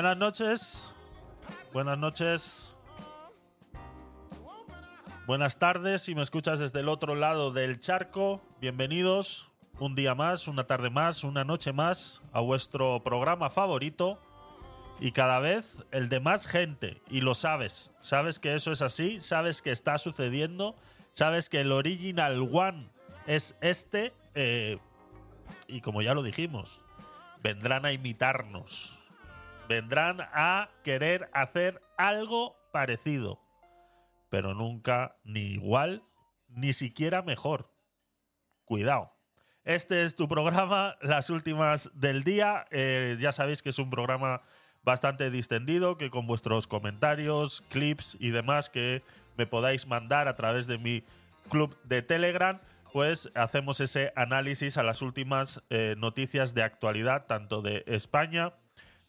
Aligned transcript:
Buenas 0.00 0.16
noches. 0.16 0.94
Buenas 1.74 1.98
noches. 1.98 2.74
Buenas 5.26 5.58
tardes, 5.58 6.00
si 6.00 6.14
me 6.14 6.22
escuchas 6.22 6.58
desde 6.58 6.80
el 6.80 6.88
otro 6.88 7.14
lado 7.14 7.50
del 7.50 7.80
charco, 7.80 8.40
bienvenidos 8.62 9.50
un 9.78 9.94
día 9.94 10.14
más, 10.14 10.48
una 10.48 10.66
tarde 10.66 10.88
más, 10.88 11.22
una 11.22 11.44
noche 11.44 11.74
más 11.74 12.22
a 12.32 12.40
vuestro 12.40 13.02
programa 13.04 13.50
favorito 13.50 14.18
y 15.00 15.12
cada 15.12 15.38
vez 15.38 15.84
el 15.90 16.08
de 16.08 16.18
más 16.18 16.46
gente, 16.46 17.02
y 17.10 17.20
lo 17.20 17.34
sabes, 17.34 17.90
sabes 18.00 18.38
que 18.38 18.54
eso 18.54 18.72
es 18.72 18.80
así, 18.80 19.20
sabes 19.20 19.60
que 19.60 19.70
está 19.70 19.98
sucediendo, 19.98 20.76
sabes 21.12 21.50
que 21.50 21.60
el 21.60 21.72
Original 21.72 22.48
One 22.50 22.88
es 23.26 23.54
este, 23.60 24.14
eh, 24.34 24.78
y 25.68 25.82
como 25.82 26.00
ya 26.00 26.14
lo 26.14 26.22
dijimos, 26.22 26.80
vendrán 27.42 27.84
a 27.84 27.92
imitarnos, 27.92 28.98
vendrán 29.70 30.20
a 30.32 30.68
querer 30.82 31.30
hacer 31.32 31.80
algo 31.96 32.56
parecido, 32.72 33.40
pero 34.28 34.52
nunca 34.52 35.16
ni 35.22 35.42
igual, 35.42 36.02
ni 36.48 36.72
siquiera 36.72 37.22
mejor. 37.22 37.72
Cuidado. 38.64 39.12
Este 39.62 40.02
es 40.02 40.16
tu 40.16 40.26
programa, 40.26 40.96
las 41.02 41.30
últimas 41.30 41.88
del 41.94 42.24
día. 42.24 42.66
Eh, 42.72 43.16
ya 43.20 43.30
sabéis 43.30 43.62
que 43.62 43.68
es 43.68 43.78
un 43.78 43.90
programa 43.90 44.42
bastante 44.82 45.30
distendido, 45.30 45.96
que 45.96 46.10
con 46.10 46.26
vuestros 46.26 46.66
comentarios, 46.66 47.62
clips 47.68 48.16
y 48.18 48.30
demás 48.30 48.70
que 48.70 49.04
me 49.36 49.46
podáis 49.46 49.86
mandar 49.86 50.26
a 50.26 50.34
través 50.34 50.66
de 50.66 50.78
mi 50.78 51.04
club 51.48 51.78
de 51.84 52.02
Telegram, 52.02 52.58
pues 52.92 53.30
hacemos 53.36 53.80
ese 53.80 54.12
análisis 54.16 54.78
a 54.78 54.82
las 54.82 55.00
últimas 55.00 55.62
eh, 55.70 55.94
noticias 55.96 56.54
de 56.54 56.64
actualidad, 56.64 57.26
tanto 57.26 57.62
de 57.62 57.84
España 57.86 58.54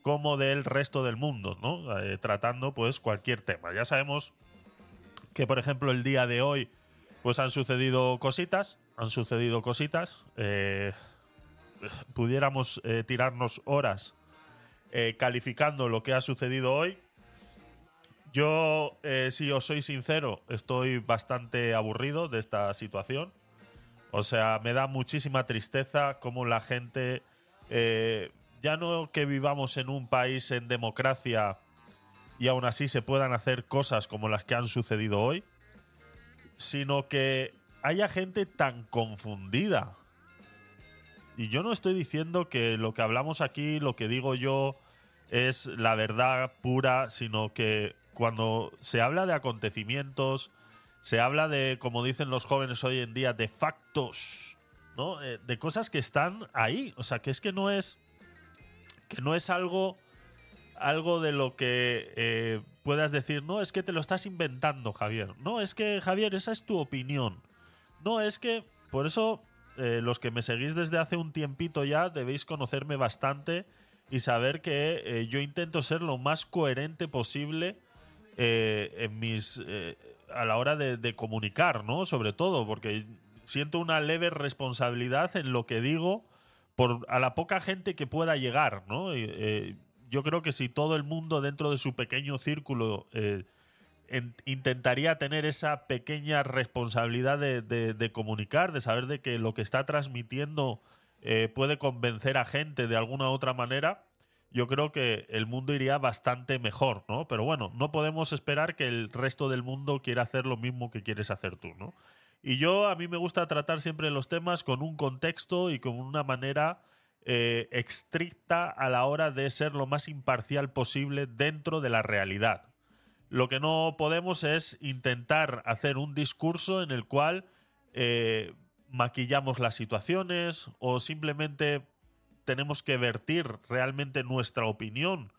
como 0.01 0.37
del 0.37 0.63
resto 0.63 1.03
del 1.03 1.15
mundo, 1.15 1.57
¿no? 1.61 1.99
Eh, 1.99 2.17
tratando 2.17 2.73
pues 2.73 2.99
cualquier 2.99 3.41
tema. 3.41 3.73
Ya 3.73 3.85
sabemos 3.85 4.33
que, 5.33 5.47
por 5.47 5.59
ejemplo, 5.59 5.91
el 5.91 6.03
día 6.03 6.27
de 6.27 6.41
hoy, 6.41 6.69
pues 7.23 7.39
han 7.39 7.51
sucedido 7.51 8.17
cositas, 8.19 8.79
han 8.97 9.09
sucedido 9.09 9.61
cositas. 9.61 10.25
Eh, 10.37 10.93
pudiéramos 12.13 12.81
tirarnos 13.07 13.61
horas 13.65 14.15
calificando 15.17 15.89
lo 15.89 16.03
que 16.03 16.13
ha 16.13 16.21
sucedido 16.21 16.75
hoy. 16.75 16.99
Yo, 18.33 18.99
si 19.29 19.51
os 19.51 19.65
soy 19.65 19.81
sincero, 19.81 20.41
estoy 20.47 20.99
bastante 20.99 21.73
aburrido 21.73 22.27
de 22.27 22.39
esta 22.39 22.71
situación. 22.75 23.33
O 24.11 24.23
sea, 24.23 24.59
me 24.61 24.73
da 24.73 24.87
muchísima 24.87 25.45
tristeza 25.45 26.19
cómo 26.19 26.45
la 26.45 26.59
gente, 26.59 27.23
eh, 27.69 28.31
ya 28.61 28.77
no 28.77 29.11
que 29.11 29.25
vivamos 29.25 29.77
en 29.77 29.89
un 29.89 30.07
país 30.07 30.51
en 30.51 30.67
democracia 30.67 31.59
y 32.39 32.47
aún 32.47 32.65
así 32.65 32.87
se 32.87 33.01
puedan 33.01 33.33
hacer 33.33 33.65
cosas 33.65 34.07
como 34.07 34.29
las 34.29 34.43
que 34.43 34.55
han 34.55 34.67
sucedido 34.67 35.21
hoy, 35.21 35.43
sino 36.57 37.07
que 37.07 37.53
haya 37.83 38.07
gente 38.07 38.45
tan 38.45 38.83
confundida. 38.83 39.95
Y 41.37 41.49
yo 41.49 41.63
no 41.63 41.71
estoy 41.71 41.93
diciendo 41.93 42.49
que 42.49 42.77
lo 42.77 42.93
que 42.93 43.01
hablamos 43.01 43.41
aquí, 43.41 43.79
lo 43.79 43.95
que 43.95 44.07
digo 44.07 44.35
yo, 44.35 44.75
es 45.29 45.65
la 45.67 45.95
verdad 45.95 46.51
pura, 46.61 47.09
sino 47.09 47.49
que 47.49 47.95
cuando 48.13 48.71
se 48.81 49.01
habla 49.01 49.25
de 49.25 49.33
acontecimientos, 49.33 50.51
se 51.01 51.19
habla 51.19 51.47
de, 51.47 51.77
como 51.79 52.03
dicen 52.03 52.29
los 52.29 52.45
jóvenes 52.45 52.83
hoy 52.83 52.99
en 52.99 53.13
día, 53.13 53.33
de 53.33 53.47
factos, 53.47 54.57
¿no? 54.97 55.21
Eh, 55.23 55.39
de 55.45 55.57
cosas 55.57 55.89
que 55.89 55.97
están 55.97 56.47
ahí. 56.53 56.93
O 56.97 57.03
sea, 57.03 57.19
que 57.19 57.31
es 57.31 57.41
que 57.41 57.53
no 57.53 57.71
es. 57.71 57.99
Que 59.13 59.21
no 59.21 59.35
es 59.35 59.49
algo. 59.49 59.97
Algo 60.75 61.21
de 61.21 61.31
lo 61.31 61.55
que 61.55 62.11
eh, 62.15 62.61
puedas 62.81 63.11
decir, 63.11 63.43
no, 63.43 63.61
es 63.61 63.71
que 63.71 63.83
te 63.83 63.91
lo 63.91 63.99
estás 63.99 64.25
inventando, 64.25 64.93
Javier. 64.93 65.35
No, 65.37 65.61
es 65.61 65.75
que, 65.75 66.01
Javier, 66.01 66.33
esa 66.33 66.51
es 66.51 66.65
tu 66.65 66.79
opinión. 66.79 67.39
No, 68.03 68.19
es 68.19 68.39
que. 68.39 68.63
Por 68.89 69.05
eso, 69.05 69.43
eh, 69.77 69.99
los 70.01 70.17
que 70.17 70.31
me 70.31 70.41
seguís 70.41 70.73
desde 70.73 70.97
hace 70.97 71.17
un 71.17 71.33
tiempito 71.33 71.85
ya, 71.85 72.09
debéis 72.09 72.45
conocerme 72.45 72.95
bastante 72.95 73.67
y 74.09 74.21
saber 74.21 74.61
que 74.61 75.27
yo 75.29 75.39
intento 75.39 75.83
ser 75.83 76.01
lo 76.01 76.17
más 76.17 76.45
coherente 76.45 77.07
posible 77.07 77.77
en 78.37 79.19
mis 79.19 79.61
a 80.35 80.45
la 80.45 80.57
hora 80.57 80.75
de, 80.75 81.15
comunicar, 81.15 81.83
¿no? 81.83 82.05
Sobre 82.05 82.33
todo, 82.33 82.65
porque 82.65 83.05
siento 83.43 83.79
una 83.79 83.99
leve 83.99 84.29
responsabilidad 84.29 85.35
en 85.35 85.51
lo 85.51 85.65
que 85.65 85.81
digo 85.81 86.23
por 86.75 87.05
a 87.09 87.19
la 87.19 87.35
poca 87.35 87.59
gente 87.59 87.95
que 87.95 88.07
pueda 88.07 88.35
llegar, 88.35 88.83
¿no? 88.87 89.13
Eh, 89.13 89.75
yo 90.09 90.23
creo 90.23 90.41
que 90.41 90.51
si 90.51 90.69
todo 90.69 90.95
el 90.95 91.03
mundo 91.03 91.41
dentro 91.41 91.71
de 91.71 91.77
su 91.77 91.95
pequeño 91.95 92.37
círculo 92.37 93.07
eh, 93.13 93.45
intentaría 94.45 95.17
tener 95.17 95.45
esa 95.45 95.87
pequeña 95.87 96.43
responsabilidad 96.43 97.39
de, 97.39 98.11
comunicar, 98.11 98.73
de 98.73 98.81
saber 98.81 99.07
de 99.07 99.21
que 99.21 99.39
lo 99.39 99.53
que 99.53 99.61
está 99.61 99.85
transmitiendo 99.85 100.81
eh, 101.21 101.49
puede 101.53 101.77
convencer 101.77 102.37
a 102.37 102.45
gente 102.45 102.87
de 102.87 102.97
alguna 102.97 103.29
u 103.29 103.31
otra 103.31 103.53
manera, 103.53 104.03
yo 104.51 104.67
creo 104.67 104.91
que 104.91 105.25
el 105.29 105.45
mundo 105.45 105.73
iría 105.73 105.97
bastante 105.97 106.59
mejor, 106.59 107.05
¿no? 107.07 107.27
Pero 107.29 107.45
bueno, 107.45 107.71
no 107.73 107.91
podemos 107.91 108.33
esperar 108.33 108.75
que 108.75 108.87
el 108.87 109.09
resto 109.11 109.47
del 109.47 109.63
mundo 109.63 110.01
quiera 110.01 110.23
hacer 110.23 110.45
lo 110.45 110.57
mismo 110.57 110.91
que 110.91 111.03
quieres 111.03 111.31
hacer 111.31 111.55
tú, 111.55 111.69
¿no? 111.75 111.93
Y 112.43 112.57
yo, 112.57 112.87
a 112.87 112.95
mí 112.95 113.07
me 113.07 113.17
gusta 113.17 113.47
tratar 113.47 113.81
siempre 113.81 114.09
los 114.09 114.27
temas 114.27 114.63
con 114.63 114.81
un 114.81 114.95
contexto 114.95 115.69
y 115.69 115.79
con 115.79 115.99
una 115.99 116.23
manera 116.23 116.81
eh, 117.23 117.69
estricta 117.71 118.69
a 118.69 118.89
la 118.89 119.05
hora 119.05 119.29
de 119.29 119.49
ser 119.51 119.73
lo 119.73 119.85
más 119.85 120.07
imparcial 120.07 120.71
posible 120.71 121.27
dentro 121.27 121.81
de 121.81 121.89
la 121.89 122.01
realidad. 122.01 122.73
Lo 123.29 123.47
que 123.47 123.59
no 123.59 123.95
podemos 123.97 124.43
es 124.43 124.77
intentar 124.81 125.61
hacer 125.65 125.97
un 125.97 126.15
discurso 126.15 126.81
en 126.81 126.91
el 126.91 127.05
cual 127.05 127.45
eh, 127.93 128.53
maquillamos 128.89 129.59
las 129.59 129.75
situaciones 129.75 130.69
o 130.79 130.99
simplemente 130.99 131.87
tenemos 132.43 132.83
que 132.83 132.97
vertir 132.97 133.45
realmente 133.69 134.23
nuestra 134.23 134.65
opinión 134.65 135.31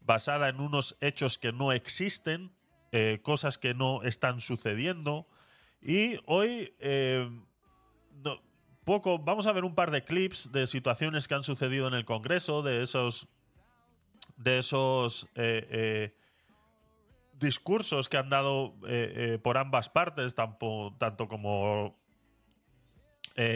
basada 0.00 0.48
en 0.48 0.60
unos 0.60 0.96
hechos 1.00 1.38
que 1.38 1.52
no 1.52 1.72
existen, 1.72 2.52
eh, 2.92 3.20
cosas 3.22 3.58
que 3.58 3.74
no 3.74 4.02
están 4.02 4.40
sucediendo. 4.40 5.26
Y 5.82 6.18
hoy, 6.26 6.74
eh, 6.78 7.28
poco, 8.84 9.18
vamos 9.18 9.46
a 9.46 9.52
ver 9.52 9.64
un 9.64 9.74
par 9.74 9.90
de 9.90 10.04
clips 10.04 10.52
de 10.52 10.66
situaciones 10.66 11.28
que 11.28 11.34
han 11.34 11.42
sucedido 11.42 11.88
en 11.88 11.94
el 11.94 12.04
Congreso, 12.04 12.62
de 12.62 12.82
esos, 12.82 13.28
de 14.36 14.58
esos 14.58 15.28
eh, 15.34 16.10
discursos 17.34 18.08
que 18.08 18.18
han 18.18 18.28
dado 18.28 18.74
por 19.42 19.58
ambas 19.58 19.88
partes, 19.88 20.34
tanto, 20.34 20.94
tanto 20.98 21.28
como 21.28 21.96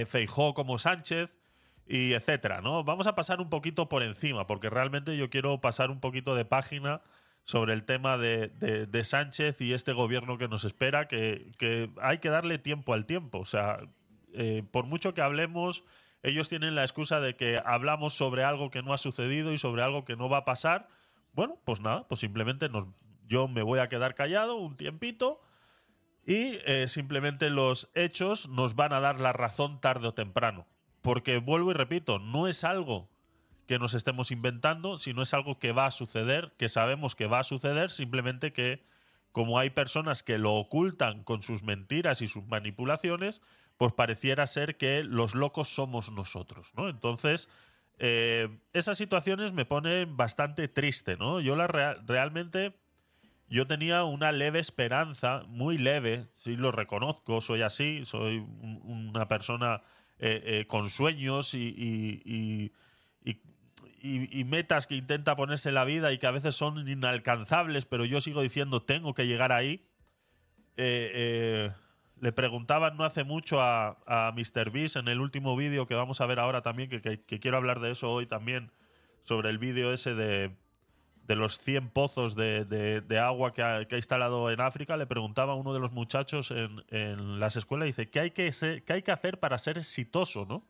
Feijó 0.06 0.54
como 0.54 0.78
Sánchez 0.78 1.38
y 1.86 2.14
etcétera, 2.14 2.60
¿no? 2.60 2.84
Vamos 2.84 3.06
a 3.06 3.14
pasar 3.14 3.40
un 3.40 3.50
poquito 3.50 3.88
por 3.88 4.02
encima, 4.02 4.46
porque 4.46 4.70
realmente 4.70 5.16
yo 5.16 5.28
quiero 5.28 5.60
pasar 5.60 5.90
un 5.90 6.00
poquito 6.00 6.34
de 6.34 6.44
página 6.44 7.02
sobre 7.44 7.74
el 7.74 7.84
tema 7.84 8.16
de, 8.16 9.00
Sánchez 9.04 9.60
y 9.60 9.74
este 9.74 9.92
gobierno 9.92 10.38
que 10.38 10.48
nos 10.48 10.64
espera, 10.64 11.06
que, 11.06 11.90
hay 12.00 12.18
que 12.18 12.30
darle 12.30 12.58
tiempo 12.58 12.94
al 12.94 13.06
tiempo. 13.06 13.38
O 13.38 13.44
sea, 13.44 13.78
eh, 14.32 14.62
por 14.70 14.86
mucho 14.86 15.14
que 15.14 15.20
hablemos, 15.20 15.84
ellos 16.22 16.48
tienen 16.48 16.74
la 16.74 16.82
excusa 16.82 17.20
de 17.20 17.36
que 17.36 17.60
hablamos 17.64 18.14
sobre 18.14 18.44
algo 18.44 18.70
que 18.70 18.82
no 18.82 18.94
ha 18.94 18.98
sucedido 18.98 19.52
y 19.52 19.58
sobre 19.58 19.82
algo 19.82 20.04
que 20.04 20.16
no 20.16 20.28
va 20.28 20.38
a 20.38 20.44
pasar. 20.44 20.88
Bueno, 21.32 21.58
pues 21.64 21.80
nada, 21.80 22.08
pues 22.08 22.20
simplemente 22.20 22.70
yo 23.26 23.46
me 23.46 23.62
voy 23.62 23.78
a 23.78 23.88
quedar 23.88 24.14
callado 24.14 24.56
un 24.56 24.76
tiempito 24.76 25.40
y 26.26 26.58
eh, 26.64 26.88
simplemente 26.88 27.50
los 27.50 27.90
hechos 27.94 28.48
nos 28.48 28.74
van 28.74 28.94
a 28.94 29.00
dar 29.00 29.20
la 29.20 29.34
razón 29.34 29.80
tarde 29.80 30.08
o 30.08 30.14
temprano. 30.14 30.66
Porque 31.02 31.36
vuelvo 31.36 31.72
y 31.72 31.74
repito, 31.74 32.18
no 32.18 32.48
es 32.48 32.64
algo 32.64 33.10
que 33.66 33.78
nos 33.78 33.94
estemos 33.94 34.30
inventando, 34.30 34.98
sino 34.98 35.22
es 35.22 35.34
algo 35.34 35.58
que 35.58 35.72
va 35.72 35.86
a 35.86 35.90
suceder, 35.90 36.52
que 36.56 36.68
sabemos 36.68 37.14
que 37.14 37.26
va 37.26 37.40
a 37.40 37.44
suceder, 37.44 37.90
simplemente 37.90 38.52
que 38.52 38.84
como 39.32 39.58
hay 39.58 39.70
personas 39.70 40.22
que 40.22 40.38
lo 40.38 40.54
ocultan 40.54 41.24
con 41.24 41.42
sus 41.42 41.64
mentiras 41.64 42.22
y 42.22 42.28
sus 42.28 42.46
manipulaciones, 42.46 43.42
pues 43.76 43.92
pareciera 43.92 44.46
ser 44.46 44.76
que 44.76 45.02
los 45.02 45.34
locos 45.34 45.68
somos 45.68 46.12
nosotros, 46.12 46.72
¿no? 46.76 46.88
Entonces, 46.88 47.48
eh, 47.98 48.48
esas 48.72 48.98
situaciones 48.98 49.52
me 49.52 49.64
ponen 49.64 50.16
bastante 50.16 50.68
triste, 50.68 51.16
¿no? 51.16 51.40
Yo 51.40 51.56
la 51.56 51.66
realmente, 51.66 52.76
yo 53.48 53.66
tenía 53.66 54.04
una 54.04 54.32
leve 54.32 54.58
esperanza, 54.58 55.42
muy 55.48 55.78
leve, 55.78 56.26
sí 56.32 56.56
lo 56.56 56.72
reconozco, 56.72 57.40
soy 57.40 57.62
así, 57.62 58.04
soy 58.04 58.38
una 58.38 59.26
persona 59.28 59.82
eh, 60.18 60.42
eh, 60.44 60.66
con 60.66 60.90
sueños 60.90 61.54
y, 61.54 61.74
y, 62.24 62.72
metas 64.44 64.86
que 64.86 64.96
intenta 64.96 65.34
ponerse 65.36 65.70
en 65.70 65.74
la 65.76 65.84
vida 65.84 66.12
y 66.12 66.18
que 66.18 66.26
a 66.26 66.30
veces 66.30 66.54
son 66.54 66.86
inalcanzables, 66.88 67.86
pero 67.86 68.04
yo 68.04 68.20
sigo 68.20 68.42
diciendo 68.42 68.82
tengo 68.82 69.14
que 69.14 69.26
llegar 69.26 69.50
ahí. 69.52 69.86
Eh, 70.76 71.70
le 72.20 72.32
preguntaban 72.32 72.96
no 72.96 73.04
hace 73.04 73.24
mucho 73.24 73.60
a, 73.60 73.98
a 74.06 74.32
Mr. 74.32 74.70
Beast 74.70 74.96
en 74.96 75.08
el 75.08 75.20
último 75.20 75.56
vídeo 75.56 75.86
que 75.86 75.94
vamos 75.94 76.20
a 76.20 76.26
ver 76.26 76.38
ahora 76.38 76.62
también, 76.62 76.88
que, 76.88 77.00
quiero 77.40 77.56
hablar 77.56 77.80
de 77.80 77.90
eso 77.92 78.10
hoy 78.10 78.26
también, 78.26 78.70
sobre 79.24 79.50
el 79.50 79.58
vídeo 79.58 79.92
ese 79.92 80.14
de, 80.14 80.54
de 81.26 81.36
los 81.36 81.58
100 81.58 81.90
pozos 81.90 82.34
de, 82.34 82.64
de- 82.64 83.00
de 83.00 83.18
agua 83.18 83.52
que 83.52 83.62
ha, 83.62 83.84
que 83.86 83.94
ha 83.96 83.98
instalado 83.98 84.50
en 84.50 84.60
África, 84.60 84.96
le 84.96 85.06
preguntaba 85.06 85.52
a 85.52 85.56
uno 85.56 85.72
de 85.74 85.80
los 85.80 85.92
muchachos 85.92 86.50
en, 86.50 86.84
en 86.88 87.40
las 87.40 87.56
escuelas, 87.56 87.86
dice, 87.86 88.08
¿qué 88.10 88.20
hay 88.20 88.30
que, 88.30 88.50
ser- 88.52 88.84
qué 88.84 88.94
hay 88.94 89.02
que 89.02 89.12
hacer 89.12 89.38
para 89.40 89.58
ser 89.58 89.78
exitoso, 89.78 90.44
no? 90.46 90.66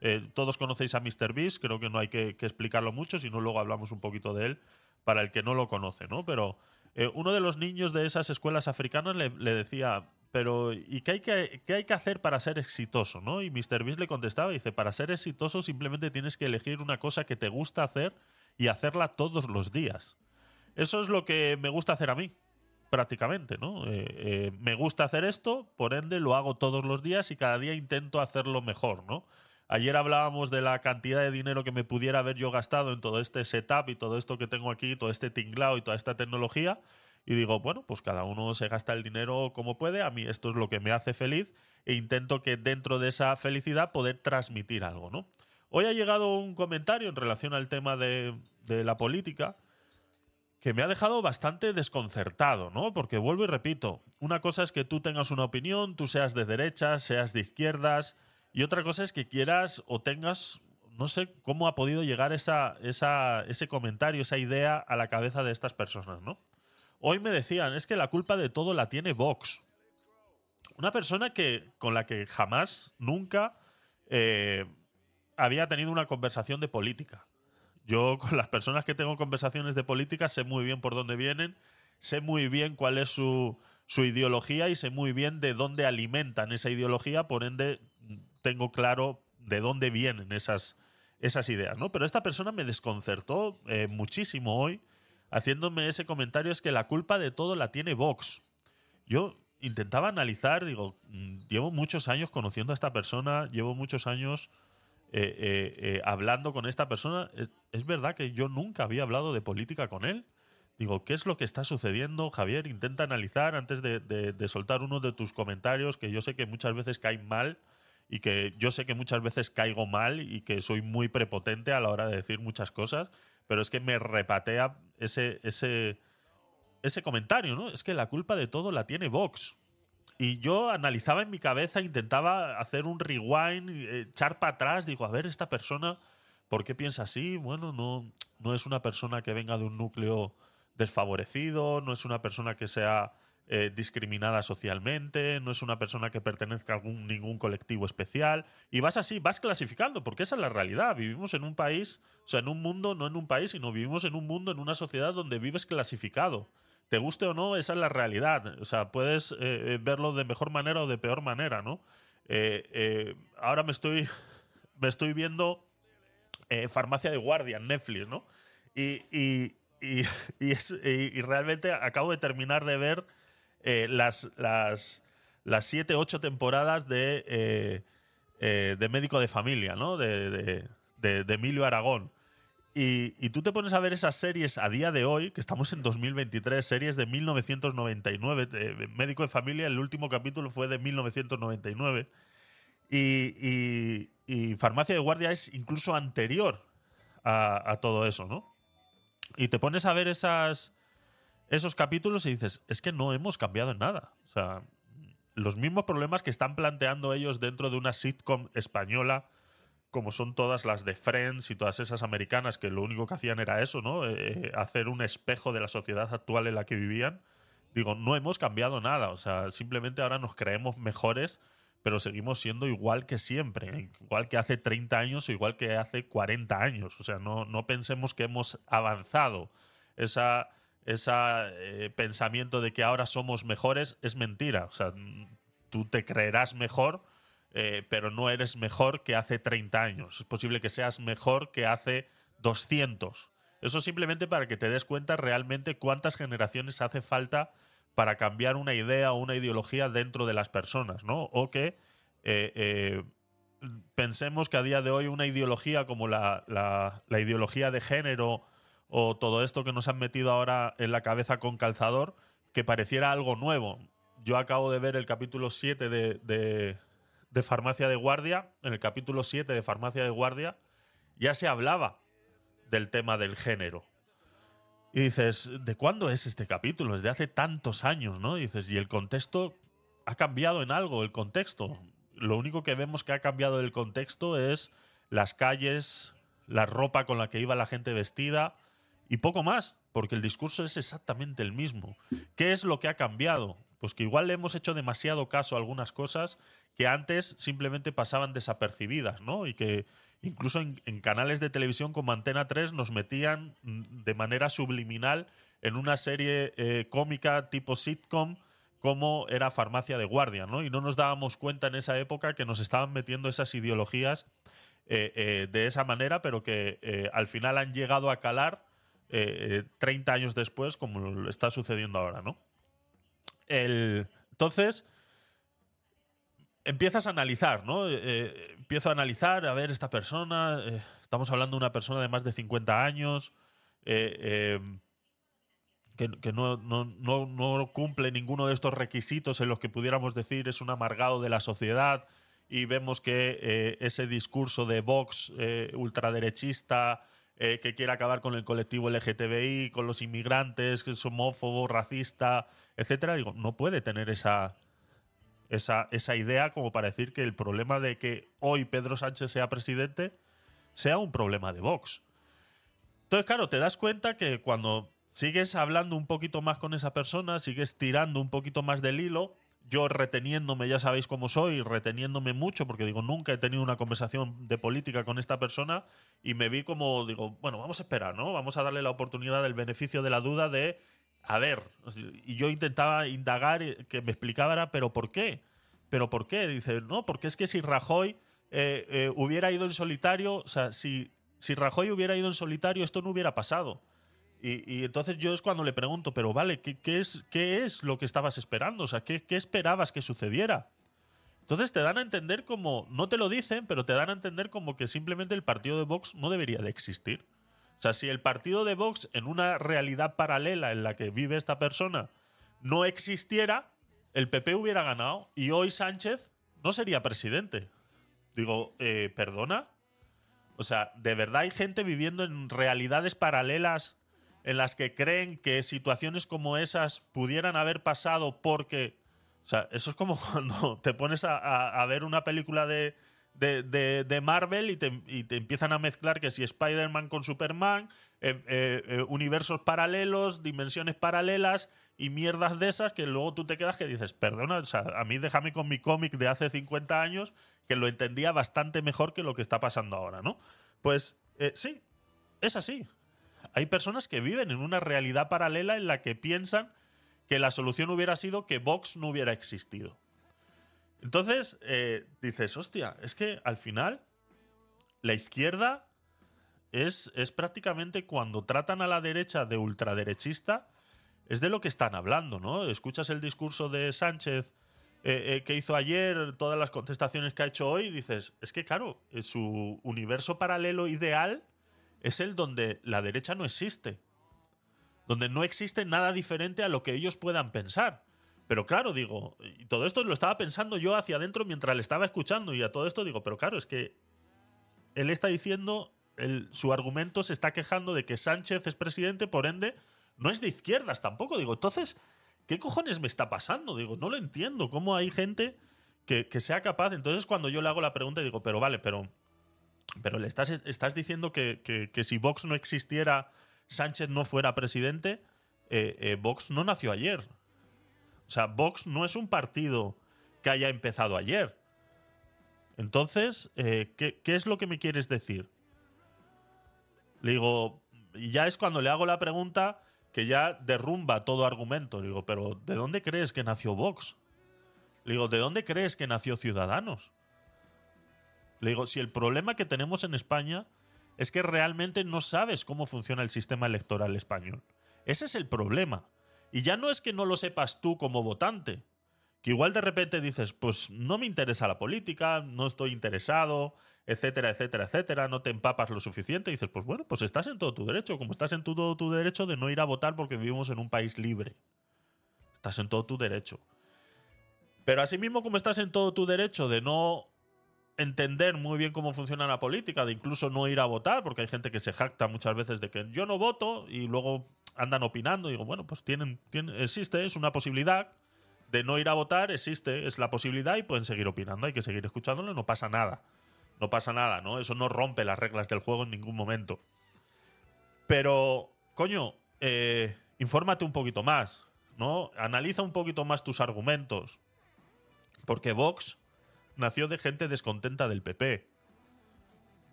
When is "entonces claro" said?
363.04-363.48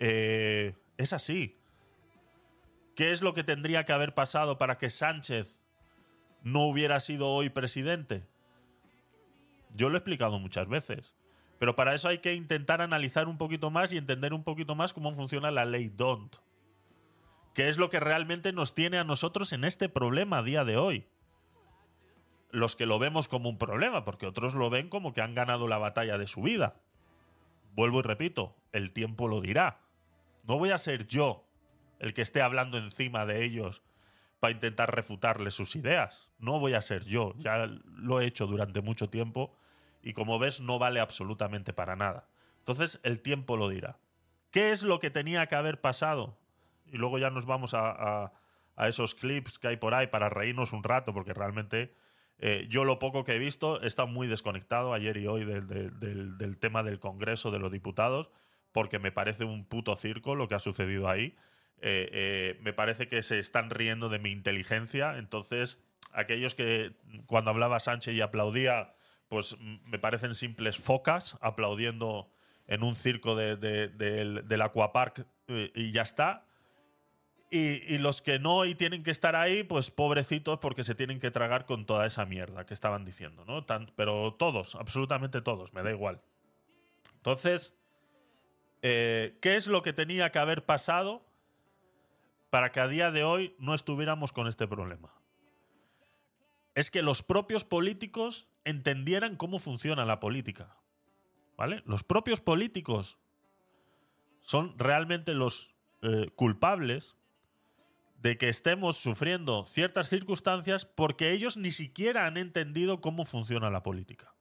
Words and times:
Eh, 0.00 0.74
es 0.96 1.12
así. 1.12 1.54
¿Qué 2.94 3.12
es 3.12 3.22
lo 3.22 3.32
que 3.32 3.44
tendría 3.44 3.84
que 3.84 3.92
haber 3.92 4.14
pasado 4.14 4.58
para 4.58 4.76
que 4.76 4.90
Sánchez 4.90 5.60
no 6.42 6.66
hubiera 6.66 7.00
sido 7.00 7.28
hoy 7.28 7.48
presidente? 7.48 8.26
Yo 9.72 9.88
lo 9.88 9.96
he 9.96 9.98
explicado 9.98 10.38
muchas 10.38 10.68
veces. 10.68 11.14
Pero 11.58 11.74
para 11.74 11.94
eso 11.94 12.08
hay 12.08 12.18
que 12.18 12.34
intentar 12.34 12.80
analizar 12.80 13.28
un 13.28 13.36
poquito 13.36 13.70
más 13.70 13.92
y 13.92 13.98
entender 13.98 14.32
un 14.32 14.44
poquito 14.44 14.74
más 14.74 14.92
cómo 14.92 15.12
funciona 15.12 15.50
la 15.50 15.64
ley 15.64 15.88
DONT. 15.88 16.36
¿Qué 17.54 17.68
es 17.68 17.78
lo 17.78 17.90
que 17.90 17.98
realmente 17.98 18.52
nos 18.52 18.74
tiene 18.74 18.98
a 18.98 19.04
nosotros 19.04 19.52
en 19.52 19.64
este 19.64 19.88
problema 19.88 20.38
a 20.38 20.42
día 20.44 20.64
de 20.64 20.76
hoy? 20.76 21.08
Los 22.50 22.76
que 22.76 22.86
lo 22.86 22.98
vemos 22.98 23.28
como 23.28 23.48
un 23.48 23.58
problema, 23.58 24.04
porque 24.04 24.26
otros 24.26 24.54
lo 24.54 24.70
ven 24.70 24.88
como 24.88 25.12
que 25.12 25.20
han 25.20 25.34
ganado 25.34 25.68
la 25.68 25.78
batalla 25.78 26.18
de 26.18 26.26
su 26.26 26.42
vida. 26.42 26.76
Vuelvo 27.74 28.00
y 28.00 28.02
repito, 28.02 28.56
el 28.72 28.92
tiempo 28.92 29.28
lo 29.28 29.40
dirá. 29.40 29.80
No 30.44 30.58
voy 30.58 30.70
a 30.70 30.78
ser 30.78 31.06
yo 31.06 31.44
el 31.98 32.14
que 32.14 32.22
esté 32.22 32.42
hablando 32.42 32.78
encima 32.78 33.26
de 33.26 33.44
ellos 33.44 33.82
para 34.40 34.52
intentar 34.52 34.94
refutarles 34.94 35.54
sus 35.54 35.76
ideas. 35.76 36.30
No 36.38 36.58
voy 36.58 36.74
a 36.74 36.80
ser 36.80 37.04
yo, 37.04 37.34
ya 37.38 37.66
lo 37.96 38.20
he 38.20 38.26
hecho 38.26 38.46
durante 38.46 38.80
mucho 38.80 39.10
tiempo 39.10 39.56
y 40.02 40.12
como 40.12 40.38
ves 40.38 40.60
no 40.60 40.78
vale 40.78 41.00
absolutamente 41.00 41.72
para 41.72 41.96
nada. 41.96 42.28
Entonces 42.60 43.00
el 43.02 43.20
tiempo 43.20 43.56
lo 43.56 43.68
dirá. 43.68 43.98
¿Qué 44.50 44.70
es 44.70 44.82
lo 44.82 45.00
que 45.00 45.10
tenía 45.10 45.46
que 45.46 45.54
haber 45.54 45.80
pasado? 45.80 46.38
Y 46.86 46.96
luego 46.96 47.18
ya 47.18 47.30
nos 47.30 47.46
vamos 47.46 47.74
a, 47.74 48.32
esos 48.78 49.14
clips 49.14 49.58
que 49.58 49.68
hay 49.68 49.76
por 49.76 49.94
ahí 49.94 50.06
para 50.06 50.28
reírnos 50.28 50.72
un 50.72 50.84
rato, 50.84 51.12
porque 51.12 51.34
realmente 51.34 51.94
eh, 52.38 52.66
yo 52.70 52.84
lo 52.84 52.98
poco 52.98 53.24
que 53.24 53.34
he 53.34 53.38
visto 53.38 53.80
está 53.82 54.06
muy 54.06 54.26
desconectado 54.28 54.92
ayer 54.92 55.16
y 55.16 55.26
hoy 55.26 55.44
del, 55.44 56.56
tema 56.60 56.82
del 56.82 57.00
Congreso 57.00 57.50
de 57.50 57.58
los 57.58 57.72
Diputados, 57.72 58.30
porque 58.72 58.98
me 58.98 59.10
parece 59.10 59.44
un 59.44 59.64
puto 59.64 59.96
circo 59.96 60.34
lo 60.34 60.48
que 60.48 60.54
ha 60.54 60.60
sucedido 60.60 61.08
ahí. 61.08 61.36
Eh, 61.80 62.08
eh, 62.12 62.58
me 62.60 62.72
parece 62.72 63.08
que 63.08 63.22
se 63.22 63.38
están 63.38 63.70
riendo 63.70 64.08
de 64.08 64.18
mi 64.18 64.30
inteligencia, 64.30 65.18
entonces 65.18 65.80
aquellos 66.12 66.54
que 66.54 66.96
cuando 67.26 67.50
hablaba 67.50 67.80
Sánchez 67.80 68.14
y 68.14 68.20
aplaudía 68.20 68.94
pues 69.28 69.56
me 69.60 69.98
parecen 69.98 70.34
simples 70.34 70.78
focas 70.78 71.36
aplaudiendo 71.40 72.30
en 72.66 72.82
un 72.82 72.96
circo 72.96 73.36
de, 73.36 73.56
del 73.56 74.62
Aquapark 74.62 75.26
y 75.46 75.92
ya 75.92 76.02
está. 76.02 76.47
Y, 77.50 77.96
los 77.98 78.20
que 78.20 78.38
no 78.38 78.66
y 78.66 78.74
tienen 78.74 79.02
que 79.02 79.10
estar 79.10 79.34
ahí, 79.34 79.62
pues 79.62 79.90
pobrecitos 79.90 80.58
porque 80.58 80.84
se 80.84 80.94
tienen 80.94 81.18
que 81.18 81.30
tragar 81.30 81.64
con 81.64 81.86
toda 81.86 82.06
esa 82.06 82.26
mierda 82.26 82.66
que 82.66 82.74
estaban 82.74 83.06
diciendo, 83.06 83.44
¿no? 83.46 83.64
pero 83.96 84.34
todos, 84.34 84.74
absolutamente 84.74 85.40
todos, 85.40 85.72
me 85.72 85.82
da 85.82 85.90
igual. 85.90 86.20
Entonces, 87.16 87.74
eh, 88.82 89.38
¿qué 89.40 89.56
es 89.56 89.66
lo 89.66 89.82
que 89.82 89.92
tenía 89.94 90.30
que 90.30 90.38
haber 90.38 90.66
pasado 90.66 91.24
para 92.50 92.70
que 92.70 92.80
a 92.80 92.88
día 92.88 93.10
de 93.10 93.24
hoy 93.24 93.54
no 93.58 93.74
estuviéramos 93.74 94.32
con 94.32 94.46
este 94.46 94.68
problema? 94.68 95.12
Es 96.74 96.90
que 96.90 97.02
los 97.02 97.22
propios 97.22 97.64
políticos 97.64 98.46
entendieran 98.64 99.36
cómo 99.36 99.58
funciona 99.58 100.04
la 100.04 100.20
política. 100.20 100.76
¿Vale? 101.56 101.82
Los 101.86 102.04
propios 102.04 102.40
políticos 102.40 103.18
son 104.42 104.78
realmente 104.78 105.34
los 105.34 105.74
eh, 106.02 106.30
culpables 106.36 107.17
de 108.18 108.36
que 108.36 108.48
estemos 108.48 108.96
sufriendo 108.96 109.64
ciertas 109.64 110.08
circunstancias 110.08 110.84
porque 110.84 111.32
ellos 111.32 111.56
ni 111.56 111.70
siquiera 111.70 112.26
han 112.26 112.36
entendido 112.36 113.00
cómo 113.00 113.24
funciona 113.24 113.70
la 113.70 113.82
política. 113.82 114.34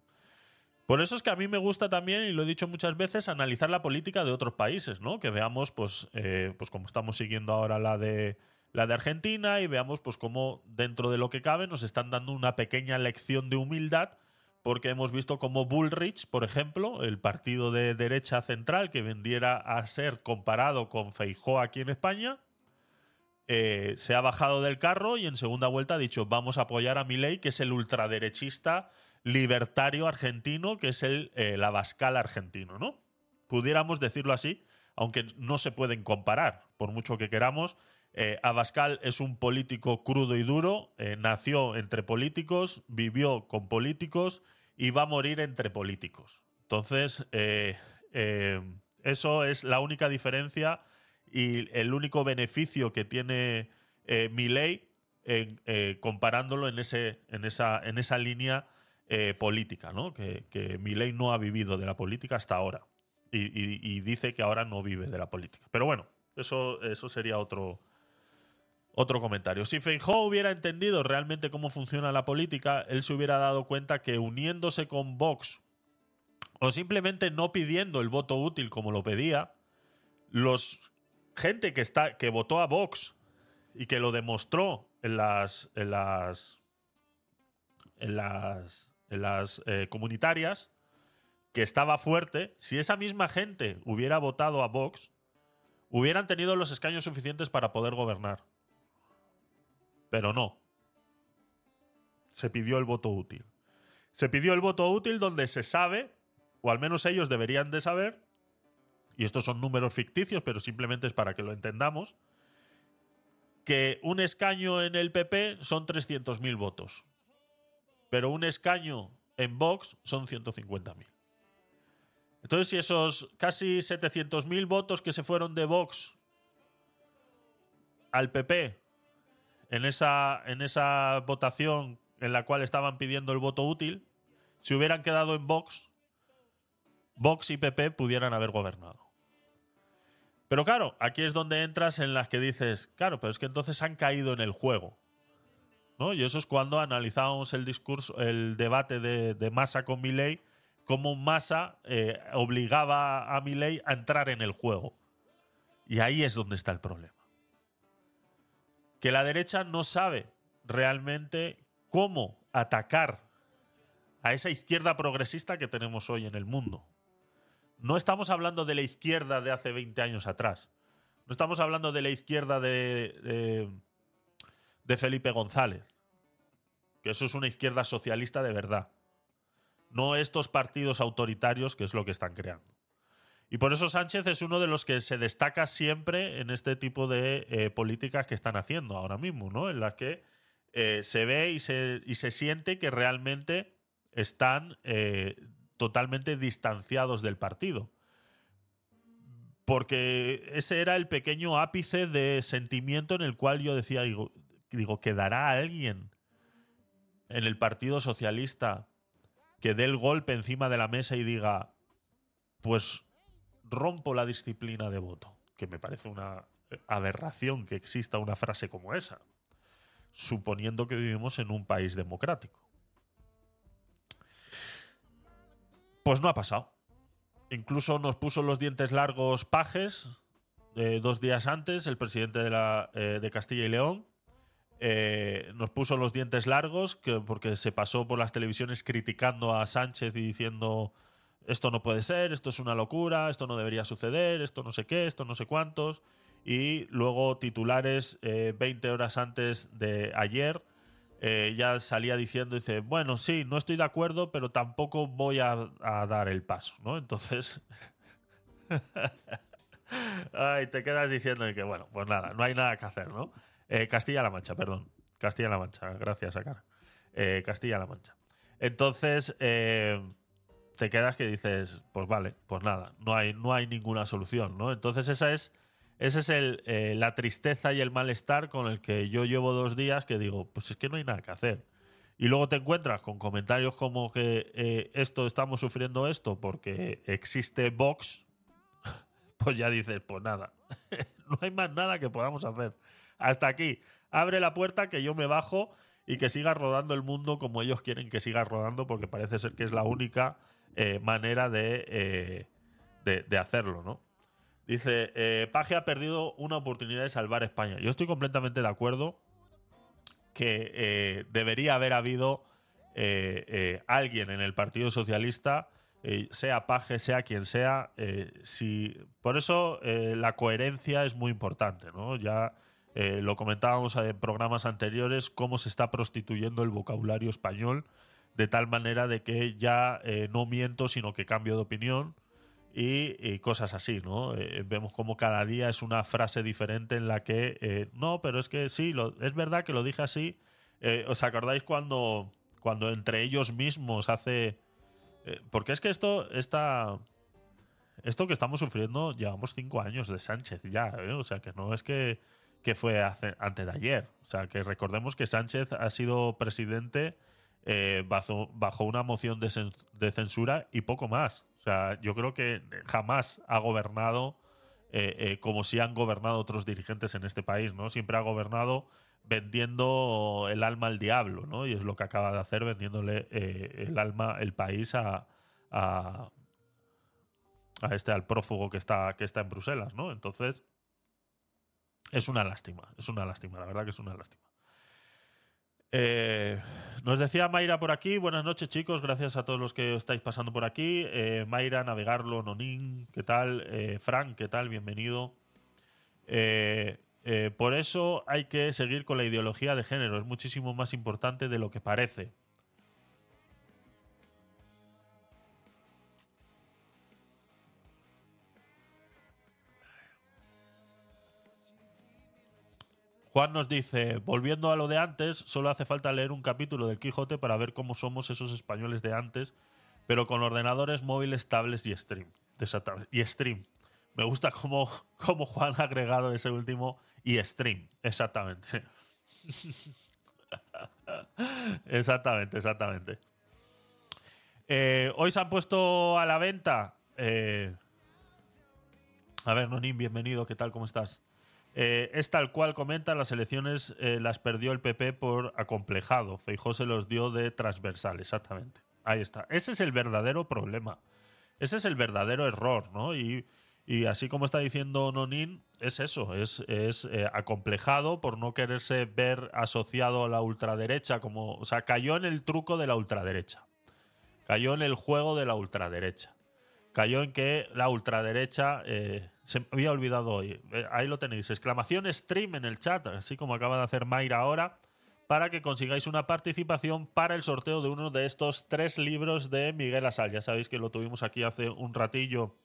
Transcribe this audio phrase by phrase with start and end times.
[0.85, 3.27] Por eso es que a mí me gusta también, y lo he dicho muchas veces,
[3.27, 5.19] analizar la política de otros países, ¿no?
[5.19, 8.37] Que veamos, pues, eh, pues como estamos siguiendo ahora la de
[8.73, 12.31] la de Argentina y veamos pues cómo dentro de lo que cabe nos están dando
[12.31, 14.17] una pequeña lección de humildad
[14.61, 19.85] porque hemos visto como Bullrich, por ejemplo, el partido de derecha central que vendiera a
[19.87, 22.37] ser comparado con Feijó aquí en España,
[23.47, 26.97] eh, se ha bajado del carro y en segunda vuelta ha dicho vamos a apoyar
[26.97, 28.91] a Milei, que es el ultraderechista
[29.27, 33.03] libertario argentino, que es el, eh, Abascal argentino, ¿no?
[33.47, 34.63] Pudiéramos decirlo así,
[34.95, 37.75] aunque no se pueden comparar, por mucho que queramos,
[38.13, 44.43] eh, Abascal es un político crudo y duro, eh, nació entre políticos, vivió con políticos
[44.77, 46.41] y va a morir entre políticos.
[46.61, 47.27] Entonces,
[49.03, 50.81] eso es la única diferencia
[51.31, 53.69] y el único beneficio que tiene
[54.31, 54.87] mi ley
[55.99, 58.67] comparándolo en, ese, en, esa, en esa línea
[59.37, 60.13] política, ¿no?
[60.13, 60.77] que, que
[61.13, 62.81] no ha vivido de la política hasta ahora
[63.31, 65.67] y, dice que ahora no vive de la política.
[65.71, 67.79] Pero bueno, eso, eso sería otro,
[68.93, 69.65] otro comentario.
[69.65, 74.19] Si Feijóo hubiera entendido realmente cómo funciona la política, él se hubiera dado cuenta que
[74.19, 75.61] uniéndose con Vox
[76.59, 79.51] o simplemente no pidiendo el voto útil como lo pedía,
[80.31, 80.79] los
[81.37, 83.15] gente que está que votó a Vox
[83.73, 86.61] y que lo demostró en las en las
[87.99, 90.71] en las, en las eh, comunitarias
[91.53, 95.11] que estaba fuerte, si esa misma gente hubiera votado a Vox,
[95.89, 98.43] hubieran tenido los escaños suficientes para poder gobernar.
[100.09, 100.59] Pero no.
[102.31, 103.45] Se pidió el voto útil.
[104.13, 106.13] Se pidió el voto útil donde se sabe,
[106.61, 108.26] o al menos ellos deberían de saber,
[109.17, 112.15] y estos son números ficticios, pero simplemente es para que lo entendamos,
[113.65, 117.03] que un escaño en el PP son 300.000 votos,
[118.09, 121.05] pero un escaño en Vox son 150.000.
[122.43, 126.15] Entonces, si esos casi 700.000 votos que se fueron de Vox
[128.11, 128.79] al PP
[129.71, 134.07] en esa, en esa votación en la cual estaban pidiendo el voto útil,
[134.61, 135.89] si hubieran quedado en Vox,
[137.15, 139.06] Vox y PP pudieran haber gobernado.
[140.47, 143.81] Pero claro, aquí es donde entras en las que dices, claro, pero es que entonces
[143.81, 144.97] han caído en el juego.
[145.99, 146.13] ¿no?
[146.13, 150.41] Y eso es cuando analizamos el discurso, el debate de, de Massa con Milley,
[150.85, 154.95] cómo Massa eh, obligaba a Milley a entrar en el juego.
[155.85, 157.17] Y ahí es donde está el problema
[158.99, 160.27] que la derecha no sabe
[160.65, 161.57] realmente
[161.89, 163.23] cómo atacar
[164.23, 166.85] a esa izquierda progresista que tenemos hoy en el mundo.
[167.77, 170.69] No estamos hablando de la izquierda de hace 20 años atrás.
[171.25, 173.69] No estamos hablando de la izquierda de,
[174.83, 175.85] de Felipe González.
[177.01, 178.91] Que eso es una izquierda socialista de verdad.
[179.89, 182.77] No estos partidos autoritarios que es lo que están creando.
[183.49, 187.07] Y por eso Sánchez es uno de los que se destaca siempre en este tipo
[187.07, 189.69] de eh, políticas que están haciendo ahora mismo, ¿no?
[189.69, 190.23] En las que
[190.73, 193.73] eh, se ve y se, y se, siente que realmente
[194.11, 195.35] están eh,
[195.77, 197.89] totalmente distanciados del partido.
[199.65, 204.31] Porque ese era el pequeño ápice de sentimiento en el cual yo decía, digo,
[204.71, 206.11] digo ¿quedará alguien
[207.29, 208.87] en el Partido Socialista
[209.59, 211.73] que dé el golpe encima de la mesa y diga,
[212.61, 213.03] pues
[213.63, 216.47] rompo la disciplina de voto, que me parece una
[216.87, 219.21] aberración que exista una frase como esa,
[220.11, 222.66] suponiendo que vivimos en un país democrático.
[226.07, 226.71] Pues no ha pasado.
[227.49, 230.09] Incluso nos puso los dientes largos Pajes
[230.77, 234.05] eh, dos días antes, el presidente de, eh, Castilla y León,
[234.79, 239.65] eh, nos puso los dientes largos que, porque se pasó por las televisiones criticando a
[239.65, 240.93] Sánchez y diciendo
[241.45, 244.85] esto no puede ser, esto es una locura, esto no debería suceder, esto no sé
[244.85, 246.03] qué, esto no sé cuántos.
[246.45, 250.63] Y luego titulares 20 horas antes de ayer
[251.19, 255.55] eh, ya salía diciendo, dice, bueno, sí, no estoy de acuerdo, pero tampoco voy a,
[255.81, 256.97] dar el paso, ¿no?
[256.97, 257.61] Entonces...
[260.33, 263.31] Ay, te quedas diciendo que, bueno, pues nada, no hay nada que hacer, ¿no?
[263.69, 264.91] Eh, Castilla-La Mancha, perdón.
[265.17, 266.63] Castilla-La Mancha, gracias, a
[267.13, 268.15] Eh, Castilla-La Mancha.
[268.59, 270.01] Entonces, eh,
[270.75, 274.71] te quedas que dices, pues vale, pues nada, no hay, no hay ninguna solución, ¿no?
[274.71, 275.53] Entonces, esa es
[275.99, 279.75] esa es el, eh, la tristeza y el malestar con el que yo llevo dos
[279.75, 281.65] días que digo, pues es que no hay nada que hacer.
[282.19, 287.71] Y luego te encuentras con comentarios como que eh, esto, estamos sufriendo esto porque existe
[287.71, 288.27] Vox,
[289.37, 290.53] pues ya dices, pues nada,
[291.29, 292.75] no hay más nada que podamos hacer.
[293.17, 293.79] Hasta aquí,
[294.11, 295.71] abre la puerta que yo me bajo
[296.05, 299.53] y que siga rodando el mundo como ellos quieren que siga rodando porque parece ser
[299.53, 300.37] que es la única
[300.75, 302.45] eh, manera de,
[303.03, 304.06] de hacerlo, ¿no?
[304.67, 307.77] Dice, eh, Paje ha perdido una oportunidad de salvar España.
[307.79, 309.17] Yo estoy completamente de acuerdo
[310.33, 312.43] que eh, debería haber habido
[312.93, 315.69] eh, alguien en el Partido Socialista,
[316.31, 317.91] sea Paje, sea quien sea.
[318.43, 321.87] si, por eso la coherencia es muy importante.
[321.93, 322.15] ¿no?
[322.15, 322.53] Ya
[322.95, 327.85] lo comentábamos en programas anteriores, cómo se está prostituyendo el vocabulario español
[328.35, 330.01] de tal manera de que ya
[330.31, 332.15] no miento, sino que cambio de opinión
[332.73, 334.35] y, cosas así, ¿no?
[334.35, 338.39] Eh, vemos como cada día es una frase diferente en la que, eh, no, pero
[338.39, 340.39] es que sí, lo, es verdad que lo dije así.
[340.79, 344.59] Eh, ¿Os acordáis cuando, cuando entre ellos mismos hace...
[345.49, 346.99] porque es que esto, esta,
[348.03, 351.81] esto que estamos sufriendo, llevamos cinco años de Sánchez ya, o sea, que no es
[351.81, 352.19] que,
[352.61, 354.09] que fue hace, antes de ayer.
[354.21, 357.17] O sea, que recordemos que Sánchez ha sido presidente
[358.05, 363.41] bajo, bajo, una moción de, de censura y poco más sea, yo creo que jamás
[363.47, 364.39] ha gobernado
[364.91, 367.89] eh, eh, como si han gobernado otros dirigentes en este país, ¿no?
[367.89, 368.87] Siempre ha gobernado
[369.23, 371.67] vendiendo el alma al diablo, ¿no?
[371.67, 375.27] Y es lo que acaba de hacer, vendiéndole eh, el alma, el país a,
[375.71, 376.31] a,
[377.91, 380.11] este, al prófugo que está, que está en Bruselas, ¿no?
[380.11, 380.63] Entonces,
[382.11, 384.41] es una lástima, es una lástima, la verdad que es una lástima.
[385.91, 386.61] Eh,
[387.03, 390.51] nos decía Mayra por aquí, buenas noches chicos, gracias a todos los que estáis pasando
[390.51, 391.05] por aquí.
[391.07, 393.63] Eh, Mayra, Navegarlo, Nonín, ¿qué tal?
[393.67, 394.67] Eh, Frank, ¿qué tal?
[394.67, 395.33] Bienvenido.
[397.57, 401.59] por eso hay que seguir con la ideología de género, es muchísimo más importante de
[401.59, 402.33] lo que parece.
[413.37, 416.97] Juan nos dice, volviendo a lo de antes, solo hace falta leer un capítulo del
[416.97, 419.53] Quijote para ver cómo somos esos españoles de antes,
[420.07, 422.31] pero con ordenadores móviles, tablets y stream.
[423.11, 423.63] Y stream.
[424.15, 427.87] Me gusta cómo, cómo Juan ha agregado ese último y stream.
[428.01, 428.83] Exactamente.
[431.85, 433.19] exactamente, exactamente.
[434.67, 436.97] Eh, hoy se han puesto a la venta.
[437.17, 437.75] Eh,
[439.45, 440.47] a ver, Nonin, bienvenido.
[440.47, 440.71] ¿Qué tal?
[440.71, 441.21] ¿Cómo estás?
[441.79, 446.39] Eh, es tal cual comenta, las elecciones eh, las perdió el PP por acomplejado.
[446.39, 448.81] Feijó se los dio de transversal, exactamente.
[449.03, 449.45] Ahí está.
[449.51, 450.97] Ese es el verdadero problema.
[451.59, 453.15] Ese es el verdadero error, ¿no?
[453.15, 453.45] Y,
[454.09, 459.51] así como está diciendo Nonin, es eso, es, es eh, acomplejado por no quererse ver
[459.53, 463.67] asociado a la ultraderecha, como, o sea, cayó en el truco de la ultraderecha.
[464.47, 466.36] Cayó en el juego de la ultraderecha
[466.97, 470.59] cayó en que la ultraderecha eh, se me había olvidado hoy.
[470.71, 471.47] Eh, ahí lo tenéis.
[471.51, 474.79] Exclamación stream en el chat, así como acaba de hacer Mayra ahora,
[475.27, 479.73] para que consigáis una participación para el sorteo de uno de estos tres libros de
[479.73, 480.31] Miguel Asal.
[480.31, 482.55] Ya sabéis que lo tuvimos aquí hace un ratillo,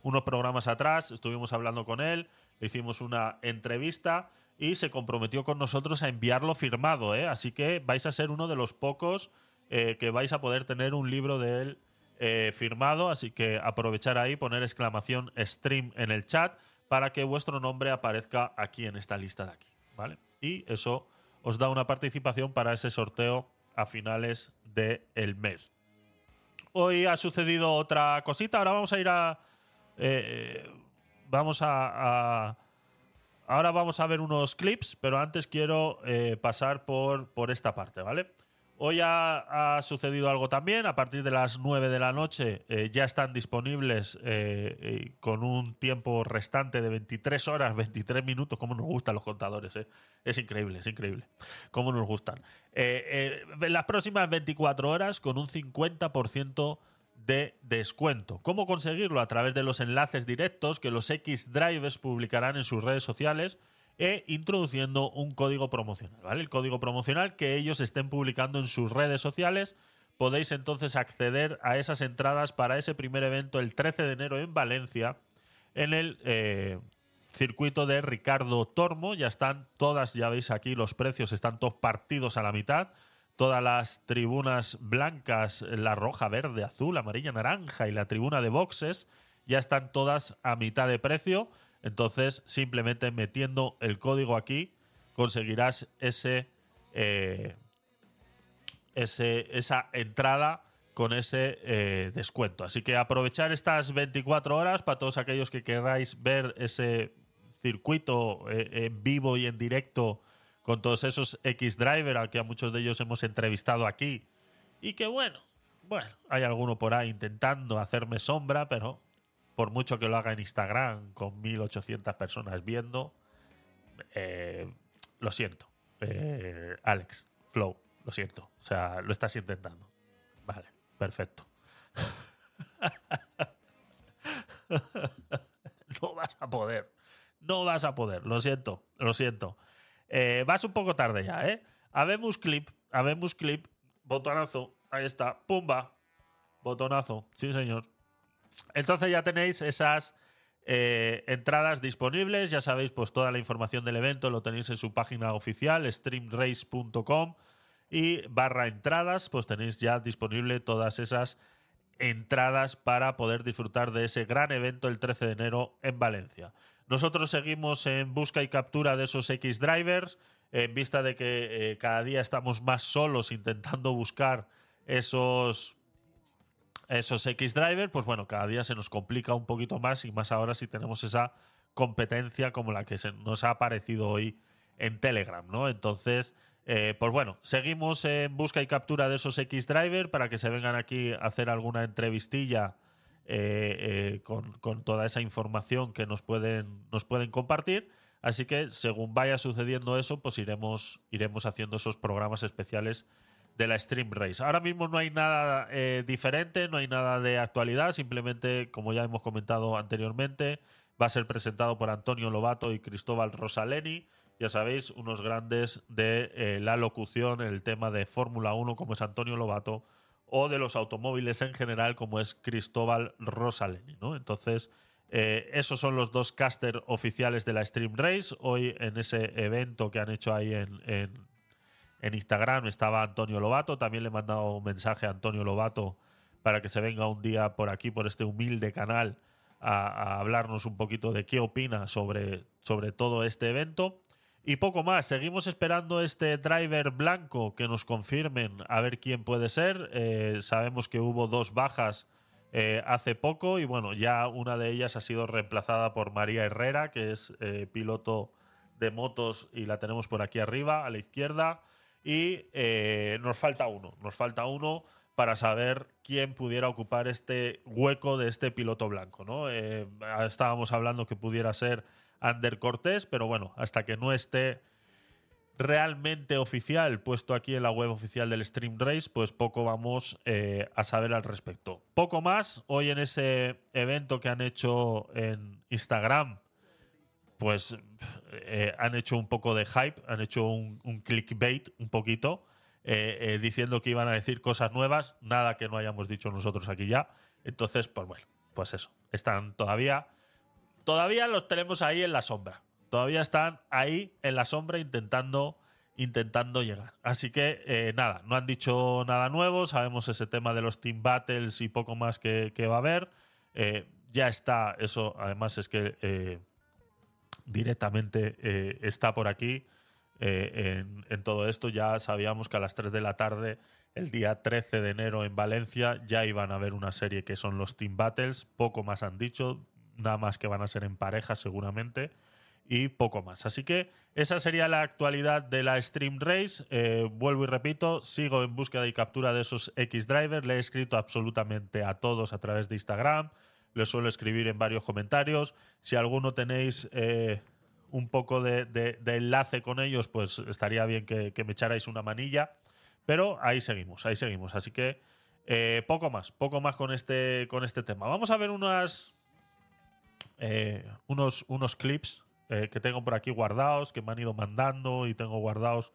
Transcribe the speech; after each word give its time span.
unos 0.00 0.22
programas 0.22 0.66
atrás. 0.66 1.10
Estuvimos 1.10 1.52
hablando 1.52 1.84
con 1.84 2.00
él, 2.00 2.30
le 2.60 2.68
hicimos 2.68 3.02
una 3.02 3.38
entrevista 3.42 4.30
y 4.56 4.76
se 4.76 4.88
comprometió 4.88 5.44
con 5.44 5.58
nosotros 5.58 6.02
a 6.02 6.08
enviarlo 6.08 6.54
firmado. 6.54 7.14
¿eh? 7.14 7.28
Así 7.28 7.52
que 7.52 7.82
vais 7.84 8.06
a 8.06 8.12
ser 8.12 8.30
uno 8.30 8.48
de 8.48 8.56
los 8.56 8.72
pocos 8.72 9.30
que 9.68 10.10
vais 10.10 10.32
a 10.32 10.40
poder 10.40 10.64
tener 10.66 10.94
un 10.94 11.10
libro 11.10 11.38
de 11.38 11.62
él 11.62 11.78
eh, 12.18 12.52
firmado. 12.54 13.10
Así 13.10 13.30
que 13.30 13.60
aprovechar 13.62 14.18
ahí, 14.18 14.36
poner 14.36 14.62
exclamación 14.62 15.32
stream 15.38 15.92
en 15.96 16.10
el 16.10 16.26
chat 16.26 16.58
para 16.88 17.12
que 17.12 17.24
vuestro 17.24 17.60
nombre 17.60 17.90
aparezca 17.90 18.52
aquí 18.56 18.86
en 18.86 18.96
esta 18.96 19.16
lista 19.16 19.46
de 19.46 19.52
aquí. 19.52 19.68
¿Vale? 19.96 20.18
Y 20.40 20.64
eso 20.70 21.06
os 21.42 21.58
da 21.58 21.68
una 21.68 21.86
participación 21.86 22.52
para 22.52 22.72
ese 22.72 22.90
sorteo 22.90 23.48
a 23.76 23.86
finales 23.86 24.52
del 24.64 25.36
mes. 25.36 25.72
Hoy 26.72 27.06
ha 27.06 27.16
sucedido 27.16 27.72
otra 27.72 28.22
cosita. 28.24 28.58
Ahora 28.58 28.72
vamos 28.72 28.92
a 28.92 28.98
ir 28.98 29.08
a. 29.08 29.38
vamos 31.30 31.58
a 31.62 32.56
Ahora 33.46 33.72
vamos 33.72 34.00
a 34.00 34.06
ver 34.06 34.20
unos 34.20 34.56
clips, 34.56 34.96
pero 34.96 35.18
antes 35.18 35.46
quiero 35.46 36.00
eh, 36.06 36.38
pasar 36.40 36.86
por, 36.86 37.28
por 37.34 37.50
esta 37.50 37.74
parte, 37.74 38.00
¿vale? 38.00 38.32
Hoy 38.76 39.00
ha, 39.02 39.78
sucedido 39.82 40.28
algo 40.28 40.48
también. 40.48 40.86
A 40.86 40.94
partir 40.94 41.22
de 41.22 41.30
las 41.30 41.58
9 41.58 41.88
de 41.88 41.98
la 41.98 42.12
noche 42.12 42.64
eh, 42.68 42.90
ya 42.92 43.04
están 43.04 43.32
disponibles 43.32 44.18
eh, 44.22 45.14
con 45.20 45.44
un 45.44 45.74
tiempo 45.74 46.24
restante 46.24 46.82
de 46.82 46.88
23 46.88 47.48
horas, 47.48 47.76
23 47.76 48.24
minutos. 48.24 48.58
Cómo 48.58 48.74
nos 48.74 48.86
gustan 48.86 49.14
los 49.14 49.24
contadores, 49.24 49.78
Es 50.24 50.38
increíble, 50.38 50.80
es 50.80 50.86
increíble. 50.86 51.28
Cómo 51.70 51.92
nos 51.92 52.06
gustan. 52.06 52.42
las 52.74 53.84
próximas 53.84 54.28
24 54.28 54.90
horas 54.90 55.20
con 55.20 55.38
un 55.38 55.46
50% 55.46 56.78
de 57.14 57.56
descuento. 57.62 58.40
¿Cómo 58.42 58.66
conseguirlo? 58.66 59.20
A 59.20 59.28
través 59.28 59.54
de 59.54 59.62
los 59.62 59.80
enlaces 59.80 60.26
directos 60.26 60.80
que 60.80 60.90
los 60.90 61.08
X-Drivers 61.10 61.98
publicarán 61.98 62.56
en 62.56 62.64
sus 62.64 62.82
redes 62.82 63.02
sociales 63.02 63.58
e 63.98 64.24
introduciendo 64.26 65.10
un 65.10 65.34
código 65.34 65.70
promocional. 65.70 66.20
¿vale? 66.22 66.40
El 66.40 66.48
código 66.48 66.80
promocional 66.80 67.36
que 67.36 67.56
ellos 67.56 67.80
estén 67.80 68.08
publicando 68.08 68.58
en 68.58 68.68
sus 68.68 68.90
redes 68.90 69.20
sociales. 69.20 69.76
Podéis 70.16 70.52
entonces 70.52 70.96
acceder 70.96 71.58
a 71.62 71.76
esas 71.76 72.00
entradas 72.00 72.52
para 72.52 72.78
ese 72.78 72.94
primer 72.94 73.22
evento 73.24 73.60
el 73.60 73.74
13 73.74 74.02
de 74.02 74.12
enero 74.12 74.38
en 74.38 74.54
Valencia, 74.54 75.16
en 75.74 75.92
el 75.92 76.18
eh, 76.24 76.78
circuito 77.32 77.86
de 77.86 78.00
Ricardo 78.00 78.64
Tormo. 78.66 79.14
Ya 79.14 79.26
están 79.26 79.68
todas, 79.76 80.14
ya 80.14 80.28
veis 80.28 80.50
aquí 80.50 80.74
los 80.74 80.94
precios, 80.94 81.32
están 81.32 81.58
todos 81.58 81.74
partidos 81.74 82.36
a 82.36 82.42
la 82.42 82.52
mitad 82.52 82.88
todas 83.36 83.60
las 83.60 84.06
tribunas 84.06 84.78
blancas, 84.80 85.62
la 85.62 85.96
roja, 85.96 86.28
verde, 86.28 86.62
azul, 86.62 86.96
amarilla, 86.96 87.32
naranja 87.32 87.88
y 87.88 87.90
la 87.90 88.06
tribuna 88.06 88.40
de 88.40 88.48
boxes 88.48 89.08
ya 89.46 89.58
están 89.58 89.92
todas 89.92 90.36
a 90.42 90.56
mitad 90.56 90.88
de 90.88 90.98
precio. 90.98 91.50
Entonces, 91.84 92.42
simplemente 92.46 93.10
metiendo 93.10 93.76
el 93.80 93.98
código 93.98 94.36
aquí, 94.36 94.74
conseguirás 95.12 95.86
ese, 96.00 96.48
eh, 96.94 97.56
ese 98.94 99.46
esa 99.56 99.90
entrada 99.92 100.64
con 100.94 101.12
ese 101.12 101.58
eh, 101.62 102.10
descuento. 102.14 102.64
Así 102.64 102.80
que 102.80 102.96
aprovechar 102.96 103.52
estas 103.52 103.92
24 103.92 104.56
horas 104.56 104.82
para 104.82 104.98
todos 104.98 105.18
aquellos 105.18 105.50
que 105.50 105.62
queráis 105.62 106.22
ver 106.22 106.54
ese 106.56 107.14
circuito 107.60 108.50
eh, 108.50 108.86
en 108.86 109.02
vivo 109.02 109.36
y 109.36 109.46
en 109.46 109.58
directo 109.58 110.22
con 110.62 110.80
todos 110.80 111.04
esos 111.04 111.38
X-Driver, 111.42 112.16
a 112.16 112.30
que 112.30 112.38
a 112.38 112.44
muchos 112.44 112.72
de 112.72 112.80
ellos 112.80 112.98
hemos 113.00 113.22
entrevistado 113.24 113.86
aquí. 113.86 114.26
Y 114.80 114.94
que 114.94 115.06
bueno, 115.06 115.38
bueno, 115.82 116.08
hay 116.30 116.44
alguno 116.44 116.78
por 116.78 116.94
ahí 116.94 117.10
intentando 117.10 117.78
hacerme 117.78 118.18
sombra, 118.18 118.70
pero 118.70 119.03
por 119.54 119.70
mucho 119.70 119.98
que 119.98 120.08
lo 120.08 120.16
haga 120.16 120.32
en 120.32 120.40
Instagram 120.40 121.12
con 121.12 121.40
1800 121.40 122.14
personas 122.14 122.64
viendo, 122.64 123.14
eh, 124.12 124.72
lo 125.20 125.30
siento. 125.30 125.68
Eh, 126.00 126.76
Alex, 126.82 127.28
Flow, 127.52 127.76
lo 128.04 128.12
siento. 128.12 128.50
O 128.58 128.62
sea, 128.62 129.00
lo 129.00 129.12
estás 129.12 129.36
intentando. 129.36 129.88
Vale, 130.44 130.68
perfecto. 130.98 131.46
no 136.00 136.14
vas 136.14 136.36
a 136.40 136.50
poder. 136.50 136.92
No 137.40 137.64
vas 137.64 137.84
a 137.84 137.94
poder. 137.94 138.26
Lo 138.26 138.40
siento, 138.40 138.84
lo 138.98 139.14
siento. 139.14 139.56
Eh, 140.08 140.44
vas 140.46 140.64
un 140.64 140.72
poco 140.72 140.96
tarde 140.96 141.24
ya, 141.24 141.48
¿eh? 141.48 141.62
Habemos 141.92 142.38
clip, 142.38 142.70
habemos 142.90 143.34
clip, 143.34 143.66
botonazo, 144.04 144.74
ahí 144.90 145.04
está, 145.04 145.38
pumba, 145.46 145.94
botonazo, 146.62 147.28
sí 147.34 147.52
señor. 147.52 147.93
Entonces 148.74 149.10
ya 149.10 149.22
tenéis 149.22 149.62
esas 149.62 150.14
eh, 150.66 151.24
entradas 151.26 151.80
disponibles, 151.80 152.50
ya 152.50 152.60
sabéis, 152.60 152.90
pues 152.90 153.12
toda 153.12 153.30
la 153.30 153.38
información 153.38 153.84
del 153.84 153.96
evento 153.96 154.30
lo 154.30 154.42
tenéis 154.42 154.70
en 154.70 154.76
su 154.76 154.94
página 154.94 155.34
oficial, 155.34 155.90
streamrace.com 155.90 157.34
y 157.90 158.26
barra 158.28 158.66
entradas, 158.66 159.28
pues 159.28 159.46
tenéis 159.46 159.76
ya 159.76 160.00
disponible 160.00 160.60
todas 160.60 160.98
esas 160.98 161.38
entradas 161.98 162.76
para 162.76 163.16
poder 163.16 163.44
disfrutar 163.44 163.92
de 163.92 164.06
ese 164.06 164.24
gran 164.24 164.52
evento 164.52 164.88
el 164.88 164.98
13 164.98 165.26
de 165.26 165.32
enero 165.32 165.78
en 165.82 165.98
Valencia. 165.98 166.52
Nosotros 166.86 167.30
seguimos 167.30 167.86
en 167.86 168.14
busca 168.14 168.42
y 168.42 168.48
captura 168.48 168.96
de 168.96 169.04
esos 169.04 169.30
X-Drivers, 169.30 170.18
en 170.52 170.74
vista 170.74 171.02
de 171.02 171.14
que 171.14 171.72
eh, 171.72 171.78
cada 171.78 172.02
día 172.04 172.20
estamos 172.20 172.62
más 172.62 172.82
solos 172.82 173.32
intentando 173.32 173.92
buscar 173.92 174.48
esos, 174.86 175.76
esos 176.88 177.26
X-Drivers, 177.26 177.90
pues 177.90 178.04
bueno, 178.04 178.26
cada 178.26 178.46
día 178.46 178.64
se 178.64 178.74
nos 178.74 178.90
complica 178.90 179.34
un 179.34 179.46
poquito 179.46 179.78
más 179.78 180.04
y 180.04 180.12
más 180.12 180.32
ahora 180.32 180.54
si 180.54 180.66
tenemos 180.66 181.04
esa 181.04 181.32
competencia 181.74 182.52
como 182.52 182.72
la 182.72 182.84
que 182.84 182.98
se 182.98 183.12
nos 183.12 183.44
ha 183.44 183.50
aparecido 183.50 184.08
hoy 184.08 184.38
en 184.78 185.00
Telegram, 185.00 185.46
¿no? 185.46 185.68
Entonces, 185.68 186.34
eh, 186.66 186.94
pues 186.98 187.12
bueno, 187.12 187.38
seguimos 187.42 188.04
en 188.04 188.36
busca 188.36 188.62
y 188.62 188.66
captura 188.66 189.08
de 189.08 189.16
esos 189.16 189.38
X-Driver 189.38 190.10
para 190.10 190.28
que 190.28 190.38
se 190.38 190.48
vengan 190.48 190.76
aquí 190.76 191.12
a 191.12 191.16
hacer 191.16 191.50
alguna 191.50 191.84
entrevistilla 191.84 192.76
eh, 193.26 194.16
eh, 194.16 194.22
con, 194.22 194.84
toda 194.84 195.06
esa 195.06 195.20
información 195.20 195.92
que 195.92 196.06
nos 196.06 196.22
pueden, 196.22 196.84
nos 196.90 197.04
pueden 197.04 197.30
compartir. 197.30 197.90
Así 198.22 198.46
que 198.46 198.70
según 198.70 199.12
vaya 199.12 199.36
sucediendo 199.36 199.98
eso, 199.98 200.20
pues 200.20 200.38
iremos, 200.38 201.00
iremos 201.10 201.44
haciendo 201.44 201.76
esos 201.76 201.98
programas 201.98 202.42
especiales 202.42 203.06
de 203.56 203.66
la 203.66 203.78
Stream 203.78 204.10
Race. 204.10 204.42
Ahora 204.42 204.60
mismo 204.60 204.88
no 204.88 204.98
hay 204.98 205.10
nada 205.10 205.68
eh, 205.70 206.04
diferente, 206.06 206.68
no 206.68 206.78
hay 206.78 206.88
nada 206.88 207.20
de 207.20 207.38
actualidad, 207.38 207.92
simplemente, 207.92 208.70
como 208.70 208.92
ya 208.92 209.04
hemos 209.04 209.22
comentado 209.22 209.76
anteriormente, 209.76 210.60
va 211.00 211.06
a 211.06 211.10
ser 211.10 211.26
presentado 211.26 211.78
por 211.78 211.90
Antonio 211.90 212.30
Lobato 212.30 212.72
y 212.72 212.80
Cristóbal 212.80 213.32
Rosaleni. 213.32 214.08
Ya 214.40 214.48
sabéis, 214.48 214.90
unos 214.90 215.22
grandes 215.22 215.84
de 215.88 216.58
la 216.60 216.76
locución, 216.76 217.40
el 217.40 217.62
tema 217.62 217.92
de 217.92 218.04
Fórmula 218.04 218.54
1, 218.54 218.74
como 218.74 218.94
es 218.94 219.02
Antonio 219.02 219.36
Lobato 219.36 219.84
o 220.26 220.48
de 220.48 220.58
los 220.58 220.74
automóviles 220.74 221.42
en 221.42 221.54
general, 221.54 221.94
como 221.94 222.18
es 222.18 222.34
Cristóbal 222.34 223.14
Rosaleni. 223.18 223.96
Entonces, 224.00 224.70
eh, 225.08 225.48
esos 225.52 225.78
son 225.78 225.94
los 225.94 226.10
dos 226.10 226.32
caster 226.32 226.82
oficiales 226.86 227.44
de 227.44 227.52
la 227.52 227.64
Stream 227.64 227.94
Race. 227.94 228.34
Hoy 228.40 228.74
en 228.80 228.96
ese 228.96 229.32
evento 229.40 229.90
que 229.92 230.00
han 230.00 230.10
hecho 230.10 230.34
ahí 230.34 230.52
en, 230.52 231.12
Instagram 232.12 232.66
estaba 232.66 233.04
Antonio 233.04 233.38
Lobato. 233.38 233.78
También 233.78 234.02
le 234.02 234.08
he 234.08 234.12
mandado 234.12 234.56
un 234.56 234.64
mensaje 234.64 235.06
a 235.06 235.10
Antonio 235.10 235.44
Lobato 235.44 235.96
para 236.42 236.60
que 236.60 236.68
se 236.68 236.80
venga 236.80 237.06
un 237.06 237.22
día 237.22 237.54
por 237.54 237.70
aquí, 237.70 237.92
por 237.92 238.08
este 238.08 238.24
humilde 238.24 238.72
canal, 238.72 239.16
a, 239.60 239.86
a 239.86 240.20
hablarnos 240.20 240.66
un 240.66 240.76
poquito 240.76 241.12
de 241.12 241.24
qué 241.24 241.38
opina 241.38 241.86
sobre, 241.86 242.44
sobre 242.60 242.90
todo 242.90 243.24
este 243.24 243.48
evento. 243.48 244.00
Y 244.46 244.56
poco 244.56 244.82
más, 244.82 245.06
seguimos 245.06 245.46
esperando 245.46 246.02
este 246.02 246.36
driver 246.36 246.90
blanco 246.90 247.54
que 247.54 247.66
nos 247.66 247.86
confirmen 247.86 248.58
a 248.68 248.82
ver 248.82 249.00
quién 249.00 249.24
puede 249.24 249.48
ser. 249.48 249.88
Eh, 249.94 250.40
sabemos 250.42 250.90
que 250.90 251.00
hubo 251.00 251.28
dos 251.28 251.54
bajas 251.54 252.06
eh, 252.52 252.82
hace 252.86 253.14
poco 253.14 253.58
y 253.58 253.64
bueno, 253.64 253.94
ya 253.94 254.28
una 254.28 254.58
de 254.58 254.68
ellas 254.68 254.96
ha 254.96 255.00
sido 255.00 255.26
reemplazada 255.26 255.94
por 255.94 256.12
María 256.12 256.44
Herrera, 256.44 256.90
que 256.90 257.10
es 257.10 257.32
eh, 257.40 257.66
piloto 257.72 258.32
de 258.78 258.90
motos 258.90 259.48
y 259.54 259.64
la 259.64 259.78
tenemos 259.78 260.08
por 260.08 260.20
aquí 260.20 260.40
arriba, 260.40 260.84
a 260.84 260.90
la 260.90 260.98
izquierda. 260.98 261.62
Y 262.04 262.46
nos 263.20 263.38
falta 263.38 263.66
uno, 263.66 263.96
nos 264.02 264.14
falta 264.14 264.44
uno 264.46 264.84
para 265.14 265.36
saber 265.36 265.88
quién 266.02 266.34
pudiera 266.34 266.68
ocupar 266.68 267.08
este 267.08 267.62
hueco 267.64 268.18
de 268.18 268.28
este 268.28 268.50
piloto 268.50 268.88
blanco. 268.88 269.24
¿no? 269.24 269.48
estábamos 269.48 270.72
hablando 270.72 271.06
que 271.06 271.16
pudiera 271.16 271.52
ser 271.52 271.84
Ander 272.20 272.58
Cortés, 272.58 273.06
pero 273.06 273.26
bueno, 273.26 273.52
hasta 273.56 273.84
que 273.84 273.96
no 273.96 274.12
esté 274.12 274.60
realmente 275.58 276.36
oficial 276.36 277.00
puesto 277.00 277.34
aquí 277.34 277.54
en 277.54 277.62
la 277.62 277.70
web 277.70 277.90
oficial 277.90 278.28
del 278.30 278.44
Stream 278.44 278.76
Race, 278.78 279.08
pues 279.12 279.32
poco 279.32 279.64
vamos 279.64 280.18
eh, 280.24 280.68
a 280.74 280.84
saber 280.84 281.12
al 281.14 281.22
respecto. 281.22 281.82
Poco 281.94 282.20
más, 282.20 282.64
hoy 282.66 282.90
en 282.90 282.98
ese 282.98 283.60
evento 283.72 284.20
que 284.20 284.28
han 284.28 284.40
hecho 284.40 285.08
en 285.14 285.62
Instagram, 285.70 286.40
pues 287.38 287.76
eh, 288.32 288.74
han 288.78 288.94
hecho 288.94 289.16
un 289.16 289.28
poco 289.28 289.54
de 289.54 289.66
hype, 289.66 290.02
han 290.08 290.20
hecho 290.20 290.46
un, 290.46 291.02
clickbait 291.04 291.70
un 291.78 291.88
poquito, 291.88 292.44
eh, 292.84 293.38
diciendo 293.40 293.82
que 293.82 293.90
iban 293.90 294.08
a 294.08 294.12
decir 294.12 294.40
cosas 294.40 294.72
nuevas, 294.72 295.16
nada 295.20 295.56
que 295.56 295.68
no 295.68 295.76
hayamos 295.76 296.08
dicho 296.08 296.30
nosotros 296.30 296.68
aquí 296.68 296.86
ya. 296.86 297.08
Entonces, 297.44 297.88
pues 297.88 298.06
bueno, 298.06 298.26
pues 298.54 298.74
eso, 298.74 298.90
están 299.12 299.54
todavía, 299.54 300.08
todavía 300.84 301.26
los 301.26 301.48
tenemos 301.48 301.82
ahí 301.82 302.02
en 302.02 302.12
la 302.12 302.22
sombra 302.22 302.62
todavía 302.94 303.22
están 303.22 303.58
ahí 303.70 304.16
en 304.22 304.36
la 304.36 304.44
sombra 304.44 304.78
intentando, 304.78 305.58
intentando 305.96 306.62
llegar. 306.62 306.94
Así 307.02 307.32
que 307.32 307.60
eh, 307.66 307.92
nada, 307.96 308.22
no 308.24 308.36
han 308.36 308.46
dicho 308.46 309.02
nada 309.04 309.30
nuevo, 309.30 309.66
sabemos 309.66 310.08
ese 310.08 310.28
tema 310.28 310.54
de 310.54 310.62
los 310.62 310.80
Team 310.80 311.02
Battles 311.02 311.60
y 311.60 311.68
poco 311.68 311.96
más 311.96 312.20
que, 312.20 312.52
va 312.68 312.76
a 312.76 312.78
haber. 312.78 313.10
Eh, 313.54 313.88
ya 314.12 314.28
está, 314.28 314.76
eso 314.78 315.16
además 315.18 315.58
es 315.58 315.68
que 315.68 316.40
eh, 317.46 317.50
directamente 317.50 318.86
está 318.86 319.14
por 319.14 319.28
aquí. 319.28 319.66
En, 320.20 321.04
en, 321.10 321.22
todo 321.22 321.48
esto 321.48 321.68
ya 321.68 321.98
sabíamos 321.98 322.48
que 322.48 322.56
a 322.56 322.60
las 322.60 322.74
3 322.74 322.92
de 322.92 323.00
la 323.00 323.16
tarde, 323.16 323.58
el 323.94 324.10
día 324.10 324.42
13 324.42 324.80
de 324.80 324.90
enero 324.90 325.24
en 325.24 325.34
Valencia, 325.36 326.00
ya 326.06 326.24
iban 326.24 326.52
a 326.52 326.54
haber 326.54 326.72
una 326.72 326.92
serie 326.92 327.24
que 327.24 327.36
son 327.36 327.58
los 327.58 327.76
Team 327.76 327.96
Battles. 327.96 328.44
Poco 328.44 328.84
más 328.84 329.02
han 329.02 329.18
dicho, 329.18 329.66
nada 329.96 330.16
más 330.16 330.38
que 330.38 330.46
van 330.46 330.62
a 330.62 330.66
ser 330.66 330.84
en 330.84 330.96
pareja 330.96 331.34
seguramente 331.36 332.10
y 332.66 332.88
poco 332.88 333.22
más. 333.22 333.46
Así 333.46 333.64
que 333.64 333.90
esa 334.14 334.40
sería 334.40 334.68
la 334.68 334.82
actualidad 334.82 335.42
de 335.42 335.62
la 335.62 335.80
Stream 335.80 336.18
Race. 336.20 336.64
Eh, 336.70 337.08
vuelvo 337.10 337.44
y 337.44 337.46
repito, 337.46 338.02
sigo 338.02 338.42
en 338.42 338.54
búsqueda 338.54 338.86
y 338.86 338.92
captura 338.92 339.32
de 339.32 339.42
esos 339.42 339.72
X-Drivers. 339.76 340.46
Le 340.46 340.56
he 340.56 340.58
escrito 340.58 340.96
absolutamente 340.96 341.84
a 341.84 341.94
todos 341.94 342.32
a 342.32 342.38
través 342.38 342.68
de 342.68 342.76
Instagram. 342.76 343.30
Les 343.74 343.88
suelo 343.88 344.08
escribir 344.08 344.48
en 344.48 344.58
varios 344.58 344.84
comentarios. 344.84 345.54
Si 345.82 345.96
alguno 345.96 346.34
tenéis 346.34 346.88
eh, 346.92 347.42
un 347.90 348.08
poco 348.08 348.40
de, 348.40 348.98
enlace 349.04 349.62
con 349.62 349.80
ellos, 349.80 350.08
pues 350.08 350.38
estaría 350.38 350.84
bien 350.86 351.06
que, 351.06 351.32
me 351.44 351.52
echarais 351.52 351.86
una 351.86 352.02
manilla. 352.02 352.52
Pero 353.06 353.38
ahí 353.42 353.60
seguimos, 353.60 354.06
ahí 354.06 354.16
seguimos. 354.16 354.54
Así 354.54 354.70
que 354.70 355.00
eh, 355.46 355.82
poco 355.86 356.08
más, 356.08 356.32
poco 356.32 356.60
más 356.60 356.76
con 356.76 356.92
este, 356.92 357.46
con 357.48 357.64
este 357.64 357.82
tema. 357.82 358.08
Vamos 358.08 358.30
a 358.30 358.36
ver 358.36 358.50
unas, 358.50 359.14
unos, 361.06 361.44
unos 361.48 361.76
clips 361.76 362.24
eh, 362.50 362.68
que 362.70 362.78
tengo 362.78 363.02
por 363.02 363.14
aquí 363.14 363.30
guardados, 363.30 363.92
que 363.92 364.02
me 364.02 364.12
han 364.12 364.18
ido 364.18 364.34
mandando 364.34 365.06
y 365.06 365.14
tengo 365.14 365.38
guardados 365.38 365.92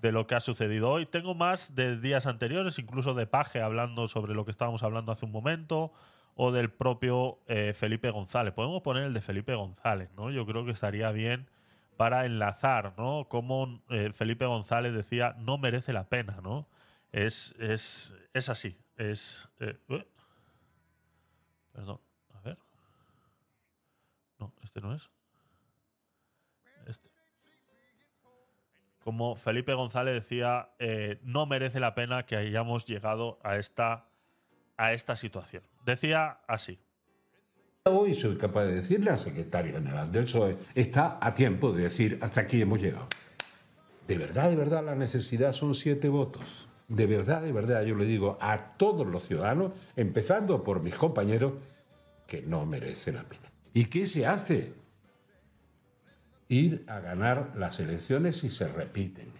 de 0.00 0.12
lo 0.12 0.26
que 0.26 0.34
ha 0.34 0.40
sucedido 0.40 0.90
hoy. 0.90 1.04
Tengo 1.04 1.34
más 1.34 1.74
de 1.74 2.00
días 2.00 2.26
anteriores, 2.26 2.78
incluso 2.78 3.12
de 3.12 3.26
Paje 3.26 3.60
hablando 3.60 4.08
sobre 4.08 4.34
lo 4.34 4.46
que 4.46 4.50
estábamos 4.50 4.82
hablando 4.82 5.12
hace 5.12 5.26
un 5.26 5.32
momento, 5.32 5.92
o 6.36 6.52
del 6.52 6.70
propio 6.70 7.38
eh, 7.46 7.72
Felipe 7.74 8.10
González. 8.10 8.52
Podemos 8.54 8.82
poner 8.82 9.04
el 9.04 9.14
de 9.14 9.20
Felipe 9.20 9.54
González, 9.54 10.10
¿no? 10.16 10.30
Yo 10.30 10.44
creo 10.46 10.64
que 10.64 10.72
estaría 10.72 11.10
bien 11.12 11.48
para 11.96 12.26
enlazar, 12.26 12.94
¿no? 12.96 13.28
Como 13.28 13.82
eh, 13.90 14.12
Felipe 14.12 14.44
González 14.46 14.94
decía, 14.94 15.34
no 15.38 15.58
merece 15.58 15.92
la 15.92 16.08
pena, 16.08 16.40
¿no? 16.42 16.66
Es, 17.12 17.54
es, 17.58 18.14
es 18.32 18.48
así. 18.48 18.76
Es. 18.96 19.48
perdón, 21.72 22.00
a 22.34 22.40
ver. 22.40 22.58
No, 24.38 24.52
este 24.62 24.80
no 24.80 24.94
es. 24.94 25.08
Este. 26.86 27.10
Como 29.04 29.36
Felipe 29.36 29.74
González 29.74 30.14
decía, 30.14 30.70
eh, 30.78 31.20
no 31.22 31.46
merece 31.46 31.78
la 31.78 31.94
pena 31.94 32.26
que 32.26 32.36
hayamos 32.36 32.86
llegado 32.86 33.38
a 33.44 33.56
esta, 33.56 34.08
a 34.76 34.92
esta 34.92 35.14
situación. 35.14 35.62
Decía 35.84 36.40
así. 36.48 36.78
Hoy 37.84 38.14
soy 38.14 38.36
capaz 38.36 38.64
de 38.64 38.76
decirle 38.76 39.10
al 39.10 39.18
secretario 39.18 39.74
general 39.74 40.10
del 40.10 40.24
PSOE, 40.24 40.56
está 40.74 41.18
a 41.20 41.34
tiempo 41.34 41.72
de 41.72 41.82
decir, 41.84 42.18
hasta 42.22 42.40
aquí 42.40 42.62
hemos 42.62 42.80
llegado. 42.80 43.06
De 44.06 44.16
verdad, 44.16 44.48
de 44.48 44.56
verdad, 44.56 44.84
la 44.84 44.94
necesidad 44.94 45.52
son 45.52 45.74
siete 45.74 46.08
votos. 46.08 46.68
De 46.88 47.06
verdad, 47.06 47.42
de 47.42 47.52
verdad, 47.52 47.82
yo 47.82 47.94
le 47.94 48.04
digo 48.04 48.38
a 48.40 48.76
todos 48.76 49.06
los 49.06 49.24
ciudadanos, 49.26 49.72
empezando 49.96 50.62
por 50.62 50.80
mis 50.80 50.94
compañeros, 50.94 51.54
que 52.26 52.42
no 52.42 52.64
merece 52.64 53.12
la 53.12 53.24
pena. 53.24 53.50
¿Y 53.74 53.86
qué 53.86 54.06
se 54.06 54.26
hace? 54.26 54.72
ir 56.48 56.84
a 56.88 57.00
ganar 57.00 57.52
las 57.56 57.80
elecciones 57.80 58.38
si 58.38 58.50
se 58.50 58.68
repiten. 58.68 59.32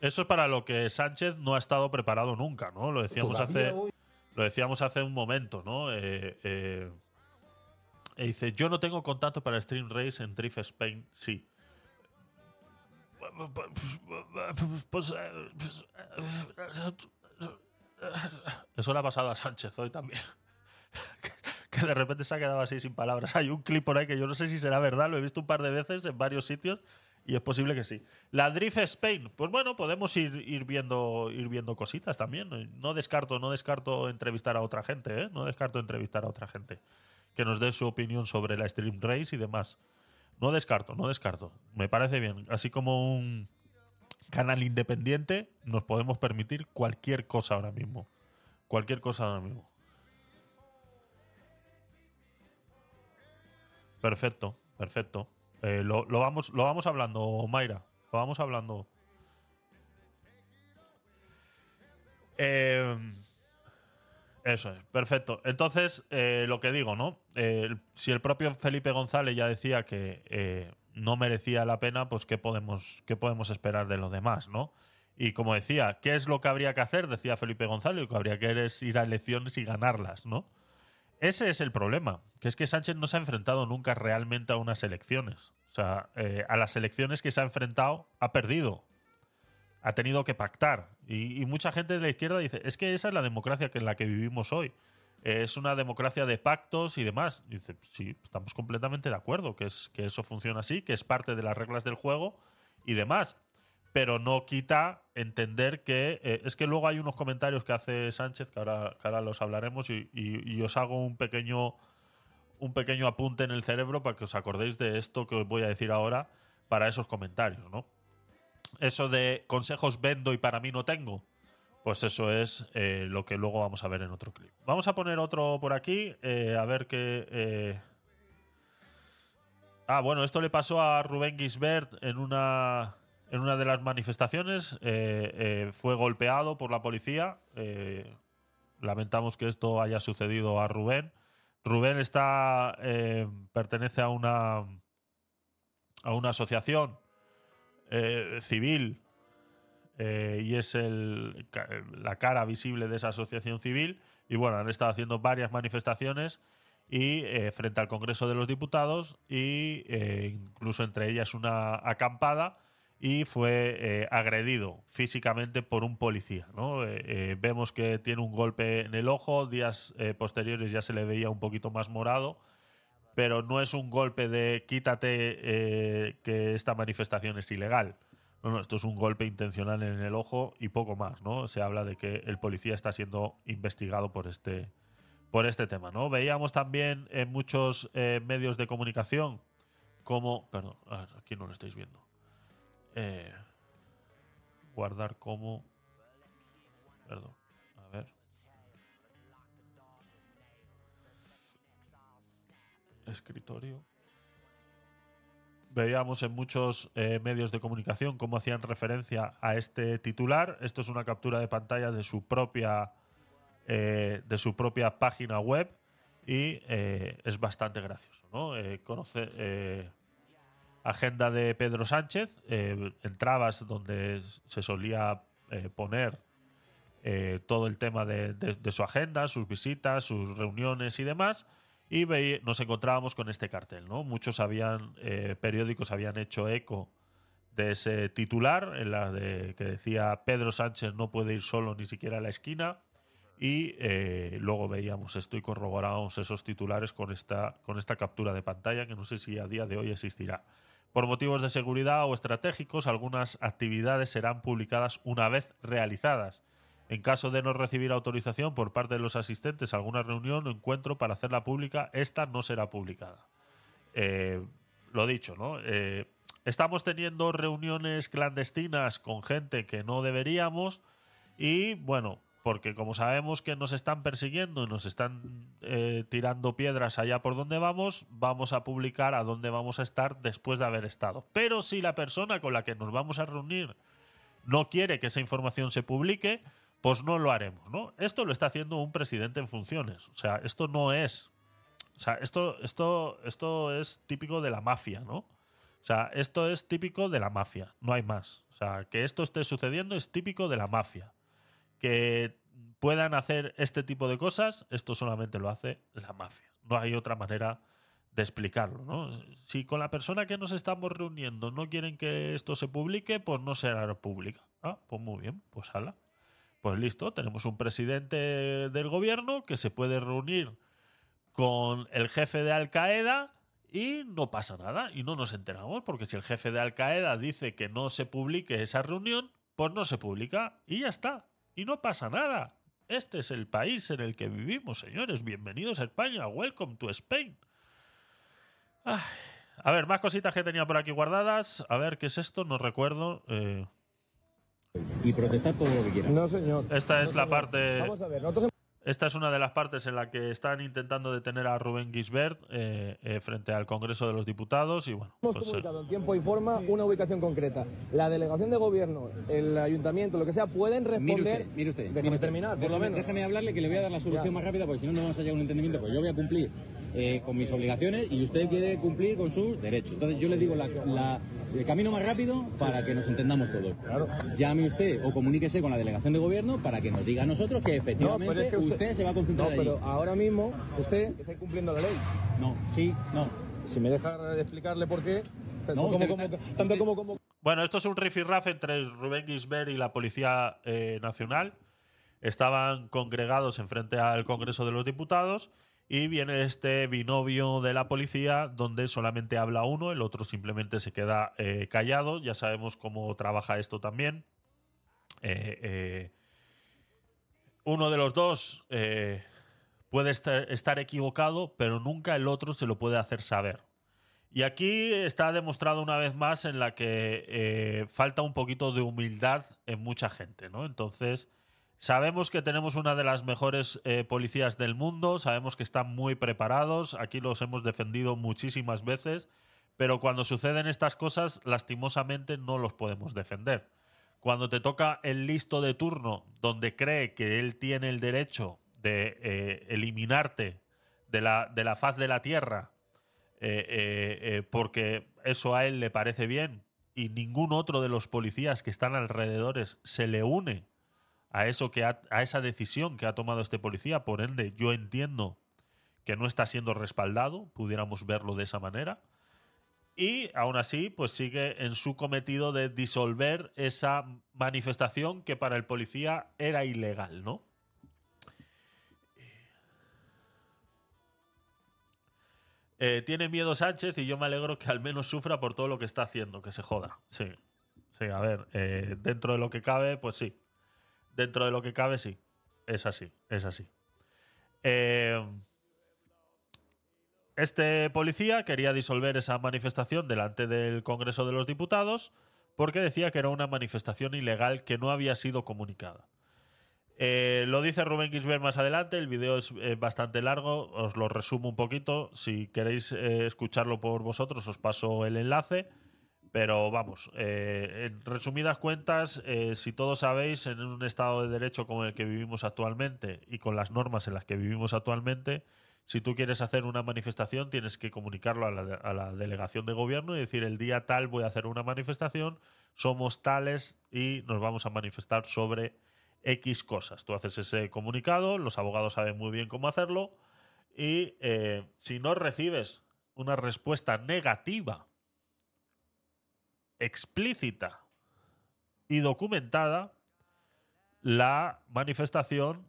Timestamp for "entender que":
105.14-106.20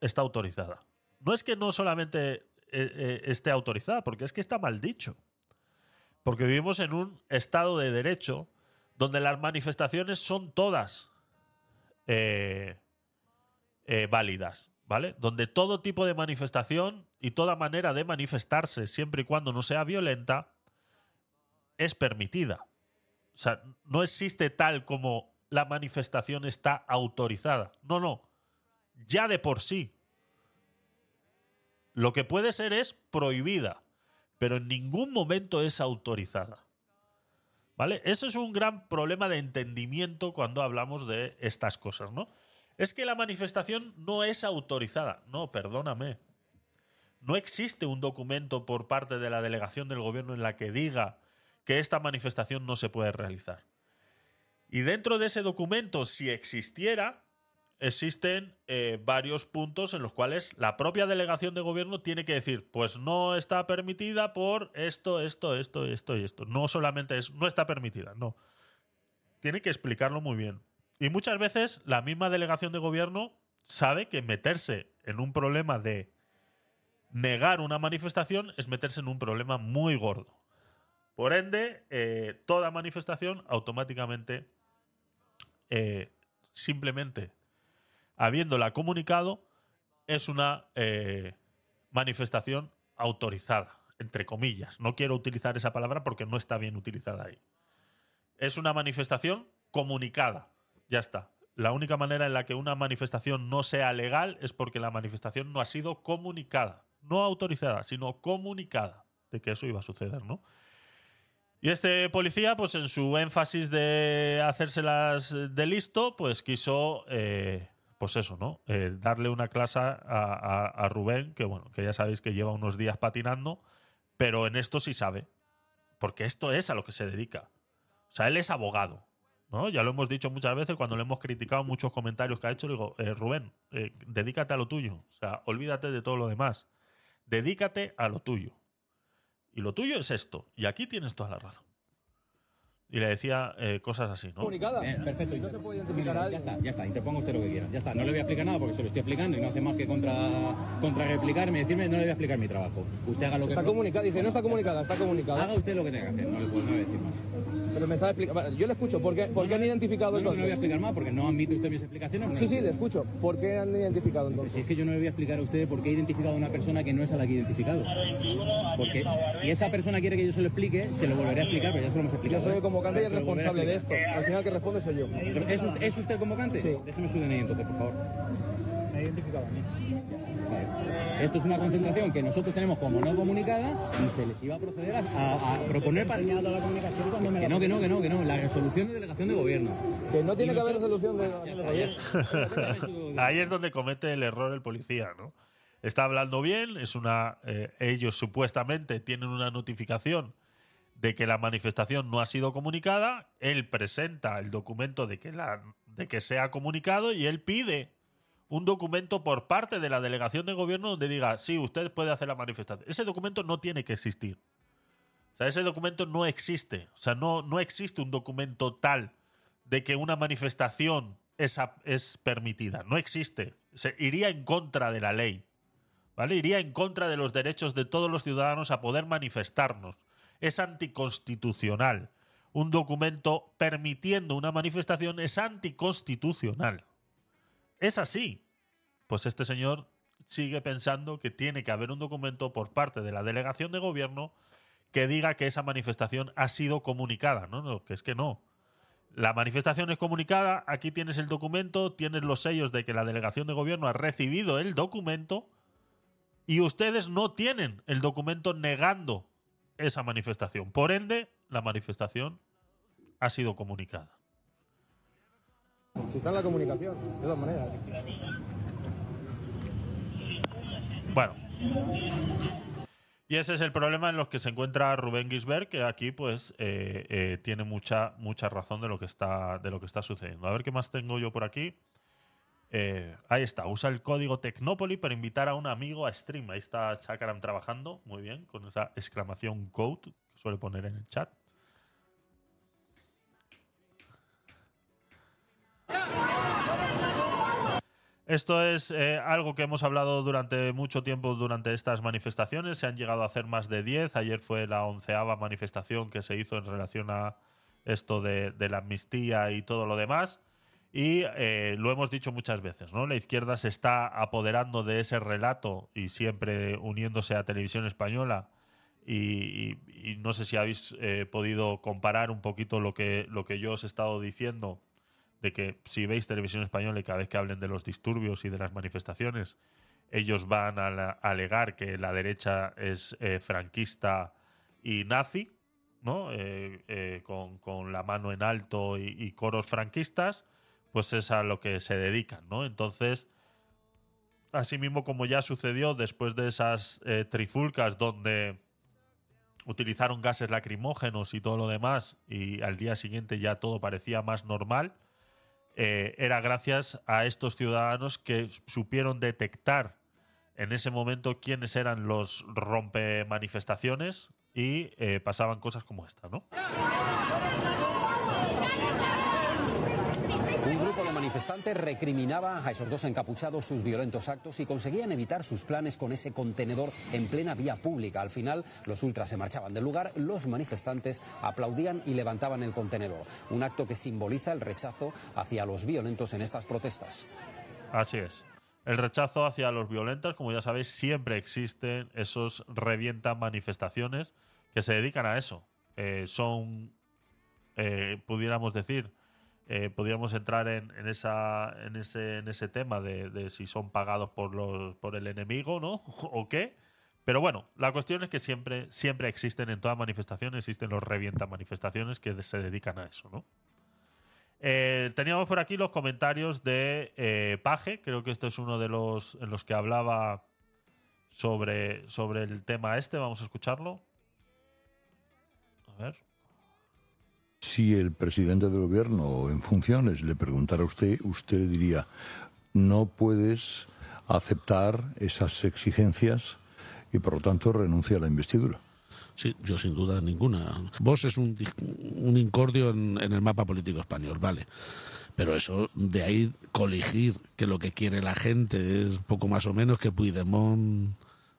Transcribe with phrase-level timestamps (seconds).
[0.00, 0.84] está autorizada.
[1.20, 2.42] No es que no solamente eh,
[2.72, 5.16] eh, esté autorizada, porque es que está mal dicho.
[6.22, 8.48] Porque vivimos en un estado de derecho
[8.96, 11.10] donde las manifestaciones son todas
[12.06, 12.78] eh,
[14.10, 15.14] válidas, ¿vale?
[15.18, 19.84] Donde todo tipo de manifestación y toda manera de manifestarse, siempre y cuando no sea
[19.84, 20.52] violenta,
[21.78, 22.66] es permitida.
[23.34, 27.72] O sea, no existe tal como la manifestación está autorizada.
[27.82, 28.28] No, no.
[29.06, 29.94] Ya de por sí.
[31.94, 33.82] Lo que puede ser es prohibida,
[34.38, 36.64] pero en ningún momento es autorizada.
[37.76, 38.02] ¿Vale?
[38.04, 42.28] Eso es un gran problema de entendimiento cuando hablamos de estas cosas, ¿no?
[42.76, 45.22] Es que la manifestación no es autorizada.
[45.28, 46.18] No, perdóname.
[47.20, 51.18] No existe un documento por parte de la delegación del gobierno en la que diga
[51.68, 53.62] que esta manifestación no se puede realizar.
[54.70, 57.26] Y dentro de ese documento, si existiera,
[57.78, 62.70] existen eh, varios puntos en los cuales la propia delegación de gobierno tiene que decir,
[62.70, 66.46] pues no está permitida por esto, esto, esto, esto y esto.
[66.46, 68.34] No solamente es, no está permitida, no.
[69.40, 70.62] Tiene que explicarlo muy bien.
[70.98, 76.14] Y muchas veces la misma delegación de gobierno sabe que meterse en un problema de
[77.10, 80.37] negar una manifestación es meterse en un problema muy gordo.
[81.18, 84.48] Por ende, eh, toda manifestación automáticamente,
[85.68, 86.12] eh,
[86.52, 87.32] simplemente
[88.14, 89.44] habiéndola comunicado,
[90.06, 91.34] es una eh,
[91.90, 94.78] manifestación autorizada, entre comillas.
[94.78, 97.42] No quiero utilizar esa palabra porque no está bien utilizada ahí.
[98.36, 100.52] Es una manifestación comunicada.
[100.86, 101.32] Ya está.
[101.56, 105.52] La única manera en la que una manifestación no sea legal es porque la manifestación
[105.52, 106.84] no ha sido comunicada.
[107.00, 110.44] No autorizada, sino comunicada de que eso iba a suceder, ¿no?
[111.60, 118.14] Y este policía, pues en su énfasis de hacérselas de listo, pues quiso, eh, pues
[118.16, 118.60] eso, ¿no?
[118.66, 122.78] Eh, darle una clase a, a- Rubén, que bueno, que ya sabéis que lleva unos
[122.78, 123.60] días patinando,
[124.16, 125.26] pero en esto sí sabe,
[125.98, 127.50] porque esto es a lo que se dedica.
[128.12, 129.08] O sea, él es abogado,
[129.48, 129.68] ¿no?
[129.68, 132.68] Ya lo hemos dicho muchas veces cuando le hemos criticado muchos comentarios que ha hecho,
[132.68, 136.28] le digo, eh, Rubén, eh, dedícate a lo tuyo, o sea, olvídate de todo lo
[136.28, 136.68] demás,
[137.26, 138.52] dedícate a lo tuyo.
[139.58, 140.46] Y lo tuyo es esto.
[140.54, 141.64] Y aquí tienes toda la razón.
[142.88, 144.34] Y le decía eh, cosas así, ¿no?
[144.34, 144.78] comunicada.
[144.78, 145.36] Bien, perfecto.
[145.36, 146.40] No se puede identificar a Ya alguien.
[146.40, 147.66] está, ya está, interponga usted lo que quiera.
[147.72, 149.48] Ya está, no le voy a explicar nada porque se lo estoy explicando y no
[149.48, 152.86] hace más que contra, contra replicarme y decirme no le voy a explicar mi trabajo.
[153.08, 155.42] Usted haga lo que Está comunicada, dice, no está comunicada, está comunicada.
[155.42, 157.00] Haga usted lo que tenga que hacer, no le puedo, no le voy a decir
[157.00, 157.67] más.
[157.78, 158.50] Pero me está explicando.
[158.56, 160.54] Yo le escucho, ¿por qué, por qué han identificado No, no, no le voy a
[160.54, 160.54] entonces?
[160.54, 162.28] explicar más porque no admite usted mis explicaciones.
[162.28, 163.04] no Sí, sí, le escucho.
[163.20, 164.56] ¿Por qué han identificado Si entonces?
[164.60, 166.36] es que yo no le voy a explicar a usted por qué he identificado a
[166.36, 167.84] una persona que no es a la que he identificado.
[168.76, 169.04] Porque
[169.40, 171.84] si esa persona quiere que yo se lo explique, se lo volveré a explicar, pero
[171.84, 172.42] ya se lo hemos Yo explicado.
[172.42, 172.56] soy ¿eh?
[172.56, 173.94] el convocante y el responsable de esto.
[174.14, 175.06] Al final el que responde soy yo.
[175.06, 176.60] ¿Es, es usted- es usted el convocante?
[176.60, 176.70] Sí.
[176.84, 177.92] Déjeme su DNI entonces, por favor.
[178.92, 179.87] Me he identificado a mí.
[181.20, 184.58] Esto es una concentración que nosotros tenemos como no comunicada y se les iba a
[184.58, 186.22] proceder a, a- a proponer para...
[186.22, 188.22] Que no, que no, que no, que no.
[188.24, 189.70] La resolución de delegación de gobierno.
[190.12, 191.26] Que no tiene Y que haber resolución de...
[191.26, 193.16] Está.
[193.26, 195.32] Ahí es donde comete el error el policía, ¿no?
[195.82, 197.38] Está hablando bien, es una.
[197.44, 200.34] eh, ellos supuestamente tienen una notificación
[200.96, 205.62] de que la manifestación no ha sido comunicada, él presenta el documento de que, la,
[205.86, 207.92] de que sea comunicado y él pide
[208.48, 212.28] un documento por parte de la delegación de gobierno donde diga, sí, usted puede hacer
[212.28, 212.88] la manifestación.
[212.88, 214.38] Ese documento no tiene que existir.
[215.34, 216.88] O sea, ese documento no existe.
[216.94, 219.12] O sea, no, no existe un documento tal
[219.64, 222.84] de que una manifestación es, es permitida.
[222.84, 223.54] No existe.
[223.98, 225.44] Iría en contra de la ley.
[226.16, 226.34] ¿Vale?
[226.34, 229.96] Iría en contra de los derechos de todos los ciudadanos a poder manifestarnos
[230.40, 232.10] es anticonstitucional.
[232.52, 236.84] Un documento permitiendo una manifestación es anticonstitucional.
[237.78, 238.44] Es así.
[239.06, 239.88] Pues este señor
[240.26, 244.32] sigue pensando que tiene que haber un documento por parte de la delegación de gobierno
[244.92, 247.46] que diga que esa manifestación ha sido comunicada.
[247.46, 248.42] No, no, que es que no.
[249.14, 253.46] La manifestación es comunicada, aquí tienes el documento, tienes los sellos de que la delegación
[253.46, 255.48] de gobierno ha recibido el documento
[256.46, 259.28] y ustedes no tienen el documento negando
[259.76, 260.70] esa manifestación.
[260.70, 262.40] Por ende, la manifestación
[263.18, 264.17] ha sido comunicada.
[266.06, 267.74] Si está en la comunicación, de todas maneras.
[271.12, 271.34] Bueno.
[273.30, 276.54] Y ese es el problema en los que se encuentra Rubén Gisbert, que aquí pues
[276.56, 280.46] eh, eh, tiene mucha, mucha razón de lo, que está, de lo que está sucediendo.
[280.46, 281.76] A ver qué más tengo yo por aquí.
[282.70, 286.48] Eh, ahí está, usa el código Tecnopoli para invitar a un amigo a stream.
[286.50, 291.08] Ahí está Chakaram trabajando, muy bien, con esa exclamación code que suele poner en el
[291.08, 291.30] chat.
[298.28, 302.78] Esto es eh, algo que hemos hablado durante mucho tiempo durante estas manifestaciones.
[302.78, 304.14] Se han llegado a hacer más de 10.
[304.16, 307.36] Ayer fue la onceava manifestación que se hizo en relación a
[307.86, 310.42] esto de la amnistía y todo lo demás.
[310.92, 313.06] Y eh, lo hemos dicho muchas veces, ¿no?
[313.06, 318.50] La izquierda se está apoderando de ese relato y siempre uniéndose a Televisión Española.
[319.06, 319.78] Y,
[320.18, 323.84] no sé si habéis eh, podido comparar un poquito lo que, lo que yo os
[323.84, 324.82] he estado diciendo,
[325.40, 328.48] de que si veis Televisión Española y cada vez que hablen de los disturbios y
[328.48, 329.56] de las manifestaciones,
[330.10, 334.34] ellos van a, alegar que la derecha es eh, franquista
[334.82, 335.50] y nazi,
[336.02, 336.30] ¿no?
[337.24, 340.46] Con, la mano en alto y coros franquistas
[340.92, 342.64] pues es a lo que se dedican, ¿no?
[342.64, 343.28] Entonces,
[344.52, 348.58] asimismo como ya sucedió después de esas eh, trifulcas donde
[349.66, 354.46] utilizaron gases lacrimógenos y todo lo demás y al día siguiente ya todo parecía más
[354.46, 354.94] normal,
[355.80, 359.96] eh, era gracias a estos ciudadanos que supieron detectar
[360.56, 366.48] en ese momento quiénes eran los rompe manifestaciones y eh, pasaban cosas como esta, ¿no?
[371.28, 376.10] Manifestante recriminaba a esos dos encapuchados sus violentos actos y conseguían evitar sus planes con
[376.10, 378.22] ese contenedor en plena vía pública.
[378.22, 383.26] Al final, los ultras se marchaban del lugar, los manifestantes aplaudían y levantaban el contenedor.
[383.50, 387.26] Un acto que simboliza el rechazo hacia los violentos en estas protestas.
[387.92, 388.46] Así es.
[388.86, 394.32] El rechazo hacia los violentos, como ya sabéis, siempre existen esos revientan manifestaciones
[394.72, 395.68] que se dedican a eso.
[395.96, 396.94] Eh, son,
[397.76, 399.12] eh, pudiéramos decir,
[399.70, 404.54] eh, podríamos entrar en, esa, en, ese, en ese tema de, si son pagados por,
[404.54, 406.02] los, por el enemigo, ¿no?
[406.06, 406.74] o qué.
[407.24, 411.46] Pero bueno, la cuestión es que siempre, siempre existen en todas manifestaciones, existen los revienta
[411.46, 413.44] manifestaciones que se dedican a eso, ¿no?
[414.60, 418.88] Eh, teníamos por aquí los comentarios de eh, Paje, creo que esto es uno de
[418.88, 420.46] los en los que hablaba
[421.28, 424.02] sobre, sobre el tema este, vamos a escucharlo.
[425.86, 426.27] A ver
[427.78, 432.08] si el presidente del gobierno en funciones le preguntara a usted, usted le diría,
[432.72, 433.86] no puedes
[434.26, 436.56] aceptar esas exigencias
[437.12, 438.80] y por lo tanto renuncia a la investidura.
[439.36, 440.90] Sí, yo sin duda ninguna.
[440.98, 441.56] Vos es un,
[442.36, 444.66] incordio en, el mapa político español, vale.
[445.36, 449.72] Pero eso, de ahí coligir que lo que quiere la gente es poco más o
[449.72, 451.12] menos que Puigdemont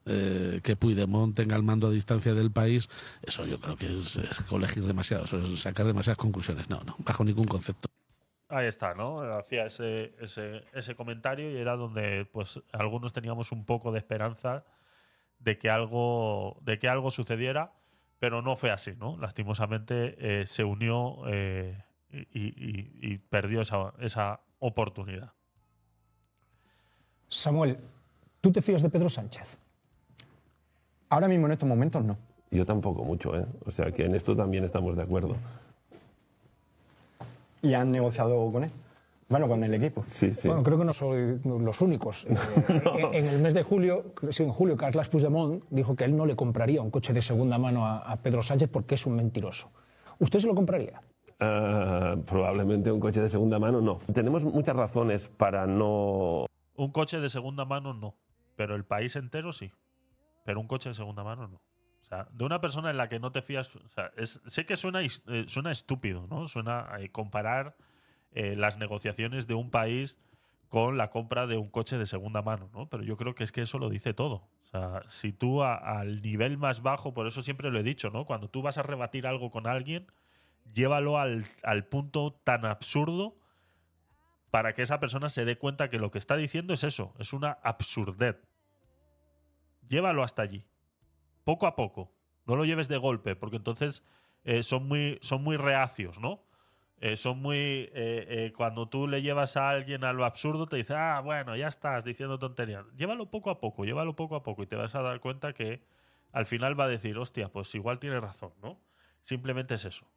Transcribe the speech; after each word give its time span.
eh, 0.10 0.62
que 0.64 0.76
Puigdemont 0.76 1.36
tenga 1.36 1.55
el 1.55 1.64
mando 1.64 1.88
a 1.88 1.91
distancia 1.91 2.34
del 2.34 2.51
país, 2.51 2.89
eso 3.22 3.45
yo 3.45 3.60
creo 3.60 3.78
que 3.78 3.86
es, 3.86 4.20
colegir 4.49 4.84
demasiado, 4.84 5.26
es 5.26 5.60
sacar 5.60 5.86
demasiadas 5.86 6.18
conclusiones. 6.18 6.70
No, 6.70 6.82
no, 6.84 6.95
bajo 6.99 7.24
ningún 7.24 7.45
concepto. 7.45 7.88
Ahí 8.47 8.66
está, 8.66 8.95
¿no? 8.95 9.22
Hacía 9.38 9.68
ese, 9.68 10.16
ese, 10.20 10.64
ese 10.74 10.95
comentario 10.95 11.51
y 11.51 11.57
era 11.57 11.76
donde 11.76 12.26
pues 12.26 12.60
algunos 12.72 13.14
teníamos 13.14 13.51
un 13.51 13.64
poco 13.64 13.91
de 13.91 13.99
esperanza 13.99 14.66
de 15.38 15.60
que 15.60 15.70
algo, 15.70 16.57
de 16.62 16.80
que 16.80 16.89
algo 16.89 17.12
sucediera, 17.12 17.74
pero 18.18 18.41
no 18.41 18.55
fue 18.55 18.72
así, 18.72 18.95
¿no? 18.97 19.18
Lastimosamente 19.18 20.41
eh, 20.41 20.47
se 20.47 20.64
unió 20.64 21.22
eh, 21.28 21.84
y, 22.12 23.14
y, 23.14 23.18
perdió 23.20 23.62
esa, 23.62 23.93
esa 23.99 24.41
oportunidad. 24.57 25.34
Samuel, 27.28 27.78
¿tú 28.41 28.51
te 28.51 28.64
fías 28.64 28.82
de 28.82 28.89
Pedro 28.89 29.10
Sánchez? 29.10 29.60
Ahora 31.10 31.28
mismo 31.28 31.47
en 31.47 31.53
estos 31.53 31.68
momentos 31.68 32.03
no. 32.03 32.18
Yo 32.51 32.66
tampoco 32.66 33.03
mucho, 33.03 33.36
¿eh? 33.38 33.45
O 33.66 33.72
sea 33.72 33.91
que 33.91 34.05
en 34.05 34.16
esto 34.16 34.36
también 34.36 34.64
estamos 34.64 34.95
de 34.95 35.03
acuerdo. 35.03 35.36
¿Y 37.62 37.74
han 37.74 37.91
negociado 37.91 38.49
con 38.51 38.64
él? 38.64 38.72
Bueno, 39.28 39.47
con 39.47 39.64
el 39.64 39.74
equipo. 39.74 40.03
Sí, 40.07 40.34
sí. 40.34 40.47
Bueno, 40.47 40.64
creo 40.64 40.80
que 40.80 40.86
no 40.86 40.93
soy 40.93 41.39
los 41.43 41.82
únicos. 41.82 42.26
Eh, 42.70 43.10
en, 43.14 43.26
el 43.26 43.39
mes 43.39 43.53
de 43.53 43.64
julio, 43.64 44.14
sí, 44.30 44.43
en 44.43 44.51
julio, 44.51 44.76
Carles 44.76 45.10
Puigdemont 45.10 45.64
dijo 45.70 45.95
que 45.95 46.03
él 46.05 46.16
no 46.16 46.26
le 46.26 46.36
compraría 46.36 46.82
un 46.82 46.89
coche 46.89 47.14
de 47.14 47.22
segunda 47.22 47.57
mano 47.57 47.86
a, 47.86 47.99
a 47.99 48.18
Pedro 48.18 48.41
Sánchez 48.41 48.70
porque 48.70 48.95
es 48.95 49.05
un 49.05 49.16
mentiroso. 49.16 49.70
¿Usted 50.20 50.39
se 50.39 50.47
lo 50.47 50.55
compraría? 50.55 51.01
Ah, 51.39 52.18
probablemente 52.26 52.91
un 52.91 52.99
coche 52.99 53.22
de 53.22 53.30
segunda 53.30 53.60
mano, 53.60 53.80
no. 53.80 53.99
Tenemos 54.14 54.43
muchas 54.43 54.76
razones 54.76 55.30
para 55.30 55.66
no... 55.66 56.45
Un 56.76 56.91
coche 56.91 57.20
de 57.20 57.30
segunda 57.30 57.66
mano 57.66 57.93
no, 57.93 58.16
pero 58.55 58.76
el 58.76 58.84
país 58.84 59.16
entero 59.16 59.53
sí. 59.53 59.72
Pero 60.44 60.60
un 60.60 60.68
coche 60.68 60.90
de 60.90 60.96
segunda 60.96 61.24
mano 61.24 61.48
no. 61.48 61.56
O 61.56 62.04
sea, 62.10 62.28
de 62.32 62.44
una 62.44 62.60
persona 62.60 62.90
en 62.90 62.98
la 62.98 63.08
que 63.08 63.20
no 63.20 63.32
te 63.32 63.42
fías. 63.42 63.76
O 63.76 63.88
sea, 63.90 64.12
sé 64.24 64.66
que 64.66 64.76
suena, 64.76 65.02
eh, 65.04 65.46
suena 65.48 65.72
estúpido, 65.72 66.26
¿no? 66.28 66.48
Suena 66.48 66.90
eh, 67.00 67.12
comparar 67.12 67.76
eh, 68.32 68.56
las 68.56 68.78
negociaciones 68.78 69.48
de 69.48 69.54
un 69.54 69.70
país 69.70 70.20
con 70.70 70.98
la 70.98 71.10
compra 71.10 71.48
de 71.48 71.58
un 71.58 71.70
coche 71.70 71.98
de 71.98 72.06
segunda 72.06 72.42
mano, 72.42 72.70
¿no? 72.74 72.90
Pero 72.90 73.04
yo 73.04 73.18
creo 73.18 73.36
que 73.36 73.44
es 73.44 73.52
que 73.52 73.62
eso 73.62 73.80
lo 73.80 73.90
dice 73.90 74.14
todo. 74.14 74.48
O 74.64 74.66
sea, 74.66 75.04
si 75.08 75.34
tú 75.34 75.64
al 75.64 76.22
nivel 76.22 76.58
más 76.58 76.82
bajo, 76.82 77.14
por 77.14 77.28
eso 77.28 77.42
siempre 77.42 77.72
lo 77.72 77.80
he 77.80 77.84
dicho, 77.84 78.12
¿no? 78.12 78.26
Cuando 78.26 78.50
tú 78.50 78.62
vas 78.62 78.78
a 78.78 78.84
rebatir 78.84 79.26
algo 79.26 79.50
con 79.50 79.66
alguien, 79.68 80.08
llévalo 80.74 81.18
al, 81.18 81.46
al 81.64 81.86
punto 81.86 82.40
tan 82.44 82.66
absurdo 82.66 83.36
para 84.52 84.74
que 84.74 84.82
esa 84.82 85.00
persona 85.00 85.30
se 85.30 85.46
dé 85.46 85.58
cuenta 85.58 85.90
que 85.90 86.00
lo 86.00 86.12
que 86.12 86.20
está 86.20 86.36
diciendo 86.36 86.74
es 86.74 86.84
eso, 86.84 87.14
es 87.20 87.34
una 87.34 87.52
absurdez. 87.64 88.38
Llévalo 89.90 90.24
hasta 90.24 90.44
allí, 90.44 90.64
poco 91.44 91.68
a 91.68 91.76
poco. 91.76 92.14
No 92.46 92.56
lo 92.56 92.66
lleves 92.66 92.88
de 92.88 92.98
golpe, 92.98 93.36
porque 93.36 93.58
entonces 93.58 94.04
eh, 94.44 94.64
son, 94.64 94.88
muy, 94.88 95.20
son 95.22 95.44
muy 95.44 95.58
reacios, 95.58 96.20
¿no? 96.20 96.44
Eh, 97.02 97.16
son 97.18 97.42
muy. 97.42 97.90
eh, 97.94 98.54
cuando 98.56 98.88
tú 98.90 99.08
le 99.08 99.22
llevas 99.22 99.58
a 99.58 99.70
alguien 99.70 100.04
a 100.04 100.14
lo 100.14 100.26
absurdo, 100.26 100.68
te 100.68 100.78
dice, 100.78 100.94
ah, 100.96 101.22
bueno, 101.24 101.56
ya 101.56 101.68
estás 101.68 102.04
diciendo 102.04 102.40
tonterías. 102.40 102.86
Llévalo 102.96 103.30
poco 103.30 103.50
a 103.50 103.60
poco, 103.60 103.86
llévalo 103.86 104.16
poco 104.16 104.36
a 104.36 104.44
poco 104.44 104.64
y 104.64 104.68
te 104.68 104.76
vas 104.76 104.96
a 104.96 105.02
dar 105.02 105.20
cuenta 105.20 105.54
que 105.54 105.84
al 106.32 106.46
final 106.46 106.80
va 106.80 106.86
a 106.86 106.88
decir, 106.88 107.18
hostia, 107.18 107.50
pues 107.50 107.74
igual 107.76 108.00
tiene 108.00 108.20
razón, 108.20 108.54
¿no? 108.62 108.80
Simplemente 109.22 109.76
es 109.76 109.86
eso. 109.86 110.08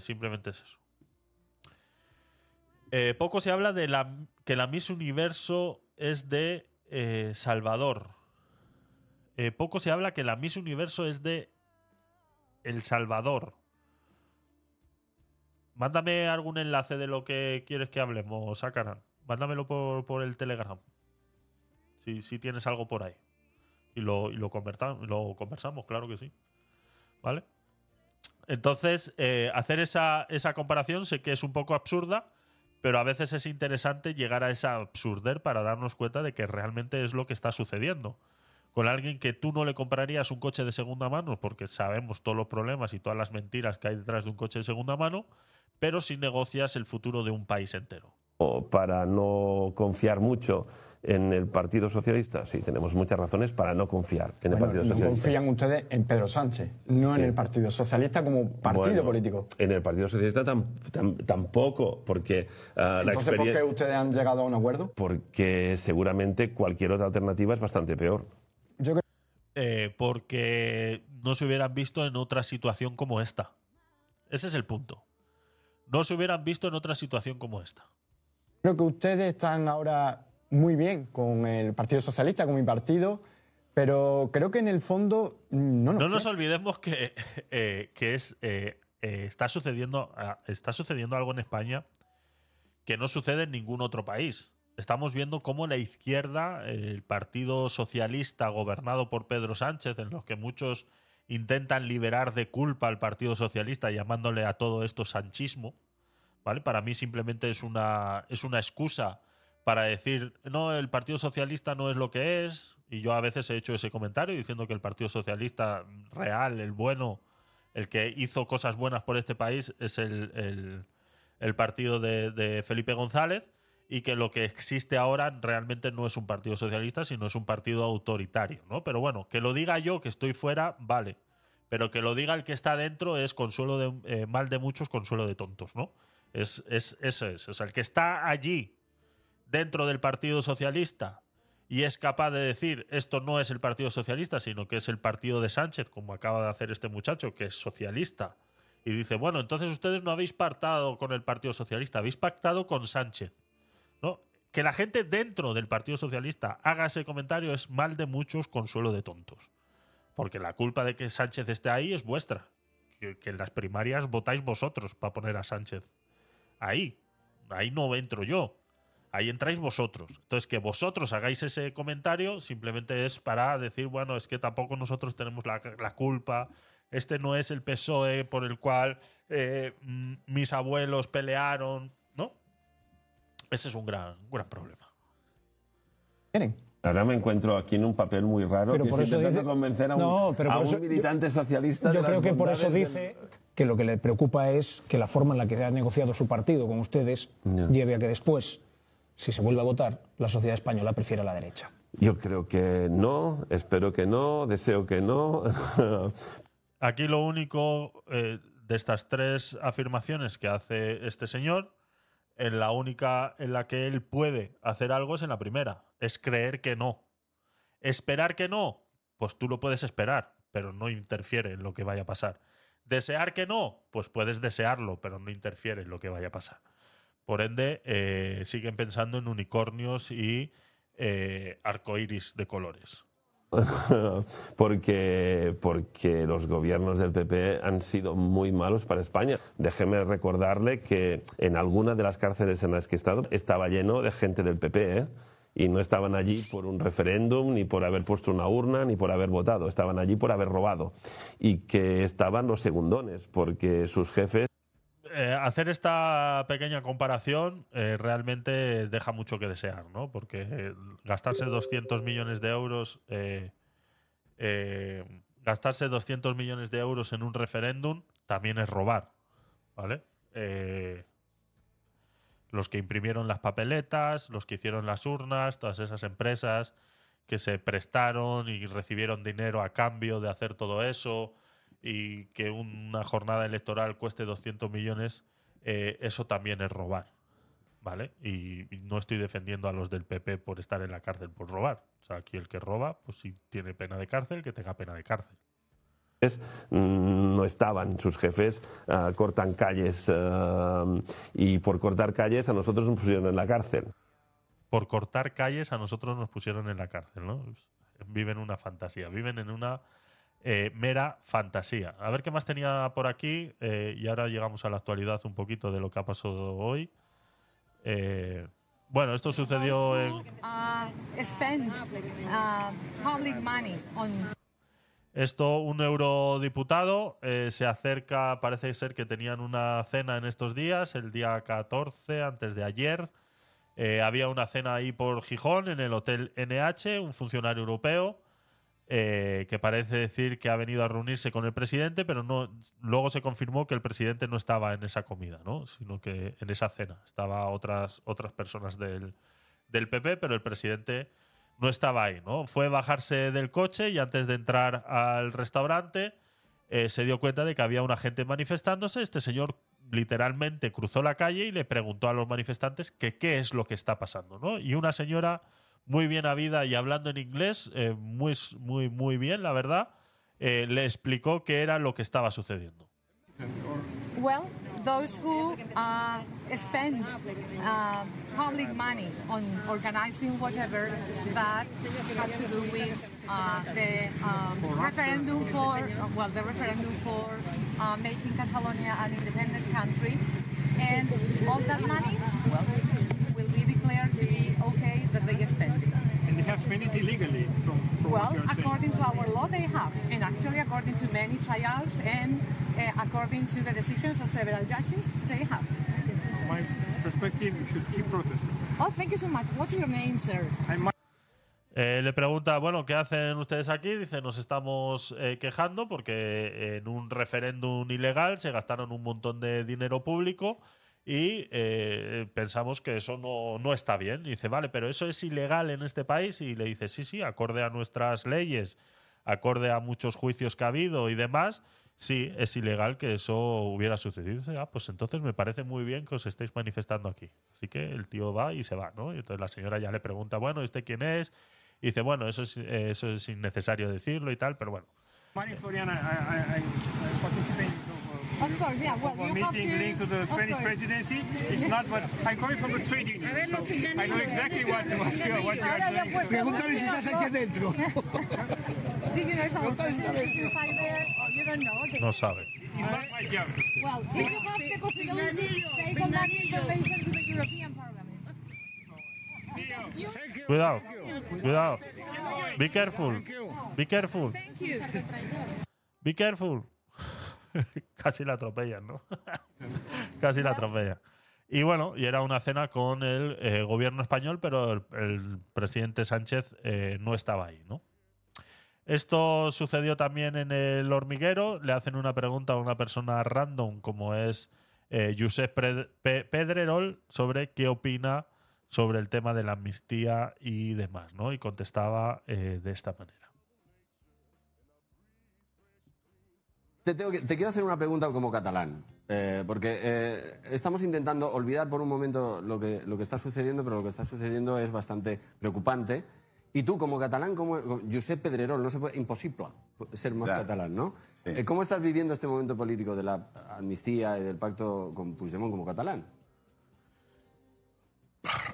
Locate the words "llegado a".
64.12-64.44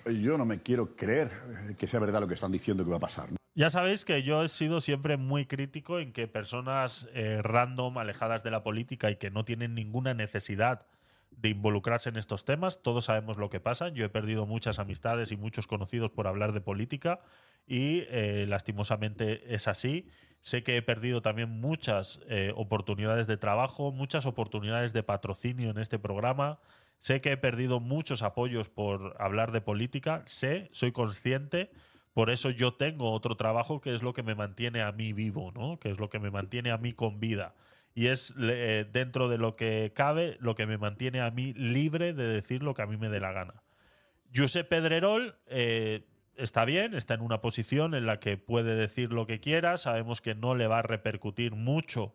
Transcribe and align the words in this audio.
Yo 0.07 0.39
no 0.39 0.47
me 0.47 0.63
quiero 0.63 0.97
creer 0.97 1.75
que 1.77 1.87
sea 1.87 2.01
verdad 2.01 2.23
lo 2.23 2.29
que 2.29 2.35
están 2.35 2.51
diciendo 2.51 2.83
que 2.83 2.91
va 2.91 2.97
a 2.97 3.01
pasar. 3.01 3.31
¿no? 3.31 3.37
Ya 3.55 3.69
sabéis 3.69 4.07
que 4.07 4.23
yo 4.23 4.43
he 4.43 4.49
sido 4.49 4.81
siempre 4.81 5.19
muy 5.19 5.45
crítico 5.45 5.99
en 5.99 6.15
que 6.15 6.27
personas 6.27 7.07
eh, 7.13 7.41
random, 7.43 7.99
alejadas 7.99 8.43
de 8.43 8.51
la 8.51 8.63
política 8.63 9.11
y 9.11 9.17
que 9.17 9.31
no 9.31 9.45
tienen 9.45 9.75
ninguna 9.75 10.15
necesidad 10.15 10.87
de 11.31 11.51
involucrarse 11.51 12.09
en 12.09 12.17
estos 12.17 12.47
temas, 12.47 12.83
todos 12.83 13.07
sabemos 13.07 13.37
lo 13.37 13.51
que 13.51 13.61
pasa. 13.61 13.91
Yo 13.91 14.07
he 14.07 14.09
perdido 14.09 14.47
muchas 14.47 14.79
amistades 14.79 15.33
y 15.33 15.37
muchos 15.37 15.67
conocidos 15.67 16.11
por 16.11 16.29
hablar 16.29 16.53
de 16.53 16.63
política 16.63 17.21
y 17.67 18.05
eh, 18.09 18.47
lastimosamente 18.49 19.55
es 19.55 19.69
así. 19.69 20.09
Sé 20.41 20.63
que 20.63 20.79
he 20.79 20.83
perdido 20.83 21.21
también 21.21 21.51
muchas 21.61 22.21
eh, 22.29 22.53
oportunidades 22.57 23.27
de 23.27 23.37
trabajo, 23.37 23.93
muchas 23.93 24.25
oportunidades 24.25 24.95
de 24.95 25.03
patrocinio 25.03 25.71
en 25.71 25.79
este 25.79 25.99
programa. 25.99 26.59
Sé 27.01 27.21
que 27.21 27.33
he 27.33 27.37
perdido 27.37 27.81
muchos 27.81 28.23
apoyos 28.23 28.71
por 28.71 29.15
hablar 29.19 29.53
de 29.53 29.61
política. 29.61 30.23
Sé, 30.25 30.71
soy 30.73 30.93
consciente. 30.93 31.71
Por 32.13 32.31
eso 32.31 32.51
yo 32.51 32.75
tengo 32.75 33.13
otro 33.13 33.37
trabajo 33.37 33.81
que 33.81 33.95
es 33.95 34.03
lo 34.03 34.13
que 34.13 34.23
me 34.23 34.35
mantiene 34.35 34.83
a 34.83 34.93
mí 34.93 35.13
vivo, 35.13 35.51
¿no? 35.53 35.79
Que 35.79 35.91
es 35.91 35.99
lo 35.99 36.11
que 36.11 36.19
me 36.19 36.31
mantiene 36.31 36.71
a 36.71 36.79
mí 36.79 36.93
con 36.93 37.21
vida. 37.21 37.55
Y 37.95 38.09
es 38.09 38.35
eh, 38.39 38.87
dentro 38.91 39.29
de 39.29 39.39
lo 39.39 39.55
que 39.55 39.93
cabe 39.95 40.37
lo 40.41 40.55
que 40.55 40.67
me 40.67 40.79
mantiene 40.79 41.21
a 41.21 41.31
mí 41.31 41.53
libre 41.55 42.13
de 42.13 42.27
decir 42.27 42.63
lo 42.63 42.75
que 42.75 42.83
a 42.83 42.87
mí 42.87 42.97
me 42.97 43.09
dé 43.09 43.21
la 43.21 43.33
gana. 43.33 43.63
Josep 44.35 44.69
Pedrerol 44.69 45.37
eh, 45.47 46.07
está 46.37 46.65
bien, 46.65 46.95
está 46.95 47.15
en 47.15 47.21
una 47.23 47.41
posición 47.41 47.95
en 47.95 48.07
la 48.07 48.19
que 48.19 48.37
puede 48.37 48.75
decir 48.77 49.13
lo 49.13 49.27
que 49.27 49.41
quiera. 49.41 49.79
Sabemos 49.79 50.21
que 50.21 50.35
no 50.35 50.55
le 50.55 50.67
va 50.67 50.81
a 50.81 50.83
repercutir 50.83 51.53
mucho 51.53 52.15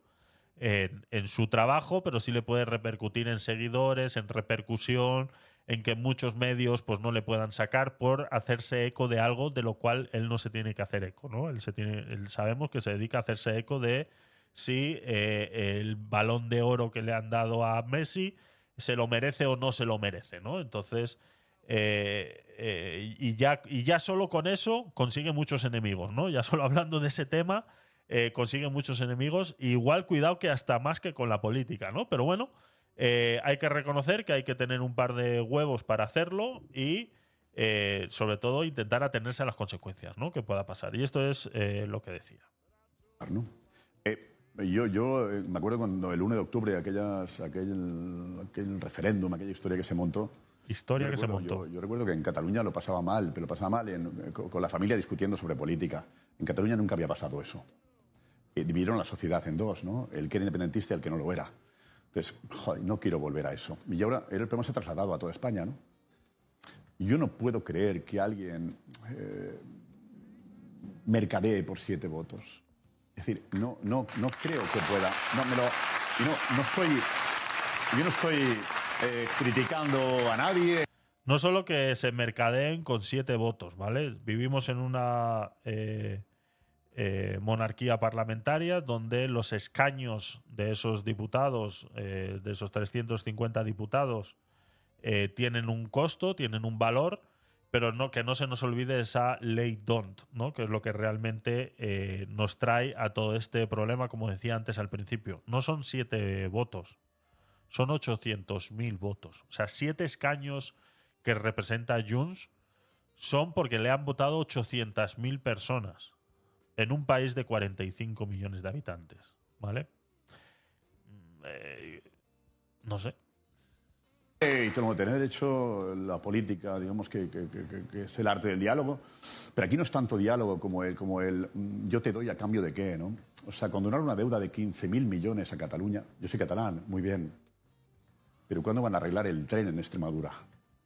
en, 0.59 1.05
en 1.11 1.27
su 1.27 1.47
trabajo, 1.47 2.03
pero 2.03 2.19
sí 2.19 2.31
le 2.31 2.41
puede 2.43 2.65
repercutir 2.65 3.27
en 3.27 3.39
seguidores, 3.39 4.17
en 4.17 4.27
repercusión, 4.27 5.31
en 5.67 5.83
que 5.83 5.95
muchos 5.95 6.35
medios 6.37 6.81
pues 6.81 7.01
no 7.01 7.11
le 7.11 7.21
puedan 7.21 7.51
sacar 7.51 7.97
por 7.97 8.29
hacerse 8.31 8.85
eco 8.85 9.09
de 9.09 9.19
algo 9.19 9.49
de 9.49 9.61
lo 9.61 9.73
cual 9.73 10.09
él 10.13 10.29
no 10.29 10.37
se 10.37 10.49
tiene 10.49 10.73
que 10.73 10.81
hacer 10.81 11.03
eco, 11.03 11.27
¿no? 11.27 11.49
Él 11.49 11.59
se 11.59 11.73
tiene, 11.73 12.05
sabemos 12.29 12.69
que 12.69 12.79
se 12.79 12.91
dedica 12.91 13.17
a 13.17 13.21
hacerse 13.21 13.57
eco 13.57 13.79
de 13.79 14.09
si 14.53 14.97
eh, 15.03 15.77
el 15.79 15.97
balón 15.97 16.49
de 16.49 16.61
oro 16.61 16.89
que 16.89 17.01
le 17.01 17.13
han 17.13 17.29
dado 17.29 17.65
a 17.65 17.81
Messi 17.83 18.37
se 18.77 18.95
lo 18.95 19.07
merece 19.07 19.45
o 19.45 19.57
no 19.57 19.73
se 19.73 19.85
lo 19.85 19.99
merece, 19.99 20.39
¿no? 20.39 20.61
Entonces, 20.61 21.19
eh, 21.67 22.45
eh, 22.57 23.15
y, 23.19 23.35
ya, 23.35 23.61
y 23.65 23.83
ya 23.83 23.99
solo 23.99 24.29
con 24.29 24.47
eso 24.47 24.91
consigue 24.93 25.33
muchos 25.33 25.65
enemigos, 25.65 26.13
¿no? 26.13 26.29
Ya 26.29 26.43
solo 26.43 26.63
hablando 26.63 26.99
de 26.99 27.09
ese 27.09 27.25
tema 27.25 27.65
consigue 28.31 28.69
muchos 28.69 29.01
enemigos. 29.01 29.57
Igual 29.59 30.05
cuidado 30.05 30.39
que 30.39 30.49
hasta 30.49 30.79
más 30.79 31.01
que 31.01 31.13
con 31.13 31.27
la 31.27 31.41
política, 31.41 31.91
¿no? 31.91 32.07
Pero 32.07 32.23
bueno, 32.23 32.51
eh, 32.97 33.39
hay 33.43 33.57
que 33.57 33.69
reconocer 33.69 34.25
que 34.25 34.33
hay 34.33 34.43
que 34.43 34.55
tener 34.55 34.81
un 34.81 34.95
par 34.95 35.13
de 35.13 35.41
huevos 35.41 35.83
para 35.83 36.03
hacerlo 36.03 36.63
y 36.73 37.13
eh, 37.53 38.07
sobre 38.09 38.37
todo 38.37 38.63
intentar 38.63 39.03
atenerse 39.03 39.43
a 39.43 39.45
las 39.45 39.55
consecuencias, 39.55 40.17
¿no? 40.17 40.31
Que 40.31 40.43
pueda 40.43 40.65
pasar. 40.65 40.95
Y 40.95 41.03
esto 41.03 41.27
es 41.27 41.49
eh, 41.53 41.85
lo 41.87 42.01
que 42.01 42.11
decía. 42.11 42.41
yo 44.57 44.87
yo 44.87 45.29
me 45.47 45.57
acuerdo 45.59 45.77
cuando 45.77 46.11
el 46.13 46.21
1 46.21 46.35
de 46.35 46.41
octubre, 46.41 46.75
aquellas, 46.77 47.39
aquel, 47.39 48.39
aquel 48.49 48.81
referéndum, 48.81 49.33
aquella 49.33 49.51
historia 49.51 49.77
que 49.77 49.83
se 49.83 49.95
montó. 49.95 50.31
Historia 50.67 51.09
que 51.09 51.17
se 51.17 51.27
montó. 51.27 51.65
Yo, 51.65 51.73
yo 51.73 51.81
recuerdo 51.81 52.05
que 52.05 52.11
en 52.11 52.21
Cataluña 52.23 52.61
lo 52.61 52.73
pasaba 52.73 53.01
mal, 53.01 53.29
pero 53.33 53.41
lo 53.41 53.47
pasaba 53.47 53.69
mal 53.69 53.89
en- 53.89 54.31
con, 54.33 54.49
con 54.49 54.61
la 54.61 54.67
familia 54.67 54.97
discutiendo 54.97 55.37
sobre 55.37 55.55
política. 55.55 56.05
En 56.39 56.45
Cataluña 56.45 56.75
nunca 56.75 56.95
había 56.95 57.07
pasado 57.07 57.41
eso. 57.41 57.63
Dividieron 58.53 58.97
la 58.97 59.03
sociedad 59.03 59.47
en 59.47 59.55
dos, 59.55 59.83
¿no? 59.83 60.09
El 60.11 60.27
que 60.27 60.37
era 60.37 60.43
independentista 60.45 60.93
y 60.93 60.97
el 60.97 61.01
que 61.01 61.09
no 61.11 61.17
lo 61.17 61.31
era. 61.31 61.49
Entonces, 62.17 62.81
no 62.81 62.99
quiero 62.99 63.19
volver 63.19 63.45
a 63.47 63.53
eso. 63.53 63.77
Y 63.89 64.01
ahora 64.01 64.25
el 64.31 64.39
problema 64.47 64.63
se 64.63 64.71
ha 64.71 64.73
trasladado 64.73 65.13
a 65.13 65.19
toda 65.19 65.31
España, 65.31 65.65
¿no? 65.65 65.73
Yo 66.99 67.17
no 67.17 67.27
puedo 67.27 67.63
creer 67.63 68.03
que 68.03 68.19
alguien 68.19 68.75
eh, 69.11 69.59
mercadee 71.05 71.63
por 71.63 71.77
siete 71.77 72.07
votos. 72.07 72.63
Es 73.15 73.25
decir, 73.25 73.43
no, 73.51 73.77
no, 73.83 74.07
no 74.17 74.29
creo 74.41 74.61
que 74.61 74.79
pueda. 74.89 75.11
No, 75.35 75.45
me 75.45 75.55
lo, 75.55 75.63
no, 75.63 76.55
no 76.55 76.61
estoy, 76.63 76.87
yo 77.97 78.03
no 78.03 78.09
estoy 78.09 78.57
eh, 79.03 79.27
criticando 79.37 80.31
a 80.31 80.37
nadie. 80.37 80.85
No 81.25 81.37
solo 81.37 81.65
que 81.65 81.95
se 81.95 82.11
mercadeen 82.11 82.83
con 82.83 83.03
siete 83.03 83.35
votos, 83.35 83.75
¿vale? 83.75 84.17
Vivimos 84.23 84.69
en 84.69 84.77
una 84.77 85.51
eh, 85.65 86.23
eh, 86.99 87.37
monarquía 87.41 87.99
parlamentaria 87.99 88.81
donde 88.81 89.27
los 89.27 89.53
escaños 89.53 90.41
de 90.47 90.71
esos 90.71 91.05
diputados, 91.05 91.87
eh, 91.95 92.39
de 92.43 92.51
esos 92.51 92.71
350 92.71 93.63
diputados, 93.63 94.35
eh, 95.03 95.29
tienen 95.29 95.69
un 95.69 95.85
costo, 95.85 96.35
tienen 96.35 96.65
un 96.65 96.79
valor, 96.79 97.21
pero 97.69 97.91
no, 97.91 98.09
que 98.09 98.23
no 98.23 98.33
se 98.33 98.47
nos 98.47 98.63
olvide 98.63 98.99
esa 98.99 99.37
ley 99.41 99.79
don't, 99.85 100.23
que 100.55 100.63
es 100.63 100.69
lo 100.69 100.81
que 100.81 100.91
realmente 100.91 101.75
eh, 101.77 102.25
nos 102.29 102.57
trae 102.57 102.95
a 102.97 103.11
todo 103.11 103.35
este 103.35 103.67
problema, 103.67 104.07
como 104.07 104.31
decía 104.31 104.55
antes 104.55 104.79
al 104.79 104.89
principio. 104.89 105.43
No 105.45 105.61
son 105.61 105.83
siete 105.83 106.47
votos, 106.47 106.97
son 107.69 107.89
800.000 107.89 108.97
votos. 108.97 109.43
O 109.43 109.51
sea, 109.51 109.67
siete 109.67 110.03
escaños 110.03 110.73
que 111.21 111.35
representa 111.35 112.03
Junts 112.07 112.49
son 113.13 113.53
porque 113.53 113.77
le 113.77 113.91
han 113.91 114.03
votado 114.03 114.39
800.000 114.39 115.39
personas 115.43 116.16
en 116.77 116.91
un 116.91 117.05
país 117.05 117.35
de 117.35 117.43
45 117.43 118.25
millones 118.25 118.61
de 118.61 118.69
habitantes. 118.69 119.35
¿Vale? 119.59 119.87
Eh, 121.43 122.01
no 122.83 122.99
sé. 122.99 123.15
Eh, 124.39 124.67
Y 124.67 124.69
tengo 124.69 124.91
que 124.91 124.97
tener 124.97 125.19
hecho 125.23 125.95
la 125.95 126.21
política, 126.21 126.79
digamos 126.79 127.09
que 127.09 127.27
es 127.93 128.19
el 128.19 128.27
arte 128.27 128.49
del 128.49 128.59
diálogo. 128.59 128.99
Pero 129.55 129.65
aquí 129.65 129.75
no 129.75 129.81
es 129.81 129.89
tanto 129.89 130.15
diálogo 130.15 130.59
como 130.59 130.83
el, 130.83 130.95
como 130.95 131.21
el 131.21 131.49
mm, 131.51 131.89
yo 131.89 132.01
te 132.01 132.11
doy 132.11 132.29
a 132.29 132.37
cambio 132.37 132.61
de 132.61 132.71
qué, 132.71 132.95
¿no? 132.97 133.17
O 133.47 133.51
sea, 133.51 133.69
condonar 133.69 133.99
una 133.99 134.15
deuda 134.15 134.39
de 134.39 134.51
15.000 134.51 134.87
millones 135.05 135.51
a 135.53 135.57
Cataluña, 135.57 136.03
yo 136.21 136.27
soy 136.27 136.37
catalán, 136.37 136.83
muy 136.87 137.01
bien. 137.01 137.31
Pero 138.47 138.61
¿cuándo 138.61 138.81
van 138.81 138.93
a 138.93 138.97
arreglar 138.97 139.25
el 139.25 139.47
tren 139.47 139.67
en 139.67 139.79
Extremadura? 139.79 140.31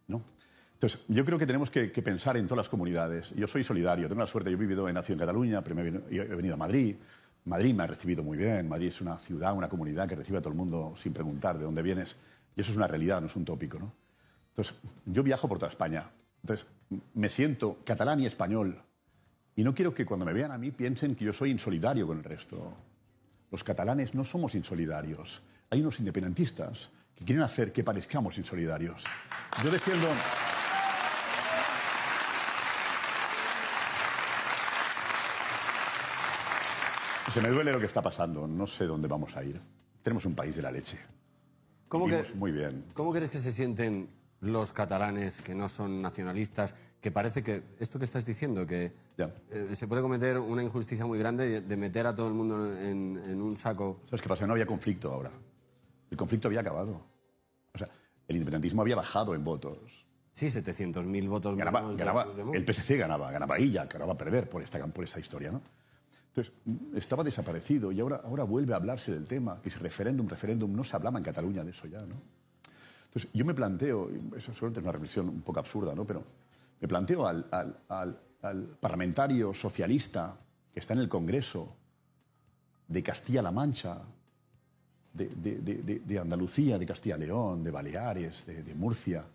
¿No? 0.07 0.21
Entonces, 0.81 0.99
yo 1.09 1.23
creo 1.23 1.37
que 1.37 1.45
tenemos 1.45 1.69
que, 1.69 1.91
que 1.91 2.01
pensar 2.01 2.37
en 2.37 2.45
todas 2.47 2.57
las 2.65 2.69
comunidades. 2.69 3.35
Yo 3.35 3.45
soy 3.45 3.63
solidario, 3.63 4.07
tengo 4.09 4.21
la 4.21 4.25
suerte, 4.25 4.49
yo 4.49 4.57
he 4.57 4.59
vivido, 4.59 4.89
he 4.89 4.93
nacido 4.93 5.13
en 5.13 5.19
Cataluña, 5.19 5.61
venido- 5.61 6.01
he 6.09 6.23
venido 6.35 6.55
a 6.55 6.57
Madrid. 6.57 6.95
Madrid 7.45 7.75
me 7.75 7.83
ha 7.83 7.87
recibido 7.87 8.23
muy 8.23 8.35
bien. 8.35 8.67
Madrid 8.67 8.87
es 8.87 8.99
una 8.99 9.19
ciudad, 9.19 9.53
una 9.55 9.69
comunidad 9.69 10.09
que 10.09 10.15
recibe 10.15 10.39
a 10.39 10.41
todo 10.41 10.49
el 10.49 10.57
mundo 10.57 10.95
sin 10.97 11.13
preguntar 11.13 11.59
de 11.59 11.65
dónde 11.65 11.83
vienes. 11.83 12.17
Y 12.55 12.61
eso 12.61 12.71
es 12.71 12.77
una 12.77 12.87
realidad, 12.87 13.21
no 13.21 13.27
es 13.27 13.35
un 13.35 13.45
tópico. 13.45 13.77
¿no? 13.77 13.93
Entonces, 14.49 14.73
yo 15.05 15.21
viajo 15.21 15.47
por 15.47 15.59
toda 15.59 15.69
España. 15.69 16.09
Entonces, 16.41 16.65
me 17.13 17.29
siento 17.29 17.77
catalán 17.85 18.19
y 18.19 18.25
español. 18.25 18.75
Y 19.55 19.63
no 19.63 19.75
quiero 19.75 19.93
que 19.93 20.03
cuando 20.03 20.25
me 20.25 20.33
vean 20.33 20.51
a 20.51 20.57
mí 20.57 20.71
piensen 20.71 21.13
que 21.13 21.25
yo 21.25 21.31
soy 21.33 21.51
insolidario 21.51 22.07
con 22.07 22.17
el 22.17 22.23
resto. 22.23 22.73
Los 23.51 23.63
catalanes 23.63 24.15
no 24.15 24.23
somos 24.23 24.55
insolidarios. 24.55 25.43
Hay 25.69 25.81
unos 25.81 25.99
independentistas 25.99 26.89
que 27.13 27.23
quieren 27.23 27.43
hacer 27.43 27.71
que 27.71 27.83
parezcamos 27.83 28.39
insolidarios. 28.39 29.03
Yo 29.63 29.69
defiendo. 29.69 30.07
Se 37.33 37.41
me 37.41 37.49
duele 37.49 37.71
lo 37.71 37.79
que 37.79 37.85
está 37.85 38.01
pasando. 38.01 38.47
No 38.47 38.67
sé 38.67 38.85
dónde 38.85 39.07
vamos 39.07 39.35
a 39.37 39.43
ir. 39.43 39.59
Tenemos 40.03 40.25
un 40.25 40.35
país 40.35 40.55
de 40.55 40.61
la 40.61 40.71
leche. 40.71 40.99
¿Cómo 41.87 42.07
que- 42.07 42.23
muy 42.35 42.51
bien. 42.51 42.85
¿Cómo 42.93 43.11
crees 43.13 43.29
que 43.29 43.37
se 43.37 43.51
sienten 43.51 44.09
los 44.41 44.71
catalanes 44.73 45.41
que 45.41 45.53
no 45.55 45.69
son 45.69 46.01
nacionalistas? 46.01 46.73
Que 46.99 47.11
parece 47.11 47.43
que 47.43 47.63
esto 47.79 47.99
que 47.99 48.05
estás 48.05 48.25
diciendo, 48.25 48.65
que 48.65 48.91
eh, 49.17 49.75
se 49.75 49.87
puede 49.87 50.01
cometer 50.01 50.37
una 50.39 50.63
injusticia 50.63 51.05
muy 51.05 51.19
grande 51.19 51.47
de, 51.47 51.61
de 51.61 51.77
meter 51.77 52.07
a 52.07 52.15
todo 52.15 52.27
el 52.27 52.33
mundo 52.33 52.65
en, 52.77 53.21
en 53.25 53.41
un 53.41 53.55
saco. 53.55 54.01
¿Sabes 54.05 54.21
qué 54.21 54.29
pasa? 54.29 54.45
No 54.47 54.53
había 54.53 54.65
conflicto 54.65 55.11
ahora. 55.11 55.31
El 56.09 56.17
conflicto 56.17 56.47
había 56.47 56.61
acabado. 56.61 57.01
O 57.73 57.77
sea, 57.77 57.87
el 58.27 58.35
independentismo 58.35 58.81
había 58.81 58.95
bajado 58.95 59.35
en 59.35 59.43
votos. 59.43 60.05
Sí, 60.33 60.47
700.000 60.47 61.27
votos 61.29 61.55
Ganaba, 61.57 61.81
menos 61.81 61.97
de 61.97 62.03
ganaba- 62.03 62.23
Puigdemont. 62.25 62.55
el 62.55 62.65
PSC 62.65 62.97
ganaba, 62.97 63.31
ganaba 63.31 63.57
ella, 63.57 63.85
ganaba 63.85 64.17
perder 64.17 64.49
por 64.49 64.61
esta, 64.63 64.85
por 64.87 65.03
esta 65.03 65.19
historia, 65.19 65.51
¿no? 65.51 65.61
Entonces, 66.33 66.53
estaba 66.95 67.23
desaparecido 67.25 67.91
y 67.91 67.99
ahora, 67.99 68.21
ahora 68.23 68.43
vuelve 68.45 68.73
a 68.73 68.77
hablarse 68.77 69.11
del 69.11 69.25
tema, 69.25 69.61
que 69.61 69.67
es 69.69 69.77
referéndum, 69.79 70.27
referéndum, 70.29 70.71
no 70.73 70.83
se 70.83 70.95
hablaba 70.95 71.17
en 71.17 71.25
Cataluña 71.25 71.63
de 71.63 71.71
eso 71.71 71.87
ya, 71.87 72.01
¿no? 72.01 72.15
Entonces, 73.05 73.29
yo 73.33 73.43
me 73.43 73.53
planteo, 73.53 74.09
eso 74.37 74.53
seguramente 74.53 74.79
es 74.79 74.83
una 74.85 74.91
reflexión 74.93 75.27
un 75.27 75.41
poco 75.41 75.59
absurda, 75.59 75.93
¿no? 75.93 76.05
Pero 76.05 76.23
me 76.79 76.87
planteo 76.87 77.27
al, 77.27 77.45
al- 77.51 77.77
al- 77.89 78.19
parlamentario 78.79 79.53
socialista 79.53 80.35
que 80.73 80.79
está 80.79 80.93
en 80.93 81.01
el 81.01 81.09
Congreso 81.09 81.75
de 82.87 83.03
Castilla-La 83.03 83.51
Mancha, 83.51 83.99
de, 85.13 85.27
de- 85.27 85.59
de- 85.83 85.99
de- 85.99 86.17
Andalucía, 86.19 86.79
de 86.79 86.85
Castilla-León, 86.85 87.63
de 87.63 87.71
Baleares, 87.71 88.45
de, 88.45 88.73
Murcia, 88.73 89.25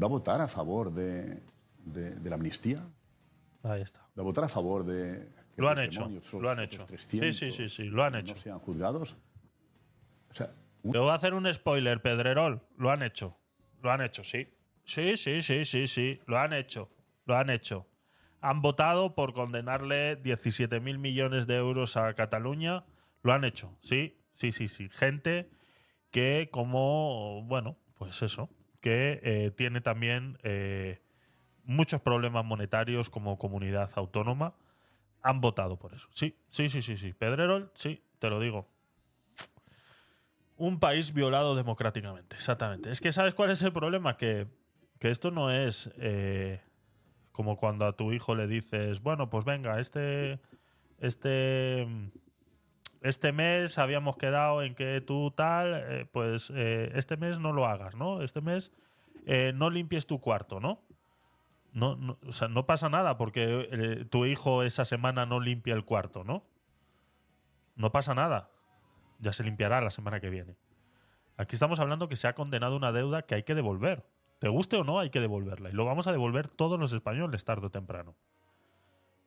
¿va 0.00 0.06
a 0.06 0.10
votar 0.10 0.42
a 0.42 0.48
favor 0.48 0.92
de 0.92 1.40
la 2.22 2.34
amnistía? 2.34 2.82
Ahí 3.64 3.80
está. 3.80 4.00
¿Va 4.16 4.22
a 4.22 4.22
votar 4.22 4.44
a 4.44 4.48
favor 4.48 4.84
de 4.84 5.28
Lo 5.56 5.68
han 5.70 5.78
hecho, 5.78 6.08
lo 6.38 6.50
han 6.50 6.60
hecho. 6.60 6.84
300 6.84 7.34
Sí, 7.36 7.50
sí, 7.50 7.50
sí, 7.50 7.68
sí, 7.68 7.84
lo 7.84 8.04
han 8.04 8.14
hecho. 8.14 8.34
No 8.34 8.40
sean 8.40 8.58
juzgados. 8.58 9.16
O 10.30 10.34
sea, 10.34 10.52
Te 10.82 10.98
voy 10.98 11.08
a 11.08 11.14
hacer 11.14 11.32
un 11.32 11.52
spoiler, 11.52 12.02
Pedrerol. 12.02 12.60
Lo 12.76 12.90
han 12.90 13.02
hecho. 13.02 13.38
Lo 13.82 13.90
han 13.90 14.02
hecho, 14.02 14.22
sí. 14.22 14.48
Sí, 14.84 15.16
sí, 15.16 15.42
sí, 15.42 15.64
sí, 15.64 15.86
sí. 15.86 16.20
Lo 16.26 16.38
han 16.38 16.52
hecho. 16.52 16.90
Lo 17.24 17.36
han 17.36 17.48
hecho. 17.48 17.86
Han 18.42 18.60
votado 18.60 19.14
por 19.14 19.32
condenarle 19.32 20.22
17.000 20.22 20.98
millones 20.98 21.46
de 21.46 21.56
euros 21.56 21.96
a 21.96 22.12
Cataluña. 22.12 22.84
Lo 23.22 23.32
han 23.32 23.44
hecho. 23.44 23.74
Sí, 23.80 24.20
sí, 24.32 24.52
sí, 24.52 24.68
sí. 24.68 24.90
Gente 24.90 25.48
que 26.10 26.50
como, 26.52 27.42
bueno, 27.44 27.78
pues 27.94 28.20
eso, 28.20 28.50
que 28.82 29.20
eh, 29.22 29.50
tiene 29.52 29.80
también 29.80 30.36
eh, 30.42 31.00
muchos 31.64 32.00
problemas 32.00 32.44
monetarios 32.44 33.10
como 33.10 33.38
comunidad 33.38 33.90
autónoma. 33.94 34.54
Han 35.22 35.40
votado 35.40 35.76
por 35.78 35.94
eso. 35.94 36.08
Sí, 36.12 36.36
sí, 36.48 36.68
sí, 36.68 36.82
sí, 36.82 36.96
sí. 36.96 37.12
Pedrerol, 37.12 37.70
sí, 37.74 38.02
te 38.18 38.28
lo 38.28 38.40
digo. 38.40 38.66
Un 40.56 40.78
país 40.78 41.12
violado 41.12 41.56
democráticamente, 41.56 42.36
exactamente. 42.36 42.90
Es 42.90 43.00
que 43.00 43.10
¿sabes 43.10 43.34
cuál 43.34 43.50
es 43.50 43.62
el 43.62 43.72
problema? 43.72 44.16
Que, 44.16 44.46
que 45.00 45.10
esto 45.10 45.30
no 45.30 45.50
es 45.50 45.90
eh, 45.96 46.60
como 47.32 47.56
cuando 47.56 47.86
a 47.86 47.96
tu 47.96 48.12
hijo 48.12 48.34
le 48.34 48.46
dices, 48.46 49.00
bueno, 49.00 49.30
pues 49.30 49.44
venga, 49.44 49.80
este, 49.80 50.38
este, 50.98 51.88
este 53.00 53.32
mes 53.32 53.78
habíamos 53.78 54.16
quedado 54.16 54.62
en 54.62 54.74
que 54.74 55.00
tú 55.00 55.32
tal, 55.32 55.74
eh, 55.74 56.06
pues 56.12 56.52
eh, 56.54 56.92
este 56.94 57.16
mes 57.16 57.40
no 57.40 57.52
lo 57.52 57.66
hagas, 57.66 57.96
¿no? 57.96 58.22
Este 58.22 58.40
mes 58.40 58.70
no 59.54 59.70
limpies 59.70 60.06
tu 60.06 60.20
cuarto, 60.20 60.60
¿no? 60.60 60.82
No, 61.74 61.96
no, 61.96 62.18
o 62.24 62.32
sea, 62.32 62.46
no 62.46 62.66
pasa 62.66 62.88
nada 62.88 63.18
porque 63.18 63.68
eh, 63.70 64.04
tu 64.04 64.26
hijo 64.26 64.62
esa 64.62 64.84
semana 64.84 65.26
no 65.26 65.40
limpia 65.40 65.74
el 65.74 65.84
cuarto, 65.84 66.22
¿no? 66.22 66.46
No 67.74 67.90
pasa 67.90 68.14
nada. 68.14 68.50
Ya 69.18 69.32
se 69.32 69.42
limpiará 69.42 69.80
la 69.80 69.90
semana 69.90 70.20
que 70.20 70.30
viene. 70.30 70.56
Aquí 71.36 71.56
estamos 71.56 71.80
hablando 71.80 72.08
que 72.08 72.14
se 72.14 72.28
ha 72.28 72.34
condenado 72.34 72.76
una 72.76 72.92
deuda 72.92 73.22
que 73.22 73.34
hay 73.34 73.42
que 73.42 73.56
devolver. 73.56 74.06
Te 74.38 74.48
guste 74.48 74.76
o 74.76 74.84
no, 74.84 75.00
hay 75.00 75.10
que 75.10 75.18
devolverla. 75.18 75.70
Y 75.70 75.72
lo 75.72 75.84
vamos 75.84 76.06
a 76.06 76.12
devolver 76.12 76.46
todos 76.46 76.78
los 76.78 76.92
españoles 76.92 77.44
tarde 77.44 77.66
o 77.66 77.70
temprano. 77.70 78.14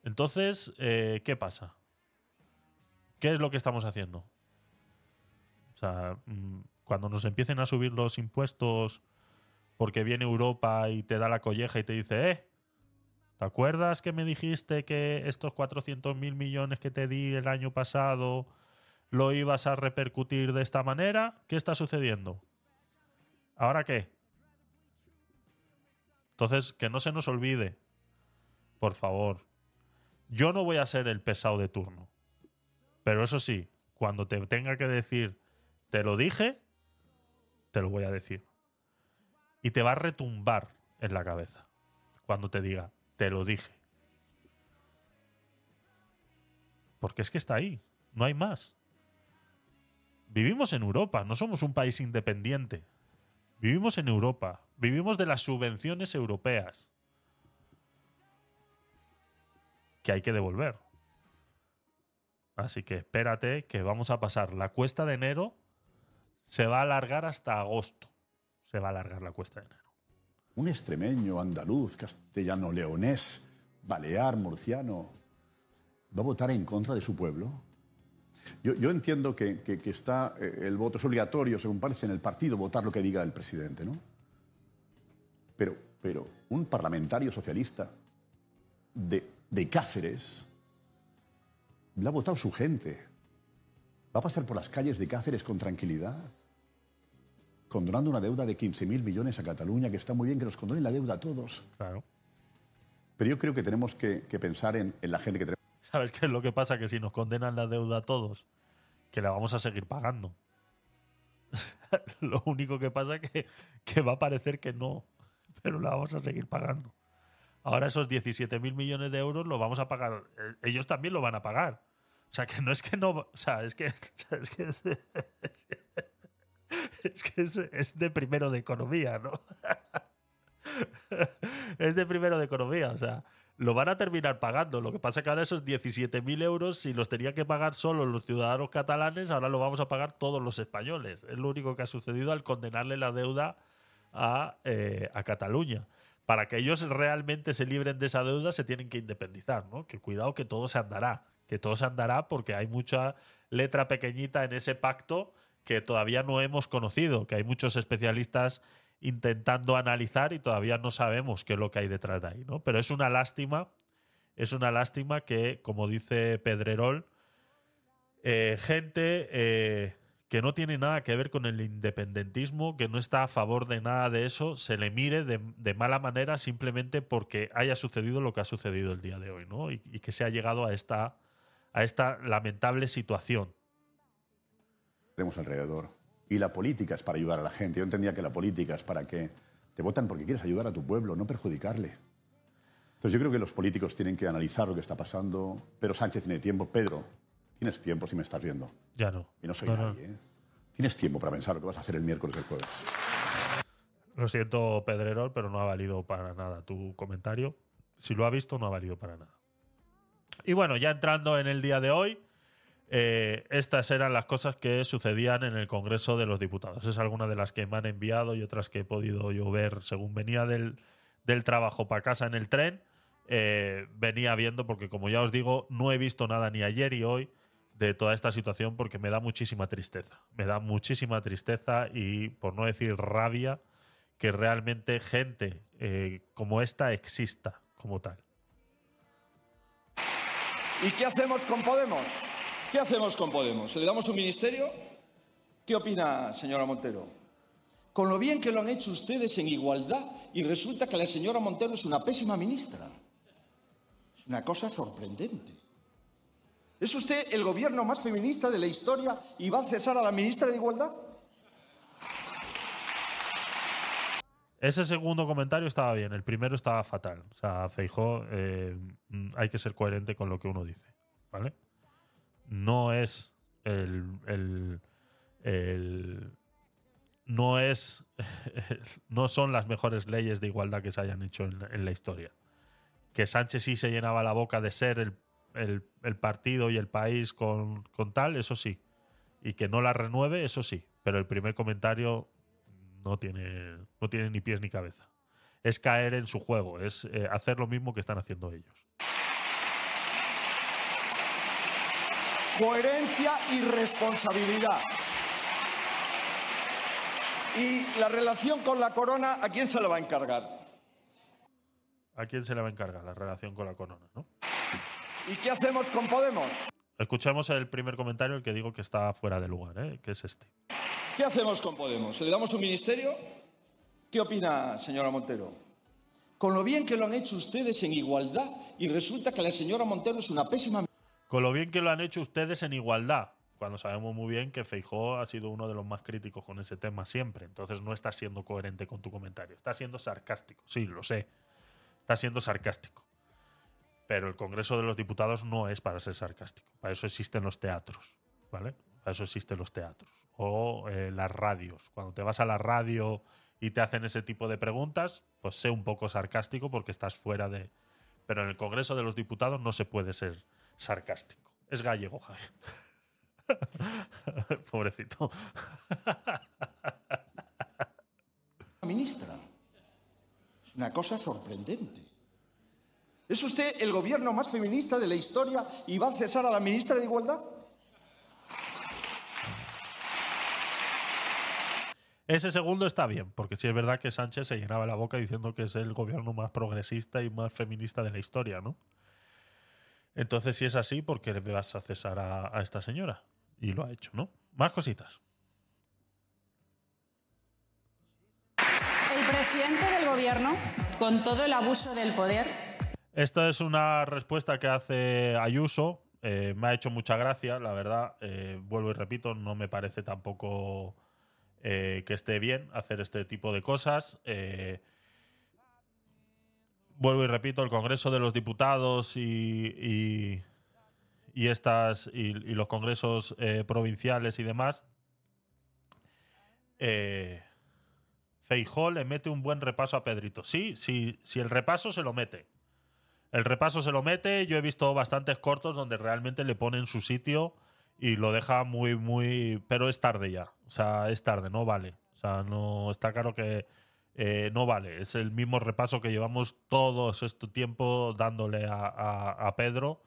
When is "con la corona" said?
308.62-309.38, 313.54-314.04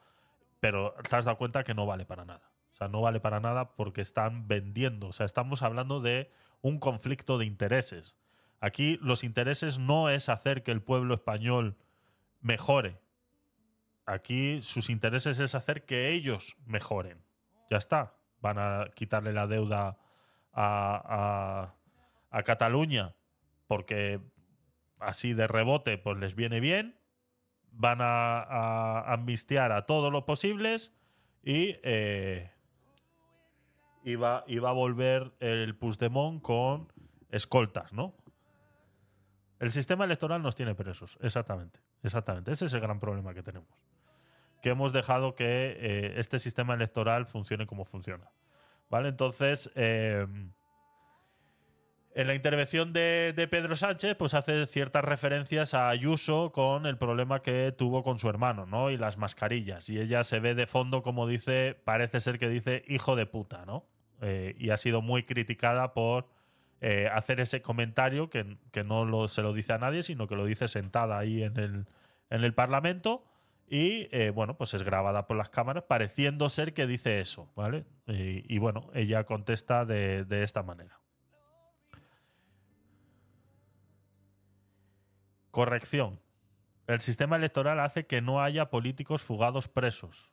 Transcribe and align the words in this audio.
pero 0.59 0.93
te 1.09 1.15
has 1.15 1.23
dado 1.23 1.37
cuenta 1.37 1.63
que 1.63 1.73
no 1.73 1.85
vale 1.85 2.05
para 2.05 2.25
nada. 2.25 2.51
O 2.71 2.73
sea, 2.73 2.89
no 2.89 2.99
vale 2.99 3.21
para 3.21 3.39
nada 3.39 3.73
porque 3.77 4.01
están 4.01 4.49
vendiendo. 4.49 5.07
O 5.07 5.13
sea, 5.13 5.25
estamos 5.25 5.61
hablando 5.61 6.01
de 6.01 6.29
un 6.61 6.77
conflicto 6.77 7.37
de 7.37 7.45
intereses. 7.45 8.17
Aquí 8.59 8.99
los 9.01 9.23
intereses 9.23 9.79
no 9.79 10.09
es 10.09 10.27
hacer 10.27 10.61
que 10.61 10.71
el 10.71 10.81
pueblo 10.83 11.13
español 11.13 11.77
mejore. 12.41 12.99
Aquí 14.05 14.61
sus 14.61 14.89
intereses 14.89 15.39
es 15.39 15.55
hacer 15.55 15.85
que 15.85 16.09
ellos 16.09 16.57
mejoren. 16.65 17.23
Ya 17.69 17.77
está. 17.77 18.17
Van 18.41 18.57
a 18.59 18.87
quitarle 18.93 19.31
la 19.31 19.47
deuda 19.47 19.97
a- 20.51 21.73
a 22.29 22.43
Cataluña 22.43 23.15
porque 23.71 24.19
así 24.99 25.33
de 25.33 25.47
rebote 25.47 25.97
pues 25.97 26.17
les 26.17 26.35
viene 26.35 26.59
bien. 26.59 26.99
Van 27.71 28.01
a, 28.01 28.41
a 28.41 29.13
amnistiar 29.13 29.71
a 29.71 29.85
todos 29.85 30.11
los 30.11 30.25
posibles 30.25 30.93
y, 31.41 31.77
eh, 31.81 32.51
y, 34.03 34.15
va, 34.15 34.43
y 34.45 34.59
va 34.59 34.71
a 34.71 34.73
volver 34.73 35.31
el 35.39 35.73
Puigdemont 35.77 36.41
con 36.41 36.91
escoltas, 37.29 37.93
¿no? 37.93 38.13
El 39.57 39.71
sistema 39.71 40.03
electoral 40.03 40.41
nos 40.41 40.57
tiene 40.57 40.75
presos, 40.75 41.17
exactamente, 41.21 41.79
exactamente. 42.03 42.51
Ese 42.51 42.65
es 42.65 42.73
el 42.73 42.81
gran 42.81 42.99
problema 42.99 43.33
que 43.33 43.41
tenemos. 43.41 43.69
Que 44.61 44.71
hemos 44.71 44.91
dejado 44.91 45.33
que 45.33 45.77
eh, 45.79 46.13
este 46.17 46.39
sistema 46.39 46.73
electoral 46.73 47.25
funcione 47.25 47.65
como 47.67 47.85
funciona. 47.85 48.33
¿Vale? 48.89 49.07
Entonces, 49.07 49.71
eh, 49.75 50.27
en 52.13 52.27
la 52.27 52.35
intervención 52.35 52.93
de, 52.93 53.47
Pedro 53.49 53.75
Sánchez, 53.75 54.15
pues 54.17 54.33
hace 54.33 54.65
ciertas 54.67 55.03
referencias 55.03 55.73
a 55.73 55.89
Ayuso 55.89 56.51
con 56.51 56.85
el 56.85 56.97
problema 56.97 57.41
que 57.41 57.73
tuvo 57.77 58.03
con 58.03 58.19
su 58.19 58.29
hermano, 58.29 58.65
¿no? 58.65 58.89
Y 58.89 58.97
las 58.97 59.17
mascarillas. 59.17 59.89
Y 59.89 59.99
ella 59.99 60.23
se 60.23 60.39
ve 60.39 60.55
de 60.55 60.67
fondo, 60.67 61.01
como 61.01 61.27
dice, 61.27 61.79
parece 61.83 62.21
ser 62.21 62.39
que 62.39 62.49
dice 62.49 62.83
hijo 62.87 63.15
de 63.15 63.25
puta, 63.25 63.65
¿no? 63.65 63.85
Eh, 64.21 64.55
y 64.59 64.69
ha 64.69 64.77
sido 64.77 65.01
muy 65.01 65.23
criticada 65.23 65.93
por 65.93 66.27
eh, 66.81 67.09
hacer 67.11 67.39
ese 67.39 67.61
comentario 67.61 68.29
que, 68.29 68.57
que 68.71 68.83
no 68.83 69.27
se 69.27 69.41
lo 69.41 69.53
dice 69.53 69.73
a 69.73 69.77
nadie, 69.77 70.03
sino 70.03 70.27
que 70.27 70.35
lo 70.35 70.45
dice 70.45 70.67
sentada 70.67 71.17
ahí 71.17 71.43
en 71.43 71.57
el, 71.57 71.85
en 72.29 72.43
el 72.43 72.53
Parlamento. 72.53 73.23
Y 73.69 74.09
eh, 74.11 74.31
bueno, 74.31 74.57
pues 74.57 74.73
es 74.73 74.83
grabada 74.83 75.27
por 75.27 75.37
las 75.37 75.49
cámaras, 75.49 75.85
pareciendo 75.85 76.49
ser 76.49 76.73
que 76.73 76.87
dice 76.87 77.21
eso, 77.21 77.49
¿vale? 77.55 77.85
Eh, 78.07 78.43
y 78.45 78.57
bueno, 78.57 78.89
ella 78.93 79.23
contesta 79.23 79.85
de, 79.85 80.25
de 80.25 80.43
esta 80.43 80.61
manera. 80.61 80.99
Corrección. 85.51 86.21
El 86.87 87.01
sistema 87.01 87.35
electoral 87.35 87.79
hace 87.81 88.07
que 88.07 88.21
no 88.21 88.41
haya 88.41 88.69
políticos 88.69 89.21
fugados 89.21 89.67
presos. 89.67 90.31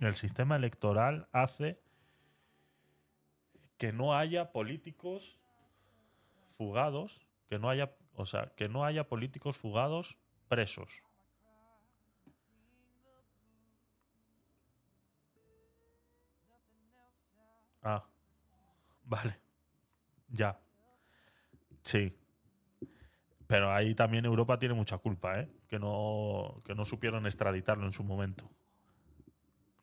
El 0.00 0.14
sistema 0.14 0.56
electoral 0.56 1.28
hace 1.32 1.80
que 3.76 3.92
no 3.92 4.14
haya 4.14 4.52
políticos 4.52 5.40
fugados, 6.56 7.26
que 7.48 7.58
no 7.58 7.68
haya, 7.68 7.96
o 8.14 8.26
sea, 8.26 8.52
que 8.54 8.68
no 8.68 8.84
haya 8.84 9.08
políticos 9.08 9.56
fugados 9.56 10.18
presos. 10.48 11.02
Ah, 17.82 18.04
vale. 19.04 19.41
Ya. 20.32 20.58
Sí. 21.82 22.16
Pero 23.46 23.70
ahí 23.70 23.94
también 23.94 24.24
Europa 24.24 24.58
tiene 24.58 24.74
mucha 24.74 24.98
culpa, 24.98 25.38
¿eh? 25.40 25.48
Que 25.68 25.78
no, 25.78 26.54
que 26.64 26.74
no 26.74 26.84
supieron 26.84 27.26
extraditarlo 27.26 27.84
en 27.84 27.92
su 27.92 28.02
momento. 28.02 28.50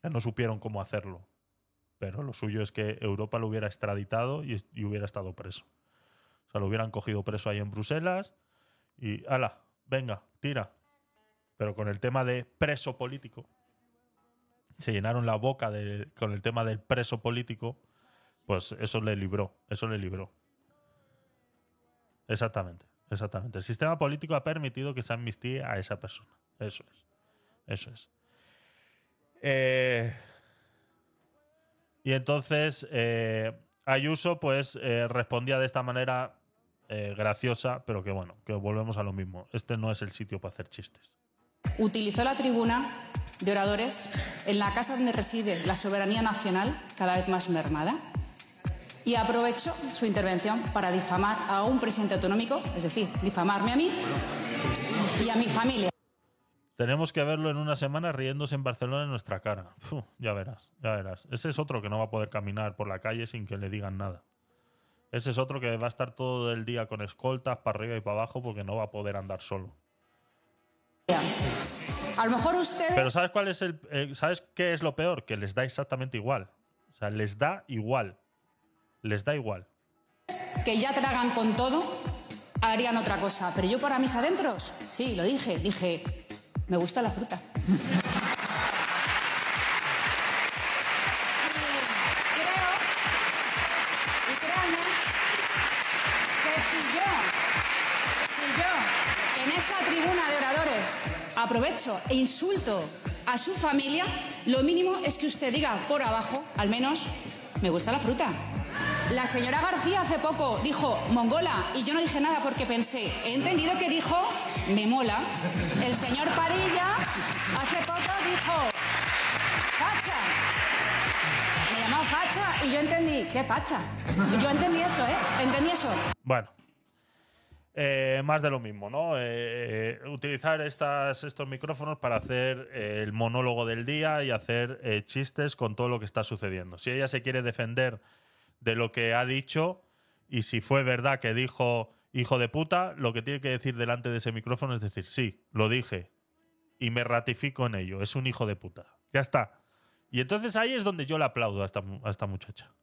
Que 0.01 0.09
no 0.09 0.19
supieron 0.19 0.59
cómo 0.59 0.81
hacerlo. 0.81 1.27
Pero 1.99 2.23
lo 2.23 2.33
suyo 2.33 2.61
es 2.61 2.71
que 2.71 2.97
Europa 3.01 3.37
lo 3.37 3.47
hubiera 3.47 3.67
extraditado 3.67 4.43
y, 4.43 4.61
y 4.73 4.85
hubiera 4.85 5.05
estado 5.05 5.33
preso. 5.33 5.65
O 6.47 6.51
sea, 6.51 6.61
lo 6.61 6.67
hubieran 6.67 6.89
cogido 6.91 7.23
preso 7.23 7.49
ahí 7.49 7.59
en 7.59 7.69
Bruselas 7.69 8.33
y, 8.97 9.23
ala, 9.27 9.61
venga, 9.85 10.23
tira. 10.39 10.73
Pero 11.57 11.75
con 11.75 11.89
el 11.89 11.99
tema 11.99 12.23
de 12.23 12.45
preso 12.45 12.97
político, 12.97 13.47
se 14.79 14.93
llenaron 14.93 15.25
la 15.25 15.35
boca 15.35 15.69
de- 15.69 16.09
con 16.17 16.31
el 16.31 16.41
tema 16.41 16.63
del 16.63 16.79
preso 16.79 17.21
político, 17.21 17.77
pues 18.45 18.71
eso 18.79 19.01
le 19.01 19.15
libró, 19.17 19.53
eso 19.69 19.87
le 19.87 19.97
libró. 19.97 20.31
Exactamente, 22.29 22.85
exactamente. 23.09 23.57
El 23.57 23.63
sistema 23.63 23.97
político 23.97 24.35
ha 24.35 24.43
permitido 24.43 24.93
que 24.93 25.03
se 25.03 25.11
amnistíe 25.11 25.63
a 25.63 25.77
esa 25.77 25.99
persona. 25.99 26.29
Eso 26.59 26.85
es. 26.89 27.05
Eso 27.65 27.91
es. 27.91 28.09
Eh, 29.41 30.13
y 32.03 32.13
entonces 32.13 32.87
eh, 32.91 33.53
Ayuso 33.85 34.39
pues 34.39 34.77
eh, 34.81 35.07
respondía 35.07 35.57
de 35.59 35.65
esta 35.65 35.83
manera 35.83 36.35
graciosa, 37.15 37.85
pero 37.85 38.03
que 38.03 38.09
bueno, 38.09 38.35
que 38.43 38.53
volvemos 38.53 38.97
a 38.97 39.03
lo 39.03 39.13
mismo. 39.13 39.47
Este 39.51 39.77
no 39.77 39.91
es 39.91 40.01
el 40.01 40.11
sitio 40.11 40.41
para 40.41 40.51
hacer 40.51 40.69
chistes. 40.69 41.13
Utilizó 41.77 42.23
la 42.23 42.35
tribuna 42.35 43.11
de 43.41 43.51
oradores 43.51 44.09
en 44.47 44.57
la 44.57 44.73
casa 44.73 44.95
donde 44.95 45.11
reside 45.11 45.63
la 45.67 45.75
soberanía 45.75 46.23
nacional, 46.23 46.81
cada 46.97 47.15
vez 47.15 47.27
más 47.27 47.47
mermada, 47.47 47.95
y 49.09 49.15
aprovechó 49.15 49.73
su 49.91 50.05
intervención 50.05 50.61
para 50.71 50.91
difamar 50.91 51.39
a 51.49 51.63
un 51.63 51.79
presidente 51.79 52.13
autonómico, 52.13 52.61
es 52.75 52.83
decir, 52.83 53.09
difamarme 53.23 53.73
a 53.73 53.75
mí 53.75 53.89
y 55.25 55.29
a 55.29 55.35
mi 55.35 55.45
familia. 55.45 55.89
Tenemos 56.75 57.11
que 57.11 57.23
verlo 57.23 57.49
en 57.49 57.57
una 57.57 57.75
semana 57.75 58.11
riéndose 58.11 58.53
en 58.53 58.63
Barcelona 58.63 59.05
en 59.05 59.09
nuestra 59.09 59.39
cara. 59.39 59.75
Ya 60.19 60.33
verás, 60.33 60.69
ya 60.79 60.91
verás. 60.91 61.27
Ese 61.31 61.49
es 61.49 61.57
otro 61.57 61.81
que 61.81 61.89
no 61.89 61.97
va 61.97 62.05
a 62.05 62.09
poder 62.11 62.29
caminar 62.29 62.75
por 62.75 62.87
la 62.87 62.99
calle 62.99 63.25
sin 63.25 63.47
que 63.47 63.57
le 63.57 63.71
digan 63.71 63.97
nada. 63.97 64.23
Ese 65.11 65.31
es 65.31 65.39
otro 65.39 65.59
que 65.59 65.75
va 65.75 65.85
a 65.85 65.87
estar 65.87 66.11
todo 66.11 66.51
el 66.51 66.63
día 66.63 66.85
con 66.85 67.01
escoltas 67.01 67.57
para 67.57 67.79
arriba 67.79 67.95
y 67.95 68.01
para 68.01 68.17
abajo 68.17 68.43
porque 68.43 68.63
no 68.63 68.75
va 68.75 68.83
a 68.83 68.91
poder 68.91 69.17
andar 69.17 69.41
solo. 69.41 69.75
A 72.15 72.25
lo 72.25 72.31
mejor 72.37 72.53
ustedes 72.53 72.93
Pero 72.93 73.09
¿sabes 73.09 73.31
cuál 73.31 73.47
es 73.47 73.63
el 73.63 73.81
eh, 73.89 74.13
sabes 74.13 74.43
qué 74.53 74.71
es 74.71 74.83
lo 74.83 74.95
peor? 74.95 75.25
Que 75.25 75.35
les 75.35 75.55
da 75.55 75.63
exactamente 75.63 76.17
igual. 76.17 76.51
O 76.89 76.91
sea, 76.91 77.09
les 77.09 77.39
da 77.39 77.63
igual. 77.67 78.19
Les 79.01 79.23
da 79.23 79.35
igual. 79.35 79.65
que 80.65 80.77
ya 80.77 80.93
tragan 80.93 81.31
con 81.31 81.55
todo, 81.55 82.01
harían 82.61 82.97
otra 82.97 83.19
cosa. 83.19 83.51
Pero 83.55 83.67
yo 83.67 83.79
para 83.79 83.97
mis 83.97 84.13
adentros, 84.15 84.71
sí, 84.87 85.15
lo 85.15 85.23
dije, 85.23 85.57
dije, 85.57 86.03
me 86.67 86.77
gusta 86.77 87.01
la 87.01 87.09
fruta. 87.09 87.39
Y 91.55 92.41
creo, 92.41 92.71
y 94.29 94.33
créanme, 94.43 94.83
que 96.43 96.53
si 96.69 96.79
yo, 96.97 97.09
en 99.43 99.49
esa 99.57 99.77
tribuna 99.87 100.29
de 100.29 100.35
oradores 100.37 101.05
aprovecho 101.37 102.01
e 102.09 102.15
insulto 102.15 102.83
a 103.25 103.37
su 103.37 103.53
familia, 103.53 104.05
lo 104.45 104.61
mínimo 104.63 104.97
es 105.03 105.17
que 105.17 105.27
usted 105.27 105.53
diga 105.53 105.79
por 105.87 106.01
abajo, 106.01 106.43
al 106.57 106.69
menos, 106.69 107.05
me 107.61 107.69
gusta 107.69 107.91
la 107.91 107.99
fruta. 107.99 108.29
La 109.11 109.25
señora 109.25 109.59
García 109.59 110.01
hace 110.01 110.19
poco 110.19 110.59
dijo 110.59 110.99
mongola 111.09 111.71
y 111.73 111.83
yo 111.83 111.95
no 111.95 111.99
dije 111.99 112.21
nada 112.21 112.41
porque 112.43 112.67
pensé, 112.67 113.11
he 113.25 113.33
entendido 113.33 113.75
que 113.79 113.89
dijo 113.89 114.15
me 114.69 114.85
mola. 114.85 115.25
El 115.83 115.95
señor 115.95 116.27
Padilla 116.35 116.95
hace 116.95 117.77
poco 117.87 118.13
dijo 118.23 118.53
facha. 119.79 120.13
Me 121.73 121.79
llamó 121.79 122.03
facha 122.03 122.63
y 122.63 122.71
yo 122.71 122.79
entendí, 122.81 123.23
¿qué 123.33 123.43
facha? 123.43 123.79
Yo 124.39 124.49
entendí 124.51 124.81
eso, 124.81 125.03
¿eh? 125.07 125.15
Entendí 125.41 125.71
eso. 125.71 125.89
Bueno. 126.23 126.49
Eh, 127.73 128.21
más 128.25 128.41
de 128.41 128.49
lo 128.49 128.59
mismo, 128.59 128.89
¿no? 128.89 129.17
Eh, 129.17 129.21
eh, 130.03 130.09
utilizar 130.09 130.59
estas, 130.61 131.23
estos 131.23 131.47
micrófonos 131.47 131.97
para 131.97 132.17
hacer 132.17 132.69
el 132.73 133.13
monólogo 133.13 133.65
del 133.65 133.85
día 133.85 134.23
y 134.23 134.31
hacer 134.31 135.03
chistes 135.05 135.55
con 135.55 135.75
todo 135.75 135.87
lo 135.87 135.97
que 135.97 136.05
está 136.05 136.23
sucediendo. 136.23 136.77
Si 136.77 136.91
ella 136.91 137.07
se 137.07 137.21
quiere 137.21 137.41
defender 137.41 138.01
de 138.59 138.75
lo 138.75 138.91
que 138.91 139.13
ha 139.13 139.25
dicho 139.25 139.81
y 140.27 140.43
si 140.43 140.61
fue 140.61 140.83
verdad 140.83 141.19
que 141.19 141.33
dijo 141.33 141.95
hijo 142.11 142.37
de 142.37 142.49
puta, 142.49 142.93
lo 142.97 143.13
que 143.13 143.21
tiene 143.21 143.41
que 143.41 143.49
decir 143.49 143.75
delante 143.75 144.09
de 144.09 144.17
ese 144.17 144.31
micrófono 144.31 144.73
es 144.73 144.81
decir, 144.81 145.05
sí, 145.05 145.45
lo 145.51 145.69
dije 145.69 146.11
y 146.79 146.91
me 146.91 147.03
ratifico 147.03 147.65
en 147.65 147.75
ello, 147.75 148.01
es 148.01 148.15
un 148.15 148.25
hijo 148.25 148.45
de 148.45 148.55
puta. 148.55 148.85
Ya 149.11 149.21
está. 149.21 149.59
Y 150.11 150.21
entonces 150.21 150.55
ahí 150.55 150.73
es 150.73 150.83
donde 150.83 151.05
yo 151.05 151.17
le 151.17 151.25
aplaudo 151.25 151.61
a 151.61 151.65
esta, 151.65 151.83
a 152.03 152.09
esta 152.09 152.25
muchacha. 152.25 152.73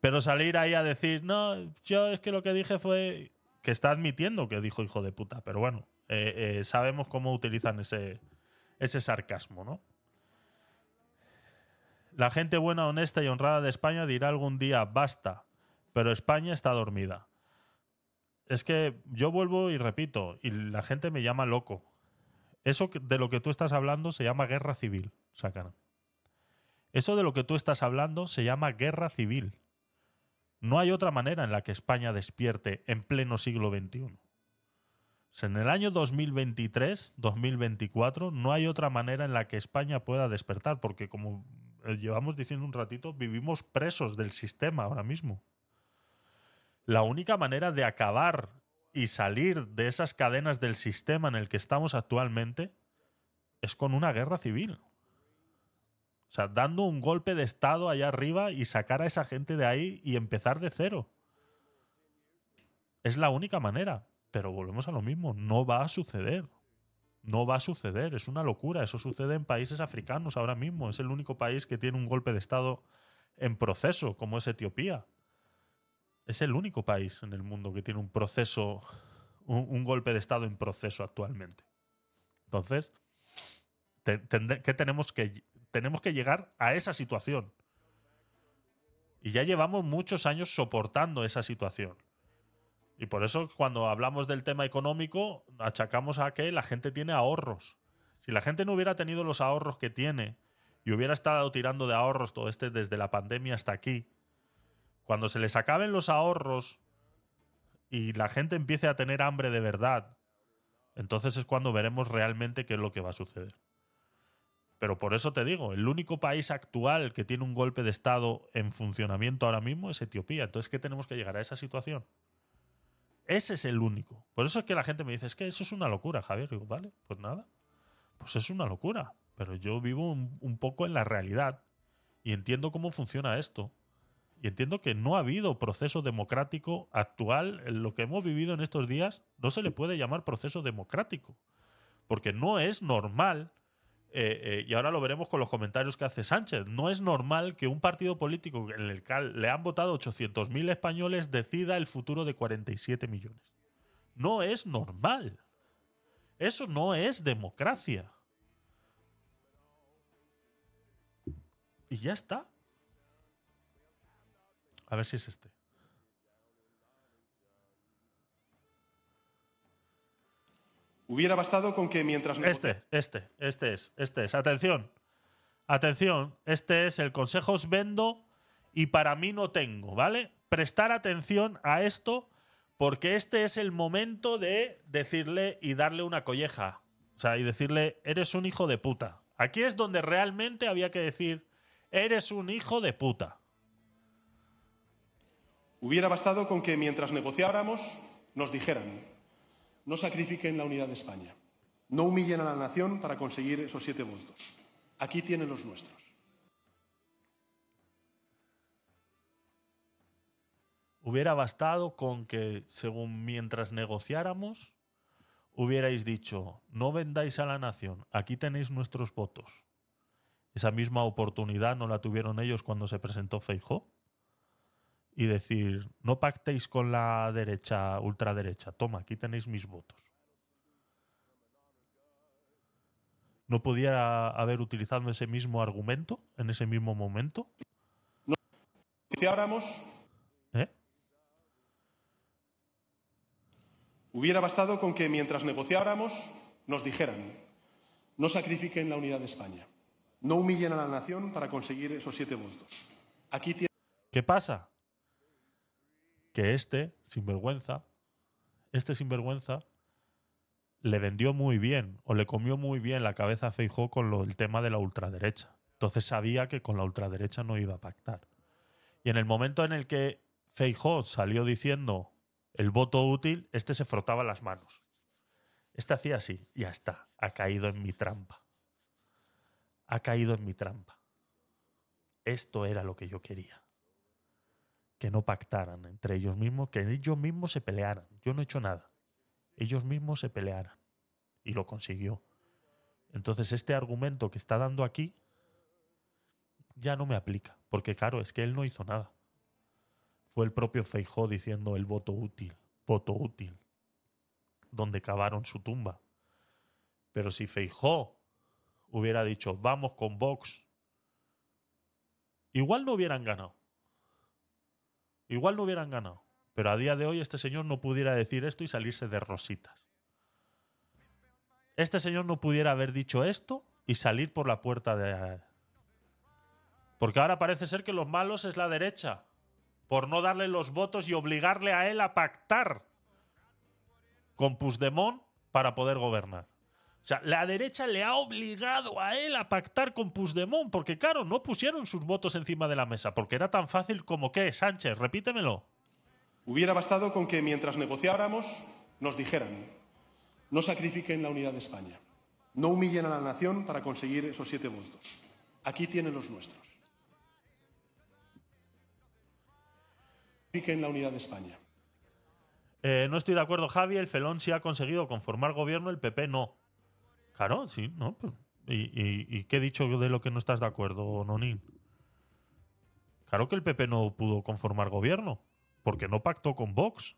Pero 0.00 0.20
salir 0.20 0.56
ahí 0.56 0.74
a 0.74 0.82
decir, 0.82 1.24
no, 1.24 1.56
yo 1.82 2.08
es 2.08 2.20
que 2.20 2.30
lo 2.30 2.42
que 2.42 2.52
dije 2.52 2.78
fue 2.78 3.32
que 3.62 3.72
está 3.72 3.90
admitiendo 3.90 4.48
que 4.48 4.60
dijo 4.60 4.82
hijo 4.82 5.02
de 5.02 5.10
puta, 5.10 5.40
pero 5.42 5.58
bueno, 5.58 5.88
eh, 6.08 6.58
eh, 6.58 6.64
sabemos 6.64 7.08
cómo 7.08 7.32
utilizan 7.32 7.80
ese, 7.80 8.20
ese 8.78 9.00
sarcasmo, 9.00 9.64
¿no? 9.64 9.82
La 12.18 12.32
gente 12.32 12.58
buena, 12.58 12.88
honesta 12.88 13.22
y 13.22 13.28
honrada 13.28 13.60
de 13.60 13.70
España 13.70 14.04
dirá 14.04 14.28
algún 14.28 14.58
día 14.58 14.84
basta, 14.84 15.44
pero 15.92 16.10
España 16.10 16.52
está 16.52 16.72
dormida. 16.72 17.28
Es 18.46 18.64
que 18.64 19.00
yo 19.04 19.30
vuelvo 19.30 19.70
y 19.70 19.78
repito, 19.78 20.36
y 20.42 20.50
la 20.50 20.82
gente 20.82 21.12
me 21.12 21.22
llama 21.22 21.46
loco. 21.46 21.84
Eso 22.64 22.90
de 23.00 23.18
lo 23.18 23.30
que 23.30 23.38
tú 23.38 23.50
estás 23.50 23.72
hablando 23.72 24.10
se 24.10 24.24
llama 24.24 24.46
guerra 24.46 24.74
civil, 24.74 25.12
Sácana. 25.32 25.76
Eso 26.92 27.14
de 27.14 27.22
lo 27.22 27.32
que 27.32 27.44
tú 27.44 27.54
estás 27.54 27.84
hablando 27.84 28.26
se 28.26 28.42
llama 28.42 28.72
guerra 28.72 29.10
civil. 29.10 29.54
No 30.58 30.80
hay 30.80 30.90
otra 30.90 31.12
manera 31.12 31.44
en 31.44 31.52
la 31.52 31.62
que 31.62 31.70
España 31.70 32.12
despierte 32.12 32.82
en 32.88 33.04
pleno 33.04 33.38
siglo 33.38 33.70
XXI. 33.70 34.18
En 35.42 35.56
el 35.56 35.70
año 35.70 35.92
2023, 35.92 37.14
2024, 37.16 38.32
no 38.32 38.52
hay 38.52 38.66
otra 38.66 38.90
manera 38.90 39.24
en 39.24 39.34
la 39.34 39.46
que 39.46 39.56
España 39.56 40.00
pueda 40.00 40.28
despertar, 40.28 40.80
porque 40.80 41.08
como 41.08 41.46
llevamos 41.94 42.36
diciendo 42.36 42.64
un 42.64 42.72
ratito, 42.72 43.12
vivimos 43.12 43.62
presos 43.62 44.16
del 44.16 44.32
sistema 44.32 44.84
ahora 44.84 45.02
mismo. 45.02 45.42
La 46.84 47.02
única 47.02 47.36
manera 47.36 47.72
de 47.72 47.84
acabar 47.84 48.50
y 48.92 49.08
salir 49.08 49.68
de 49.68 49.88
esas 49.88 50.14
cadenas 50.14 50.60
del 50.60 50.76
sistema 50.76 51.28
en 51.28 51.34
el 51.34 51.48
que 51.48 51.56
estamos 51.56 51.94
actualmente 51.94 52.74
es 53.60 53.76
con 53.76 53.94
una 53.94 54.12
guerra 54.12 54.38
civil. 54.38 54.80
O 56.28 56.30
sea, 56.30 56.48
dando 56.48 56.82
un 56.82 57.00
golpe 57.00 57.34
de 57.34 57.42
Estado 57.42 57.88
allá 57.88 58.08
arriba 58.08 58.50
y 58.50 58.64
sacar 58.64 59.02
a 59.02 59.06
esa 59.06 59.24
gente 59.24 59.56
de 59.56 59.66
ahí 59.66 60.00
y 60.04 60.16
empezar 60.16 60.60
de 60.60 60.70
cero. 60.70 61.10
Es 63.02 63.16
la 63.16 63.30
única 63.30 63.60
manera. 63.60 64.06
Pero 64.30 64.52
volvemos 64.52 64.88
a 64.88 64.92
lo 64.92 65.00
mismo. 65.00 65.32
No 65.32 65.64
va 65.64 65.82
a 65.82 65.88
suceder. 65.88 66.46
No 67.28 67.44
va 67.44 67.56
a 67.56 67.60
suceder. 67.60 68.14
Es 68.14 68.26
una 68.26 68.42
locura. 68.42 68.82
Eso 68.82 68.98
sucede 68.98 69.34
en 69.34 69.44
países 69.44 69.80
africanos 69.80 70.38
ahora 70.38 70.54
mismo. 70.54 70.88
Es 70.88 70.98
el 70.98 71.08
único 71.08 71.36
país 71.36 71.66
que 71.66 71.76
tiene 71.76 71.98
un 71.98 72.06
golpe 72.06 72.32
de 72.32 72.38
Estado 72.38 72.82
en 73.36 73.54
proceso, 73.54 74.16
como 74.16 74.38
es 74.38 74.46
Etiopía. 74.46 75.04
Es 76.24 76.40
el 76.40 76.54
único 76.54 76.86
país 76.86 77.22
en 77.22 77.34
el 77.34 77.42
mundo 77.42 77.74
que 77.74 77.82
tiene 77.82 78.00
un 78.00 78.08
proceso, 78.08 78.80
un, 79.44 79.84
golpe 79.84 80.14
de 80.14 80.18
Estado 80.18 80.46
en 80.46 80.56
proceso 80.56 81.04
actualmente. 81.04 81.64
Entonces, 82.46 82.94
¿qué 84.04 84.74
tenemos 84.74 85.12
que 85.12 85.44
tenemos 85.70 86.00
que 86.00 86.14
llegar 86.14 86.54
a 86.58 86.72
esa 86.72 86.94
situación? 86.94 87.52
Y 89.20 89.32
ya 89.32 89.42
llevamos 89.42 89.84
muchos 89.84 90.24
años 90.24 90.54
soportando 90.54 91.24
esa 91.24 91.42
situación. 91.42 91.94
Y 92.98 93.06
por 93.06 93.22
eso 93.22 93.48
cuando 93.56 93.88
hablamos 93.88 94.26
del 94.26 94.42
tema 94.42 94.64
económico, 94.64 95.44
achacamos 95.58 96.18
a 96.18 96.34
que 96.34 96.50
la 96.52 96.64
gente 96.64 96.90
tiene 96.90 97.12
ahorros. 97.12 97.78
Si 98.18 98.32
la 98.32 98.42
gente 98.42 98.64
no 98.64 98.72
hubiera 98.74 98.96
tenido 98.96 99.22
los 99.24 99.40
ahorros 99.40 99.78
que 99.78 99.88
tiene 99.88 100.36
y 100.84 100.90
hubiera 100.90 101.12
estado 101.12 101.50
tirando 101.52 101.86
de 101.86 101.94
ahorros 101.94 102.32
todo 102.32 102.48
este 102.48 102.70
desde 102.70 102.96
la 102.96 103.10
pandemia 103.10 103.54
hasta 103.54 103.72
aquí, 103.72 104.10
Cuando 105.04 105.30
se 105.30 105.38
les 105.38 105.56
acaben 105.56 105.90
los 105.92 106.10
ahorros 106.10 106.80
y 107.88 108.12
la 108.12 108.28
gente 108.28 108.56
empiece 108.56 108.88
a 108.88 108.94
tener 108.96 109.22
hambre 109.22 109.50
de 109.50 109.60
verdad, 109.60 110.18
entonces 110.94 111.38
es 111.38 111.46
cuando 111.46 111.72
veremos 111.72 112.08
realmente 112.08 112.66
qué 112.66 112.74
es 112.74 112.80
lo 112.80 112.92
que 112.92 113.00
va 113.00 113.10
a 113.10 113.14
suceder. 113.14 113.56
Pero 114.78 114.98
por 114.98 115.14
eso 115.14 115.32
te 115.32 115.44
digo, 115.44 115.72
el 115.72 115.88
único 115.88 116.20
país 116.20 116.50
actual 116.50 117.12
que 117.14 117.24
tiene 117.24 117.44
un 117.44 117.54
golpe 117.54 117.82
de 117.82 117.90
Estado 117.90 118.48
en 118.52 118.72
funcionamiento 118.72 119.46
ahora 119.46 119.60
mismo 119.60 119.90
es 119.90 120.02
Etiopía. 120.02 120.44
Entonces, 120.44 120.68
¿qué 120.68 120.78
tenemos 120.78 121.06
que 121.06 121.16
llegar 121.16 121.36
a 121.36 121.40
esa 121.40 121.56
situación? 121.56 122.04
Ese 123.28 123.54
es 123.54 123.66
el 123.66 123.78
único. 123.78 124.26
Por 124.34 124.46
eso 124.46 124.58
es 124.58 124.64
que 124.64 124.74
la 124.74 124.82
gente 124.82 125.04
me 125.04 125.12
dice, 125.12 125.26
es 125.26 125.36
que 125.36 125.46
eso 125.46 125.62
es 125.62 125.70
una 125.70 125.86
locura, 125.86 126.22
Javier. 126.22 126.48
Digo, 126.48 126.64
vale, 126.66 126.92
pues 127.06 127.20
nada. 127.20 127.46
Pues 128.16 128.34
es 128.36 128.48
una 128.48 128.64
locura. 128.64 129.12
Pero 129.34 129.54
yo 129.54 129.80
vivo 129.80 130.10
un, 130.10 130.38
un 130.40 130.58
poco 130.58 130.86
en 130.86 130.94
la 130.94 131.04
realidad 131.04 131.62
y 132.24 132.32
entiendo 132.32 132.72
cómo 132.72 132.90
funciona 132.90 133.38
esto. 133.38 133.70
Y 134.40 134.48
entiendo 134.48 134.80
que 134.80 134.94
no 134.94 135.16
ha 135.16 135.20
habido 135.20 135.58
proceso 135.58 136.00
democrático 136.00 136.88
actual. 136.90 137.62
En 137.66 137.82
lo 137.82 137.94
que 137.94 138.02
hemos 138.02 138.24
vivido 138.24 138.54
en 138.54 138.60
estos 138.60 138.88
días 138.88 139.22
no 139.36 139.50
se 139.50 139.62
le 139.62 139.70
puede 139.70 139.98
llamar 139.98 140.24
proceso 140.24 140.62
democrático. 140.62 141.36
Porque 142.06 142.32
no 142.32 142.58
es 142.58 142.80
normal 142.80 143.52
eh, 144.10 144.40
eh, 144.42 144.64
y 144.66 144.74
ahora 144.74 144.90
lo 144.90 145.00
veremos 145.00 145.28
con 145.28 145.38
los 145.38 145.50
comentarios 145.50 145.96
que 145.96 146.04
hace 146.04 146.24
Sánchez. 146.24 146.66
No 146.66 146.90
es 146.90 147.00
normal 147.00 147.56
que 147.56 147.66
un 147.66 147.80
partido 147.80 148.18
político 148.18 148.70
en 148.70 148.88
el 148.90 149.04
cual 149.04 149.40
le 149.40 149.50
han 149.50 149.62
votado 149.62 149.98
800.000 149.98 150.70
españoles 150.70 151.30
decida 151.30 151.76
el 151.76 151.86
futuro 151.86 152.24
de 152.24 152.34
47 152.34 153.06
millones. 153.06 153.54
No 154.14 154.42
es 154.42 154.66
normal. 154.66 155.38
Eso 156.38 156.66
no 156.66 156.94
es 156.94 157.22
democracia. 157.22 158.10
Y 161.90 161.98
ya 161.98 162.12
está. 162.12 162.48
A 164.86 164.96
ver 164.96 165.04
si 165.04 165.16
es 165.16 165.28
este. 165.28 165.57
Hubiera 171.08 171.34
bastado 171.34 171.74
con 171.74 171.88
que 171.88 172.04
mientras... 172.04 172.36
Este, 172.38 172.84
este, 172.90 173.28
este 173.38 173.72
es, 173.72 173.92
este 173.96 174.24
es. 174.24 174.34
Atención, 174.34 174.90
atención, 175.66 176.36
este 176.44 176.86
es 176.86 176.98
el 176.98 177.12
consejo 177.12 177.52
os 177.52 177.70
vendo 177.70 178.26
y 178.74 178.86
para 178.86 179.16
mí 179.16 179.32
no 179.32 179.50
tengo, 179.50 179.94
¿vale? 179.94 180.32
Prestar 180.50 180.92
atención 180.92 181.58
a 181.62 181.82
esto 181.82 182.28
porque 182.76 183.16
este 183.16 183.44
es 183.44 183.56
el 183.56 183.72
momento 183.72 184.36
de 184.36 184.82
decirle 184.86 185.58
y 185.62 185.72
darle 185.74 186.02
una 186.02 186.24
colleja. 186.24 186.82
O 187.16 187.18
sea, 187.18 187.38
y 187.38 187.42
decirle, 187.42 188.00
eres 188.04 188.34
un 188.34 188.44
hijo 188.44 188.66
de 188.66 188.76
puta. 188.76 189.22
Aquí 189.38 189.62
es 189.62 189.76
donde 189.76 190.02
realmente 190.02 190.68
había 190.68 190.90
que 190.90 191.00
decir, 191.00 191.48
eres 191.90 192.30
un 192.32 192.50
hijo 192.50 192.82
de 192.82 192.92
puta. 192.92 193.40
Hubiera 195.80 196.08
bastado 196.08 196.48
con 196.48 196.60
que 196.60 196.76
mientras 196.76 197.12
negociáramos 197.12 197.98
nos 198.34 198.52
dijeran, 198.52 199.00
no 199.88 199.96
sacrifiquen 199.96 200.58
la 200.58 200.66
unidad 200.66 200.86
de 200.86 200.92
España. 200.92 201.34
No 201.88 202.02
humillen 202.02 202.42
a 202.42 202.44
la 202.44 202.56
nación 202.56 203.00
para 203.00 203.16
conseguir 203.16 203.60
esos 203.60 203.82
siete 203.82 204.02
votos. 204.02 204.54
Aquí 204.98 205.22
tienen 205.22 205.48
los 205.48 205.64
nuestros. 205.64 205.96
Hubiera 211.00 211.32
bastado 211.32 211.96
con 211.96 212.26
que, 212.26 212.64
según 212.68 213.24
mientras 213.24 213.72
negociáramos, 213.72 214.74
hubierais 215.54 216.04
dicho, 216.04 216.60
no 216.68 216.92
vendáis 216.92 217.38
a 217.38 217.46
la 217.46 217.58
nación, 217.58 218.04
aquí 218.12 218.36
tenéis 218.36 218.70
nuestros 218.70 219.14
votos. 219.14 219.64
Esa 220.52 220.70
misma 220.70 221.02
oportunidad 221.04 221.76
no 221.76 221.88
la 221.88 222.02
tuvieron 222.02 222.40
ellos 222.40 222.62
cuando 222.62 222.88
se 222.88 222.98
presentó 222.98 223.40
Feijó. 223.40 223.88
Y 225.18 225.26
decir, 225.26 225.90
no 226.04 226.20
pactéis 226.20 226.68
con 226.68 226.92
la 226.92 227.32
derecha, 227.32 227.98
ultraderecha, 227.98 228.70
toma, 228.70 229.00
aquí 229.00 229.16
tenéis 229.16 229.48
mis 229.48 229.66
votos. 229.66 229.98
¿No 233.48 233.60
pudiera 233.60 234.28
haber 234.28 234.60
utilizado 234.60 235.10
ese 235.10 235.26
mismo 235.26 235.60
argumento 235.60 236.20
en 236.36 236.50
ese 236.50 236.66
mismo 236.66 236.94
momento? 236.94 237.48
Negociáramos. 239.10 239.64
¿Eh? 240.52 240.68
Hubiera 244.12 244.38
bastado 244.38 244.78
con 244.78 244.94
que 244.94 245.08
mientras 245.08 245.42
negociáramos 245.42 246.30
nos 246.68 246.84
dijeran, 246.84 247.36
no 248.16 248.28
sacrifiquen 248.28 248.88
la 248.88 248.96
unidad 248.96 249.18
de 249.18 249.24
España. 249.24 249.66
No 250.20 250.36
humillen 250.36 250.74
a 250.74 250.76
la 250.76 250.86
nación 250.86 251.32
para 251.32 251.48
conseguir 251.48 251.90
esos 251.90 252.14
siete 252.14 252.36
votos. 252.36 252.88
Aquí. 253.32 253.66
¿Qué 254.12 254.22
pasa? 254.22 254.67
Que 256.32 256.54
este, 256.54 256.94
sinvergüenza, 257.04 257.86
este 258.72 258.94
sinvergüenza, 258.94 259.66
le 260.80 260.98
vendió 260.98 261.32
muy 261.32 261.58
bien 261.58 262.00
o 262.04 262.14
le 262.14 262.26
comió 262.26 262.56
muy 262.56 262.78
bien 262.78 263.02
la 263.02 263.14
cabeza 263.14 263.48
a 263.48 263.52
Feijó 263.52 263.90
con 263.90 264.12
el 264.12 264.36
tema 264.36 264.62
de 264.62 264.70
la 264.70 264.78
ultraderecha. 264.78 265.56
Entonces 265.72 266.04
sabía 266.04 266.48
que 266.48 266.62
con 266.62 266.76
la 266.76 266.84
ultraderecha 266.84 267.44
no 267.44 267.58
iba 267.58 267.74
a 267.74 267.80
pactar. 267.80 268.28
Y 269.02 269.10
en 269.10 269.16
el 269.16 269.24
momento 269.24 269.64
en 269.64 269.72
el 269.72 269.86
que 269.86 270.22
Feijó 270.46 271.02
salió 271.02 271.44
diciendo 271.44 272.12
el 272.54 272.70
voto 272.70 273.04
útil, 273.04 273.48
este 273.52 273.74
se 273.74 273.84
frotaba 273.84 274.24
las 274.24 274.42
manos. 274.42 274.82
Este 275.74 275.94
hacía 275.94 276.16
así, 276.16 276.48
ya 276.54 276.70
está, 276.70 277.08
ha 277.16 277.30
caído 277.30 277.68
en 277.68 277.82
mi 277.82 277.92
trampa. 277.92 278.42
Ha 279.86 280.00
caído 280.00 280.34
en 280.34 280.44
mi 280.44 280.54
trampa. 280.54 280.98
Esto 282.24 282.66
era 282.66 282.82
lo 282.82 282.96
que 282.96 283.08
yo 283.08 283.22
quería. 283.22 283.62
Que 284.98 285.10
no 285.10 285.22
pactaran 285.22 285.86
entre 285.86 286.16
ellos 286.16 286.36
mismos, 286.36 286.70
que 286.70 286.80
ellos 286.80 287.16
mismos 287.16 287.52
se 287.52 287.60
pelearan. 287.60 288.06
Yo 288.22 288.34
no 288.34 288.40
he 288.40 288.44
hecho 288.44 288.60
nada. 288.60 288.90
Ellos 289.56 289.84
mismos 289.84 290.20
se 290.20 290.28
pelearan. 290.28 290.76
Y 291.44 291.52
lo 291.52 291.66
consiguió. 291.66 292.22
Entonces 293.10 293.52
este 293.52 293.74
argumento 293.74 294.30
que 294.30 294.38
está 294.38 294.58
dando 294.58 294.84
aquí 294.84 295.14
ya 296.74 296.96
no 296.96 297.06
me 297.06 297.16
aplica. 297.16 297.58
Porque 297.68 297.94
claro, 297.94 298.20
es 298.20 298.32
que 298.32 298.42
él 298.42 298.54
no 298.54 298.64
hizo 298.64 298.84
nada. 298.84 299.12
Fue 300.30 300.44
el 300.44 300.52
propio 300.52 300.84
Feijó 300.84 301.26
diciendo 301.26 301.76
el 301.76 301.84
voto 301.84 302.12
útil, 302.12 302.56
voto 302.86 303.12
útil, 303.12 303.58
donde 304.70 305.00
cavaron 305.00 305.44
su 305.44 305.60
tumba. 305.60 306.00
Pero 307.12 307.30
si 307.30 307.46
Feijó 307.46 308.20
hubiera 308.88 309.24
dicho, 309.24 309.56
vamos 309.56 309.94
con 309.94 310.18
Vox, 310.18 310.64
igual 312.52 312.84
no 312.84 312.92
hubieran 312.92 313.24
ganado. 313.24 313.57
Igual 315.28 315.56
no 315.56 315.62
hubieran 315.64 315.90
ganado. 315.90 316.24
Pero 316.54 316.70
a 316.70 316.76
día 316.76 316.96
de 316.96 317.06
hoy 317.06 317.20
este 317.20 317.38
señor 317.38 317.64
no 317.66 317.80
pudiera 317.80 318.14
decir 318.14 318.44
esto 318.44 318.64
y 318.64 318.68
salirse 318.68 319.06
de 319.06 319.20
rositas. 319.20 319.86
Este 321.76 322.00
señor 322.00 322.24
no 322.24 322.40
pudiera 322.40 322.72
haber 322.72 322.92
dicho 322.92 323.22
esto 323.22 323.64
y 323.86 323.94
salir 323.94 324.32
por 324.32 324.48
la 324.48 324.60
puerta 324.60 324.96
de... 324.96 325.40
Porque 326.98 327.20
ahora 327.20 327.38
parece 327.38 327.66
ser 327.66 327.84
que 327.84 327.92
los 327.92 328.08
malos 328.08 328.44
es 328.44 328.56
la 328.56 328.68
derecha, 328.68 329.24
por 329.86 330.08
no 330.08 330.20
darle 330.20 330.48
los 330.48 330.72
votos 330.72 331.08
y 331.08 331.14
obligarle 331.14 331.72
a 331.72 331.88
él 331.88 332.00
a 332.00 332.14
pactar 332.14 332.84
con 334.34 334.58
Puigdemont 334.58 335.22
para 335.52 335.76
poder 335.76 335.98
gobernar. 335.98 336.48
Sea, 337.08 337.22
la 337.24 337.46
derecha 337.46 337.86
le 337.86 338.04
ha 338.04 338.16
obligado 338.16 339.00
a 339.00 339.16
él 339.16 339.34
a 339.34 339.48
pactar 339.48 339.94
con 339.94 340.10
Puigdemont, 340.10 340.70
porque 340.70 340.98
claro, 340.98 341.24
no 341.24 341.42
pusieron 341.42 341.86
sus 341.86 342.04
votos 342.04 342.34
encima 342.34 342.68
de 342.68 342.76
la 342.76 342.84
mesa, 342.84 343.14
porque 343.14 343.36
era 343.36 343.50
tan 343.50 343.66
fácil 343.66 344.04
como 344.04 344.30
que, 344.30 344.52
Sánchez, 344.52 344.98
repítemelo. 344.98 345.64
Hubiera 346.44 346.74
bastado 346.74 347.14
con 347.14 347.26
que 347.26 347.40
mientras 347.40 347.78
negociáramos 347.78 348.62
nos 349.00 349.16
dijeran, 349.16 349.48
no 350.50 350.60
sacrifiquen 350.60 351.22
la 351.22 351.30
unidad 351.30 351.52
de 351.52 351.60
España. 351.60 351.98
No 352.52 352.68
humillen 352.68 353.06
a 353.06 353.08
la 353.08 353.22
nación 353.22 353.64
para 353.64 353.80
conseguir 353.80 354.26
esos 354.26 354.46
siete 354.46 354.68
votos. 354.68 355.22
Aquí 355.64 355.86
tienen 355.86 356.12
los 356.12 356.28
nuestros. 356.28 356.62
Sacrifiquen 360.48 360.82
la 360.82 360.88
unidad 360.90 361.12
de 361.12 361.16
España. 361.16 361.58
Eh, 362.82 363.08
no 363.10 363.16
estoy 363.16 363.34
de 363.34 363.40
acuerdo, 363.40 363.66
Javi. 363.68 363.96
El 363.96 364.08
Felón 364.08 364.40
sí 364.40 364.52
ha 364.52 364.60
conseguido 364.60 365.08
conformar 365.08 365.54
gobierno, 365.54 365.88
el 365.88 365.98
PP 365.98 366.28
no. 366.28 366.54
Claro, 367.38 367.68
sí, 367.68 367.92
¿no? 367.96 368.18
Pues, 368.18 368.32
¿Y, 368.66 368.90
y, 369.00 369.26
y 369.28 369.44
qué 369.44 369.58
he 369.58 369.60
dicho 369.60 369.86
de 369.86 370.08
lo 370.08 370.20
que 370.20 370.32
no 370.32 370.40
estás 370.40 370.58
de 370.58 370.66
acuerdo, 370.66 371.24
Nonín? 371.24 371.62
Claro 373.26 373.46
que 373.48 373.54
el 373.54 373.62
PP 373.62 373.86
no 373.86 374.12
pudo 374.16 374.42
conformar 374.42 374.90
gobierno, 374.90 375.40
porque 375.84 376.08
no 376.08 376.24
pactó 376.24 376.56
con 376.56 376.74
Vox. 376.74 377.16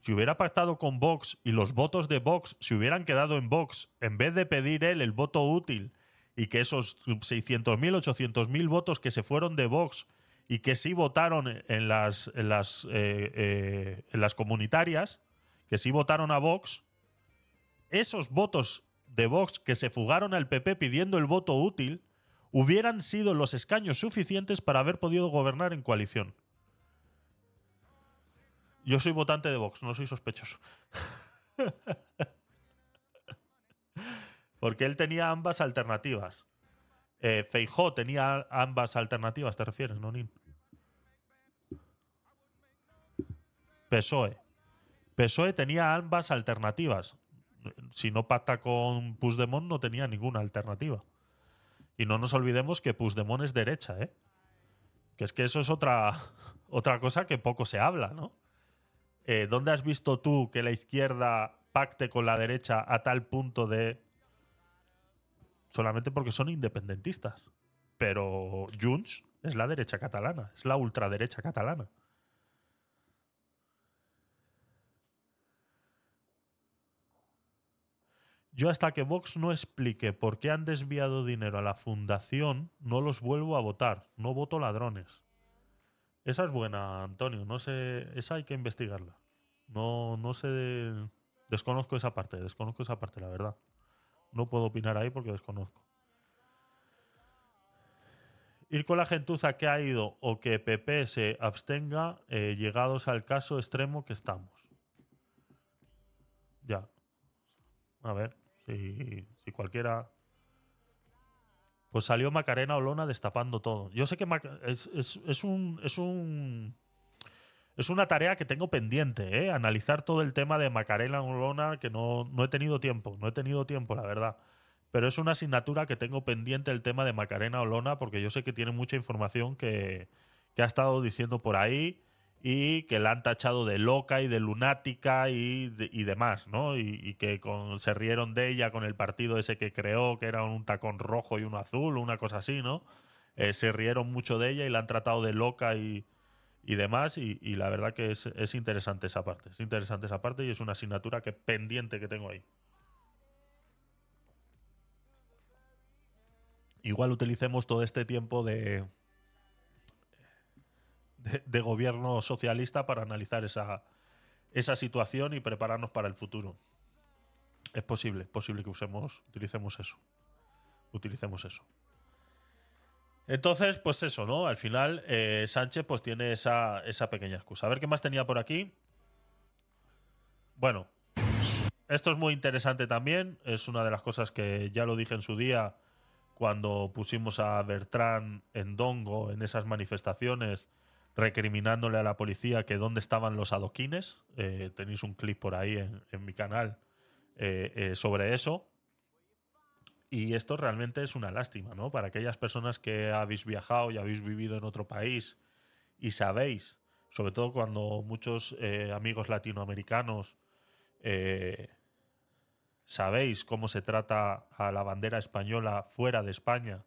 Si 0.00 0.12
hubiera 0.12 0.36
pactado 0.36 0.76
con 0.76 0.98
Vox 0.98 1.38
y 1.44 1.52
los 1.52 1.72
votos 1.72 2.08
de 2.08 2.18
Vox 2.18 2.56
se 2.58 2.74
hubieran 2.74 3.04
quedado 3.04 3.38
en 3.38 3.48
Vox, 3.48 3.90
en 4.00 4.18
vez 4.18 4.34
de 4.34 4.44
pedir 4.44 4.82
él 4.82 5.02
el 5.02 5.12
voto 5.12 5.44
útil 5.44 5.92
y 6.34 6.48
que 6.48 6.58
esos 6.58 6.98
600.000, 7.06 7.62
800.000 7.78 8.68
votos 8.68 8.98
que 8.98 9.12
se 9.12 9.22
fueron 9.22 9.54
de 9.54 9.66
Vox 9.66 10.08
y 10.48 10.58
que 10.58 10.74
sí 10.74 10.94
votaron 10.94 11.62
en 11.68 11.86
las, 11.86 12.28
en 12.34 12.48
las, 12.48 12.86
eh, 12.90 13.30
eh, 13.34 14.04
en 14.10 14.20
las 14.20 14.34
comunitarias, 14.34 15.20
que 15.68 15.78
sí 15.78 15.92
votaron 15.92 16.32
a 16.32 16.38
Vox, 16.38 16.87
esos 17.90 18.30
votos 18.30 18.84
de 19.06 19.26
Vox 19.26 19.58
que 19.58 19.74
se 19.74 19.90
fugaron 19.90 20.34
al 20.34 20.48
PP 20.48 20.76
pidiendo 20.76 21.18
el 21.18 21.26
voto 21.26 21.54
útil, 21.54 22.04
hubieran 22.52 23.02
sido 23.02 23.34
los 23.34 23.54
escaños 23.54 23.98
suficientes 23.98 24.60
para 24.60 24.80
haber 24.80 24.98
podido 24.98 25.28
gobernar 25.28 25.72
en 25.72 25.82
coalición. 25.82 26.34
Yo 28.84 29.00
soy 29.00 29.12
votante 29.12 29.48
de 29.50 29.56
Vox, 29.56 29.82
no 29.82 29.94
soy 29.94 30.06
sospechoso. 30.06 30.58
Porque 34.60 34.86
él 34.86 34.96
tenía 34.96 35.30
ambas 35.30 35.60
alternativas. 35.60 36.46
Eh, 37.20 37.46
Feijó 37.50 37.92
tenía 37.94 38.46
ambas 38.50 38.96
alternativas, 38.96 39.56
¿te 39.56 39.64
refieres, 39.64 40.00
Nonin? 40.00 40.30
PSOE. 43.88 44.38
PSOE 45.16 45.52
tenía 45.52 45.94
ambas 45.94 46.30
alternativas. 46.30 47.16
Si 47.92 48.10
no 48.10 48.26
pacta 48.26 48.60
con 48.60 49.16
Puigdemont, 49.16 49.66
no 49.66 49.80
tenía 49.80 50.06
ninguna 50.06 50.40
alternativa. 50.40 51.04
Y 51.96 52.06
no 52.06 52.18
nos 52.18 52.34
olvidemos 52.34 52.80
que 52.80 52.94
Puigdemont 52.94 53.42
es 53.42 53.54
derecha, 53.54 53.98
¿eh? 54.00 54.12
Que 55.16 55.24
es 55.24 55.32
que 55.32 55.44
eso 55.44 55.60
es 55.60 55.70
otra, 55.70 56.12
otra 56.68 57.00
cosa 57.00 57.26
que 57.26 57.38
poco 57.38 57.64
se 57.64 57.78
habla, 57.78 58.08
¿no? 58.08 58.32
Eh, 59.24 59.46
¿Dónde 59.48 59.72
has 59.72 59.82
visto 59.82 60.20
tú 60.20 60.50
que 60.50 60.62
la 60.62 60.70
izquierda 60.70 61.58
pacte 61.72 62.08
con 62.08 62.26
la 62.26 62.36
derecha 62.36 62.84
a 62.86 63.02
tal 63.02 63.26
punto 63.26 63.66
de 63.66 64.02
solamente 65.68 66.10
porque 66.10 66.32
son 66.32 66.48
independentistas. 66.48 67.50
Pero 67.96 68.66
Junts 68.80 69.24
es 69.42 69.54
la 69.54 69.66
derecha 69.66 69.98
catalana, 69.98 70.52
es 70.56 70.64
la 70.64 70.76
ultraderecha 70.76 71.42
catalana. 71.42 71.88
Yo 78.58 78.70
hasta 78.70 78.90
que 78.90 79.04
Vox 79.04 79.36
no 79.36 79.52
explique 79.52 80.12
por 80.12 80.40
qué 80.40 80.50
han 80.50 80.64
desviado 80.64 81.24
dinero 81.24 81.58
a 81.58 81.62
la 81.62 81.74
fundación, 81.74 82.72
no 82.80 83.00
los 83.00 83.20
vuelvo 83.20 83.56
a 83.56 83.60
votar. 83.60 84.08
No 84.16 84.34
voto 84.34 84.58
ladrones. 84.58 85.22
Esa 86.24 86.42
es 86.42 86.50
buena, 86.50 87.04
Antonio. 87.04 87.44
No 87.44 87.60
sé, 87.60 88.08
esa 88.18 88.34
hay 88.34 88.42
que 88.42 88.54
investigarla. 88.54 89.16
No, 89.68 90.16
no 90.16 90.34
sé, 90.34 90.48
desconozco 91.46 91.94
esa 91.94 92.14
parte, 92.14 92.36
desconozco 92.40 92.82
esa 92.82 92.98
parte, 92.98 93.20
la 93.20 93.28
verdad. 93.28 93.56
No 94.32 94.48
puedo 94.48 94.64
opinar 94.64 94.98
ahí 94.98 95.10
porque 95.10 95.30
desconozco. 95.30 95.84
Ir 98.70 98.84
con 98.86 98.98
la 98.98 99.06
gentuza 99.06 99.56
que 99.56 99.68
ha 99.68 99.80
ido 99.80 100.18
o 100.18 100.40
que 100.40 100.58
PP 100.58 101.06
se 101.06 101.38
abstenga, 101.40 102.22
eh, 102.26 102.56
llegados 102.58 103.06
al 103.06 103.24
caso 103.24 103.58
extremo 103.58 104.04
que 104.04 104.14
estamos. 104.14 104.50
Ya. 106.62 106.88
A 108.02 108.12
ver, 108.12 108.36
si, 108.76 109.52
cualquiera. 109.52 110.10
Pues 111.90 112.04
salió 112.04 112.30
Macarena 112.30 112.76
Olona 112.76 113.06
destapando 113.06 113.60
todo. 113.60 113.90
Yo 113.90 114.06
sé 114.06 114.16
que 114.16 114.26
es, 114.66 114.88
es, 114.94 115.44
un. 115.44 115.80
Es 115.82 115.98
un. 115.98 116.76
Es 117.76 117.90
una 117.90 118.06
tarea 118.06 118.36
que 118.36 118.44
tengo 118.44 118.68
pendiente, 118.68 119.44
¿eh? 119.44 119.52
Analizar 119.52 120.02
todo 120.02 120.22
el 120.22 120.32
tema 120.32 120.58
de 120.58 120.68
Macarena 120.68 121.22
Olona, 121.22 121.78
que 121.78 121.90
no, 121.90 122.24
no 122.24 122.44
he 122.44 122.48
tenido 122.48 122.80
tiempo. 122.80 123.16
No 123.20 123.28
he 123.28 123.32
tenido 123.32 123.66
tiempo, 123.66 123.94
la 123.94 124.02
verdad 124.02 124.36
pero 124.90 125.06
es 125.06 125.18
una 125.18 125.32
asignatura 125.32 125.86
que 125.86 125.96
tengo 125.96 126.24
pendiente 126.24 126.70
el 126.70 126.82
tema 126.82 127.04
de 127.04 127.12
Macarena 127.12 127.60
Olona, 127.60 127.98
porque 127.98 128.22
yo 128.22 128.30
sé 128.30 128.42
que 128.42 128.52
tiene 128.52 128.72
mucha 128.72 128.96
información 128.96 129.56
que, 129.56 130.08
ha 130.56 130.64
estado 130.64 131.00
diciendo 131.02 131.40
por 131.40 131.56
ahí 131.56 132.02
y 132.42 132.84
que 132.84 133.00
la 133.00 133.10
han 133.10 133.22
tachado 133.22 133.64
de 133.64 133.78
loca 133.78 134.22
y 134.22 134.28
de 134.28 134.40
lunática 134.40 135.28
y, 135.30 135.68
demás, 135.68 136.48
¿no? 136.48 136.76
Y, 136.76 137.14
que 137.14 137.40
se 137.78 137.94
rieron 137.94 138.34
de 138.34 138.48
ella 138.48 138.70
con 138.70 138.84
el 138.84 138.94
partido 138.94 139.38
ese 139.38 139.56
que 139.58 139.72
creó, 139.72 140.18
que 140.18 140.26
era 140.26 140.44
un 140.44 140.64
tacón 140.64 140.98
rojo 140.98 141.38
y 141.38 141.44
uno 141.44 141.58
azul, 141.58 141.98
una 141.98 142.18
cosa 142.18 142.38
así, 142.38 142.62
¿no? 142.62 142.84
Eh, 143.36 143.54
se 143.54 143.72
rieron 143.72 144.12
mucho 144.12 144.38
de 144.38 144.50
ella 144.50 144.66
y 144.66 144.70
la 144.70 144.80
han 144.80 144.86
tratado 144.86 145.22
de 145.22 145.32
loca 145.32 145.74
y, 145.74 146.04
demás, 146.64 147.18
y, 147.18 147.38
la 147.56 147.70
verdad 147.70 147.94
que 147.94 148.10
es, 148.10 148.26
es 148.26 148.54
interesante 148.54 149.06
esa 149.06 149.24
parte, 149.24 149.50
es 149.50 149.60
interesante 149.60 150.06
esa 150.06 150.20
parte 150.20 150.44
y 150.44 150.50
es 150.50 150.60
una 150.60 150.72
asignatura 150.72 151.22
que 151.22 151.32
pendiente 151.32 151.98
que 152.00 152.08
tengo 152.08 152.30
ahí. 152.30 152.42
igual 156.82 157.12
utilicemos 157.12 157.66
todo 157.66 157.82
este 157.82 158.04
tiempo 158.04 158.42
de, 158.42 158.84
de, 161.46 161.60
gobierno 161.60 162.22
socialista 162.22 162.86
para 162.86 163.02
analizar 163.02 163.44
esa, 163.44 163.82
esa 164.52 164.76
situación 164.76 165.34
y 165.34 165.40
prepararnos 165.40 165.90
para 165.90 166.08
el 166.08 166.14
futuro. 166.14 166.56
Es 167.74 167.82
posible, 167.82 168.24
es 168.24 168.28
posible 168.28 168.62
que 168.62 168.70
usemos, 168.70 169.22
utilicemos 169.28 169.78
eso. 169.78 169.98
Utilicemos 170.92 171.44
eso. 171.44 171.64
Entonces, 173.26 173.78
pues 173.78 174.02
eso, 174.02 174.24
¿no? 174.24 174.46
Al 174.46 174.56
final, 174.56 175.04
eh, 175.06 175.44
Sánchez 175.46 175.84
pues 175.84 176.00
tiene 176.00 176.32
esa, 176.32 176.80
esa 176.80 177.10
pequeña 177.10 177.36
excusa. 177.36 177.66
A 177.66 177.68
ver 177.68 177.78
qué 177.78 177.86
más 177.86 178.00
tenía 178.00 178.26
por 178.26 178.38
aquí. 178.38 178.72
Bueno, 180.56 180.88
esto 181.88 182.10
es 182.10 182.16
muy 182.16 182.32
interesante 182.32 182.86
también. 182.86 183.38
Es 183.44 183.68
una 183.68 183.84
de 183.84 183.90
las 183.90 184.02
cosas 184.02 184.30
que 184.30 184.70
ya 184.72 184.86
lo 184.86 184.96
dije 184.96 185.14
en 185.14 185.22
su 185.22 185.36
día 185.36 185.76
cuando 186.34 186.92
pusimos 186.94 187.40
a 187.40 187.60
Bertrán 187.62 188.44
en 188.54 188.76
Dongo 188.76 189.32
en 189.32 189.42
esas 189.42 189.66
manifestaciones 189.66 190.68
recriminándole 191.18 191.98
a 191.98 192.04
la 192.04 192.16
policía 192.16 192.64
que 192.64 192.76
dónde 192.76 193.00
estaban 193.00 193.34
los 193.34 193.52
adoquines. 193.52 194.22
Eh, 194.36 194.70
tenéis 194.74 195.02
un 195.02 195.14
clip 195.14 195.40
por 195.40 195.56
ahí 195.56 195.76
en, 195.76 196.24
mi 196.24 196.32
canal 196.32 196.78
eh, 197.36 197.72
eh, 197.74 197.96
sobre 197.96 198.34
eso. 198.34 198.70
Y 200.10 200.34
esto 200.34 200.56
realmente 200.56 201.02
es 201.02 201.16
una 201.16 201.32
lástima, 201.32 201.74
¿no? 201.74 201.90
Para 201.90 202.06
aquellas 202.06 202.38
personas 202.38 202.78
que 202.78 203.10
habéis 203.10 203.44
viajado 203.44 203.90
y 203.90 203.98
habéis 203.98 204.22
vivido 204.22 204.56
en 204.56 204.62
otro 204.62 204.86
país 204.86 205.36
y 205.98 206.12
sabéis, 206.12 206.78
sobre 207.10 207.32
todo 207.32 207.52
cuando 207.52 208.02
muchos 208.06 208.56
amigos 208.94 209.28
latinoamericanos 209.28 210.36
sabéis 212.86 213.44
cómo 213.44 213.68
se 213.68 213.82
trata 213.82 214.46
a 214.56 214.72
la 214.72 214.82
bandera 214.82 215.18
española 215.18 215.82
fuera 215.82 216.22
de 216.22 216.30
España 216.30 216.84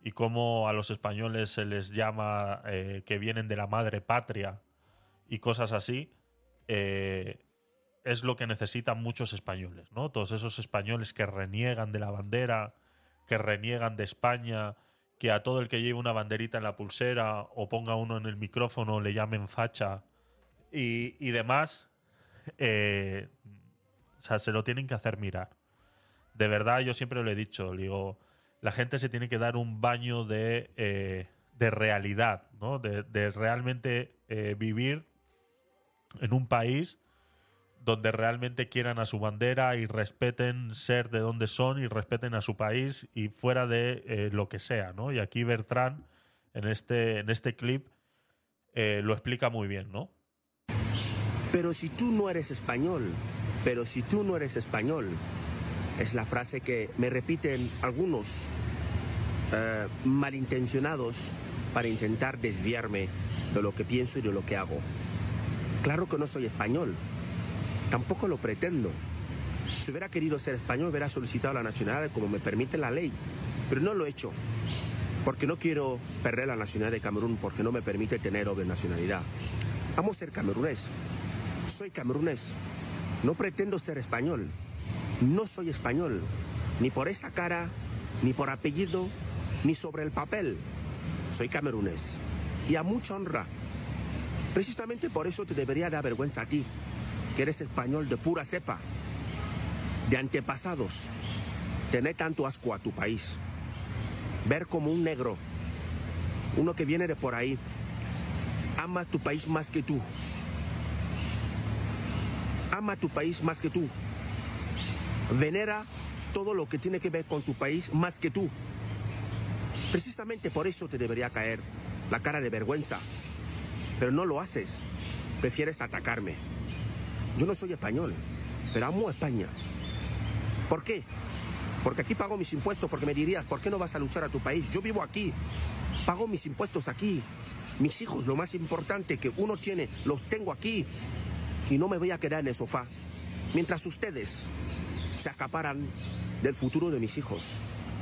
y 0.00 0.12
cómo 0.12 0.68
a 0.68 0.72
los 0.72 0.90
españoles 0.90 1.50
se 1.50 1.64
les 1.64 1.90
llama 1.90 2.62
eh, 2.66 3.02
que 3.04 3.18
vienen 3.18 3.48
de 3.48 3.56
la 3.56 3.66
madre 3.66 4.00
patria 4.00 4.60
y 5.28 5.40
cosas 5.40 5.72
así, 5.72 6.12
eh, 6.68 7.44
es 8.04 8.24
lo 8.24 8.36
que 8.36 8.46
necesitan 8.46 9.02
muchos 9.02 9.32
españoles, 9.32 9.92
¿no? 9.92 10.10
Todos 10.10 10.32
esos 10.32 10.58
españoles 10.58 11.12
que 11.12 11.26
reniegan 11.26 11.92
de 11.92 11.98
la 11.98 12.10
bandera, 12.10 12.74
que 13.26 13.36
reniegan 13.36 13.96
de 13.96 14.04
España, 14.04 14.76
que 15.18 15.30
a 15.30 15.42
todo 15.42 15.60
el 15.60 15.68
que 15.68 15.82
lleve 15.82 15.98
una 15.98 16.12
banderita 16.12 16.58
en 16.58 16.64
la 16.64 16.76
pulsera 16.76 17.42
o 17.54 17.68
ponga 17.68 17.96
uno 17.96 18.16
en 18.16 18.26
el 18.26 18.36
micrófono 18.36 19.00
le 19.00 19.12
llamen 19.12 19.48
facha 19.48 20.04
y, 20.70 21.30
demás, 21.30 21.88
eh, 22.58 23.28
o 24.18 24.20
sea, 24.20 24.38
se 24.38 24.52
lo 24.52 24.64
tienen 24.64 24.86
que 24.86 24.94
hacer 24.94 25.18
mirar. 25.18 25.50
De 26.34 26.46
verdad, 26.46 26.80
yo 26.80 26.94
siempre 26.94 27.22
lo 27.22 27.30
he 27.30 27.34
dicho, 27.34 27.72
digo, 27.72 28.18
la 28.60 28.72
gente 28.72 28.98
se 28.98 29.08
tiene 29.08 29.28
que 29.28 29.38
dar 29.38 29.56
un 29.56 29.80
baño 29.80 30.24
de, 30.24 30.70
eh, 30.76 31.28
de 31.54 31.70
realidad, 31.70 32.50
¿no? 32.60 32.78
De, 32.78 33.30
realmente 33.30 34.16
eh, 34.28 34.56
vivir 34.58 35.06
en 36.20 36.32
un 36.32 36.48
país 36.48 36.98
donde 37.80 38.12
realmente 38.12 38.68
quieran 38.68 38.98
a 38.98 39.06
su 39.06 39.18
bandera 39.18 39.76
y 39.76 39.86
respeten 39.86 40.74
ser 40.74 41.10
de 41.10 41.20
donde 41.20 41.46
son 41.46 41.80
y 41.80 41.86
respeten 41.86 42.34
a 42.34 42.40
su 42.40 42.56
país 42.56 43.08
y 43.14 43.28
fuera 43.28 43.66
de 43.66 44.02
eh, 44.06 44.30
lo 44.32 44.48
que 44.48 44.58
sea, 44.58 44.92
¿no? 44.92 45.12
Y 45.12 45.20
aquí 45.20 45.44
Bertrand, 45.44 46.04
en 46.54 46.66
este, 46.66 47.20
en 47.20 47.30
este 47.30 47.56
clip, 47.56 47.88
lo 48.74 49.12
explica 49.12 49.50
muy 49.50 49.66
bien, 49.66 49.90
¿no? 49.90 50.08
Pero 51.50 51.72
si 51.72 51.88
tú 51.88 52.12
no 52.12 52.30
eres 52.30 52.52
español, 52.52 53.12
pero 53.64 53.84
si 53.84 54.02
tú 54.02 54.22
no 54.22 54.36
eres 54.36 54.56
español, 54.56 55.08
es 55.98 56.14
la 56.14 56.24
frase 56.24 56.60
que 56.60 56.90
me 56.96 57.10
repiten 57.10 57.68
algunos 57.82 58.44
eh, 59.52 59.86
malintencionados 60.04 61.16
para 61.74 61.88
intentar 61.88 62.38
desviarme 62.38 63.08
de 63.54 63.62
lo 63.62 63.74
que 63.74 63.84
pienso 63.84 64.18
y 64.18 64.22
de 64.22 64.32
lo 64.32 64.44
que 64.44 64.56
hago. 64.56 64.78
Claro 65.82 66.08
que 66.08 66.18
no 66.18 66.26
soy 66.26 66.46
español, 66.46 66.94
tampoco 67.90 68.28
lo 68.28 68.36
pretendo. 68.36 68.90
Si 69.66 69.90
hubiera 69.90 70.08
querido 70.08 70.38
ser 70.38 70.54
español, 70.54 70.90
hubiera 70.90 71.08
solicitado 71.08 71.54
la 71.54 71.62
nacionalidad 71.62 72.10
como 72.12 72.28
me 72.28 72.38
permite 72.38 72.78
la 72.78 72.90
ley, 72.90 73.12
pero 73.68 73.80
no 73.80 73.94
lo 73.94 74.06
he 74.06 74.10
hecho, 74.10 74.32
porque 75.24 75.46
no 75.46 75.56
quiero 75.58 75.98
perder 76.22 76.48
la 76.48 76.56
nacionalidad 76.56 76.92
de 76.92 77.00
Camerún, 77.00 77.36
porque 77.36 77.62
no 77.62 77.72
me 77.72 77.82
permite 77.82 78.18
tener 78.18 78.46
doble 78.46 78.64
nacionalidad. 78.64 79.22
Vamos 79.96 80.16
a 80.16 80.18
ser 80.20 80.30
camerunés. 80.30 80.90
Soy 81.66 81.90
camerunés. 81.90 82.54
No 83.24 83.34
pretendo 83.34 83.80
ser 83.80 83.98
español. 83.98 84.48
No 85.20 85.46
soy 85.46 85.68
español. 85.68 86.22
Ni 86.80 86.90
por 86.90 87.08
esa 87.08 87.30
cara, 87.30 87.68
ni 88.22 88.32
por 88.32 88.50
apellido, 88.50 89.08
ni 89.64 89.74
sobre 89.74 90.02
el 90.04 90.10
papel. 90.10 90.56
Soy 91.36 91.48
camerunés. 91.48 92.18
Y 92.68 92.76
a 92.76 92.82
mucha 92.82 93.16
honra. 93.16 93.46
Precisamente 94.54 95.10
por 95.10 95.26
eso 95.26 95.44
te 95.44 95.54
debería 95.54 95.90
dar 95.90 96.04
vergüenza 96.04 96.42
a 96.42 96.46
ti, 96.46 96.64
que 97.36 97.42
eres 97.42 97.60
español 97.60 98.08
de 98.08 98.16
pura 98.16 98.44
cepa, 98.44 98.78
de 100.10 100.16
antepasados, 100.16 101.04
tener 101.90 102.14
tanto 102.14 102.46
asco 102.46 102.74
a 102.74 102.78
tu 102.78 102.90
país. 102.90 103.38
ver 104.48 104.66
como 104.66 104.90
un 104.90 105.04
negro, 105.04 105.36
uno 106.56 106.74
que 106.74 106.84
viene 106.84 107.06
de 107.06 107.14
por 107.14 107.34
ahí, 107.34 107.58
ama 108.82 109.04
tu 109.04 109.18
país 109.18 109.46
más 109.46 109.70
que 109.70 109.82
tú. 109.82 110.00
Ama 112.72 112.96
tu 112.96 113.08
país 113.08 113.42
más 113.42 113.60
que 113.60 113.68
tú. 113.68 113.88
Venera 115.30 115.84
todo 116.32 116.54
lo 116.54 116.68
que 116.68 116.78
tiene 116.78 117.00
que 117.00 117.10
ver 117.10 117.24
con 117.24 117.42
tu 117.42 117.54
país 117.54 117.92
más 117.92 118.18
que 118.18 118.30
tú. 118.30 118.48
Precisamente 119.92 120.50
por 120.50 120.66
eso 120.66 120.88
te 120.88 120.98
debería 120.98 121.30
caer 121.30 121.60
la 122.10 122.20
cara 122.20 122.40
de 122.40 122.50
vergüenza. 122.50 122.98
Pero 123.98 124.12
no 124.12 124.24
lo 124.24 124.40
haces. 124.40 124.78
Prefieres 125.40 125.80
atacarme. 125.82 126.34
Yo 127.38 127.46
no 127.46 127.54
soy 127.54 127.72
español, 127.72 128.12
pero 128.72 128.86
amo 128.86 129.10
España. 129.10 129.46
¿Por 130.68 130.82
qué? 130.82 131.04
Porque 131.84 132.02
aquí 132.02 132.14
pago 132.14 132.36
mis 132.36 132.52
impuestos, 132.52 132.90
porque 132.90 133.06
me 133.06 133.14
dirías, 133.14 133.44
¿por 133.44 133.60
qué 133.60 133.70
no 133.70 133.78
vas 133.78 133.94
a 133.94 133.98
luchar 133.98 134.24
a 134.24 134.28
tu 134.28 134.40
país? 134.40 134.70
Yo 134.70 134.82
vivo 134.82 135.02
aquí, 135.02 135.32
pago 136.04 136.26
mis 136.26 136.46
impuestos 136.46 136.88
aquí. 136.88 137.22
Mis 137.78 138.02
hijos, 138.02 138.26
lo 138.26 138.34
más 138.34 138.54
importante 138.54 139.18
que 139.18 139.32
uno 139.36 139.56
tiene, 139.56 139.88
los 140.04 140.20
tengo 140.22 140.50
aquí. 140.50 140.84
Y 141.70 141.78
no 141.78 141.88
me 141.88 141.98
voy 141.98 142.10
a 142.10 142.18
quedar 142.18 142.40
en 142.40 142.48
el 142.48 142.54
sofá. 142.54 142.86
Mientras 143.54 143.86
ustedes 143.86 144.42
se 145.18 145.28
acaparan 145.30 145.86
del 146.42 146.54
futuro 146.54 146.90
de 146.90 147.00
mis 147.00 147.18
hijos. 147.18 147.42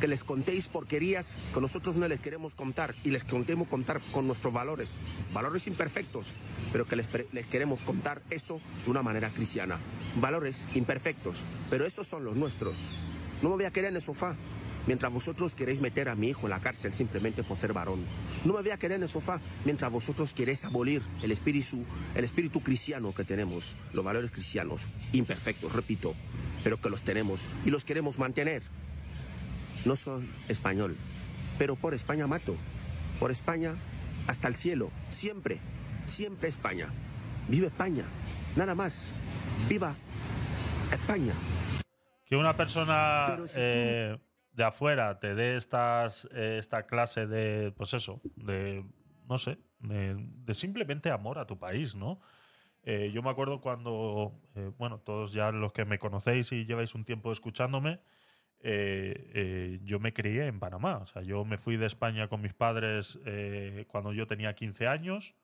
Que 0.01 0.09
les 0.09 0.24
contéis 0.24 0.68
porquerías 0.68 1.38
que 1.55 1.60
nosotros 1.60 1.97
no 1.97 2.06
les 2.06 2.20
queremos 2.20 2.55
contar 2.55 2.94
y 3.02 3.10
les 3.10 3.24
contemos 3.24 3.66
contar 3.66 4.01
con 4.12 4.26
nuestros 4.26 4.52
valores. 4.52 4.93
Valores 5.32 5.66
imperfectos, 5.66 6.32
pero 6.70 6.86
que 6.86 6.97
les, 6.97 7.06
les 7.32 7.47
queremos 7.47 7.80
contar 7.80 8.20
eso 8.28 8.60
de 8.84 8.90
una 8.90 9.02
manera 9.02 9.30
cristiana. 9.30 9.78
Valores 10.20 10.66
imperfectos, 10.74 11.38
pero 11.70 11.86
esos 11.86 12.06
son 12.06 12.24
los 12.24 12.36
nuestros. 12.36 12.94
No 13.40 13.48
me 13.48 13.56
voy 13.56 13.64
a 13.64 13.70
quedar 13.70 13.90
en 13.90 13.97
el 13.97 14.02
sofá 14.02 14.36
mientras 14.87 15.13
vosotros 15.13 15.55
queréis 15.55 15.81
meter 15.81 16.09
a 16.09 16.15
mi 16.15 16.29
hijo 16.29 16.47
en 16.47 16.51
la 16.51 16.61
cárcel 16.61 16.93
simplemente 16.93 17.43
por 17.43 17.57
ser 17.59 17.73
varón. 17.73 18.05
No 18.45 18.55
me 18.55 18.63
voy 18.63 18.71
a 18.71 18.79
quedar 18.79 18.97
en 18.97 19.03
el 19.03 19.09
sofá 19.09 19.41
mientras 19.65 19.91
vosotros 19.91 20.33
queréis 20.33 20.65
abolir 20.65 21.03
el 21.23 21.31
espíritu, 21.33 21.85
el 22.15 22.25
espíritu 22.25 22.61
cristiano 22.61 23.15
que 23.15 23.25
tenemos, 23.25 23.77
los 23.93 24.05
valores 24.05 24.31
cristianos, 24.31 24.83
imperfectos, 25.13 25.73
repito, 25.73 26.15
pero 26.63 26.81
que 26.81 26.91
los 26.91 27.03
tenemos 27.03 27.49
y 27.65 27.71
los 27.71 27.85
queremos 27.85 28.19
mantener. 28.19 28.63
No 29.85 29.97
soy 29.97 30.29
español, 30.49 30.97
pero 31.59 31.77
por 31.77 31.95
España 31.95 32.27
mato. 32.27 32.57
Por 33.21 33.31
España 33.31 33.77
hasta 34.27 34.49
el 34.49 34.55
cielo, 34.55 34.91
siempre, 35.11 35.61
siempre 36.07 36.49
España. 36.49 36.93
Vive 37.49 37.69
España, 37.69 38.05
nada 38.57 38.75
más. 38.75 39.13
Viva 39.69 39.95
España. 40.93 41.33
Que 42.27 42.37
una 42.37 42.57
persona 42.57 43.39
eh, 43.55 44.19
de 44.57 44.65
afuera 44.65 45.20
te 45.20 45.35
dé 45.35 45.57
estas, 45.57 46.27
eh, 46.33 46.57
esta 46.59 46.87
clase 46.87 47.27
de, 47.27 47.73
pues 47.77 47.93
eso, 47.93 48.20
de, 48.37 48.85
no 49.28 49.37
sé, 49.37 49.59
de, 49.81 50.55
simplemente 50.55 51.11
amor 51.11 51.39
a 51.39 51.47
tu 51.47 51.59
país, 51.59 51.95
¿no? 51.95 52.20
Eh, 52.83 53.11
yo 53.12 53.23
me 53.23 53.31
acuerdo 53.31 53.61
cuando, 53.61 54.41
eh, 54.55 54.73
bueno, 54.78 54.99
todos 55.01 55.33
ya 55.33 55.53
los 55.53 55.73
que 55.73 55.85
me 55.85 55.99
conocéis 55.99 56.53
y 56.53 56.65
lleváis 56.65 56.95
un 56.95 57.05
tiempo 57.05 57.33
escuchándome, 57.33 58.01
yo 59.83 60.01
me 60.01 60.12
crié 60.12 60.47
en 60.47 60.59
Panamá. 60.59 60.97
O 60.97 61.07
sea, 61.07 61.23
yo 61.23 61.45
me 61.45 61.57
fui 61.57 61.77
de 61.77 61.87
España 61.87 62.27
con 62.27 62.41
mis 62.41 62.53
padres 62.53 63.16
cuando 63.87 64.12
yo 64.12 64.27
tenía 64.27 64.55
15 64.57 64.89
años 64.89 65.37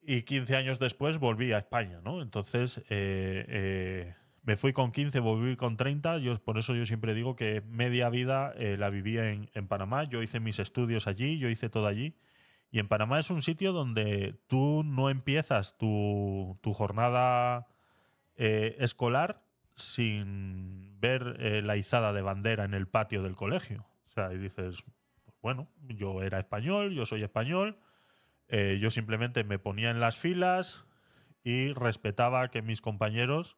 y 0.00 0.22
15 0.22 0.56
años 0.56 0.78
después 0.78 1.18
volví 1.18 1.52
a 1.52 1.58
España, 1.58 2.00
¿no? 2.02 2.22
Entonces, 2.22 2.82
eh, 2.88 4.14
me 4.46 4.56
fui 4.56 4.72
con 4.72 4.92
15, 4.92 5.18
volví 5.18 5.56
con 5.56 5.76
30. 5.76 6.18
Yo, 6.18 6.38
por 6.38 6.56
eso 6.56 6.72
yo 6.74 6.86
siempre 6.86 7.14
digo 7.14 7.34
que 7.34 7.62
media 7.62 8.08
vida 8.10 8.52
eh, 8.56 8.76
la 8.78 8.90
viví 8.90 9.18
en, 9.18 9.50
en 9.54 9.66
Panamá. 9.66 10.04
Yo 10.04 10.22
hice 10.22 10.38
mis 10.38 10.60
estudios 10.60 11.08
allí, 11.08 11.38
yo 11.38 11.48
hice 11.48 11.68
todo 11.68 11.88
allí. 11.88 12.16
Y 12.70 12.78
en 12.78 12.86
Panamá 12.86 13.18
es 13.18 13.30
un 13.30 13.42
sitio 13.42 13.72
donde 13.72 14.40
tú 14.46 14.84
no 14.84 15.10
empiezas 15.10 15.76
tu, 15.76 16.60
tu 16.62 16.72
jornada 16.72 17.66
eh, 18.36 18.76
escolar 18.78 19.42
sin 19.74 20.98
ver 21.00 21.36
eh, 21.40 21.60
la 21.60 21.76
izada 21.76 22.12
de 22.12 22.22
bandera 22.22 22.64
en 22.64 22.74
el 22.74 22.86
patio 22.86 23.24
del 23.24 23.34
colegio. 23.34 23.84
O 24.04 24.08
sea, 24.08 24.32
y 24.32 24.38
dices, 24.38 24.84
bueno, 25.42 25.68
yo 25.88 26.22
era 26.22 26.38
español, 26.38 26.94
yo 26.94 27.04
soy 27.04 27.24
español, 27.24 27.78
yo 28.48 28.90
simplemente 28.90 29.42
me 29.42 29.58
ponía 29.58 29.90
en 29.90 29.98
las 29.98 30.18
filas 30.18 30.84
y 31.42 31.72
respetaba 31.72 32.48
que 32.48 32.62
mis 32.62 32.80
compañeros 32.80 33.56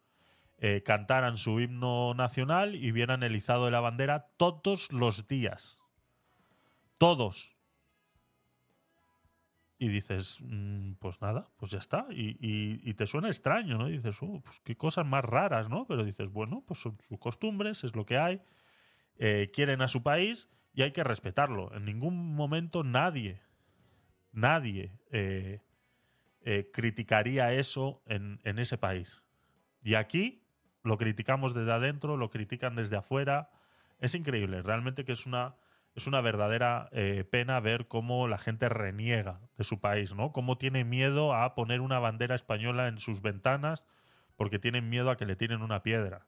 eh, 0.61 0.83
cantaran 0.83 1.37
su 1.37 1.61
himno 1.61 2.15
nacional 2.15 2.75
y 2.75 2.91
vieran 2.91 3.23
el 3.23 3.37
izado 3.37 3.67
de 3.67 3.71
la 3.71 3.79
bandera 3.79 4.33
todos 4.37 4.91
los 4.91 5.29
días. 5.29 5.85
Todos. 6.99 7.57
Y 9.79 9.87
dices, 9.87 10.39
mm, 10.41 10.95
pues 10.95 11.21
nada, 11.21 11.49
pues 11.59 11.71
ya 11.71 11.79
está. 11.79 12.07
Y, 12.11 12.93
te 12.95 13.07
suena 13.07 13.29
extraño, 13.29 13.79
¿no? 13.79 13.87
Dices, 13.87 14.21
"Oh, 14.21 14.41
pues 14.45 14.59
qué 14.65 14.77
cosas 14.77 15.07
más 15.07 15.25
raras, 15.25 15.69
¿no? 15.69 15.87
Pero 15.87 16.03
dices, 16.03 16.29
bueno, 16.29 16.65
pues 16.67 16.81
son 16.81 16.99
sus 17.07 17.21
costumbres, 17.21 17.85
es 17.85 17.95
lo 17.95 18.05
que 18.05 18.19
hay. 18.19 18.43
Eh, 19.15 19.53
quieren 19.55 19.81
a 19.81 19.87
su 19.87 20.03
país 20.03 20.49
y 20.73 20.83
hay 20.83 20.91
que 20.91 21.05
respetarlo. 21.05 21.73
En 21.73 21.85
ningún 21.85 22.35
momento 22.35 22.83
nadie, 22.83 23.43
nadie 24.33 24.99
eh, 25.13 25.61
criticaría 26.73 27.53
eso 27.53 28.03
en 28.07 28.59
ese 28.59 28.77
país. 28.77 29.23
Y 29.83 29.95
aquí 29.95 30.48
lo 30.83 30.99
criticamos 30.99 31.55
desde 31.55 31.73
adentro, 31.73 32.17
lo 32.17 32.31
critican 32.31 32.77
desde 32.77 32.97
afuera. 32.97 33.51
Es 33.99 34.15
increíble, 34.15 34.63
realmente 34.63 35.05
que 35.05 35.13
es 35.13 35.27
una, 35.27 35.57
es 35.95 36.07
una 36.07 36.21
verdadera 36.21 36.89
eh, 36.93 37.25
pena 37.31 37.61
ver 37.61 37.89
cómo 37.89 38.29
la 38.29 38.39
gente 38.39 38.69
reniega 38.69 39.41
de 39.57 39.65
su 39.65 39.81
país, 39.81 40.15
¿no? 40.15 40.33
Cómo 40.33 40.59
tiene 40.59 40.85
miedo 40.85 41.35
a 41.35 41.55
poner 41.55 41.81
una 41.81 41.99
bandera 41.99 42.35
española 42.35 42.89
en 42.89 42.99
sus 42.99 43.21
ventanas 43.23 43.85
porque 44.37 44.59
tienen 44.59 44.89
miedo 44.89 45.11
a 45.11 45.17
que 45.17 45.27
le 45.27 45.37
tiren 45.37 45.63
una 45.63 45.83
piedra. 45.83 46.27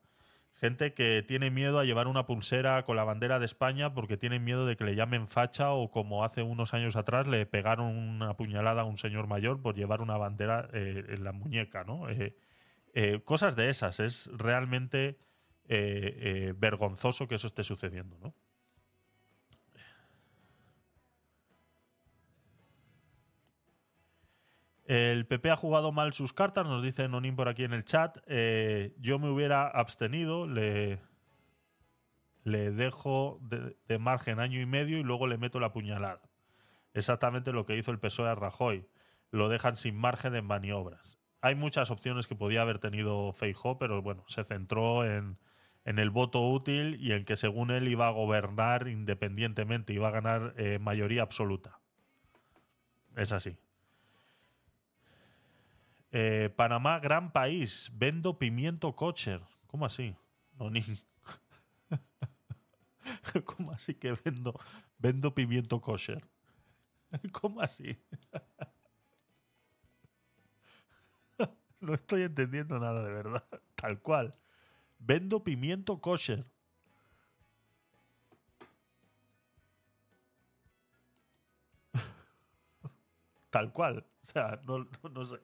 Gente 0.61 0.93
que 0.93 1.23
tiene 1.23 1.51
miedo 1.51 1.79
a 1.79 1.85
llevar 1.85 2.07
una 2.07 2.27
pulsera 2.27 2.85
con 2.85 2.95
la 2.95 3.05
bandera 3.05 3.39
de 3.39 3.47
España 3.47 3.95
porque 3.95 4.19
tienen 4.19 4.45
miedo 4.45 4.67
de 4.67 4.77
que 4.77 4.85
le 4.85 4.95
llamen 4.95 5.27
facha 5.27 5.71
o 5.71 5.91
como 5.91 6.23
hace 6.23 6.43
unos 6.43 6.75
años 6.75 6.97
atrás 6.97 7.27
le 7.27 7.47
pegaron 7.47 7.97
una 7.97 8.37
puñalada 8.37 8.83
a 8.83 8.85
un 8.85 8.99
señor 8.99 9.27
mayor 9.27 9.63
por 9.63 9.75
llevar 9.75 10.03
una 10.03 10.19
bandera 10.19 10.69
eh, 10.75 11.05
en 11.09 11.25
la 11.25 11.33
muñeca, 11.33 11.85
¿no? 11.85 12.11
Eh, 12.11 12.37
eh, 12.95 13.21
cosas 13.25 13.57
de 13.57 13.71
esas. 13.71 14.01
Es 14.01 14.29
realmente 14.33 15.19
eh, 15.69 16.17
eh, 16.49 16.55
vergonzoso 16.57 17.29
que 17.29 17.37
eso 17.37 17.47
esté 17.47 17.65
sucediendo, 17.65 18.19
¿no? 18.19 18.35
El 24.85 25.25
PP 25.25 25.51
ha 25.53 25.57
jugado 25.57 25.93
mal 25.93 26.13
sus 26.15 26.33
cartas, 26.33 26.67
nos 26.67 26.83
dice 26.83 27.09
Nonin 27.09 27.37
por 27.37 27.49
aquí 27.49 27.63
en 27.63 27.73
el 27.73 27.85
chat. 27.85 28.19
Yo 28.99 29.21
me 29.21 29.31
hubiera 29.31 29.69
abstenido, 29.69 30.49
le, 30.49 30.99
le 32.43 32.73
dejo 32.73 33.39
de, 33.41 33.77
de 33.87 33.99
margen 34.01 34.41
año 34.41 34.61
y 34.61 34.67
medio 34.67 34.99
y 34.99 35.05
luego 35.05 35.29
le 35.29 35.39
meto 35.39 35.61
la 35.61 35.73
puñalada. 35.73 36.23
Exactamente 36.93 37.53
lo 37.53 37.67
que 37.67 37.77
hizo 37.77 37.93
el 37.93 38.01
PSOE 38.01 38.31
a 38.31 38.35
Rajoy. 38.35 38.85
Lo 39.31 39.49
dejan 39.49 39.77
sin 39.77 39.97
margen 39.97 40.33
de 40.33 40.43
maniobras. 40.43 41.20
Hay 41.43 41.55
muchas 41.55 41.91
opciones 41.91 42.27
que 42.27 42.35
podía 42.35 42.63
haber 42.63 42.79
tenido 42.79 43.33
Feijó, 43.33 43.79
pero 43.79 44.03
bueno, 44.03 44.25
se 44.27 44.45
centró 44.45 45.05
en, 45.05 45.39
en 45.85 45.99
el 45.99 46.11
voto 46.11 46.47
útil 46.47 46.97
y 47.01 47.13
en 47.13 47.25
que 47.25 47.37
según 47.37 47.71
él 47.71 47.89
iba 47.89 48.09
a 48.09 48.11
gobernar 48.11 48.89
independientemente, 48.89 49.93
iba 49.93 50.09
a 50.09 50.13
ganar 50.13 50.55
eh, 50.57 50.79
mayoría 50.79 51.23
absoluta. 51.23 51.81
Es 53.17 53.33
así. 53.33 53.57
Eh, 56.13 56.51
Panamá, 56.55 56.99
gran 56.99 57.33
país. 57.33 57.91
Vendo 57.95 58.39
pimiento 58.39 58.95
kosher. 58.95 59.41
¿Cómo 59.67 59.87
así? 59.87 60.15
¿Cómo 63.45 63.73
así 63.73 63.95
que 63.95 64.13
vendo, 64.25 64.59
vendo 64.99 65.35
pimiento 65.35 65.81
kosher? 65.81 66.23
¿Cómo 67.33 67.61
así? 67.61 67.99
no 71.81 71.95
estoy 71.95 72.23
entendiendo 72.23 72.79
nada 72.79 73.03
de 73.05 73.13
verdad. 73.13 73.45
Tal 73.75 74.01
cual. 74.01 74.33
Vendo 74.99 75.43
pimiento 75.45 76.01
kosher. 76.01 76.47
Tal 83.51 83.73
cual. 83.73 84.07
O 84.23 84.27
sea, 84.27 84.61
no, 84.67 84.87
no- 85.11 85.25
sé. 85.25 85.37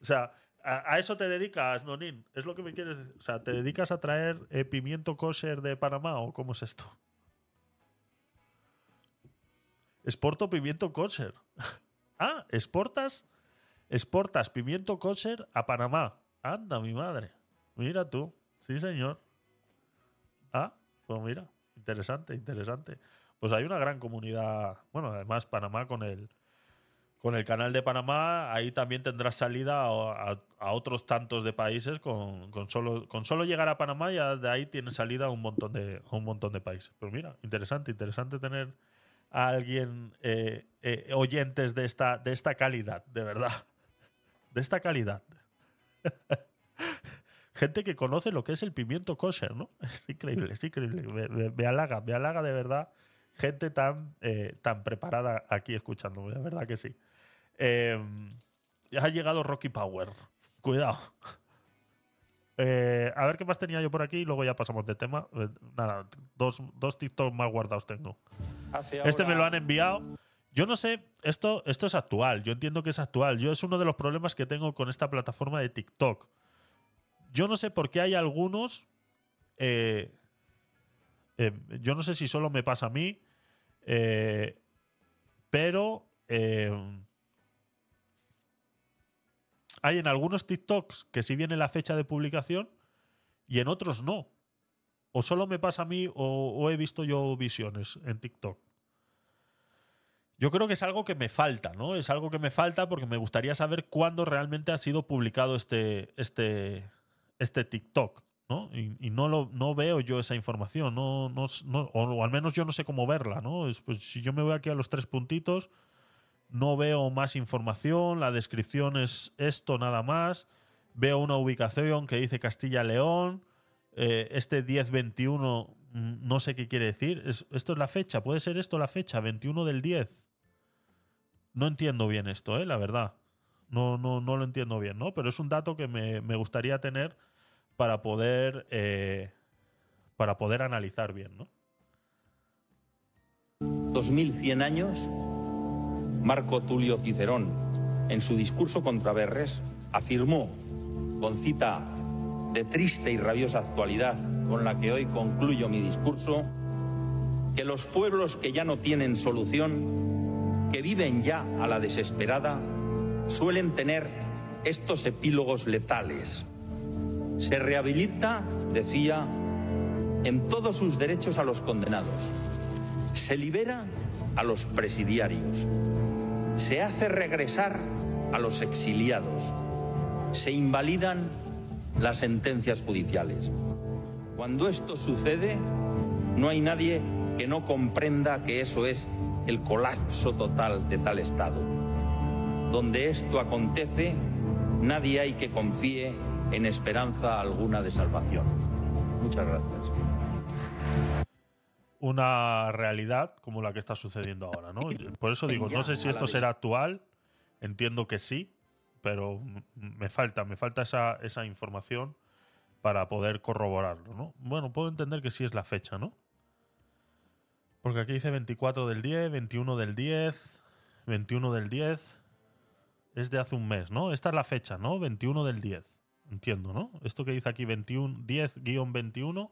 O 0.00 0.04
sea, 0.04 0.32
a, 0.64 0.94
a 0.94 0.98
eso 0.98 1.16
te 1.16 1.28
dedicas, 1.28 1.84
Nonin. 1.84 2.24
Es 2.34 2.44
lo 2.46 2.54
que 2.54 2.62
me 2.62 2.74
quieres 2.74 2.98
decir. 2.98 3.16
O 3.18 3.22
sea, 3.22 3.42
¿te 3.42 3.52
dedicas 3.52 3.92
a 3.92 4.00
traer 4.00 4.40
eh, 4.50 4.64
pimiento 4.64 5.16
kosher 5.16 5.62
de 5.62 5.76
Panamá 5.76 6.18
o 6.20 6.32
cómo 6.32 6.52
es 6.52 6.62
esto? 6.62 6.98
Exporto 10.04 10.50
pimiento 10.50 10.92
kosher. 10.92 11.34
ah, 12.18 12.46
exportas, 12.50 13.26
exportas 13.92 14.48
pimiento 14.48 14.98
kosher 14.98 15.46
a 15.52 15.66
Panamá. 15.66 16.18
Anda, 16.42 16.80
mi 16.80 16.94
madre. 16.94 17.30
Mira 17.76 18.08
tú. 18.08 18.34
Sí, 18.60 18.78
señor. 18.78 19.20
Ah, 20.52 20.74
pues 21.06 21.20
mira. 21.20 21.46
Interesante, 21.76 22.34
interesante. 22.34 22.98
Pues 23.38 23.52
hay 23.52 23.64
una 23.64 23.78
gran 23.78 23.98
comunidad. 23.98 24.78
Bueno, 24.92 25.08
además, 25.08 25.44
Panamá 25.44 25.86
con 25.86 26.02
el, 26.02 26.30
con 27.18 27.34
el 27.34 27.44
canal 27.44 27.72
de 27.72 27.82
Panamá, 27.82 28.54
ahí 28.54 28.72
también 28.72 29.02
tendrás 29.02 29.34
salida 29.34 29.84
a, 29.84 30.72
otros 30.72 31.04
tantos 31.04 31.44
de 31.44 31.52
países. 31.52 32.00
Con, 32.00 32.50
con 32.50 32.70
solo, 32.70 33.06
con 33.08 33.26
solo 33.26 33.44
llegar 33.44 33.68
a 33.68 33.76
Panamá, 33.76 34.10
ya 34.10 34.36
de 34.36 34.48
ahí 34.48 34.64
tienes 34.64 34.94
salida 34.94 35.26
a 35.26 35.30
un 35.30 35.42
montón 35.42 35.72
de, 35.74 36.02
un 36.10 36.24
montón 36.24 36.52
de 36.52 36.62
países. 36.62 36.94
Pero 36.98 37.12
mira, 37.12 37.36
interesante, 37.42 37.90
interesante 37.90 38.38
tener 38.38 38.74
a 39.30 39.48
alguien, 39.48 40.14
eh, 40.22 40.66
eh, 40.80 41.10
oyentes 41.14 41.74
de 41.74 41.84
esta, 41.84 42.16
de 42.16 42.32
esta 42.32 42.54
calidad, 42.54 43.04
de 43.06 43.22
verdad. 43.22 43.66
De 44.52 44.60
esta 44.60 44.80
calidad. 44.80 45.22
Gente 47.54 47.84
que 47.84 47.94
conoce 47.96 48.32
lo 48.32 48.44
que 48.44 48.52
es 48.52 48.62
el 48.62 48.72
pimiento 48.72 49.16
kosher, 49.16 49.54
¿no? 49.54 49.70
Es 49.82 50.04
increíble, 50.08 50.52
es 50.54 50.64
increíble. 50.64 51.02
Me, 51.02 51.28
me- 51.28 51.50
me 51.50 51.66
halaga, 51.66 52.00
me 52.00 52.14
halaga 52.14 52.42
de 52.42 52.52
verdad. 52.52 52.88
Gente 53.34 53.70
tan, 53.70 54.14
eh, 54.20 54.56
tan 54.62 54.82
preparada 54.82 55.44
aquí 55.48 55.74
escuchándome, 55.74 56.34
de 56.34 56.40
verdad 56.42 56.66
que 56.66 56.76
sí. 56.76 56.94
Eh, 57.58 57.98
ya 58.90 59.00
ha 59.04 59.08
llegado 59.08 59.42
Rocky 59.42 59.68
Power. 59.70 60.08
Cuidado. 60.60 60.98
Eh, 62.58 63.10
a 63.16 63.26
ver 63.26 63.36
qué 63.38 63.44
más 63.44 63.58
tenía 63.58 63.80
yo 63.80 63.90
por 63.90 64.02
aquí 64.02 64.18
y 64.18 64.24
luego 64.24 64.44
ya 64.44 64.54
pasamos 64.54 64.84
de 64.86 64.94
tema. 64.94 65.26
Eh, 65.34 65.48
nada, 65.76 66.06
dos, 66.36 66.62
dos 66.74 66.98
TikTok 66.98 67.32
más 67.32 67.50
guardados 67.50 67.86
tengo. 67.86 68.18
Este 69.08 69.24
me 69.24 69.34
lo 69.34 69.44
han 69.44 69.54
enviado. 69.54 70.02
Yo 70.54 70.66
no 70.66 70.76
sé, 70.76 71.02
esto, 71.22 71.62
esto 71.64 71.86
es 71.86 71.94
actual. 71.94 72.42
Yo 72.42 72.52
entiendo 72.52 72.82
que 72.82 72.90
es 72.90 72.98
actual. 72.98 73.38
Yo 73.38 73.50
es 73.50 73.62
uno 73.62 73.78
de 73.78 73.86
los 73.86 73.96
problemas 73.96 74.34
que 74.34 74.44
tengo 74.44 74.74
con 74.74 74.90
esta 74.90 75.08
plataforma 75.08 75.60
de 75.60 75.70
TikTok. 75.70 76.28
Yo 77.32 77.48
no 77.48 77.56
sé 77.56 77.70
por 77.70 77.90
qué 77.90 78.02
hay 78.02 78.14
algunos. 78.14 78.86
eh, 79.56 80.14
eh, 81.38 81.52
yo 81.80 81.94
no 81.94 82.02
sé 82.02 82.14
si 82.14 82.28
solo 82.28 82.50
me 82.50 82.62
pasa 82.62 82.86
a 82.86 82.90
mí. 82.90 83.22
eh, 83.82 84.58
pero. 85.50 86.08
hay 89.82 89.98
en 89.98 90.06
algunos 90.06 90.46
TikToks 90.46 91.06
que 91.10 91.22
sí 91.22 91.34
viene 91.36 91.56
la 91.56 91.68
fecha 91.68 91.96
de 91.96 92.04
publicación 92.04 92.70
y 93.46 93.60
en 93.60 93.68
otros 93.68 94.02
no. 94.02 94.30
O 95.12 95.22
solo 95.22 95.46
me 95.46 95.58
pasa 95.58 95.82
a 95.82 95.84
mí 95.86 96.08
o 96.14 96.70
he 96.70 96.76
visto 96.76 97.04
yo 97.04 97.36
visiones 97.36 97.98
en 98.04 98.18
TikTok. 98.20 98.71
Yo 100.42 100.50
creo 100.50 100.66
que 100.66 100.72
es 100.72 100.82
algo 100.82 101.04
que 101.04 101.14
me 101.14 101.28
falta, 101.28 101.72
¿no? 101.74 101.94
Es 101.94 102.10
algo 102.10 102.28
que 102.28 102.40
me 102.40 102.50
falta 102.50 102.88
porque 102.88 103.06
me 103.06 103.16
gustaría 103.16 103.54
saber 103.54 103.84
cuándo 103.88 104.24
realmente 104.24 104.72
ha 104.72 104.76
sido 104.76 105.06
publicado 105.06 105.54
este, 105.54 106.12
este, 106.16 106.90
este 107.38 107.62
TikTok, 107.64 108.24
¿no? 108.48 108.68
Y, 108.74 109.10
no, 109.10 109.28
lo, 109.28 109.50
no 109.52 109.76
veo 109.76 110.00
yo 110.00 110.18
esa 110.18 110.34
información, 110.34 110.96
no, 110.96 111.28
no, 111.28 111.44
o, 111.92 112.24
al 112.24 112.32
menos 112.32 112.54
yo 112.54 112.64
no 112.64 112.72
sé 112.72 112.84
cómo 112.84 113.06
verla, 113.06 113.40
¿no? 113.40 113.68
Es, 113.68 113.82
pues, 113.82 114.00
si 114.00 114.20
yo 114.20 114.32
me 114.32 114.42
voy 114.42 114.52
aquí 114.52 114.68
a 114.68 114.74
los 114.74 114.88
tres 114.88 115.06
puntitos, 115.06 115.70
no 116.48 116.76
veo 116.76 117.08
más 117.10 117.36
información, 117.36 118.18
la 118.18 118.32
descripción 118.32 118.96
es 118.96 119.32
esto 119.38 119.78
nada 119.78 120.02
más, 120.02 120.48
veo 120.94 121.18
una 121.18 121.36
ubicación 121.36 122.08
que 122.08 122.16
dice 122.16 122.40
Castilla-León, 122.40 123.44
eh, 123.92 124.26
este 124.32 124.66
10-21 124.66 125.68
mm, 125.92 126.26
no 126.26 126.40
sé 126.40 126.56
qué 126.56 126.66
quiere 126.66 126.86
decir, 126.86 127.22
Es- 127.26 127.46
esto 127.52 127.74
es 127.74 127.78
la 127.78 127.86
fecha, 127.86 128.24
puede 128.24 128.40
ser 128.40 128.56
esto 128.58 128.76
la 128.76 128.88
fecha, 128.88 129.20
21 129.20 129.64
del 129.64 129.82
10. 129.82 130.21
No 131.54 131.66
entiendo 131.66 132.08
bien 132.08 132.28
esto, 132.28 132.58
eh, 132.58 132.66
la 132.66 132.76
verdad. 132.76 133.14
No, 133.68 133.98
no, 133.98 134.20
no 134.20 134.36
lo 134.36 134.44
entiendo 134.44 134.78
bien, 134.78 134.98
¿no? 134.98 135.14
Pero 135.14 135.28
es 135.28 135.38
un 135.38 135.48
dato 135.48 135.76
que 135.76 135.88
me, 135.88 136.20
me 136.20 136.36
gustaría 136.36 136.80
tener 136.80 137.16
para 137.76 138.02
poder, 138.02 138.66
eh, 138.70 139.32
para 140.16 140.36
poder 140.36 140.62
analizar 140.62 141.12
bien, 141.12 141.36
¿no? 141.36 141.48
2100 143.60 144.62
años, 144.62 145.08
Marco 146.22 146.60
Tulio 146.60 146.98
Cicerón, 146.98 147.50
en 148.08 148.20
su 148.20 148.36
discurso 148.36 148.82
contra 148.82 149.12
Verres, 149.12 149.62
afirmó, 149.92 150.50
con 151.20 151.36
cita 151.36 151.80
de 152.52 152.64
triste 152.64 153.12
y 153.12 153.16
rabiosa 153.16 153.60
actualidad 153.60 154.16
con 154.48 154.64
la 154.64 154.78
que 154.78 154.92
hoy 154.92 155.06
concluyo 155.06 155.68
mi 155.68 155.80
discurso, 155.80 156.44
que 157.56 157.64
los 157.64 157.86
pueblos 157.86 158.36
que 158.36 158.52
ya 158.52 158.64
no 158.64 158.78
tienen 158.78 159.16
solución, 159.16 160.31
que 160.72 160.82
viven 160.82 161.22
ya 161.22 161.44
a 161.60 161.66
la 161.66 161.78
desesperada, 161.78 162.58
suelen 163.26 163.72
tener 163.72 164.08
estos 164.64 165.04
epílogos 165.04 165.66
letales. 165.66 166.46
Se 167.38 167.58
rehabilita, 167.58 168.42
decía, 168.72 169.26
en 170.24 170.48
todos 170.48 170.76
sus 170.76 170.98
derechos 170.98 171.38
a 171.38 171.44
los 171.44 171.60
condenados. 171.60 172.32
Se 173.12 173.36
libera 173.36 173.84
a 174.36 174.42
los 174.42 174.64
presidiarios. 174.64 175.66
Se 176.56 176.82
hace 176.82 177.08
regresar 177.08 177.78
a 178.32 178.38
los 178.38 178.62
exiliados. 178.62 179.52
Se 180.32 180.52
invalidan 180.52 181.28
las 182.00 182.18
sentencias 182.18 182.82
judiciales. 182.82 183.50
Cuando 184.36 184.68
esto 184.68 184.96
sucede, 184.96 185.56
no 186.36 186.48
hay 186.48 186.60
nadie 186.60 187.00
que 187.36 187.46
no 187.46 187.66
comprenda 187.66 188.44
que 188.44 188.60
eso 188.60 188.86
es 188.86 189.08
el 189.46 189.62
colapso 189.62 190.32
total 190.32 190.88
de 190.88 190.98
tal 190.98 191.18
Estado. 191.18 191.60
Donde 192.70 193.10
esto 193.10 193.40
acontece, 193.40 194.14
nadie 194.80 195.20
hay 195.20 195.32
que 195.34 195.50
confíe 195.50 196.14
en 196.52 196.66
esperanza 196.66 197.40
alguna 197.40 197.82
de 197.82 197.90
salvación. 197.90 198.46
Muchas 199.22 199.46
gracias. 199.46 199.92
una 202.00 202.72
realidad 202.72 203.36
como 203.42 203.62
la 203.62 203.72
que 203.72 203.78
está 203.78 203.94
sucediendo 203.94 204.46
ahora, 204.46 204.72
¿no? 204.72 204.80
Por 205.20 205.32
eso 205.32 205.46
digo, 205.46 205.68
no 205.68 205.84
sé 205.84 205.94
si 205.94 206.08
esto 206.08 206.26
será 206.26 206.48
actual, 206.48 207.00
entiendo 207.60 208.08
que 208.08 208.18
sí, 208.18 208.52
pero 209.02 209.40
me 209.74 210.08
falta, 210.08 210.44
me 210.44 210.56
falta 210.56 210.82
esa, 210.82 211.14
esa 211.22 211.46
información 211.46 212.16
para 212.80 213.08
poder 213.08 213.40
corroborarlo, 213.40 214.14
¿no? 214.14 214.34
Bueno, 214.38 214.72
puedo 214.72 214.88
entender 214.88 215.22
que 215.22 215.30
sí 215.30 215.44
es 215.44 215.54
la 215.54 215.62
fecha, 215.62 215.96
¿no? 215.96 216.12
Porque 217.82 217.98
aquí 217.98 218.12
dice 218.12 218.30
24 218.30 218.86
del 218.86 219.02
10, 219.02 219.32
21 219.32 219.76
del 219.76 219.94
10, 219.96 220.62
21 221.06 221.52
del 221.52 221.68
10. 221.68 222.16
Es 223.16 223.30
de 223.30 223.38
hace 223.40 223.56
un 223.56 223.68
mes, 223.68 223.90
¿no? 223.90 224.12
Esta 224.12 224.28
es 224.28 224.34
la 224.36 224.44
fecha, 224.44 224.78
¿no? 224.78 225.00
21 225.00 225.44
del 225.44 225.60
10. 225.60 226.00
Entiendo, 226.30 226.72
¿no? 226.72 226.92
Esto 227.02 227.24
que 227.24 227.32
dice 227.32 227.48
aquí 227.48 227.64
21, 227.64 228.20
10-21, 228.24 229.50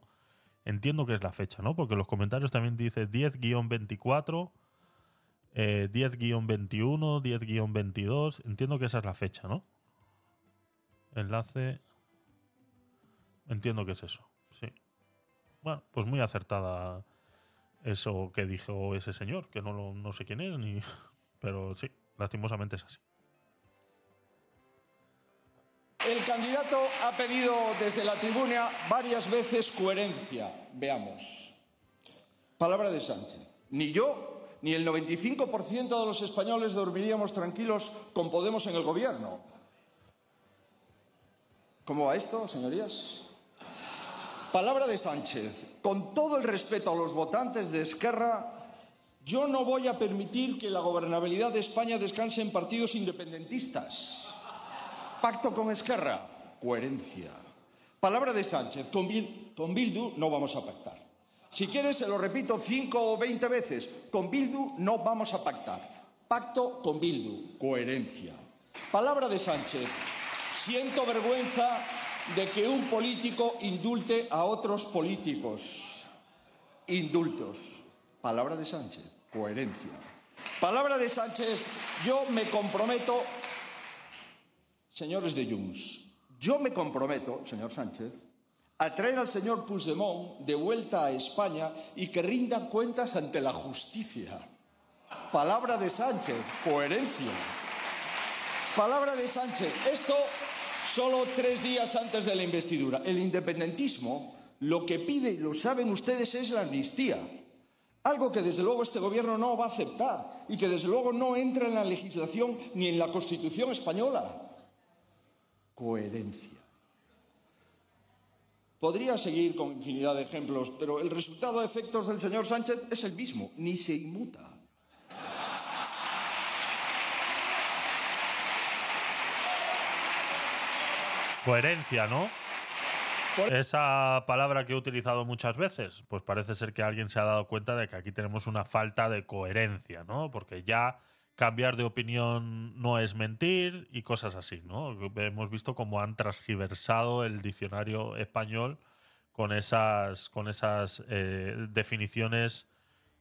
entiendo 0.65 1.05
que 1.05 1.13
es 1.13 1.23
la 1.23 1.33
fecha, 1.33 1.61
¿no? 1.61 1.75
Porque 1.75 1.97
los 1.97 2.07
comentarios 2.07 2.53
también 2.53 2.77
dice 2.77 3.07
10-24, 3.11 4.53
eh, 5.53 5.89
10-21, 5.93 7.21
10-22. 7.21 8.47
Entiendo 8.47 8.79
que 8.79 8.87
esa 8.87 8.99
es 8.99 9.05
la 9.05 9.15
fecha, 9.15 9.49
¿no? 9.49 9.65
Enlace. 11.17 11.83
Entiendo 13.49 13.85
que 13.85 13.93
es 13.93 14.03
eso, 14.05 14.31
sí. 14.53 14.73
Bueno, 15.63 15.83
pues 15.91 16.07
muy 16.07 16.21
acertada 16.21 17.05
eso 17.85 18.31
que 18.35 18.47
dijo 18.47 18.95
ese 18.95 19.13
señor, 19.13 19.49
que 19.49 19.63
no, 19.63 19.73
lo- 19.73 19.95
no 19.95 20.13
sé 20.13 20.25
quién 20.25 20.41
es, 20.41 20.59
ni. 20.59 20.81
Pero 21.41 21.75
sí, 21.75 21.91
lastimosamente 22.19 22.77
es 22.77 22.85
así. 22.85 22.99
El 26.07 26.25
candidato 26.25 26.79
ha 27.03 27.17
pedido 27.17 27.55
desde 27.79 28.05
la 28.05 28.15
tribuna 28.15 28.69
varias 28.89 29.31
veces 29.31 29.71
coherencia. 29.71 30.51
Veamos. 30.73 31.55
Palabra 32.57 32.91
de 32.91 33.01
Sánchez. 33.01 33.41
Ni 33.71 33.93
yo 33.93 34.49
ni 34.63 34.75
el 34.75 34.87
95% 34.87 35.89
de 36.01 36.07
los 36.07 36.21
españoles 36.23 36.73
dormiríamos 36.75 37.33
tranquilos 37.33 37.91
con 38.15 38.31
Podemos 38.31 38.67
en 38.67 38.77
el 38.77 38.83
gobierno. 38.83 39.41
¿Cómo 41.85 42.07
va 42.07 42.17
esto, 42.17 42.47
señorías? 42.49 43.23
Palabra 44.53 44.87
de 44.87 44.97
Sánchez. 44.99 45.53
Con 45.83 46.15
todo 46.15 46.37
el 46.37 46.43
respeto 46.43 46.91
a 46.93 46.95
los 46.95 47.13
votantes 47.15 47.71
de 47.71 47.83
Esquerra, 47.83 48.53
yo 49.25 49.47
no 49.47 49.65
voy 49.65 49.89
a 49.89 49.99
permitir 49.99 50.59
que 50.59 50.71
la 50.71 50.81
gobernabilidad 50.81 51.53
de 51.53 51.61
España 51.61 51.99
descanse 51.99 52.43
en 52.43 52.53
partidos 52.53 52.95
independentistas. 52.95 54.27
Pacto 55.23 55.53
con 55.55 55.71
Esquerra, 55.71 56.27
coherencia. 56.61 57.31
Palabra 57.99 58.33
de 58.33 58.45
Sánchez, 58.45 58.87
con, 58.91 59.07
Bil- 59.09 59.53
con 59.55 59.75
Bildu 59.75 60.15
no 60.17 60.31
vamos 60.31 60.57
a 60.57 60.65
pactar. 60.65 60.99
Si 61.51 61.67
quieres, 61.67 61.99
se 61.99 62.09
lo 62.09 62.17
repito 62.17 62.59
cinco 62.65 63.13
o 63.13 63.19
veinte 63.19 63.49
veces, 63.49 63.89
con 64.11 64.31
Bildu 64.31 64.75
no 64.79 64.99
vamos 64.99 65.35
a 65.35 65.43
pactar. 65.45 66.01
Pacto 66.29 66.81
con 66.81 67.01
Bildu, 67.01 67.59
coherencia. 67.59 68.35
Palabra 68.93 69.29
de 69.29 69.39
Sánchez, 69.39 69.87
siento 70.65 71.05
vergüenza 71.05 71.85
de 72.37 72.49
que 72.49 72.69
un 72.69 72.85
político 72.91 73.59
indulte 73.63 74.29
a 74.31 74.45
otros 74.45 74.87
políticos. 74.87 75.61
Indultos. 76.87 77.59
Palabra 78.21 78.57
de 78.57 78.67
Sánchez, 78.67 79.05
coherencia. 79.33 79.91
Palabra 80.61 80.99
de 80.99 81.09
Sánchez, 81.09 81.59
yo 82.05 82.27
me 82.31 82.49
comprometo 82.51 83.23
Señores 85.01 85.35
de 85.35 85.47
Junts, 85.47 86.01
yo 86.39 86.59
me 86.59 86.75
comprometo, 86.75 87.41
señor 87.47 87.73
Sánchez, 87.73 88.13
a 88.77 88.95
traer 88.95 89.17
al 89.19 89.29
señor 89.29 89.65
Puigdemont 89.65 90.41
de 90.41 90.55
vuelta 90.55 91.07
a 91.07 91.11
España 91.11 91.71
y 91.97 92.09
que 92.09 92.21
rinda 92.21 92.69
cuentas 92.69 93.17
ante 93.17 93.41
la 93.41 93.53
justicia. 93.53 94.47
Palabra 95.33 95.79
de 95.79 95.89
Sánchez, 95.89 96.37
coherencia. 96.65 97.33
Palabra 98.77 99.17
de 99.17 99.27
Sánchez, 99.27 99.73
esto 99.87 100.15
solo 100.95 101.25
tres 101.37 101.63
días 101.63 101.95
antes 101.97 102.25
de 102.25 102.35
la 102.35 102.43
investidura. 102.43 103.03
El 103.05 103.19
independentismo 103.19 104.35
lo 104.61 104.85
que 104.85 104.99
pide, 104.99 105.33
y 105.33 105.39
lo 105.39 105.55
saben 105.55 105.91
ustedes, 105.91 106.35
es 106.35 106.51
la 106.51 106.63
amnistía. 106.63 107.19
Algo 108.03 108.33
que 108.33 108.43
desde 108.43 108.63
luego 108.63 108.83
este 108.83 108.99
gobierno 108.99 109.39
no 109.39 109.57
va 109.57 109.67
a 109.67 109.69
aceptar 109.69 110.45
y 110.49 110.57
que 110.57 110.69
desde 110.69 110.89
luego 110.89 111.13
no 111.13 111.37
entra 111.37 111.67
en 111.67 111.75
la 111.75 111.85
legislación 111.85 112.59
ni 112.75 112.89
en 112.89 112.99
la 112.99 113.09
Constitución 113.09 113.71
española. 113.71 114.51
Coherencia. 115.75 116.51
Podría 118.79 119.19
seguir 119.19 119.55
con 119.55 119.73
infinidad 119.73 120.15
de 120.15 120.23
ejemplos, 120.23 120.73
pero 120.79 121.01
el 121.01 121.11
resultado 121.11 121.61
de 121.61 121.67
efectos 121.67 122.07
del 122.09 122.21
señor 122.21 122.47
Sánchez 122.47 122.85
es 122.91 123.05
el 123.05 123.13
mismo, 123.13 123.51
ni 123.59 123.77
se 123.77 123.95
inmuta. 123.95 124.50
Coherencia, 131.45 132.07
¿no? 132.07 132.29
Esa 133.51 134.25
palabra 134.27 134.67
que 134.67 134.73
he 134.73 134.77
utilizado 134.77 135.25
muchas 135.25 135.57
veces, 135.57 136.05
pues 136.09 136.23
parece 136.23 136.55
ser 136.55 136.73
que 136.73 136.83
alguien 136.83 137.09
se 137.09 137.21
ha 137.21 137.25
dado 137.25 137.47
cuenta 137.47 137.77
de 137.77 137.89
que 137.89 137.97
aquí 137.97 138.13
tenemos 138.13 138.47
una 138.47 138.65
falta 138.65 139.09
de 139.09 139.25
coherencia, 139.25 140.05
¿no? 140.05 140.31
Porque 140.31 140.63
ya 140.65 140.99
cambiar 141.37 141.77
de 141.77 141.85
opinión 141.85 142.79
no 142.81 142.99
es 142.99 143.15
mentir 143.15 143.89
y 143.91 144.03
cosas 144.03 144.35
así, 144.35 144.63
¿no? 144.67 144.99
Hemos 145.17 145.49
visto 145.49 145.75
cómo 145.75 146.01
han 146.01 146.17
transgiversado 146.17 147.25
el 147.25 147.41
diccionario 147.41 148.17
español 148.17 148.79
con 149.33 149.53
esas, 149.53 150.29
con 150.29 150.49
esas 150.49 151.03
eh, 151.09 151.55
definiciones 151.71 152.69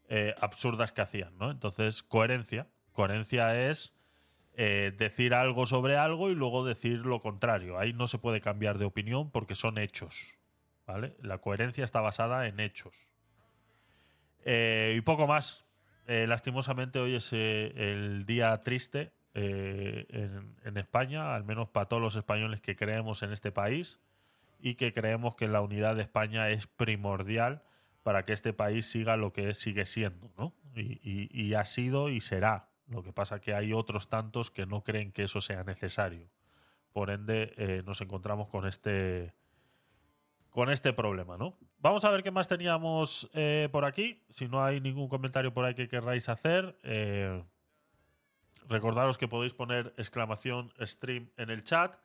eh, 0.10 0.36
absurdas 0.42 0.92
que 0.92 1.02
hacían, 1.02 1.38
¿no? 1.38 1.52
Entonces, 1.52 2.04
coherencia. 2.04 2.68
Coherencia 2.92 3.70
es 3.70 3.94
eh, 4.62 4.92
decir 4.92 5.34
algo 5.34 5.66
sobre 5.66 5.96
algo 5.96 6.30
y 6.30 6.36
luego 6.36 6.66
decir 6.66 7.06
lo 7.06 7.22
contrario. 7.22 7.80
Ahí 7.80 7.94
no 7.94 8.08
se 8.08 8.18
puede 8.18 8.42
cambiar 8.42 8.78
de 8.78 8.84
opinión 8.84 9.32
porque 9.32 9.56
son 9.56 9.78
hechos. 9.78 10.38
¿vale? 10.86 11.16
La 11.22 11.38
coherencia 11.38 11.86
está 11.86 12.02
basada 12.02 12.46
en 12.46 12.60
hechos. 12.60 12.94
Eh, 14.44 14.96
y 14.98 15.00
poco 15.00 15.28
más. 15.28 15.66
Eh, 16.08 16.28
lastimosamente 16.28 17.00
hoy 17.00 17.16
es 17.16 17.32
el 17.32 18.26
día 18.26 18.62
triste 18.62 19.14
en, 19.34 20.76
España, 20.76 21.36
al 21.36 21.46
menos 21.46 21.70
para 21.70 21.86
todos 21.86 22.02
los 22.02 22.18
españoles 22.18 22.60
que 22.60 22.76
creemos 22.76 23.24
en 23.24 23.32
este 23.32 23.54
país 23.54 24.02
y 24.60 24.76
que 24.76 24.92
creemos 24.92 25.38
que 25.38 25.48
la 25.48 25.62
unidad 25.62 25.96
de 25.96 26.02
España 26.02 26.50
es 26.50 26.68
primordial 26.68 27.64
para 28.04 28.26
que 28.26 28.34
este 28.34 28.52
país 28.52 28.92
siga 28.92 29.16
lo 29.16 29.32
que 29.32 29.54
sigue 29.54 29.86
siendo, 29.86 30.30
¿no? 30.38 30.54
Y 30.76 31.54
ha 31.54 31.64
sido 31.64 32.10
y 32.10 32.20
será 32.20 32.68
lo 32.90 33.04
que 33.04 33.14
pasa 33.14 33.40
que 33.40 33.54
hay 33.54 33.74
otros 33.74 34.10
tantos 34.10 34.52
que 34.52 34.66
no 34.66 34.84
creen 34.84 35.12
que 35.12 35.24
eso 35.24 35.42
sea 35.42 35.64
necesario. 35.64 36.30
Por 36.92 37.10
ende, 37.10 37.54
eh, 37.58 37.84
nos 37.86 38.02
encontramos 38.02 38.48
con 38.48 38.66
este 38.66 39.34
con 40.50 40.72
este 40.72 40.94
problema, 40.94 41.38
¿no? 41.38 41.58
Vamos 41.78 42.04
a 42.06 42.10
ver 42.10 42.24
qué 42.24 42.32
más 42.32 42.48
teníamos 42.48 43.30
eh, 43.34 43.70
por 43.72 43.86
aquí. 43.86 44.24
Si 44.30 44.48
no 44.48 44.64
hay 44.64 44.82
ningún 44.82 45.08
comentario 45.08 45.54
por 45.54 45.64
ahí 45.64 45.76
que 45.76 45.88
querráis 45.88 46.28
hacer, 46.28 46.78
eh, 46.84 47.44
recordaros 48.68 49.20
que 49.20 49.28
podéis 49.28 49.54
poner 49.54 49.94
exclamación 49.98 50.74
stream 50.82 51.30
en 51.38 51.52
el 51.52 51.64
chat 51.64 51.96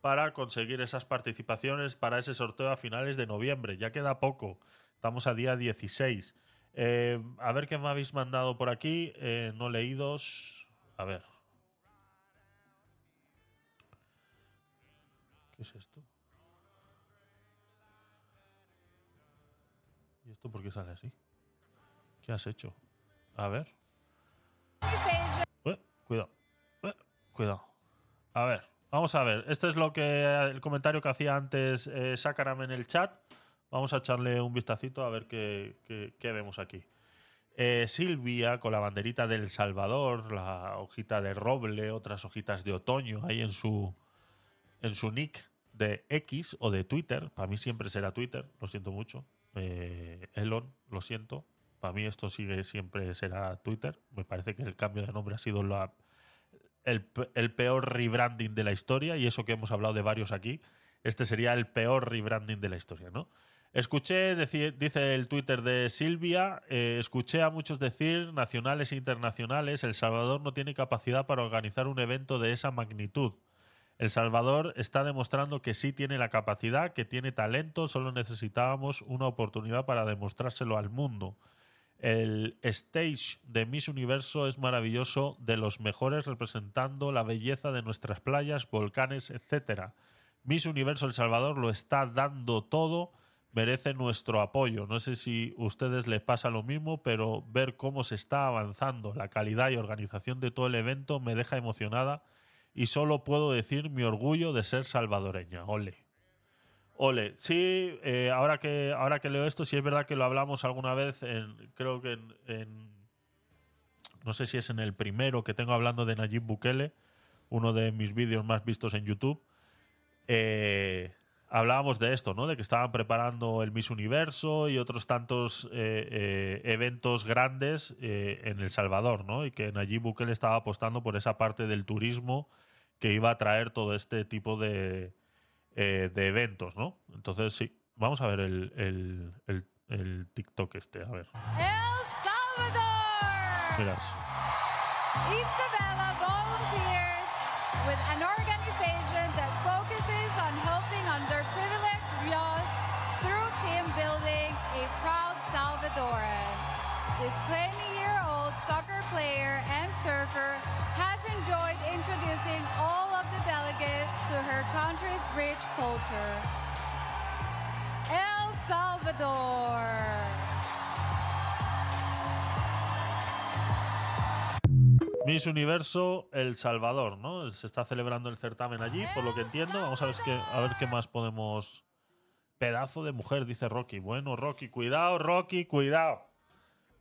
para 0.00 0.32
conseguir 0.32 0.80
esas 0.80 1.04
participaciones 1.04 1.94
para 1.94 2.18
ese 2.18 2.34
sorteo 2.34 2.70
a 2.70 2.76
finales 2.76 3.16
de 3.16 3.26
noviembre. 3.26 3.78
Ya 3.78 3.92
queda 3.92 4.18
poco. 4.18 4.58
Estamos 4.96 5.28
a 5.28 5.34
día 5.34 5.56
16. 5.56 6.34
Eh, 6.74 7.22
a 7.38 7.52
ver 7.52 7.68
qué 7.68 7.76
me 7.76 7.88
habéis 7.88 8.14
mandado 8.14 8.56
por 8.56 8.68
aquí. 8.68 9.12
Eh, 9.16 9.52
no 9.54 9.68
leídos. 9.68 10.66
A 10.96 11.04
ver. 11.04 11.22
¿Qué 15.56 15.62
es 15.62 15.74
esto? 15.74 16.02
¿Y 20.24 20.32
esto 20.32 20.50
por 20.50 20.62
qué 20.62 20.70
sale 20.70 20.92
así? 20.92 21.12
¿Qué 22.22 22.32
has 22.32 22.46
hecho? 22.46 22.74
A 23.36 23.48
ver. 23.48 23.74
Eh, 25.64 25.78
cuidado. 26.04 26.30
Eh, 26.82 26.94
cuidado. 27.32 27.64
A 28.32 28.44
ver. 28.44 28.68
Vamos 28.90 29.14
a 29.14 29.24
ver. 29.24 29.44
Este 29.48 29.68
es 29.68 29.76
lo 29.76 29.92
que 29.92 30.24
el 30.50 30.60
comentario 30.60 31.00
que 31.00 31.08
hacía 31.08 31.36
antes 31.36 31.90
Sakaram 32.16 32.62
en 32.62 32.70
el 32.70 32.86
chat. 32.86 33.12
Vamos 33.72 33.94
a 33.94 33.96
echarle 33.96 34.38
un 34.42 34.52
vistacito 34.52 35.02
a 35.02 35.08
ver 35.08 35.26
qué, 35.26 35.76
qué- 35.86 36.32
vemos 36.32 36.58
aquí. 36.58 36.84
Eh, 37.56 37.86
Silvia 37.88 38.60
con 38.60 38.70
la 38.72 38.78
banderita 38.78 39.26
del 39.26 39.48
Salvador, 39.48 40.30
la 40.30 40.76
hojita 40.76 41.22
de 41.22 41.32
roble, 41.32 41.90
otras 41.90 42.24
hojitas 42.26 42.64
de 42.64 42.74
otoño 42.74 43.22
ahí 43.24 43.40
en 43.40 43.50
su, 43.50 43.94
en 44.82 44.94
su 44.94 45.10
nick 45.10 45.50
de 45.72 46.04
X 46.10 46.54
o 46.60 46.70
de 46.70 46.84
Twitter. 46.84 47.30
Para 47.30 47.48
mí 47.48 47.56
siempre 47.56 47.88
será 47.88 48.12
Twitter, 48.12 48.44
lo 48.60 48.68
siento 48.68 48.92
mucho. 48.92 49.24
Eh, 49.54 50.28
Elon, 50.34 50.70
lo 50.90 51.00
siento. 51.00 51.46
Para 51.80 51.94
mí 51.94 52.04
esto 52.04 52.28
sigue 52.28 52.64
siempre 52.64 53.14
será 53.14 53.56
Twitter. 53.56 53.98
Me 54.10 54.24
parece 54.26 54.54
que 54.54 54.62
el 54.64 54.76
cambio 54.76 55.06
de 55.06 55.12
nombre 55.14 55.34
ha 55.34 55.38
sido 55.38 55.62
la, 55.62 55.94
el 56.84 57.54
peor 57.54 57.90
rebranding 57.90 58.54
de 58.54 58.64
la 58.64 58.72
historia 58.72 59.16
y 59.16 59.26
eso 59.26 59.46
que 59.46 59.52
hemos 59.52 59.72
hablado 59.72 59.94
de 59.94 60.02
varios 60.02 60.30
aquí. 60.30 60.60
Este 61.04 61.24
sería 61.24 61.54
el 61.54 61.66
peor 61.66 62.10
rebranding 62.10 62.60
de 62.60 62.68
la 62.68 62.76
historia, 62.76 63.08
¿no? 63.10 63.28
Escuché, 63.72 64.36
dice 64.36 65.14
el 65.14 65.28
Twitter 65.28 65.62
de 65.62 65.88
Silvia, 65.88 66.62
eh, 66.68 66.98
escuché 67.00 67.40
a 67.40 67.48
muchos 67.48 67.78
decir, 67.78 68.34
nacionales 68.34 68.92
e 68.92 68.96
internacionales, 68.96 69.82
El 69.82 69.94
Salvador 69.94 70.42
no 70.42 70.52
tiene 70.52 70.74
capacidad 70.74 71.26
para 71.26 71.42
organizar 71.42 71.86
un 71.86 71.98
evento 71.98 72.38
de 72.38 72.52
esa 72.52 72.70
magnitud. 72.70 73.32
El 73.96 74.10
Salvador 74.10 74.74
está 74.76 75.04
demostrando 75.04 75.62
que 75.62 75.72
sí 75.72 75.94
tiene 75.94 76.18
la 76.18 76.28
capacidad, 76.28 76.92
que 76.92 77.06
tiene 77.06 77.32
talento, 77.32 77.88
solo 77.88 78.12
necesitábamos 78.12 79.00
una 79.02 79.26
oportunidad 79.26 79.86
para 79.86 80.04
demostrárselo 80.04 80.76
al 80.76 80.90
mundo. 80.90 81.38
El 81.98 82.58
stage 82.62 83.38
de 83.44 83.64
Miss 83.64 83.88
Universo 83.88 84.48
es 84.48 84.58
maravilloso, 84.58 85.38
de 85.40 85.56
los 85.56 85.80
mejores 85.80 86.26
representando 86.26 87.10
la 87.10 87.22
belleza 87.22 87.72
de 87.72 87.80
nuestras 87.80 88.20
playas, 88.20 88.68
volcanes, 88.70 89.30
etc. 89.30 89.92
Miss 90.42 90.66
Universo 90.66 91.06
El 91.06 91.14
Salvador 91.14 91.56
lo 91.56 91.70
está 91.70 92.04
dando 92.04 92.64
todo, 92.64 93.12
merece 93.52 93.94
nuestro 93.94 94.40
apoyo. 94.40 94.86
No 94.86 94.98
sé 95.00 95.16
si 95.16 95.54
a 95.58 95.62
ustedes 95.62 96.06
les 96.06 96.20
pasa 96.20 96.50
lo 96.50 96.62
mismo, 96.62 97.02
pero 97.02 97.44
ver 97.48 97.76
cómo 97.76 98.02
se 98.02 98.14
está 98.14 98.46
avanzando, 98.46 99.14
la 99.14 99.28
calidad 99.28 99.70
y 99.70 99.76
organización 99.76 100.40
de 100.40 100.50
todo 100.50 100.66
el 100.66 100.74
evento 100.74 101.20
me 101.20 101.34
deja 101.34 101.56
emocionada 101.56 102.24
y 102.74 102.86
solo 102.86 103.24
puedo 103.24 103.52
decir 103.52 103.90
mi 103.90 104.02
orgullo 104.02 104.52
de 104.52 104.64
ser 104.64 104.84
salvadoreña. 104.84 105.64
Ole. 105.64 106.02
Ole, 106.94 107.34
sí, 107.38 107.98
eh, 108.02 108.30
ahora, 108.32 108.58
que, 108.58 108.94
ahora 108.96 109.18
que 109.18 109.30
leo 109.30 109.46
esto, 109.46 109.64
sí 109.64 109.76
es 109.76 109.82
verdad 109.82 110.06
que 110.06 110.14
lo 110.16 110.24
hablamos 110.24 110.64
alguna 110.64 110.94
vez, 110.94 111.22
en, 111.22 111.56
creo 111.74 112.00
que 112.00 112.12
en, 112.12 112.34
en- 112.46 112.92
No 114.24 114.32
sé 114.32 114.46
si 114.46 114.56
es 114.58 114.70
en 114.70 114.78
el 114.78 114.94
primero 114.94 115.42
que 115.42 115.52
tengo 115.54 115.72
hablando 115.72 116.04
de 116.04 116.14
Nayib 116.14 116.42
Bukele, 116.42 116.92
uno 117.48 117.72
de 117.72 117.92
mis 117.92 118.14
vídeos 118.14 118.44
más 118.44 118.64
vistos 118.64 118.94
en 118.94 119.04
YouTube. 119.04 119.42
Eh, 120.28 121.12
hablábamos 121.52 121.98
de 121.98 122.12
esto, 122.14 122.32
¿no? 122.34 122.46
De 122.46 122.56
que 122.56 122.62
estaban 122.62 122.90
preparando 122.92 123.62
el 123.62 123.70
Miss 123.72 123.90
Universo 123.90 124.68
y 124.68 124.78
otros 124.78 125.06
tantos 125.06 125.68
eh, 125.72 126.08
eh, 126.10 126.62
eventos 126.64 127.24
grandes 127.24 127.94
eh, 128.00 128.40
en 128.44 128.60
El 128.60 128.70
Salvador, 128.70 129.24
¿no? 129.24 129.44
Y 129.44 129.50
que 129.50 129.70
Nayib 129.70 130.00
Bukele 130.02 130.32
estaba 130.32 130.56
apostando 130.56 131.02
por 131.02 131.16
esa 131.16 131.36
parte 131.36 131.66
del 131.66 131.84
turismo 131.84 132.48
que 132.98 133.12
iba 133.12 133.30
a 133.30 133.36
traer 133.38 133.70
todo 133.70 133.94
este 133.94 134.24
tipo 134.24 134.56
de, 134.56 135.14
de 135.74 136.26
eventos, 136.26 136.74
¿no? 136.76 136.98
Entonces, 137.12 137.54
sí, 137.54 137.78
vamos 137.96 138.20
a 138.22 138.26
ver 138.26 138.40
el, 138.40 138.72
el, 138.76 139.32
el- 139.46 139.68
el 139.88 140.26
TikTok 140.32 140.74
este, 140.76 141.02
a 141.02 141.10
ver. 141.10 141.26
El 141.58 142.06
Salvador! 142.24 143.78
Miras. 143.78 144.14
Isabella 145.28 146.14
volunteers 146.18 147.28
with 147.86 148.00
an 148.08 148.22
organization 148.22 149.26
that 149.36 149.52
rich 165.36 165.58
culture. 165.76 166.38
El 168.10 168.54
Salvador. 168.66 169.82
Miss 175.24 175.46
Universo 175.46 176.28
El 176.32 176.56
Salvador, 176.56 177.18
¿no? 177.18 177.50
Se 177.50 177.66
está 177.66 177.84
celebrando 177.84 178.28
el 178.28 178.36
certamen 178.36 178.82
allí, 178.82 179.04
por 179.14 179.24
lo 179.24 179.34
que 179.34 179.42
entiendo. 179.42 179.80
Vamos 179.80 180.02
a 180.02 180.06
ver, 180.06 180.16
qué, 180.24 180.32
a 180.32 180.60
ver 180.60 180.72
qué 180.78 180.86
más 180.86 181.08
podemos 181.08 181.84
Pedazo 182.62 183.02
de 183.02 183.10
mujer, 183.10 183.44
dice 183.44 183.68
Rocky. 183.68 183.98
Bueno, 183.98 184.36
Rocky, 184.36 184.68
cuidado, 184.68 185.18
Rocky, 185.18 185.64
cuidado. 185.64 186.20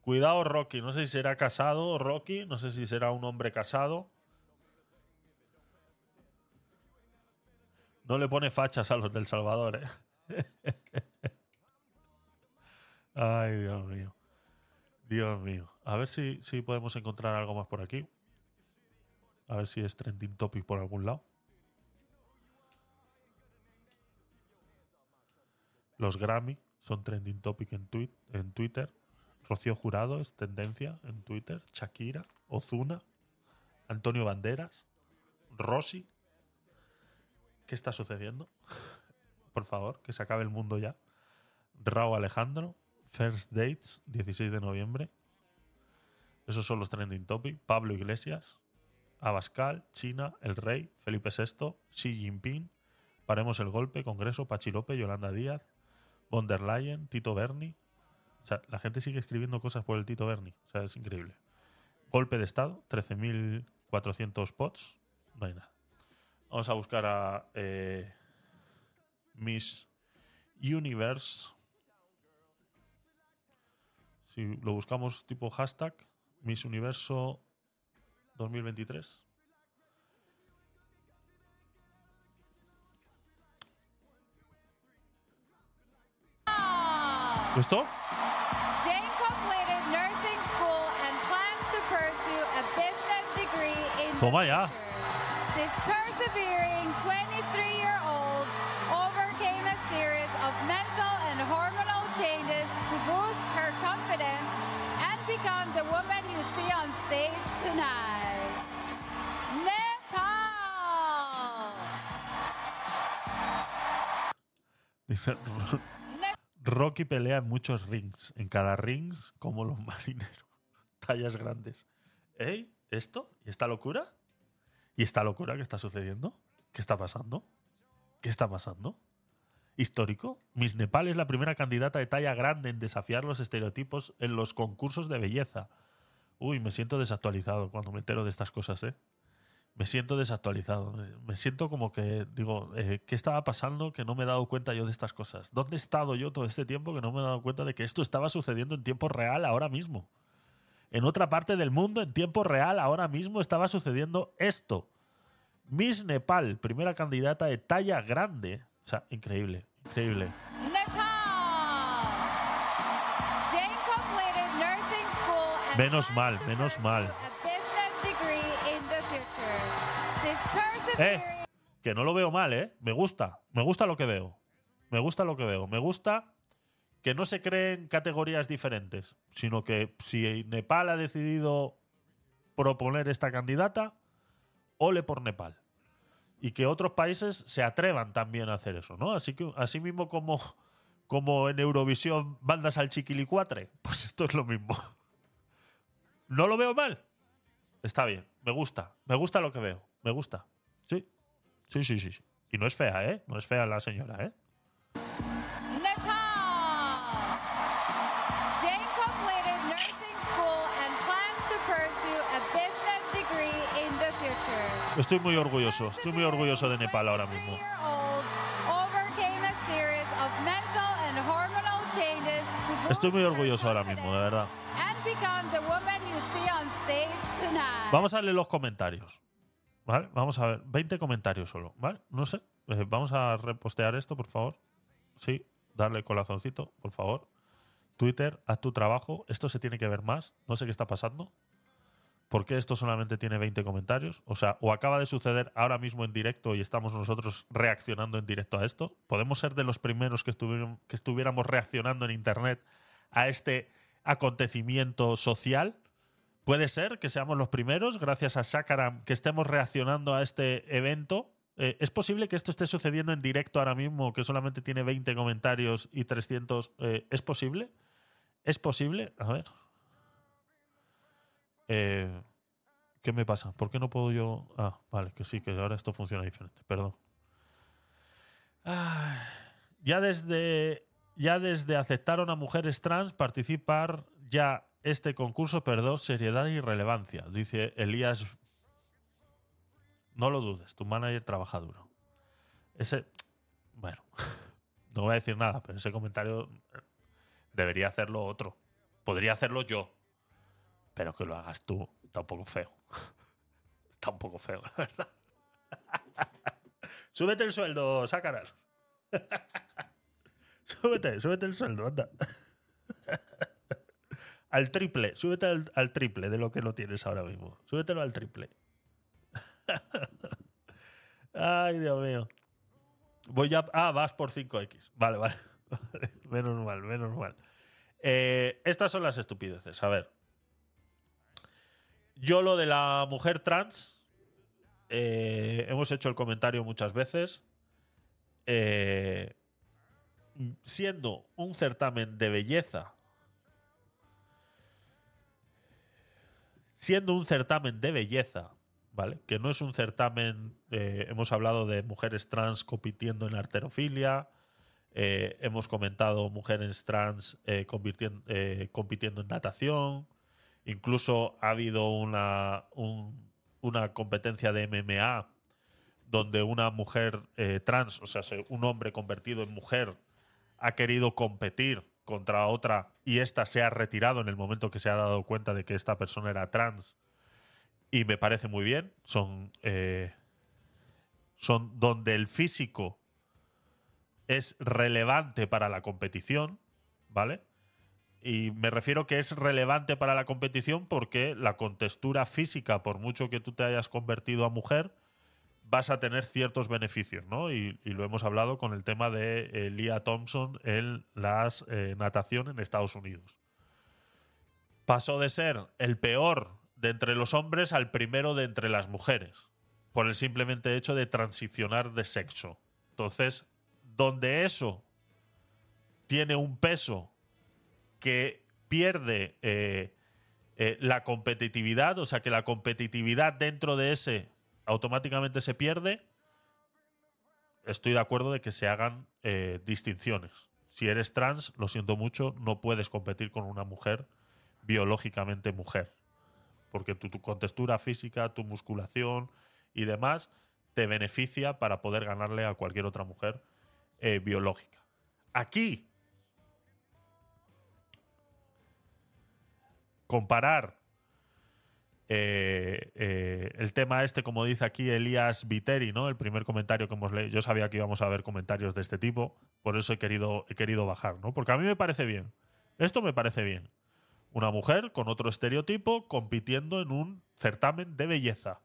Cuidado, 0.02 0.44
Rocky. 0.44 0.82
No 0.82 0.92
sé 0.92 1.06
si 1.06 1.12
será 1.12 1.36
casado, 1.36 2.00
Rocky. 2.00 2.48
No 2.48 2.58
sé 2.58 2.72
si 2.72 2.88
será 2.88 3.12
un 3.12 3.24
hombre 3.24 3.52
casado. 3.52 4.10
No 8.04 8.18
le 8.18 8.28
pone 8.28 8.50
fachas 8.50 8.92
a 8.92 8.98
los 8.98 9.12
del 9.14 9.28
Salvador, 9.28 9.82
¿eh? 10.28 10.46
Ay, 13.14 13.60
Dios 13.60 13.86
mío. 13.86 14.16
Dios 15.08 15.40
mío. 15.42 15.70
A 15.84 15.98
ver 15.98 16.08
si, 16.08 16.42
si 16.42 16.62
podemos 16.62 16.96
encontrar 16.96 17.36
algo 17.36 17.54
más 17.54 17.68
por 17.68 17.82
aquí. 17.82 18.08
A 19.48 19.58
ver 19.58 19.68
si 19.68 19.82
es 19.82 19.96
trending 19.96 20.36
topic 20.38 20.66
por 20.66 20.80
algún 20.80 21.06
lado. 21.06 21.24
Los 25.98 26.18
Grammy 26.18 26.58
son 26.80 27.04
trending 27.04 27.42
topic 27.42 27.74
en, 27.74 27.88
en 28.34 28.52
Twitter. 28.54 28.90
Rocío 29.48 29.76
Jurado 29.76 30.22
es 30.22 30.34
tendencia 30.34 31.00
en 31.04 31.22
Twitter. 31.24 31.62
Shakira, 31.74 32.24
Ozuna, 32.48 33.04
Antonio 33.88 34.26
Banderas, 34.26 34.86
Rossi. 35.58 36.08
¿Qué 37.72 37.76
está 37.76 37.94
sucediendo? 37.94 38.50
Por 39.54 39.64
favor, 39.64 40.02
que 40.02 40.12
se 40.12 40.22
acabe 40.22 40.44
el 40.44 40.50
mundo 40.50 40.78
ya. 40.78 40.98
Raúl 41.82 42.18
Alejandro, 42.18 42.76
First 43.06 43.50
Dates, 43.54 44.02
16 44.08 44.52
de 44.52 44.60
noviembre. 44.60 45.10
Esos 46.48 46.66
son 46.66 46.80
los 46.80 46.90
trending 46.90 47.26
topic. 47.26 47.62
Pablo 47.66 47.94
Iglesias, 47.94 48.60
Abascal, 49.22 49.86
China, 49.94 50.34
El 50.42 50.58
Rey, 50.58 50.92
Felipe 50.98 51.30
VI, 51.30 51.74
Xi 51.92 52.14
Jinping, 52.14 52.70
Paremos 53.26 53.62
el 53.62 53.70
Golpe, 53.70 54.04
Congreso, 54.04 54.50
Pachi 54.50 54.72
López, 54.72 55.00
Yolanda 55.00 55.32
Díaz, 55.32 55.66
von 56.30 56.48
der 56.48 56.60
Leyen, 56.60 57.08
Tito 57.08 57.34
Berni. 57.34 57.74
O 58.44 58.46
sea, 58.46 58.62
la 58.68 58.80
gente 58.80 59.00
sigue 59.00 59.20
escribiendo 59.20 59.62
cosas 59.62 59.86
por 59.86 59.98
el 59.98 60.04
Tito 60.04 60.26
Berni. 60.26 60.54
O 60.66 60.70
sea, 60.72 60.84
es 60.84 60.98
increíble. 60.98 61.38
Golpe 62.12 62.38
de 62.38 62.44
Estado, 62.44 62.84
13.400 62.90 64.46
spots. 64.46 64.98
No 65.40 65.46
hay 65.46 65.54
nada. 65.54 65.71
Vamos 66.52 66.68
a 66.68 66.74
buscar 66.74 67.06
a 67.06 67.50
eh, 67.54 68.14
Miss 69.36 69.88
Universe. 70.62 71.48
Si 74.28 74.58
lo 74.58 74.74
buscamos 74.74 75.26
tipo 75.26 75.50
hashtag, 75.50 75.94
Miss 76.42 76.66
Universo 76.66 77.40
2023. 78.36 79.24
¿Esto? 87.56 87.86
Jane 88.84 89.08
completed 89.16 89.84
nursing 89.88 90.42
school 90.52 90.84
and 91.08 91.16
plans 91.32 91.66
to 91.72 91.80
pursue 91.88 92.44
a 92.60 92.64
business 92.76 93.26
degree 93.40 93.80
in 94.04 94.14
the 94.16 94.20
Toma 94.20 94.46
ya. 94.46 94.70
Persevering 96.22 96.86
23-year-old 97.02 98.46
overcame 98.94 99.66
a 99.66 99.78
series 99.90 100.30
of 100.46 100.54
mental 100.70 101.14
and 101.34 101.40
hormonal 101.50 102.06
changes 102.22 102.70
to 102.90 102.96
boost 103.10 103.46
her 103.58 103.74
confidence 103.82 104.50
and 105.02 105.18
become 105.26 105.66
the 105.74 105.84
woman 105.90 106.22
you 106.30 106.38
see 106.54 106.70
on 106.78 106.86
stage 107.10 107.50
tonight. 107.66 108.54
Nepal! 109.66 110.22
Dice 115.08 115.36
Rocky 116.64 117.06
pelea 117.06 117.38
en 117.38 117.50
muchos 117.50 117.88
rings. 117.88 118.32
En 118.36 118.48
cada 118.48 118.76
rings, 118.76 119.34
como 119.40 119.66
los 119.66 119.80
marineros. 119.80 120.46
Tallas 121.00 121.36
grandes. 121.36 121.88
¿Ey? 122.38 122.72
¿Esto? 122.92 123.32
¿Y 123.44 123.50
esta 123.50 123.66
locura? 123.66 124.14
¿Y 124.96 125.04
esta 125.04 125.24
locura 125.24 125.56
que 125.56 125.62
está 125.62 125.78
sucediendo? 125.78 126.36
¿Qué 126.72 126.82
está 126.82 126.98
pasando? 126.98 127.44
¿Qué 128.22 128.30
está 128.30 128.50
pasando? 128.50 128.98
¿Histórico? 129.78 130.40
Miss 130.54 130.76
Nepal 130.76 131.08
es 131.08 131.16
la 131.16 131.28
primera 131.28 131.56
candidata 131.56 132.00
de 132.00 132.08
talla 132.08 132.34
grande 132.34 132.70
en 132.70 132.80
desafiar 132.80 133.26
los 133.26 133.40
estereotipos 133.40 134.14
en 134.20 134.36
los 134.36 134.54
concursos 134.54 135.10
de 135.10 135.18
belleza. 135.18 135.70
Uy, 136.40 136.60
me 136.60 136.72
siento 136.72 137.00
desactualizado 137.00 137.72
cuando 137.72 137.92
me 137.92 138.00
entero 138.00 138.24
de 138.24 138.30
estas 138.30 138.52
cosas, 138.52 138.84
¿eh? 138.84 138.96
Me 139.76 139.86
siento 139.86 140.18
desactualizado. 140.18 140.94
Me, 141.26 141.38
siento 141.38 141.70
como 141.70 141.92
que, 141.92 142.28
digo, 142.34 142.72
eh, 142.76 143.02
¿qué 143.06 143.16
estaba 143.16 143.44
pasando 143.44 143.94
que 143.94 144.04
no 144.04 144.16
me 144.16 144.24
he 144.24 144.28
dado 144.28 144.46
cuenta 144.48 144.74
yo 144.74 144.86
de 144.86 144.92
estas 144.92 145.14
cosas? 145.14 145.50
¿Dónde 145.54 145.76
he 145.76 145.78
estado 145.78 146.16
yo 146.16 146.32
todo 146.32 146.46
este 146.46 146.66
tiempo 146.66 146.94
que 146.94 147.02
no 147.02 147.12
me 147.12 147.20
he 147.20 147.24
dado 147.24 147.42
cuenta 147.42 147.64
de 147.64 147.74
que 147.74 147.84
esto 147.84 148.02
estaba 148.02 148.28
sucediendo 148.28 148.76
en 148.76 148.84
tiempo 148.84 149.08
real 149.08 149.46
ahora 149.46 149.70
mismo? 149.70 150.10
En 150.92 151.06
otra 151.06 151.30
parte 151.30 151.56
del 151.56 151.72
mundo, 151.72 152.02
en 152.02 152.12
tiempo 152.12 152.44
real, 152.44 152.78
ahora 152.78 153.08
mismo 153.08 153.40
estaba 153.40 153.70
sucediendo 153.70 154.34
esto. 154.38 154.90
Miss 155.70 156.04
Nepal, 156.04 156.58
primera 156.58 156.96
candidata 156.96 157.46
de 157.46 157.58
talla 157.58 158.02
grande. 158.02 158.66
O 158.84 158.88
sea, 158.88 159.06
increíble, 159.10 159.68
increíble. 159.86 160.26
Nepal! 160.64 161.12
Menos 165.78 166.12
mal, 166.12 166.38
menos 166.46 166.78
mal. 166.82 167.10
Eh, 170.98 171.24
que 171.82 171.94
no 171.96 172.04
lo 172.04 172.14
veo 172.14 172.32
mal, 172.32 172.52
¿eh? 172.52 172.76
Me 172.82 172.92
gusta, 172.92 173.40
me 173.52 173.64
gusta 173.64 173.86
lo 173.86 173.96
que 173.96 174.06
veo. 174.06 174.38
Me 174.90 175.00
gusta 175.00 175.24
lo 175.24 175.38
que 175.38 175.46
veo. 175.46 175.68
Me 175.68 175.80
gusta 175.80 176.26
que 177.02 177.16
no 177.16 177.26
se 177.26 177.42
creen 177.42 177.88
categorías 177.88 178.48
diferentes, 178.48 179.16
sino 179.30 179.64
que 179.64 179.96
si 180.00 180.44
Nepal 180.46 180.90
ha 180.90 180.98
decidido 180.98 181.80
proponer 182.56 183.08
esta 183.08 183.32
candidata, 183.32 183.96
ole 184.78 185.04
por 185.04 185.22
Nepal. 185.22 185.60
Y 186.40 186.52
que 186.52 186.66
otros 186.66 186.94
países 186.94 187.44
se 187.48 187.64
atrevan 187.64 188.14
también 188.14 188.50
a 188.50 188.56
hacer 188.56 188.76
eso, 188.76 188.98
¿no? 188.98 189.14
Así 189.14 189.34
que, 189.34 189.52
así 189.56 189.80
mismo 189.80 190.10
como, 190.10 190.40
como 191.08 191.50
en 191.50 191.60
Eurovisión 191.60 192.38
bandas 192.42 192.78
al 192.78 192.90
chiquilicuatre, 192.90 193.70
pues 193.82 194.06
esto 194.06 194.26
es 194.26 194.34
lo 194.34 194.46
mismo. 194.46 194.76
No 196.28 196.48
lo 196.48 196.56
veo 196.56 196.74
mal. 196.74 197.04
Está 197.84 198.06
bien, 198.06 198.26
me 198.42 198.54
gusta, 198.54 198.96
me 199.04 199.16
gusta 199.16 199.42
lo 199.42 199.52
que 199.52 199.60
veo, 199.60 199.86
me 200.02 200.12
gusta. 200.12 200.48
Sí, 200.86 201.06
sí, 201.68 201.84
sí, 201.84 202.00
sí. 202.00 202.10
sí. 202.14 202.24
Y 202.52 202.58
no 202.58 202.68
es 202.68 202.74
fea, 202.76 203.12
¿eh? 203.12 203.22
No 203.28 203.38
es 203.38 203.46
fea 203.46 203.66
la 203.66 203.82
señora, 203.82 204.24
¿eh? 204.24 204.34
Estoy 215.02 215.20
muy 215.20 215.36
orgulloso, 215.36 215.88
estoy 215.88 216.12
muy 216.12 216.24
orgulloso 216.24 216.70
de 216.70 216.78
Nepal 216.78 217.10
ahora 217.10 217.26
mismo. 217.26 217.58
Estoy 222.88 223.12
muy 223.12 223.24
orgulloso 223.24 223.68
ahora 223.68 223.84
mismo, 223.84 224.14
de 224.14 224.20
verdad. 224.20 224.46
Vamos 227.92 228.14
a 228.14 228.22
leer 228.22 228.36
los 228.36 228.48
comentarios. 228.48 229.24
¿Vale? 229.86 230.08
Vamos 230.14 230.38
a 230.38 230.46
ver, 230.46 230.62
20 230.66 231.00
comentarios 231.00 231.50
solo, 231.50 231.74
¿vale? 231.78 232.00
No 232.12 232.28
sé. 232.28 232.40
Eh, 232.68 232.86
vamos 232.88 233.12
a 233.12 233.38
repostear 233.38 233.96
esto, 233.96 234.16
por 234.16 234.28
favor. 234.28 234.60
Sí, 235.16 235.48
darle 235.74 236.04
corazoncito, 236.04 236.76
por 236.80 236.92
favor. 236.92 237.28
Twitter, 237.98 238.40
haz 238.46 238.62
tu 238.62 238.72
trabajo. 238.72 239.26
Esto 239.28 239.50
se 239.50 239.60
tiene 239.60 239.80
que 239.80 239.88
ver 239.88 240.04
más. 240.04 240.36
No 240.48 240.56
sé 240.56 240.66
qué 240.66 240.72
está 240.72 240.86
pasando. 240.86 241.34
¿Por 242.32 242.46
qué 242.46 242.58
esto 242.58 242.78
solamente 242.78 243.18
tiene 243.18 243.38
20 243.38 243.62
comentarios? 243.66 244.22
O 244.24 244.36
sea, 244.38 244.58
o 244.62 244.72
acaba 244.72 245.00
de 245.00 245.06
suceder 245.06 245.52
ahora 245.54 245.78
mismo 245.78 246.06
en 246.06 246.14
directo 246.14 246.56
y 246.56 246.62
estamos 246.62 246.94
nosotros 246.94 247.46
reaccionando 247.50 248.18
en 248.18 248.26
directo 248.26 248.58
a 248.58 248.64
esto. 248.64 248.96
¿Podemos 249.08 249.38
ser 249.40 249.54
de 249.54 249.66
los 249.66 249.80
primeros 249.80 250.24
que, 250.24 250.32
estuvieron- 250.32 250.80
que 250.88 250.96
estuviéramos 250.96 251.46
reaccionando 251.46 252.06
en 252.06 252.12
Internet 252.12 252.64
a 253.10 253.28
este 253.28 253.68
acontecimiento 254.06 255.18
social? 255.18 255.76
Puede 256.46 256.70
ser 256.70 257.00
que 257.00 257.10
seamos 257.10 257.38
los 257.38 257.50
primeros, 257.50 258.00
gracias 258.00 258.38
a 258.38 258.44
Sakaram, 258.44 259.04
que 259.04 259.12
estemos 259.12 259.46
reaccionando 259.46 260.16
a 260.16 260.22
este 260.22 260.78
evento. 260.78 261.34
Eh, 261.58 261.76
¿Es 261.82 261.92
posible 261.92 262.30
que 262.30 262.38
esto 262.38 262.50
esté 262.52 262.66
sucediendo 262.66 263.12
en 263.12 263.22
directo 263.22 263.60
ahora 263.60 263.76
mismo, 263.76 264.14
que 264.14 264.24
solamente 264.24 264.62
tiene 264.62 264.84
20 264.84 265.16
comentarios 265.16 265.90
y 265.92 266.06
300? 266.06 266.72
Eh, 266.78 267.06
¿Es 267.10 267.22
posible? 267.22 267.72
¿Es 268.46 268.58
posible? 268.58 269.12
A 269.20 269.34
ver. 269.34 269.44
Eh, 271.74 272.22
¿Qué 273.02 273.14
me 273.14 273.26
pasa? 273.26 273.52
¿Por 273.54 273.70
qué 273.70 273.80
no 273.80 273.90
puedo 273.90 274.12
yo...? 274.12 274.48
Ah, 274.58 274.80
vale, 274.92 275.12
que 275.14 275.24
sí, 275.24 275.42
que 275.42 275.52
ahora 275.52 275.76
esto 275.76 275.94
funciona 275.94 276.24
diferente. 276.24 276.62
Perdón. 276.68 276.96
Ay, 278.64 279.18
ya 279.82 280.00
desde 280.02 280.86
ya 281.16 281.40
desde 281.40 281.78
aceptaron 281.78 282.30
a 282.30 282.36
mujeres 282.36 282.82
trans 282.82 283.14
participar 283.14 284.06
ya 284.30 284.68
este 284.84 285.16
concurso 285.16 285.64
perdió 285.64 285.98
seriedad 285.98 286.46
y 286.48 286.60
relevancia, 286.60 287.26
dice 287.32 287.74
Elías. 287.76 288.26
No 290.14 290.30
lo 290.30 290.42
dudes, 290.42 290.76
tu 290.76 290.86
manager 290.86 291.24
trabaja 291.24 291.60
duro. 291.60 291.90
Ese, 292.76 293.06
bueno, 293.74 294.04
No 294.94 295.04
voy 295.04 295.12
a 295.12 295.16
decir 295.16 295.38
nada, 295.38 295.62
pero 295.62 295.78
ese 295.78 295.92
comentario 295.92 296.50
debería 297.54 297.88
hacerlo 297.88 298.26
otro. 298.26 298.58
Podría 299.04 299.34
hacerlo 299.34 299.62
yo. 299.62 299.94
Pero 300.94 301.14
que 301.16 301.26
lo 301.26 301.36
hagas 301.36 301.64
tú 301.66 301.88
está 302.12 302.20
un 302.20 302.28
poco 302.28 302.46
feo. 302.46 302.72
Está 303.92 304.12
un 304.12 304.18
poco 304.18 304.40
feo, 304.40 304.62
la 304.64 304.74
verdad. 304.78 305.08
súbete 307.12 307.44
el 307.44 307.52
sueldo, 307.52 308.08
Sácaras. 308.08 308.56
súbete, 310.66 311.22
súbete 311.22 311.46
el 311.46 311.54
sueldo, 311.54 311.86
anda. 311.86 312.10
al 314.50 314.72
triple, 314.72 315.16
súbete 315.16 315.46
al, 315.46 315.94
triple 315.94 316.32
de 316.32 316.40
lo 316.40 316.52
que 316.52 316.64
lo 316.64 316.74
tienes 316.74 317.06
ahora 317.06 317.22
mismo. 317.22 317.60
Súbetelo 317.66 318.02
al 318.02 318.12
triple. 318.12 318.50
Ay, 321.34 321.78
Dios 321.78 322.04
mío. 322.04 322.28
Voy 323.28 323.50
ya. 323.50 323.68
Ah, 323.72 323.92
vas 323.92 324.14
por 324.14 324.32
5X. 324.32 324.92
Vale, 324.96 325.18
vale. 325.18 325.36
menos 326.24 326.66
mal, 326.66 326.82
menos 326.82 327.16
mal. 327.16 327.36
Eh, 328.00 328.62
estas 328.66 328.92
son 328.92 329.04
las 329.04 329.20
estupideces. 329.20 329.82
A 329.84 329.90
ver. 329.90 330.21
Yo 332.22 332.44
lo 332.44 332.56
de 332.56 332.68
la 332.68 333.08
mujer 333.10 333.40
trans. 333.40 334.00
eh, 334.90 335.66
hemos 335.70 335.92
hecho 335.92 336.08
el 336.08 336.16
comentario 336.16 336.64
muchas 336.64 336.94
veces. 336.94 337.44
Eh, 338.46 339.34
siendo 340.64 341.26
un 341.36 341.56
certamen 341.56 342.20
de 342.20 342.30
belleza. 342.30 342.94
Siendo 346.76 347.16
un 347.16 347.26
certamen 347.26 347.82
de 347.82 347.92
belleza, 347.92 348.52
¿vale? 348.92 349.20
Que 349.26 349.40
no 349.40 349.50
es 349.50 349.62
un 349.62 349.74
certamen. 349.74 350.56
eh, 350.70 351.08
hemos 351.10 351.32
hablado 351.32 351.66
de 351.66 351.82
mujeres 351.82 352.30
trans 352.30 352.64
compitiendo 352.64 353.28
en 353.28 353.36
arterofilia. 353.36 354.30
hemos 354.94 355.68
comentado 355.68 356.30
mujeres 356.30 356.84
trans 356.84 357.40
compitiendo 357.66 359.22
en 359.22 359.28
natación. 359.28 360.08
Incluso 360.66 361.38
ha 361.42 361.50
habido 361.52 361.90
una, 361.90 362.66
un- 362.76 363.32
una 363.62 363.94
competencia 363.94 364.52
de 364.54 364.64
MMA 364.64 365.30
donde 366.06 366.44
una 366.44 366.70
mujer 366.72 367.24
eh, 367.38 367.60
trans, 367.60 368.02
o 368.02 368.08
sea, 368.08 368.24
se- 368.24 368.46
un 368.50 368.64
hombre 368.66 368.92
convertido 368.92 369.44
en 369.44 369.52
mujer, 369.52 369.98
ha 370.58 370.74
querido 370.74 371.16
competir 371.16 371.88
contra 372.06 372.48
otra 372.48 372.94
y 373.06 373.20
esta 373.20 373.46
se 373.46 373.62
ha 373.64 373.70
retirado 373.70 374.22
en 374.22 374.28
el 374.30 374.36
momento 374.36 374.72
que 374.72 374.80
se 374.80 374.90
ha 374.90 374.96
dado 374.96 375.24
cuenta 375.24 375.54
de 375.54 375.66
que 375.66 375.76
esta 375.76 375.98
persona 375.98 376.30
era 376.30 376.52
trans. 376.52 376.98
Y 377.92 378.06
me 378.06 378.18
parece 378.18 378.48
muy 378.48 378.64
bien. 378.64 378.94
Son, 379.04 379.52
eh, 379.64 380.14
son 381.38 381.80
donde 381.80 382.16
el 382.16 382.28
físico 382.28 383.00
es 384.28 384.56
relevante 384.60 385.48
para 385.48 385.70
la 385.70 385.82
competición, 385.82 386.60
¿vale? 387.10 387.44
Y 388.22 388.52
me 388.52 388.70
refiero 388.70 389.08
que 389.08 389.18
es 389.18 389.32
relevante 389.32 389.98
para 389.98 390.14
la 390.14 390.26
competición 390.26 390.86
porque 390.86 391.36
la 391.36 391.58
contextura 391.58 392.26
física, 392.26 392.84
por 392.84 393.00
mucho 393.00 393.30
que 393.30 393.40
tú 393.40 393.52
te 393.52 393.64
hayas 393.64 393.90
convertido 393.90 394.46
a 394.46 394.50
mujer, 394.50 394.94
vas 395.64 395.90
a 395.90 396.00
tener 396.00 396.26
ciertos 396.26 396.68
beneficios, 396.68 397.26
¿no? 397.26 397.52
Y, 397.52 397.80
lo 397.84 398.04
hemos 398.04 398.24
hablado 398.24 398.58
con 398.58 398.74
el 398.74 398.84
tema 398.84 399.10
de 399.10 399.50
eh, 399.54 399.70
Leah 399.72 400.04
Thompson 400.04 400.60
en 400.64 401.06
las 401.16 401.66
eh, 401.70 401.96
natación 401.98 402.50
en 402.50 402.60
Estados 402.60 402.96
Unidos. 402.96 403.38
Pasó 404.86 405.20
de 405.20 405.30
ser 405.30 405.68
el 405.80 405.98
peor 405.98 406.58
de 406.76 406.90
entre 406.90 407.16
los 407.16 407.34
hombres 407.34 407.74
al 407.74 407.90
primero 407.90 408.36
de 408.36 408.44
entre 408.44 408.70
las 408.70 408.90
mujeres, 408.90 409.50
por 409.94 410.08
el 410.08 410.16
simplemente 410.16 410.76
hecho 410.76 410.94
de 410.94 411.06
transicionar 411.06 411.94
de 411.94 412.04
sexo. 412.04 412.60
Entonces, 412.90 413.48
donde 413.84 414.44
eso 414.44 414.84
tiene 416.08 416.36
un 416.36 416.58
peso 416.58 417.11
que 418.02 418.44
pierde 418.68 419.38
eh, 419.42 419.94
eh, 420.58 420.78
la 420.82 421.06
competitividad, 421.06 421.98
o 422.00 422.06
sea 422.06 422.22
que 422.22 422.30
la 422.30 422.44
competitividad 422.44 423.32
dentro 423.32 423.78
de 423.78 423.94
ese 423.94 424.30
automáticamente 424.66 425.40
se 425.40 425.54
pierde, 425.54 426.02
estoy 427.66 427.94
de 427.94 428.00
acuerdo 428.00 428.34
de 428.34 428.42
que 428.42 428.52
se 428.52 428.68
hagan 428.68 429.08
eh, 429.24 429.62
distinciones. 429.66 430.50
Si 430.68 430.88
eres 430.88 431.14
trans, 431.14 431.54
lo 431.58 431.68
siento 431.68 431.96
mucho, 431.96 432.36
no 432.40 432.60
puedes 432.60 432.90
competir 432.90 433.32
con 433.32 433.46
una 433.46 433.64
mujer 433.64 434.08
biológicamente 434.64 435.52
mujer, 435.52 435.94
porque 436.72 436.96
tu, 436.96 437.10
tu 437.10 437.22
contextura 437.22 437.78
física, 437.78 438.34
tu 438.34 438.44
musculación 438.44 439.30
y 439.74 439.86
demás 439.86 440.30
te 440.74 440.88
beneficia 440.88 441.60
para 441.60 441.82
poder 441.82 442.06
ganarle 442.06 442.46
a 442.46 442.56
cualquier 442.56 442.86
otra 442.86 443.04
mujer 443.04 443.44
biológica. 444.24 444.80
Aquí, 445.32 445.91
comparar 450.12 450.78
eh, 452.10 452.92
eh, 452.96 453.50
el 453.60 453.72
tema 453.72 454.04
este, 454.04 454.24
como 454.24 454.44
dice 454.44 454.66
aquí 454.66 454.90
Elías 454.90 455.48
Viteri, 455.48 455.94
¿no? 455.94 456.10
El 456.10 456.18
primer 456.18 456.44
comentario 456.44 456.90
que 456.90 456.96
hemos 456.96 457.14
leído. 457.14 457.30
Yo 457.30 457.42
sabía 457.42 457.70
que 457.70 457.78
íbamos 457.78 458.02
a 458.02 458.10
ver 458.10 458.22
comentarios 458.22 458.76
de 458.76 458.82
este 458.82 458.98
tipo, 458.98 459.40
por 459.62 459.78
eso 459.78 459.94
he 459.94 459.98
querido, 459.98 460.46
he 460.50 460.56
querido 460.56 460.86
bajar, 460.86 461.18
¿no? 461.22 461.34
Porque 461.34 461.54
a 461.54 461.58
mí 461.58 461.64
me 461.64 461.78
parece 461.78 462.06
bien. 462.06 462.34
Esto 462.78 463.02
me 463.02 463.14
parece 463.14 463.42
bien. 463.44 463.70
Una 464.34 464.52
mujer 464.52 464.92
con 464.92 465.08
otro 465.08 465.30
estereotipo 465.30 466.10
compitiendo 466.10 466.82
en 466.82 466.92
un 466.92 467.24
certamen 467.40 467.96
de 467.96 468.08
belleza. 468.08 468.60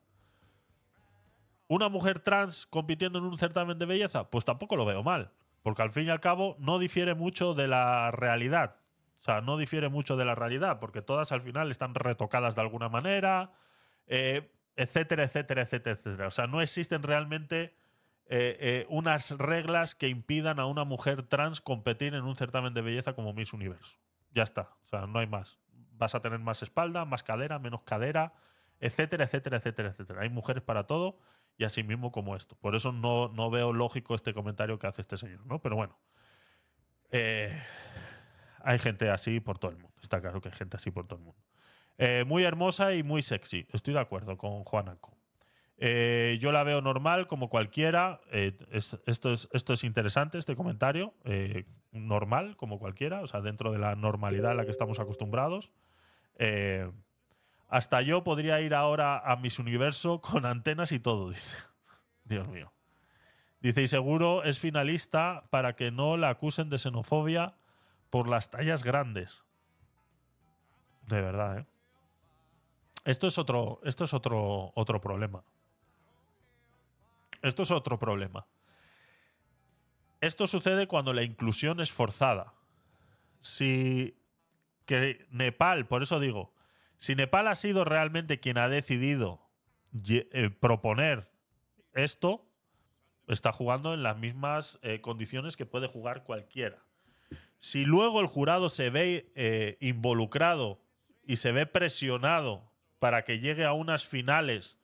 ¿Una 1.69 1.89
mujer 1.89 2.19
trans 2.19 2.67
compitiendo 2.67 3.21
en 3.21 3.27
un 3.27 3.39
certamen 3.39 3.79
de 3.79 3.87
belleza? 3.87 4.31
Pues 4.31 4.45
tampoco 4.45 4.75
lo 4.75 4.85
veo 4.85 5.05
mal. 5.05 5.31
Porque 5.63 5.83
al 5.83 5.93
fin 5.93 6.07
y 6.07 6.11
al 6.11 6.19
cabo 6.19 6.57
no 6.59 6.81
difiere 6.81 7.15
mucho 7.15 7.55
de 7.55 7.69
la 7.69 8.11
realidad. 8.11 8.81
O 9.17 9.25
sea, 9.27 9.41
no 9.41 9.57
difiere 9.57 9.89
mucho 9.89 10.17
de 10.17 10.25
la 10.25 10.35
realidad, 10.35 10.79
porque 10.79 11.03
todas 11.03 11.33
al 11.33 11.43
final 11.43 11.71
están 11.71 11.95
retocadas 11.95 12.55
de 12.55 12.61
alguna 12.61 12.89
manera, 12.89 13.53
eh, 14.07 14.53
etcétera, 14.77 15.25
etcétera, 15.25 15.63
etcétera, 15.63 15.97
etcétera. 15.97 16.29
O 16.29 16.31
sea, 16.31 16.47
no 16.47 16.61
existen 16.61 17.03
realmente 17.03 17.75
eh, 18.29 18.57
eh, 18.61 18.87
unas 18.89 19.31
reglas 19.33 19.95
que 19.95 20.09
impidan 20.09 20.61
a 20.61 20.67
una 20.67 20.85
mujer 20.85 21.23
trans 21.23 21.61
competir 21.61 22.15
en 22.15 22.25
un 22.25 22.37
certamen 22.37 22.75
de 22.75 22.83
belleza 22.83 23.15
como 23.15 23.33
Miss 23.33 23.53
Universo. 23.53 23.99
Ya 24.33 24.43
está. 24.43 24.75
O 24.85 24.89
sea, 24.89 25.07
no 25.07 25.19
hay 25.19 25.27
más. 25.27 25.59
Vas 25.93 26.15
a 26.15 26.21
tener 26.21 26.39
más 26.41 26.63
espalda, 26.63 27.05
más 27.05 27.23
cadera, 27.23 27.59
menos 27.59 27.83
cadera, 27.83 28.35
etcétera, 28.81 29.25
etcétera, 29.25 29.57
etcétera, 29.57 29.89
etcétera. 29.91 30.23
Hay 30.23 30.29
mujeres 30.29 30.63
para 30.63 30.87
todo 30.87 31.19
y 31.57 31.65
así 31.65 31.83
mismo 31.83 32.13
como 32.13 32.37
esto. 32.37 32.57
Por 32.57 32.75
eso 32.75 32.93
no, 32.93 33.29
no 33.29 33.51
veo 33.51 33.73
lógico 33.73 34.15
este 34.15 34.35
comentario 34.35 34.79
que 34.79 34.87
hace 34.87 35.01
este 35.01 35.17
señor, 35.17 35.47
¿no? 35.47 35.61
Pero 35.63 35.77
bueno. 35.77 35.97
Eh, 37.13 37.63
hay 38.67 38.79
gente 38.79 39.11
así 39.11 39.41
por 39.41 39.59
todo 39.59 39.71
el 39.71 39.79
mundo. 39.79 39.97
Está 40.03 40.21
claro 40.21 40.41
que 40.41 40.49
hay 40.49 40.55
gente 40.55 40.77
así 40.77 40.91
por 40.91 41.07
todo 41.07 41.19
el 41.19 41.25
mundo. 41.25 41.41
Eh, 41.99 42.25
muy 42.27 42.45
hermosa 42.45 42.95
y 42.95 43.03
muy 43.03 43.23
sexy. 43.23 43.67
Estoy 43.73 43.95
de 43.95 44.01
acuerdo 44.01 44.37
con 44.37 44.65
Juanaco. 44.65 45.17
Eh, 45.79 46.39
yo 46.41 46.53
la 46.53 46.63
veo 46.63 46.81
normal 46.83 47.27
como 47.27 47.49
cualquiera. 47.49 48.21
Eh, 48.33 48.57
es- 48.71 48.99
esto, 49.07 49.33
es, 49.33 49.85
interesante, 49.85 50.39
este 50.39 50.57
comentario. 50.57 51.15
Eh, 51.25 51.65
normal 51.93 52.57
como 52.57 52.79
cualquiera, 52.79 53.21
o 53.23 53.27
sea, 53.27 53.41
dentro 53.41 53.73
de 53.73 53.79
la 53.79 53.95
normalidad 53.95 54.51
a 54.51 54.55
la 54.55 54.65
que 54.65 54.71
estamos 54.71 54.99
acostumbrados. 54.99 55.71
Hasta 57.69 58.01
yo 58.03 58.23
podría 58.25 58.61
ir 58.61 58.75
ahora 58.75 59.19
a 59.19 59.37
Miss 59.37 59.59
Universo 59.59 60.21
con 60.21 60.45
antenas 60.47 60.93
y 60.93 61.01
todo, 61.01 61.29
dice. 61.31 61.57
Dios 62.25 62.49
mío. 62.49 62.73
Dice, 63.61 63.83
y 63.83 63.89
seguro 63.89 64.45
es 64.45 64.59
finalista 64.59 65.45
para 65.51 65.75
que 65.77 65.91
no 65.91 66.17
la 66.17 66.29
acusen 66.31 66.69
de 66.69 66.79
xenofobia 66.79 67.55
por 68.11 68.29
las 68.29 68.51
tallas 68.51 68.83
grandes. 68.83 69.43
De 71.07 71.21
verdad, 71.21 71.59
¿eh? 71.59 71.67
Esto 73.05 73.29
es 73.29 73.39
otro, 73.39 73.81
esto 73.85 74.05
es 74.05 74.13
otro, 74.13 74.73
otro 74.75 75.01
problema. 75.01 75.45
Esto 77.41 77.63
es 77.63 77.71
otro 77.71 77.99
problema. 77.99 78.47
Esto 80.21 80.49
sucede 80.49 80.89
cuando 80.89 81.13
la 81.13 81.23
inclusión 81.23 81.79
es 81.81 81.93
forzada. 81.93 82.55
Si 83.41 84.19
que 84.87 85.27
Nepal, 85.31 85.87
por 85.87 86.03
eso 86.03 86.19
digo, 86.19 86.53
si 86.99 87.15
Nepal 87.15 87.49
ha 87.49 87.55
sido 87.55 87.85
realmente 87.85 88.41
quien 88.41 88.59
ha 88.59 88.69
decidido 88.69 89.41
eh, 90.09 90.51
proponer 90.51 91.31
esto, 91.93 92.45
está 93.29 93.53
jugando 93.53 93.95
en 93.95 94.03
las 94.03 94.17
mismas 94.17 94.79
eh, 94.83 95.01
condiciones 95.01 95.57
que 95.57 95.67
puede 95.67 95.89
jugar 95.89 96.25
cualquiera. 96.25 96.86
Si 97.67 97.85
luego 97.85 98.21
el 98.21 98.29
jurado 98.29 98.69
se 98.69 98.91
ve 98.91 99.33
eh, 99.35 99.77
involucrado 99.81 100.79
y 101.25 101.35
se 101.39 101.51
ve 101.51 101.67
presionado 101.67 102.71
para 103.01 103.25
que 103.25 103.41
llegue 103.41 103.65
a 103.65 103.73
unas 103.73 104.07
finales 104.07 104.79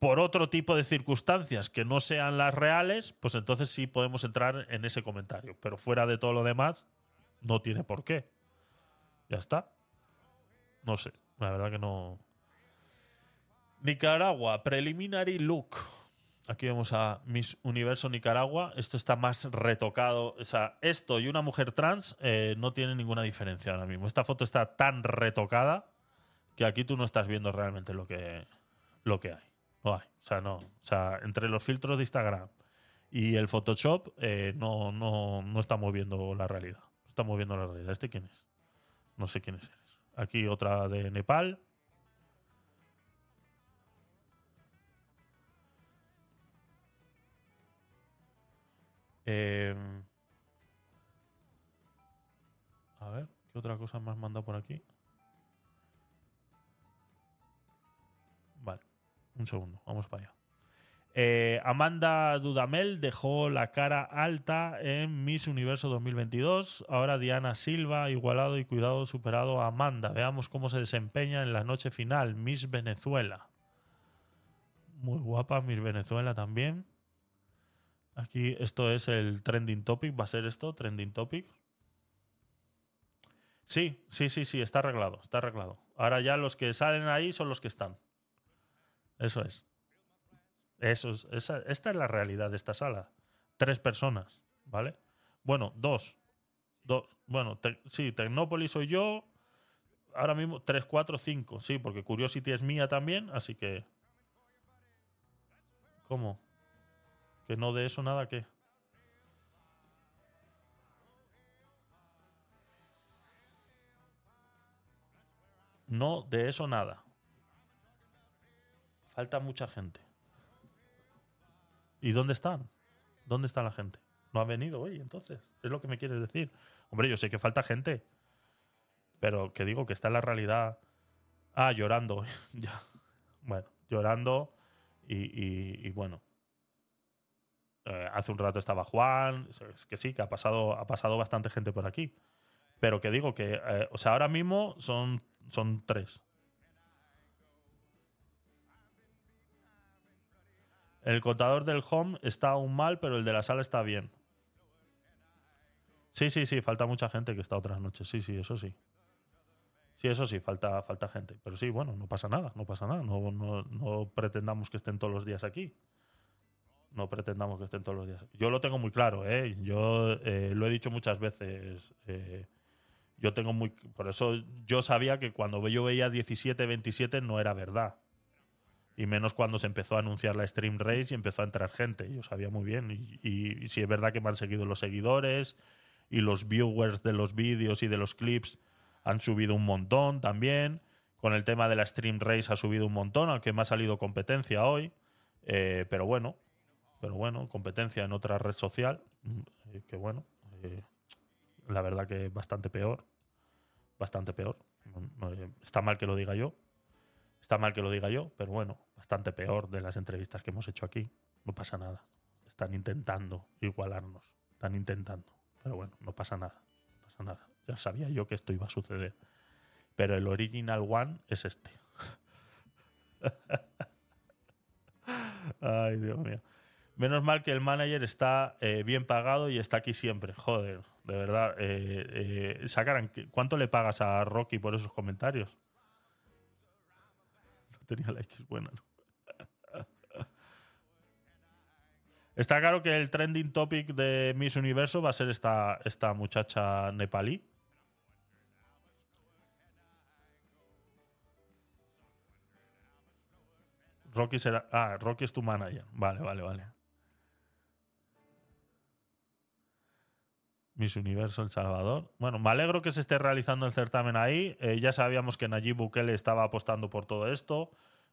por 0.00 0.18
otro 0.18 0.50
tipo 0.50 0.74
de 0.74 0.82
circunstancias 0.82 1.70
que 1.70 1.84
no 1.84 2.00
sean 2.00 2.36
las 2.36 2.52
reales, 2.52 3.12
pues 3.20 3.36
entonces 3.36 3.70
sí 3.70 3.86
podemos 3.86 4.24
entrar 4.24 4.66
en 4.70 4.84
ese 4.84 5.04
comentario. 5.04 5.56
Pero 5.60 5.76
fuera 5.76 6.04
de 6.04 6.18
todo 6.18 6.32
lo 6.32 6.42
demás, 6.42 6.84
no 7.40 7.62
tiene 7.62 7.84
por 7.84 8.02
qué. 8.02 8.28
Ya 9.28 9.38
está. 9.38 9.70
No 10.82 10.96
sé, 10.96 11.12
la 11.38 11.52
verdad 11.52 11.70
que 11.70 11.78
no. 11.78 12.18
Nicaragua, 13.82 14.64
preliminary 14.64 15.38
look. 15.38 15.76
Aquí 16.46 16.66
vemos 16.66 16.92
a 16.92 17.22
Miss 17.24 17.56
Universo 17.62 18.10
Nicaragua. 18.10 18.72
Esto 18.76 18.98
está 18.98 19.16
más 19.16 19.44
retocado. 19.50 20.34
O 20.38 20.44
sea, 20.44 20.78
esto 20.82 21.18
y 21.18 21.28
una 21.28 21.40
mujer 21.40 21.72
trans 21.72 22.16
eh, 22.20 22.54
no 22.58 22.74
tienen 22.74 22.98
ninguna 22.98 23.22
diferencia 23.22 23.72
ahora 23.72 23.86
mismo. 23.86 24.06
Esta 24.06 24.24
foto 24.24 24.44
está 24.44 24.76
tan 24.76 25.02
retocada 25.02 25.86
que 26.54 26.66
aquí 26.66 26.84
tú 26.84 26.96
no 26.96 27.04
estás 27.04 27.26
viendo 27.26 27.50
realmente 27.50 27.94
lo 27.94 28.06
que, 28.06 28.46
lo 29.04 29.20
que 29.20 29.32
hay. 29.32 29.44
No 29.82 29.94
hay. 29.94 30.06
O 30.20 30.24
sea, 30.24 30.42
no. 30.42 30.56
O 30.56 30.82
sea, 30.82 31.18
entre 31.22 31.48
los 31.48 31.64
filtros 31.64 31.96
de 31.96 32.02
Instagram 32.02 32.48
y 33.10 33.36
el 33.36 33.48
Photoshop 33.48 34.12
eh, 34.18 34.52
no, 34.56 34.92
no, 34.92 35.40
no 35.40 35.60
estamos 35.60 35.92
viendo 35.94 36.34
la 36.34 36.46
realidad. 36.46 36.80
Estamos 37.08 37.36
viendo 37.38 37.56
la 37.56 37.66
realidad. 37.66 37.92
¿Este 37.92 38.10
quién 38.10 38.26
es? 38.26 38.44
No 39.16 39.28
sé 39.28 39.40
quién 39.40 39.56
es. 39.56 39.70
Aquí 40.14 40.46
otra 40.46 40.88
de 40.88 41.10
Nepal. 41.10 41.58
Eh, 49.26 49.74
a 53.00 53.10
ver, 53.10 53.28
¿qué 53.52 53.58
otra 53.58 53.76
cosa 53.76 54.00
me 54.00 54.10
has 54.10 54.16
mandado 54.16 54.44
por 54.44 54.56
aquí? 54.56 54.82
Vale, 58.62 58.82
un 59.36 59.46
segundo, 59.46 59.80
vamos 59.84 60.08
para 60.08 60.24
allá. 60.24 60.34
Eh, 61.16 61.60
Amanda 61.62 62.36
Dudamel 62.40 63.00
dejó 63.00 63.48
la 63.48 63.70
cara 63.70 64.02
alta 64.02 64.80
en 64.80 65.24
Miss 65.24 65.46
Universo 65.46 65.88
2022. 65.88 66.84
Ahora 66.88 67.18
Diana 67.18 67.54
Silva, 67.54 68.10
igualado 68.10 68.58
y 68.58 68.64
cuidado, 68.64 69.06
superado 69.06 69.60
a 69.60 69.68
Amanda. 69.68 70.08
Veamos 70.08 70.48
cómo 70.48 70.68
se 70.70 70.80
desempeña 70.80 71.42
en 71.42 71.52
la 71.52 71.62
noche 71.62 71.92
final. 71.92 72.34
Miss 72.34 72.68
Venezuela. 72.68 73.48
Muy 74.96 75.20
guapa, 75.20 75.60
Miss 75.60 75.80
Venezuela 75.80 76.34
también. 76.34 76.84
Aquí 78.16 78.56
esto 78.60 78.90
es 78.92 79.08
el 79.08 79.42
trending 79.42 79.84
topic. 79.84 80.18
¿Va 80.18 80.24
a 80.24 80.28
ser 80.28 80.44
esto? 80.44 80.74
Trending 80.74 81.12
topic. 81.12 81.50
Sí, 83.66 84.04
sí, 84.10 84.28
sí, 84.28 84.44
sí, 84.44 84.60
está 84.60 84.80
arreglado, 84.80 85.20
está 85.22 85.38
arreglado. 85.38 85.78
Ahora 85.96 86.20
ya 86.20 86.36
los 86.36 86.54
que 86.54 86.72
salen 86.74 87.04
ahí 87.04 87.32
son 87.32 87.48
los 87.48 87.60
que 87.60 87.68
están. 87.68 87.96
Eso 89.18 89.42
es. 89.42 89.64
Eso 90.80 91.10
es 91.10 91.26
esa- 91.32 91.62
esta 91.66 91.90
es 91.90 91.96
la 91.96 92.06
realidad 92.06 92.50
de 92.50 92.56
esta 92.56 92.74
sala. 92.74 93.10
Tres 93.56 93.80
personas, 93.80 94.42
¿vale? 94.66 94.96
Bueno, 95.44 95.72
dos. 95.76 96.16
Dos. 96.82 97.08
Bueno, 97.26 97.58
sí, 97.86 98.12
Tecnópolis 98.12 98.72
soy 98.72 98.86
yo. 98.88 99.24
Ahora 100.14 100.34
mismo 100.34 100.60
tres, 100.62 100.84
cuatro, 100.84 101.16
cinco. 101.16 101.60
Sí, 101.60 101.78
porque 101.78 102.04
Curiosity 102.04 102.52
es 102.52 102.62
mía 102.62 102.86
también, 102.86 103.30
así 103.30 103.54
que... 103.54 103.84
¿Cómo? 106.06 106.38
Que 107.46 107.56
no 107.56 107.72
de 107.72 107.86
eso 107.86 108.02
nada, 108.02 108.26
¿qué? 108.28 108.46
No 115.86 116.22
de 116.22 116.48
eso 116.48 116.66
nada. 116.66 117.02
Falta 119.14 119.38
mucha 119.40 119.68
gente. 119.68 120.00
¿Y 122.00 122.12
dónde 122.12 122.32
están? 122.32 122.68
¿Dónde 123.26 123.46
está 123.46 123.62
la 123.62 123.70
gente? 123.70 123.98
No 124.32 124.40
ha 124.40 124.44
venido 124.44 124.80
hoy, 124.80 125.00
entonces. 125.00 125.40
Es 125.62 125.70
lo 125.70 125.80
que 125.80 125.88
me 125.88 125.98
quieres 125.98 126.20
decir. 126.20 126.50
Hombre, 126.90 127.08
yo 127.08 127.16
sé 127.16 127.30
que 127.30 127.38
falta 127.38 127.62
gente. 127.62 128.04
Pero 129.20 129.52
que 129.54 129.64
digo 129.64 129.86
que 129.86 129.92
está 129.92 130.10
la 130.10 130.20
realidad. 130.20 130.78
Ah, 131.54 131.72
llorando. 131.72 132.24
ya. 132.52 132.82
Bueno, 133.42 133.68
llorando. 133.88 134.52
Y 135.06 135.90
bueno. 135.90 136.20
Eh, 137.86 138.08
hace 138.12 138.32
un 138.32 138.38
rato 138.38 138.58
estaba 138.58 138.84
Juan. 138.84 139.48
Es 139.50 139.86
que 139.86 139.96
sí, 139.96 140.14
que 140.14 140.22
ha 140.22 140.28
pasado, 140.28 140.72
ha 140.72 140.86
pasado 140.86 141.18
bastante 141.18 141.50
gente 141.50 141.72
por 141.72 141.86
aquí. 141.86 142.14
Pero 142.80 143.00
que 143.00 143.10
digo 143.10 143.34
que. 143.34 143.60
eh, 143.64 143.88
o 143.92 143.98
sea, 143.98 144.12
ahora 144.12 144.28
mismo 144.28 144.74
son, 144.78 145.22
son 145.48 145.84
tres. 145.86 146.20
El 151.02 151.20
contador 151.20 151.64
del 151.64 151.82
home 151.88 152.18
está 152.22 152.50
aún 152.50 152.74
mal, 152.74 152.98
pero 152.98 153.18
el 153.18 153.24
de 153.24 153.32
la 153.32 153.42
sala 153.42 153.60
está 153.60 153.82
bien. 153.82 154.10
Sí, 156.12 156.30
sí, 156.30 156.46
sí, 156.46 156.62
falta 156.62 156.86
mucha 156.86 157.10
gente 157.10 157.34
que 157.34 157.42
está 157.42 157.56
otras 157.56 157.80
noches. 157.80 158.08
Sí, 158.08 158.22
sí, 158.22 158.36
eso 158.38 158.56
sí. 158.56 158.74
Sí, 159.96 160.08
eso 160.08 160.26
sí, 160.26 160.40
falta, 160.40 160.82
falta 160.82 161.08
gente. 161.08 161.36
Pero 161.42 161.56
sí, 161.56 161.70
bueno, 161.70 161.94
no 161.96 162.06
pasa 162.06 162.28
nada, 162.28 162.52
no 162.54 162.64
pasa 162.64 162.86
nada. 162.86 163.02
No, 163.02 163.30
no, 163.30 163.62
no 163.64 164.08
pretendamos 164.14 164.70
que 164.70 164.78
estén 164.78 164.98
todos 164.98 165.12
los 165.12 165.24
días 165.24 165.44
aquí. 165.44 165.74
No 166.94 167.08
pretendamos 167.10 167.58
que 167.58 167.64
estén 167.64 167.82
todos 167.82 167.98
los 167.98 168.06
días. 168.06 168.24
Yo 168.32 168.50
lo 168.50 168.60
tengo 168.60 168.78
muy 168.78 168.90
claro, 168.90 169.28
¿eh? 169.28 169.56
Yo 169.60 170.12
eh, 170.24 170.52
lo 170.54 170.66
he 170.66 170.70
dicho 170.70 170.90
muchas 170.90 171.18
veces. 171.18 171.94
eh, 172.06 172.46
yo 173.18 173.32
tengo 173.34 173.52
muy. 173.52 173.70
Por 173.70 174.08
eso 174.08 174.42
yo 174.66 174.82
sabía 174.82 175.18
que 175.18 175.32
cuando 175.32 175.66
yo 175.68 175.84
veía 175.84 176.10
17, 176.10 176.66
27 176.66 177.20
no 177.20 177.40
era 177.40 177.54
verdad. 177.54 177.96
Y 178.96 179.06
menos 179.06 179.34
cuando 179.34 179.58
se 179.58 179.66
empezó 179.66 179.96
a 179.96 180.00
anunciar 180.00 180.36
la 180.36 180.46
Stream 180.46 180.78
Race 180.78 181.08
y 181.10 181.14
empezó 181.14 181.42
a 181.42 181.44
entrar 181.44 181.68
gente. 181.70 182.12
Yo 182.12 182.22
sabía 182.22 182.48
muy 182.48 182.64
bien. 182.64 182.90
Y, 183.22 183.68
si 183.68 183.80
es 183.80 183.88
verdad 183.88 184.12
que 184.12 184.20
me 184.20 184.28
han 184.28 184.36
seguido 184.36 184.64
los 184.64 184.78
seguidores 184.78 185.56
y 186.10 186.20
los 186.20 186.46
viewers 186.48 187.02
de 187.02 187.12
los 187.12 187.34
vídeos 187.34 187.82
y 187.82 187.88
de 187.88 187.96
los 187.96 188.14
clips 188.14 188.58
han 189.02 189.20
subido 189.20 189.54
un 189.54 189.64
montón 189.64 190.20
también. 190.20 190.80
Con 191.16 191.32
el 191.32 191.42
tema 191.44 191.68
de 191.68 191.76
la 191.76 191.86
Stream 191.86 192.20
Race 192.20 192.52
ha 192.52 192.56
subido 192.56 192.86
un 192.86 192.92
montón, 192.92 193.30
aunque 193.30 193.52
me 193.52 193.62
ha 193.62 193.64
salido 193.64 193.98
competencia 193.98 194.64
hoy. 194.64 194.92
Eh, 195.42 195.86
pero 195.90 196.06
bueno, 196.06 196.36
pero 197.04 197.16
bueno, 197.16 197.50
competencia 197.50 198.02
en 198.02 198.14
otra 198.14 198.38
red 198.38 198.54
social. 198.54 199.04
mm, 199.24 199.40
eh, 199.74 199.82
que 199.86 199.94
bueno, 199.94 200.24
eh, 200.62 200.80
la 201.68 201.82
verdad 201.82 202.08
que 202.08 202.30
bastante 202.30 202.70
peor. 202.70 203.04
Bastante 203.98 204.32
peor. 204.32 204.56
No, 204.86 205.30
eh, 205.30 205.50
está 205.60 205.82
mal 205.82 205.98
que 205.98 206.06
lo 206.06 206.16
diga 206.16 206.34
yo. 206.34 206.54
Está 207.42 207.58
mal 207.58 207.74
que 207.74 207.82
lo 207.82 207.90
diga 207.90 208.08
yo, 208.08 208.32
pero 208.38 208.52
bueno, 208.52 208.78
bastante 208.96 209.32
peor 209.32 209.68
de 209.68 209.82
las 209.82 209.98
entrevistas 209.98 210.42
que 210.42 210.50
hemos 210.50 210.66
hecho 210.66 210.86
aquí. 210.86 211.10
No 211.44 211.54
pasa 211.54 211.76
nada. 211.76 212.02
Están 212.46 212.72
intentando 212.72 213.48
igualarnos. 213.60 214.24
Están 214.52 214.74
intentando. 214.74 215.30
Pero 215.62 215.76
bueno, 215.76 215.92
no 216.00 216.12
pasa 216.12 216.38
nada. 216.38 216.62
No 216.88 217.02
pasa 217.02 217.22
nada. 217.22 217.46
Ya 217.66 217.76
sabía 217.76 218.08
yo 218.08 218.26
que 218.26 218.34
esto 218.34 218.54
iba 218.54 218.64
a 218.64 218.70
suceder. 218.70 219.14
Pero 219.94 220.16
el 220.16 220.26
original 220.26 220.86
one 220.88 221.18
es 221.28 221.44
este. 221.44 221.70
Ay, 225.60 225.98
Dios 225.98 226.16
mío. 226.16 226.40
Menos 226.96 227.24
mal 227.24 227.42
que 227.42 227.50
el 227.50 227.60
manager 227.60 228.04
está 228.04 228.56
eh, 228.60 228.84
bien 228.84 229.04
pagado 229.04 229.50
y 229.50 229.58
está 229.58 229.78
aquí 229.78 229.94
siempre. 229.94 230.32
Joder, 230.32 230.80
de 231.04 231.16
verdad. 231.16 231.56
Eh, 231.58 232.60
eh, 232.62 232.68
Sakaran, 232.68 233.08
¿qué- 233.08 233.28
¿cuánto 233.30 233.56
le 233.56 233.66
pagas 233.68 234.00
a 234.00 234.24
Rocky 234.24 234.58
por 234.60 234.74
esos 234.76 234.92
comentarios? 234.92 235.58
No 237.72 237.78
tenía 237.86 238.12
la 238.12 238.20
X 238.20 238.46
buena. 238.48 238.70
Está 242.36 242.58
claro 242.60 242.82
que 242.82 242.96
el 242.96 243.10
trending 243.10 243.52
topic 243.52 243.94
de 243.94 244.32
Miss 244.36 244.56
Universo 244.56 245.00
va 245.02 245.10
a 245.10 245.12
ser 245.12 245.28
esta, 245.30 245.78
esta 245.84 246.14
muchacha 246.14 246.90
nepalí. 246.92 247.44
Rocky 254.14 254.38
será. 254.38 254.66
Ah, 254.72 254.96
Rocky 254.98 255.24
es 255.24 255.32
tu 255.32 255.42
manager. 255.42 255.84
Vale, 255.92 256.20
vale, 256.20 256.42
vale. 256.42 256.73
Miss 260.74 260.96
Universo 260.96 261.42
El 261.42 261.50
Salvador. 261.50 262.12
Bueno, 262.18 262.38
me 262.38 262.50
alegro 262.50 262.82
que 262.82 262.92
se 262.92 263.00
esté 263.00 263.18
realizando 263.18 263.66
el 263.66 263.72
certamen 263.72 264.16
ahí. 264.16 264.56
Eh, 264.60 264.80
ya 264.80 264.92
sabíamos 264.92 265.36
que 265.36 265.48
Nayib 265.48 265.76
Bukele 265.76 266.14
estaba 266.14 266.44
apostando 266.44 266.90
por 266.90 267.06
todo 267.06 267.32
esto. 267.32 267.70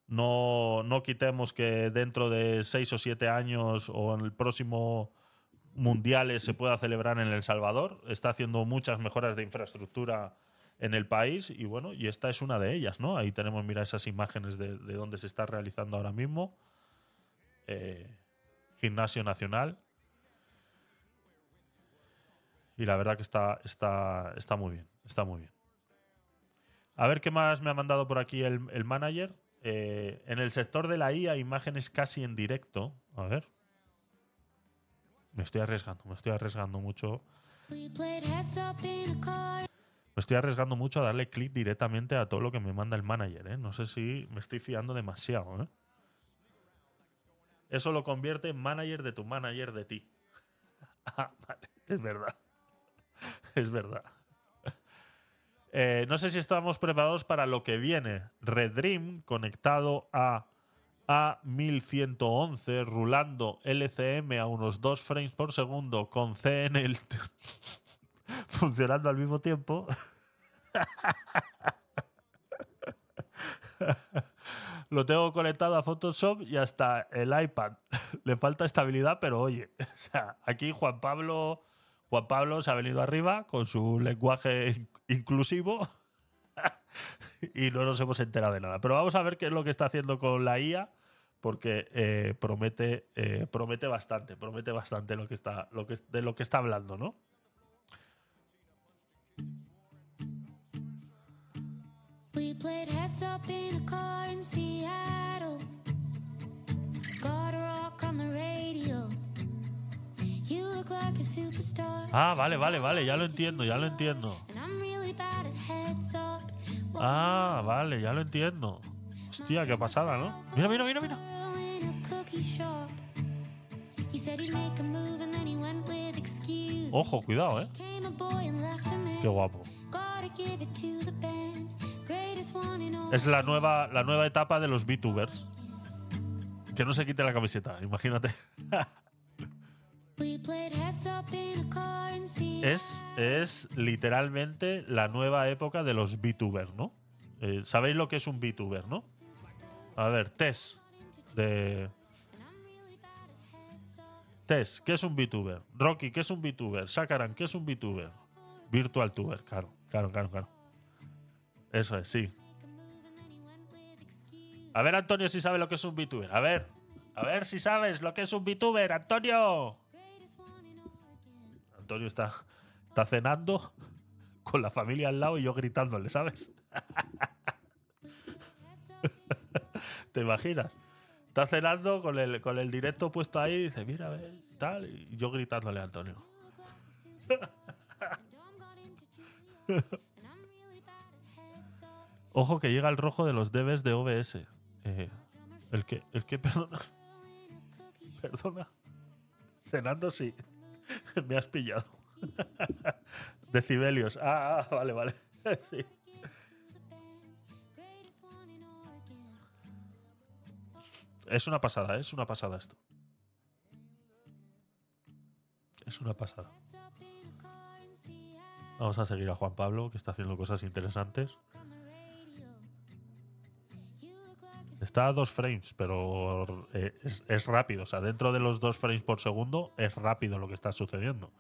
No, 0.07 0.83
no 0.83 1.03
quitemos 1.03 1.53
que 1.53 1.89
dentro 1.89 2.29
de 2.29 2.63
seis 2.63 2.91
o 2.93 2.97
siete 2.97 3.29
años 3.29 3.89
o 3.93 4.13
en 4.13 4.21
el 4.21 4.31
próximo 4.33 5.11
mundiales 5.73 6.43
se 6.43 6.53
pueda 6.53 6.77
celebrar 6.77 7.19
en 7.19 7.29
El 7.29 7.43
Salvador. 7.43 8.01
Está 8.07 8.29
haciendo 8.29 8.65
muchas 8.65 8.99
mejoras 8.99 9.35
de 9.35 9.43
infraestructura 9.43 10.35
en 10.79 10.93
el 10.93 11.07
país 11.07 11.49
y 11.49 11.65
bueno, 11.65 11.93
y 11.93 12.07
esta 12.07 12.29
es 12.29 12.41
una 12.41 12.59
de 12.59 12.73
ellas, 12.73 12.99
¿no? 12.99 13.17
Ahí 13.17 13.31
tenemos, 13.31 13.63
mira, 13.63 13.81
esas 13.83 14.07
imágenes 14.07 14.57
de, 14.57 14.77
de 14.77 14.93
donde 14.95 15.17
se 15.17 15.27
está 15.27 15.45
realizando 15.45 15.97
ahora 15.97 16.11
mismo. 16.11 16.57
Eh, 17.67 18.17
Gimnasio 18.79 19.23
Nacional. 19.23 19.77
Y 22.81 22.85
la 22.87 22.95
verdad 22.95 23.15
que 23.15 23.21
está, 23.21 23.61
está, 23.63 24.33
está 24.37 24.55
muy 24.55 24.71
bien, 24.71 24.87
está 25.05 25.23
muy 25.23 25.41
bien. 25.41 25.51
A 26.95 27.07
ver 27.07 27.21
qué 27.21 27.29
más 27.29 27.61
me 27.61 27.69
ha 27.69 27.75
mandado 27.75 28.07
por 28.07 28.17
aquí 28.17 28.41
el, 28.41 28.59
el 28.71 28.85
manager. 28.85 29.35
Eh, 29.61 30.23
en 30.25 30.39
el 30.39 30.49
sector 30.49 30.87
de 30.87 30.97
la 30.97 31.13
IA, 31.13 31.37
imágenes 31.37 31.91
casi 31.91 32.23
en 32.23 32.35
directo. 32.35 32.99
A 33.15 33.27
ver. 33.27 33.47
Me 35.33 35.43
estoy 35.43 35.61
arriesgando, 35.61 36.03
me 36.05 36.15
estoy 36.15 36.31
arriesgando 36.31 36.79
mucho. 36.79 37.21
Me 37.69 37.85
estoy 40.19 40.37
arriesgando 40.37 40.75
mucho 40.75 41.01
a 41.01 41.03
darle 41.03 41.29
clic 41.29 41.53
directamente 41.53 42.15
a 42.15 42.29
todo 42.29 42.39
lo 42.39 42.51
que 42.51 42.59
me 42.59 42.73
manda 42.73 42.95
el 42.95 43.03
manager. 43.03 43.45
¿eh? 43.45 43.57
No 43.59 43.73
sé 43.73 43.85
si 43.85 44.27
me 44.31 44.39
estoy 44.39 44.59
fiando 44.59 44.95
demasiado. 44.95 45.61
¿eh? 45.61 45.67
Eso 47.69 47.91
lo 47.91 48.03
convierte 48.03 48.49
en 48.49 48.57
manager 48.57 49.03
de 49.03 49.11
tu 49.11 49.23
manager 49.23 49.71
de 49.71 49.85
ti. 49.85 50.07
Ah, 51.17 51.31
vale, 51.47 51.69
es 51.87 52.01
verdad. 52.01 52.37
Es 53.55 53.69
verdad. 53.69 54.03
Eh, 55.73 56.05
no 56.09 56.17
sé 56.17 56.31
si 56.31 56.39
estamos 56.39 56.79
preparados 56.79 57.23
para 57.23 57.45
lo 57.45 57.63
que 57.63 57.77
viene. 57.77 58.23
Red 58.41 58.73
Dream 58.73 59.21
conectado 59.21 60.09
a 60.11 60.47
A1111, 61.07 62.85
rulando 62.85 63.59
LCM 63.63 64.39
a 64.39 64.47
unos 64.47 64.81
2 64.81 65.01
frames 65.01 65.31
por 65.31 65.53
segundo 65.53 66.09
con 66.09 66.33
CNL 66.33 66.97
funcionando 68.47 69.09
al 69.09 69.17
mismo 69.17 69.39
tiempo. 69.39 69.87
Lo 74.89 75.05
tengo 75.05 75.31
conectado 75.31 75.77
a 75.77 75.83
Photoshop 75.83 76.41
y 76.41 76.57
hasta 76.57 77.07
el 77.11 77.31
iPad. 77.41 77.77
Le 78.25 78.35
falta 78.35 78.65
estabilidad, 78.65 79.19
pero 79.21 79.39
oye, 79.39 79.71
o 79.79 79.85
sea, 79.95 80.37
aquí 80.43 80.71
Juan 80.71 80.99
Pablo, 80.99 81.63
Juan 82.11 82.27
Pablo 82.27 82.61
se 82.61 82.69
ha 82.69 82.73
venido 82.73 83.01
arriba 83.01 83.47
con 83.47 83.67
su 83.67 84.01
lenguaje 84.01 84.71
in- 84.71 84.89
inclusivo 85.07 85.87
y 87.55 87.71
no 87.71 87.85
nos 87.85 88.01
hemos 88.01 88.19
enterado 88.19 88.53
de 88.53 88.59
nada. 88.59 88.81
Pero 88.81 88.95
vamos 88.95 89.15
a 89.15 89.23
ver 89.23 89.37
qué 89.37 89.45
es 89.45 89.53
lo 89.53 89.63
que 89.63 89.69
está 89.69 89.85
haciendo 89.85 90.19
con 90.19 90.43
la 90.43 90.59
IA, 90.59 90.91
porque 91.39 91.87
eh, 91.93 92.35
promete, 92.37 93.07
eh, 93.15 93.47
promete 93.49 93.87
bastante, 93.87 94.35
promete 94.35 94.73
bastante 94.73 95.15
lo 95.15 95.25
que 95.25 95.35
está, 95.35 95.69
lo 95.71 95.87
que, 95.87 95.95
de 96.09 96.21
lo 96.21 96.35
que 96.35 96.43
está 96.43 96.57
hablando, 96.57 96.97
¿no? 96.97 97.15
Ah, 112.11 112.33
vale, 112.35 112.57
vale, 112.57 112.79
vale, 112.79 113.05
ya 113.05 113.15
lo 113.17 113.25
entiendo, 113.25 113.63
ya 113.63 113.77
lo 113.77 113.87
entiendo. 113.87 114.37
Ah, 116.95 117.61
vale, 117.65 118.01
ya 118.01 118.13
lo 118.13 118.21
entiendo. 118.21 118.81
Hostia, 119.29 119.65
qué 119.65 119.77
pasada, 119.77 120.17
¿no? 120.17 120.43
Mira, 120.55 120.67
mira, 120.67 120.83
mira, 120.83 121.01
mira. 121.01 121.17
Ojo, 126.91 127.21
cuidado, 127.21 127.61
¿eh? 127.61 127.69
Qué 129.21 129.27
guapo. 129.27 129.63
Es 133.13 133.25
la 133.25 133.43
nueva, 133.43 133.87
la 133.87 134.03
nueva 134.03 134.25
etapa 134.25 134.59
de 134.59 134.67
los 134.67 134.85
VTubers. 134.85 135.47
Que 136.75 136.85
no 136.85 136.93
se 136.93 137.05
quite 137.05 137.23
la 137.23 137.33
camiseta, 137.33 137.77
imagínate. 137.81 138.31
es, 142.63 143.03
es 143.17 143.67
literalmente 143.75 144.83
la 144.87 145.07
nueva 145.07 145.49
época 145.49 145.83
de 145.83 145.93
los 145.93 146.21
VTubers, 146.21 146.73
¿no? 146.75 146.93
Eh, 147.41 147.61
Sabéis 147.63 147.95
lo 147.95 148.07
que 148.07 148.17
es 148.17 148.27
un 148.27 148.39
VTuber, 148.39 148.87
¿no? 148.87 149.03
A 149.95 150.07
ver, 150.09 150.29
Tess. 150.29 150.79
De. 151.35 151.89
Tess, 154.45 154.81
¿qué 154.81 154.93
es 154.93 155.03
un 155.03 155.15
VTuber? 155.15 155.61
Rocky, 155.77 156.11
¿qué 156.11 156.19
es 156.19 156.29
un 156.29 156.41
VTuber? 156.41 156.89
Sakaran, 156.89 157.33
¿qué 157.33 157.45
es 157.45 157.55
un 157.55 157.65
VTuber? 157.65 158.11
Virtual 158.69 159.13
Tuber, 159.13 159.43
claro, 159.43 159.73
claro, 159.89 160.11
claro, 160.11 160.29
claro. 160.29 160.49
Eso 161.71 161.97
es, 161.97 162.07
sí. 162.07 162.29
A 164.73 164.81
ver, 164.81 164.95
Antonio, 164.95 165.27
si 165.29 165.41
sabe 165.41 165.57
lo 165.57 165.67
que 165.67 165.75
es 165.75 165.83
un 165.83 165.95
VTuber. 165.95 166.33
A 166.33 166.39
ver, 166.39 166.67
a 167.15 167.25
ver 167.25 167.45
si 167.45 167.59
sabes 167.59 168.01
lo 168.01 168.13
que 168.13 168.21
es 168.21 168.33
un 168.33 168.43
VTuber, 168.43 168.91
Antonio. 168.91 169.80
Antonio 171.81 172.07
está, 172.07 172.33
está 172.87 173.05
cenando 173.05 173.73
con 174.43 174.61
la 174.61 174.71
familia 174.71 175.09
al 175.09 175.19
lado 175.19 175.37
y 175.37 175.43
yo 175.43 175.53
gritándole, 175.53 176.09
¿sabes? 176.09 176.51
¿Te 180.11 180.21
imaginas? 180.21 180.71
Está 181.27 181.45
cenando 181.47 182.01
con 182.01 182.17
el, 182.19 182.41
con 182.41 182.59
el 182.59 182.71
directo 182.71 183.11
puesto 183.11 183.39
ahí 183.39 183.53
y 183.53 183.63
dice, 183.63 183.85
mira, 183.85 184.09
ve, 184.09 184.33
tal, 184.57 184.89
y 184.89 185.15
yo 185.15 185.31
gritándole 185.31 185.79
a 185.79 185.83
Antonio. 185.83 186.25
Ojo 192.33 192.59
que 192.59 192.71
llega 192.71 192.89
el 192.89 192.97
rojo 192.97 193.25
de 193.25 193.33
los 193.33 193.51
debes 193.51 193.83
de 193.83 193.93
OBS. 193.93 194.35
Eh, 194.83 195.09
el 195.71 195.85
que, 195.85 196.03
el 196.13 196.25
que, 196.25 196.39
perdona. 196.39 196.79
Perdona. 198.21 198.69
Cenando 199.69 200.11
sí. 200.11 200.33
Me 201.27 201.37
has 201.37 201.47
pillado. 201.47 201.85
Decibelios. 203.51 204.17
Ah, 204.21 204.59
ah, 204.59 204.75
vale, 204.75 204.93
vale. 204.93 205.15
Sí. 205.69 205.85
Es 211.27 211.47
una 211.47 211.61
pasada, 211.61 211.97
es 211.97 212.11
una 212.13 212.27
pasada 212.27 212.57
esto. 212.57 212.75
Es 215.85 215.99
una 216.01 216.13
pasada. 216.13 216.51
Vamos 218.77 218.99
a 218.99 219.05
seguir 219.05 219.29
a 219.29 219.35
Juan 219.35 219.55
Pablo, 219.55 219.89
que 219.91 219.97
está 219.97 220.11
haciendo 220.11 220.35
cosas 220.35 220.63
interesantes. 220.63 221.37
Está 224.81 225.05
a 225.05 225.13
dos 225.13 225.29
frames, 225.29 225.75
pero 225.75 226.67
eh, 226.73 226.91
es, 227.03 227.45
rápido. 227.45 227.83
O 227.83 227.85
sea, 227.85 228.01
dentro 228.01 228.33
de 228.33 228.39
los 228.39 228.59
dos 228.59 228.77
frames 228.77 229.03
por 229.03 229.19
segundo 229.19 229.73
es 229.77 229.93
rápido 229.95 230.39
lo 230.39 230.47
que 230.47 230.55
está 230.55 230.71
sucediendo. 230.71 231.31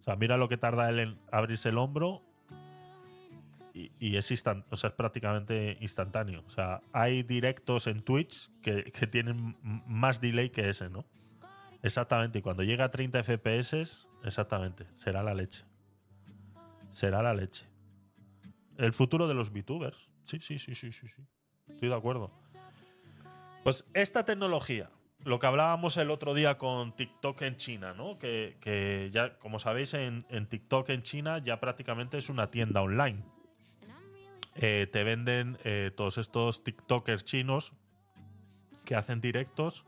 O 0.00 0.04
sea, 0.04 0.14
mira 0.14 0.36
lo 0.36 0.48
que 0.48 0.56
tarda 0.56 0.88
él 0.88 1.00
en 1.00 1.18
abrirse 1.32 1.70
el 1.70 1.78
hombro 1.78 2.22
y, 3.74 4.16
es, 4.16 4.30
instan- 4.30 4.64
o 4.70 4.76
sea, 4.76 4.90
es 4.90 4.96
prácticamente 4.96 5.76
instantáneo. 5.80 6.44
O 6.46 6.50
sea, 6.50 6.80
hay 6.92 7.24
directos 7.24 7.88
en 7.88 8.02
Twitch 8.02 8.50
que, 8.62 8.84
que 8.84 9.06
tienen 9.06 9.56
más 9.62 10.20
delay 10.20 10.50
que 10.50 10.68
ese, 10.68 10.88
¿no? 10.88 11.04
Exactamente. 11.82 12.38
Y 12.38 12.42
cuando 12.42 12.62
llega 12.62 12.84
a 12.84 12.90
30 12.90 13.22
FPS, 13.22 14.06
exactamente, 14.24 14.86
será 14.94 15.22
la 15.22 15.34
leche. 15.34 15.64
Será 16.92 17.22
la 17.22 17.34
leche. 17.34 17.66
El 18.76 18.92
futuro 18.92 19.26
de 19.26 19.34
los 19.34 19.50
VTubers. 19.50 20.08
Sí, 20.24 20.38
sí, 20.40 20.58
sí, 20.58 20.74
sí, 20.74 20.92
sí, 20.92 21.08
sí. 21.08 21.22
Estoy 21.68 21.88
de 21.88 21.94
acuerdo. 21.94 22.32
Pues 23.68 23.84
esta 23.92 24.24
tecnología, 24.24 24.88
lo 25.24 25.38
que 25.38 25.46
hablábamos 25.46 25.98
el 25.98 26.10
otro 26.10 26.32
día 26.32 26.56
con 26.56 26.96
TikTok 26.96 27.42
en 27.42 27.56
China, 27.56 27.92
¿no? 27.92 28.18
Que, 28.18 28.56
que 28.62 29.10
ya, 29.12 29.38
como 29.38 29.58
sabéis, 29.58 29.92
en, 29.92 30.24
en 30.30 30.46
TikTok 30.46 30.88
en 30.88 31.02
China 31.02 31.36
ya 31.36 31.60
prácticamente 31.60 32.16
es 32.16 32.30
una 32.30 32.50
tienda 32.50 32.80
online. 32.80 33.22
Eh, 34.54 34.88
te 34.90 35.04
venden 35.04 35.58
eh, 35.64 35.90
todos 35.94 36.16
estos 36.16 36.64
TikTokers 36.64 37.26
chinos 37.26 37.74
que 38.86 38.96
hacen 38.96 39.20
directos. 39.20 39.84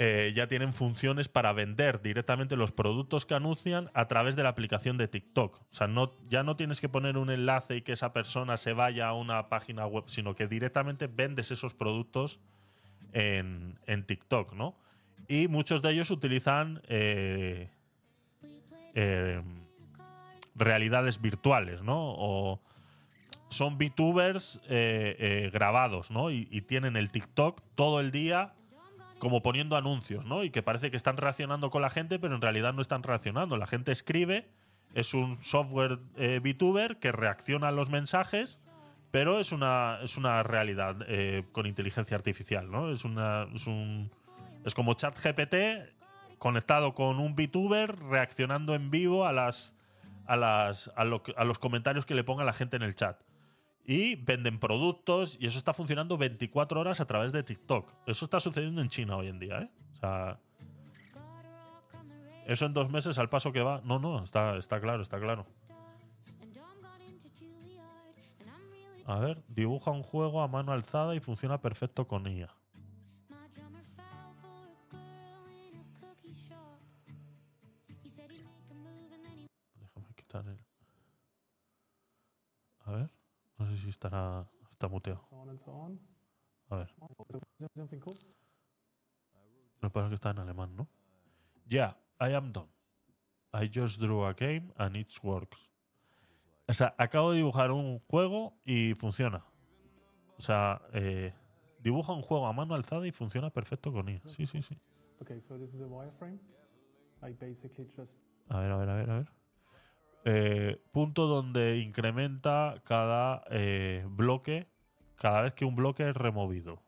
Eh, 0.00 0.32
ya 0.32 0.46
tienen 0.46 0.74
funciones 0.74 1.28
para 1.28 1.52
vender 1.52 2.00
directamente 2.00 2.54
los 2.54 2.70
productos 2.70 3.26
que 3.26 3.34
anuncian 3.34 3.90
a 3.94 4.06
través 4.06 4.36
de 4.36 4.44
la 4.44 4.50
aplicación 4.50 4.96
de 4.96 5.08
TikTok. 5.08 5.56
O 5.56 5.66
sea, 5.70 5.88
no, 5.88 6.14
ya 6.28 6.44
no 6.44 6.54
tienes 6.54 6.80
que 6.80 6.88
poner 6.88 7.18
un 7.18 7.30
enlace 7.30 7.78
y 7.78 7.82
que 7.82 7.94
esa 7.94 8.12
persona 8.12 8.56
se 8.58 8.74
vaya 8.74 9.08
a 9.08 9.14
una 9.14 9.48
página 9.48 9.86
web, 9.86 10.04
sino 10.06 10.36
que 10.36 10.46
directamente 10.46 11.08
vendes 11.08 11.50
esos 11.50 11.74
productos 11.74 12.38
en, 13.12 13.76
en 13.88 14.04
TikTok, 14.04 14.52
¿no? 14.52 14.76
Y 15.26 15.48
muchos 15.48 15.82
de 15.82 15.90
ellos 15.90 16.12
utilizan 16.12 16.80
eh, 16.86 17.68
eh, 18.94 19.42
realidades 20.54 21.20
virtuales, 21.20 21.82
¿no? 21.82 22.14
O 22.16 22.60
son 23.48 23.78
VTubers 23.78 24.60
grabados, 25.50 26.12
¿no? 26.12 26.30
Y 26.30 26.44
tienen 26.68 26.96
el 26.96 27.10
TikTok 27.10 27.62
todo 27.74 27.98
el 27.98 28.12
día 28.12 28.52
como 29.18 29.42
poniendo 29.42 29.76
anuncios, 29.76 30.24
¿no? 30.24 30.44
Y 30.44 30.50
que 30.50 30.62
parece 30.62 30.90
que 30.90 30.96
están 30.96 31.16
reaccionando 31.16 31.70
con 31.70 31.82
la 31.82 31.90
gente, 31.90 32.18
pero 32.18 32.34
en 32.34 32.40
realidad 32.40 32.72
no 32.72 32.82
están 32.82 33.02
reaccionando. 33.02 33.56
La 33.56 33.66
gente 33.66 33.92
escribe, 33.92 34.48
es 34.94 35.14
un 35.14 35.42
software 35.42 35.98
eh, 36.16 36.40
VTuber 36.42 36.98
que 36.98 37.12
reacciona 37.12 37.68
a 37.68 37.72
los 37.72 37.90
mensajes, 37.90 38.60
pero 39.10 39.40
es 39.40 39.52
una, 39.52 39.98
es 40.02 40.16
una 40.16 40.42
realidad 40.42 40.96
eh, 41.08 41.44
con 41.52 41.66
inteligencia 41.66 42.16
artificial, 42.16 42.70
¿no? 42.70 42.90
Es, 42.90 43.04
una, 43.04 43.48
es, 43.54 43.66
un, 43.66 44.10
es 44.64 44.74
como 44.74 44.94
ChatGPT 44.94 45.54
conectado 46.38 46.94
con 46.94 47.18
un 47.18 47.34
VTuber 47.34 47.98
reaccionando 47.98 48.74
en 48.74 48.90
vivo 48.90 49.26
a, 49.26 49.32
las, 49.32 49.74
a, 50.26 50.36
las, 50.36 50.88
a, 50.96 51.02
a 51.02 51.44
los 51.44 51.58
comentarios 51.58 52.06
que 52.06 52.14
le 52.14 52.22
ponga 52.22 52.44
la 52.44 52.52
gente 52.52 52.76
en 52.76 52.82
el 52.82 52.94
chat 52.94 53.20
y 53.88 54.16
venden 54.16 54.58
productos 54.58 55.38
y 55.40 55.46
eso 55.46 55.56
está 55.56 55.72
funcionando 55.72 56.18
24 56.18 56.78
horas 56.78 57.00
a 57.00 57.06
través 57.06 57.32
de 57.32 57.42
TikTok. 57.42 57.94
Eso 58.06 58.26
está 58.26 58.38
sucediendo 58.38 58.82
en 58.82 58.90
China 58.90 59.16
hoy 59.16 59.28
en 59.28 59.38
día, 59.38 59.60
¿eh? 59.60 59.70
O 59.94 59.96
sea, 59.96 60.38
eso 62.44 62.66
en 62.66 62.74
dos 62.74 62.90
meses 62.90 63.16
al 63.16 63.30
paso 63.30 63.50
que 63.50 63.62
va. 63.62 63.80
No, 63.84 63.98
no, 63.98 64.22
está, 64.22 64.58
está 64.58 64.78
claro, 64.78 65.02
está 65.02 65.18
claro. 65.18 65.46
A 69.06 69.20
ver, 69.20 69.42
dibuja 69.48 69.90
un 69.90 70.02
juego 70.02 70.42
a 70.42 70.48
mano 70.48 70.72
alzada 70.72 71.14
y 71.14 71.20
funciona 71.20 71.62
perfecto 71.62 72.06
con 72.06 72.26
ella. 72.26 72.54
Déjame 79.80 80.14
quitar 80.14 80.46
el... 80.46 80.58
A 82.84 82.92
ver 82.92 83.17
muteado. 84.88 85.20
so 85.28 85.36
on 85.36 85.48
and 85.48 85.58
so 85.58 85.72
on. 85.72 86.00
A 86.70 86.76
ver. 86.76 86.94
Cool? 88.00 88.18
Lo 89.80 89.92
que 89.92 90.14
está 90.14 90.30
en 90.30 90.38
alemán, 90.38 90.74
¿no? 90.76 90.88
Yeah, 91.68 91.96
I 92.20 92.34
am 92.34 92.52
done. 92.52 92.68
I 93.52 93.70
just 93.72 93.98
drew 94.00 94.24
a 94.24 94.34
game 94.34 94.72
and 94.76 94.96
it 94.96 95.08
works. 95.22 95.70
O 96.68 96.72
sea, 96.72 96.94
acabo 96.98 97.30
de 97.30 97.38
dibujar 97.38 97.70
un 97.70 97.98
juego 98.00 98.58
y 98.64 98.94
funciona. 98.94 99.44
O 100.36 100.42
sea, 100.42 100.82
eh, 100.92 101.32
dibuja 101.80 102.12
un 102.12 102.22
juego 102.22 102.46
a 102.46 102.52
mano 102.52 102.74
alzada 102.74 103.06
y 103.06 103.12
funciona 103.12 103.50
perfecto 103.50 103.92
con 103.92 104.08
IA. 104.08 104.20
Sí, 104.26 104.46
sí, 104.46 104.62
sí. 104.62 104.78
A 108.48 108.60
ver, 108.60 108.70
a 108.70 108.76
ver, 108.76 108.90
a 108.90 108.94
ver, 108.94 109.10
a 109.10 109.18
ver. 109.18 109.37
Eh, 110.24 110.80
punto 110.92 111.26
donde 111.26 111.78
incrementa 111.78 112.82
cada 112.84 113.44
eh, 113.50 114.04
bloque, 114.08 114.68
cada 115.16 115.42
vez 115.42 115.54
que 115.54 115.64
un 115.64 115.76
bloque 115.76 116.08
es 116.08 116.16
removido. 116.16 116.82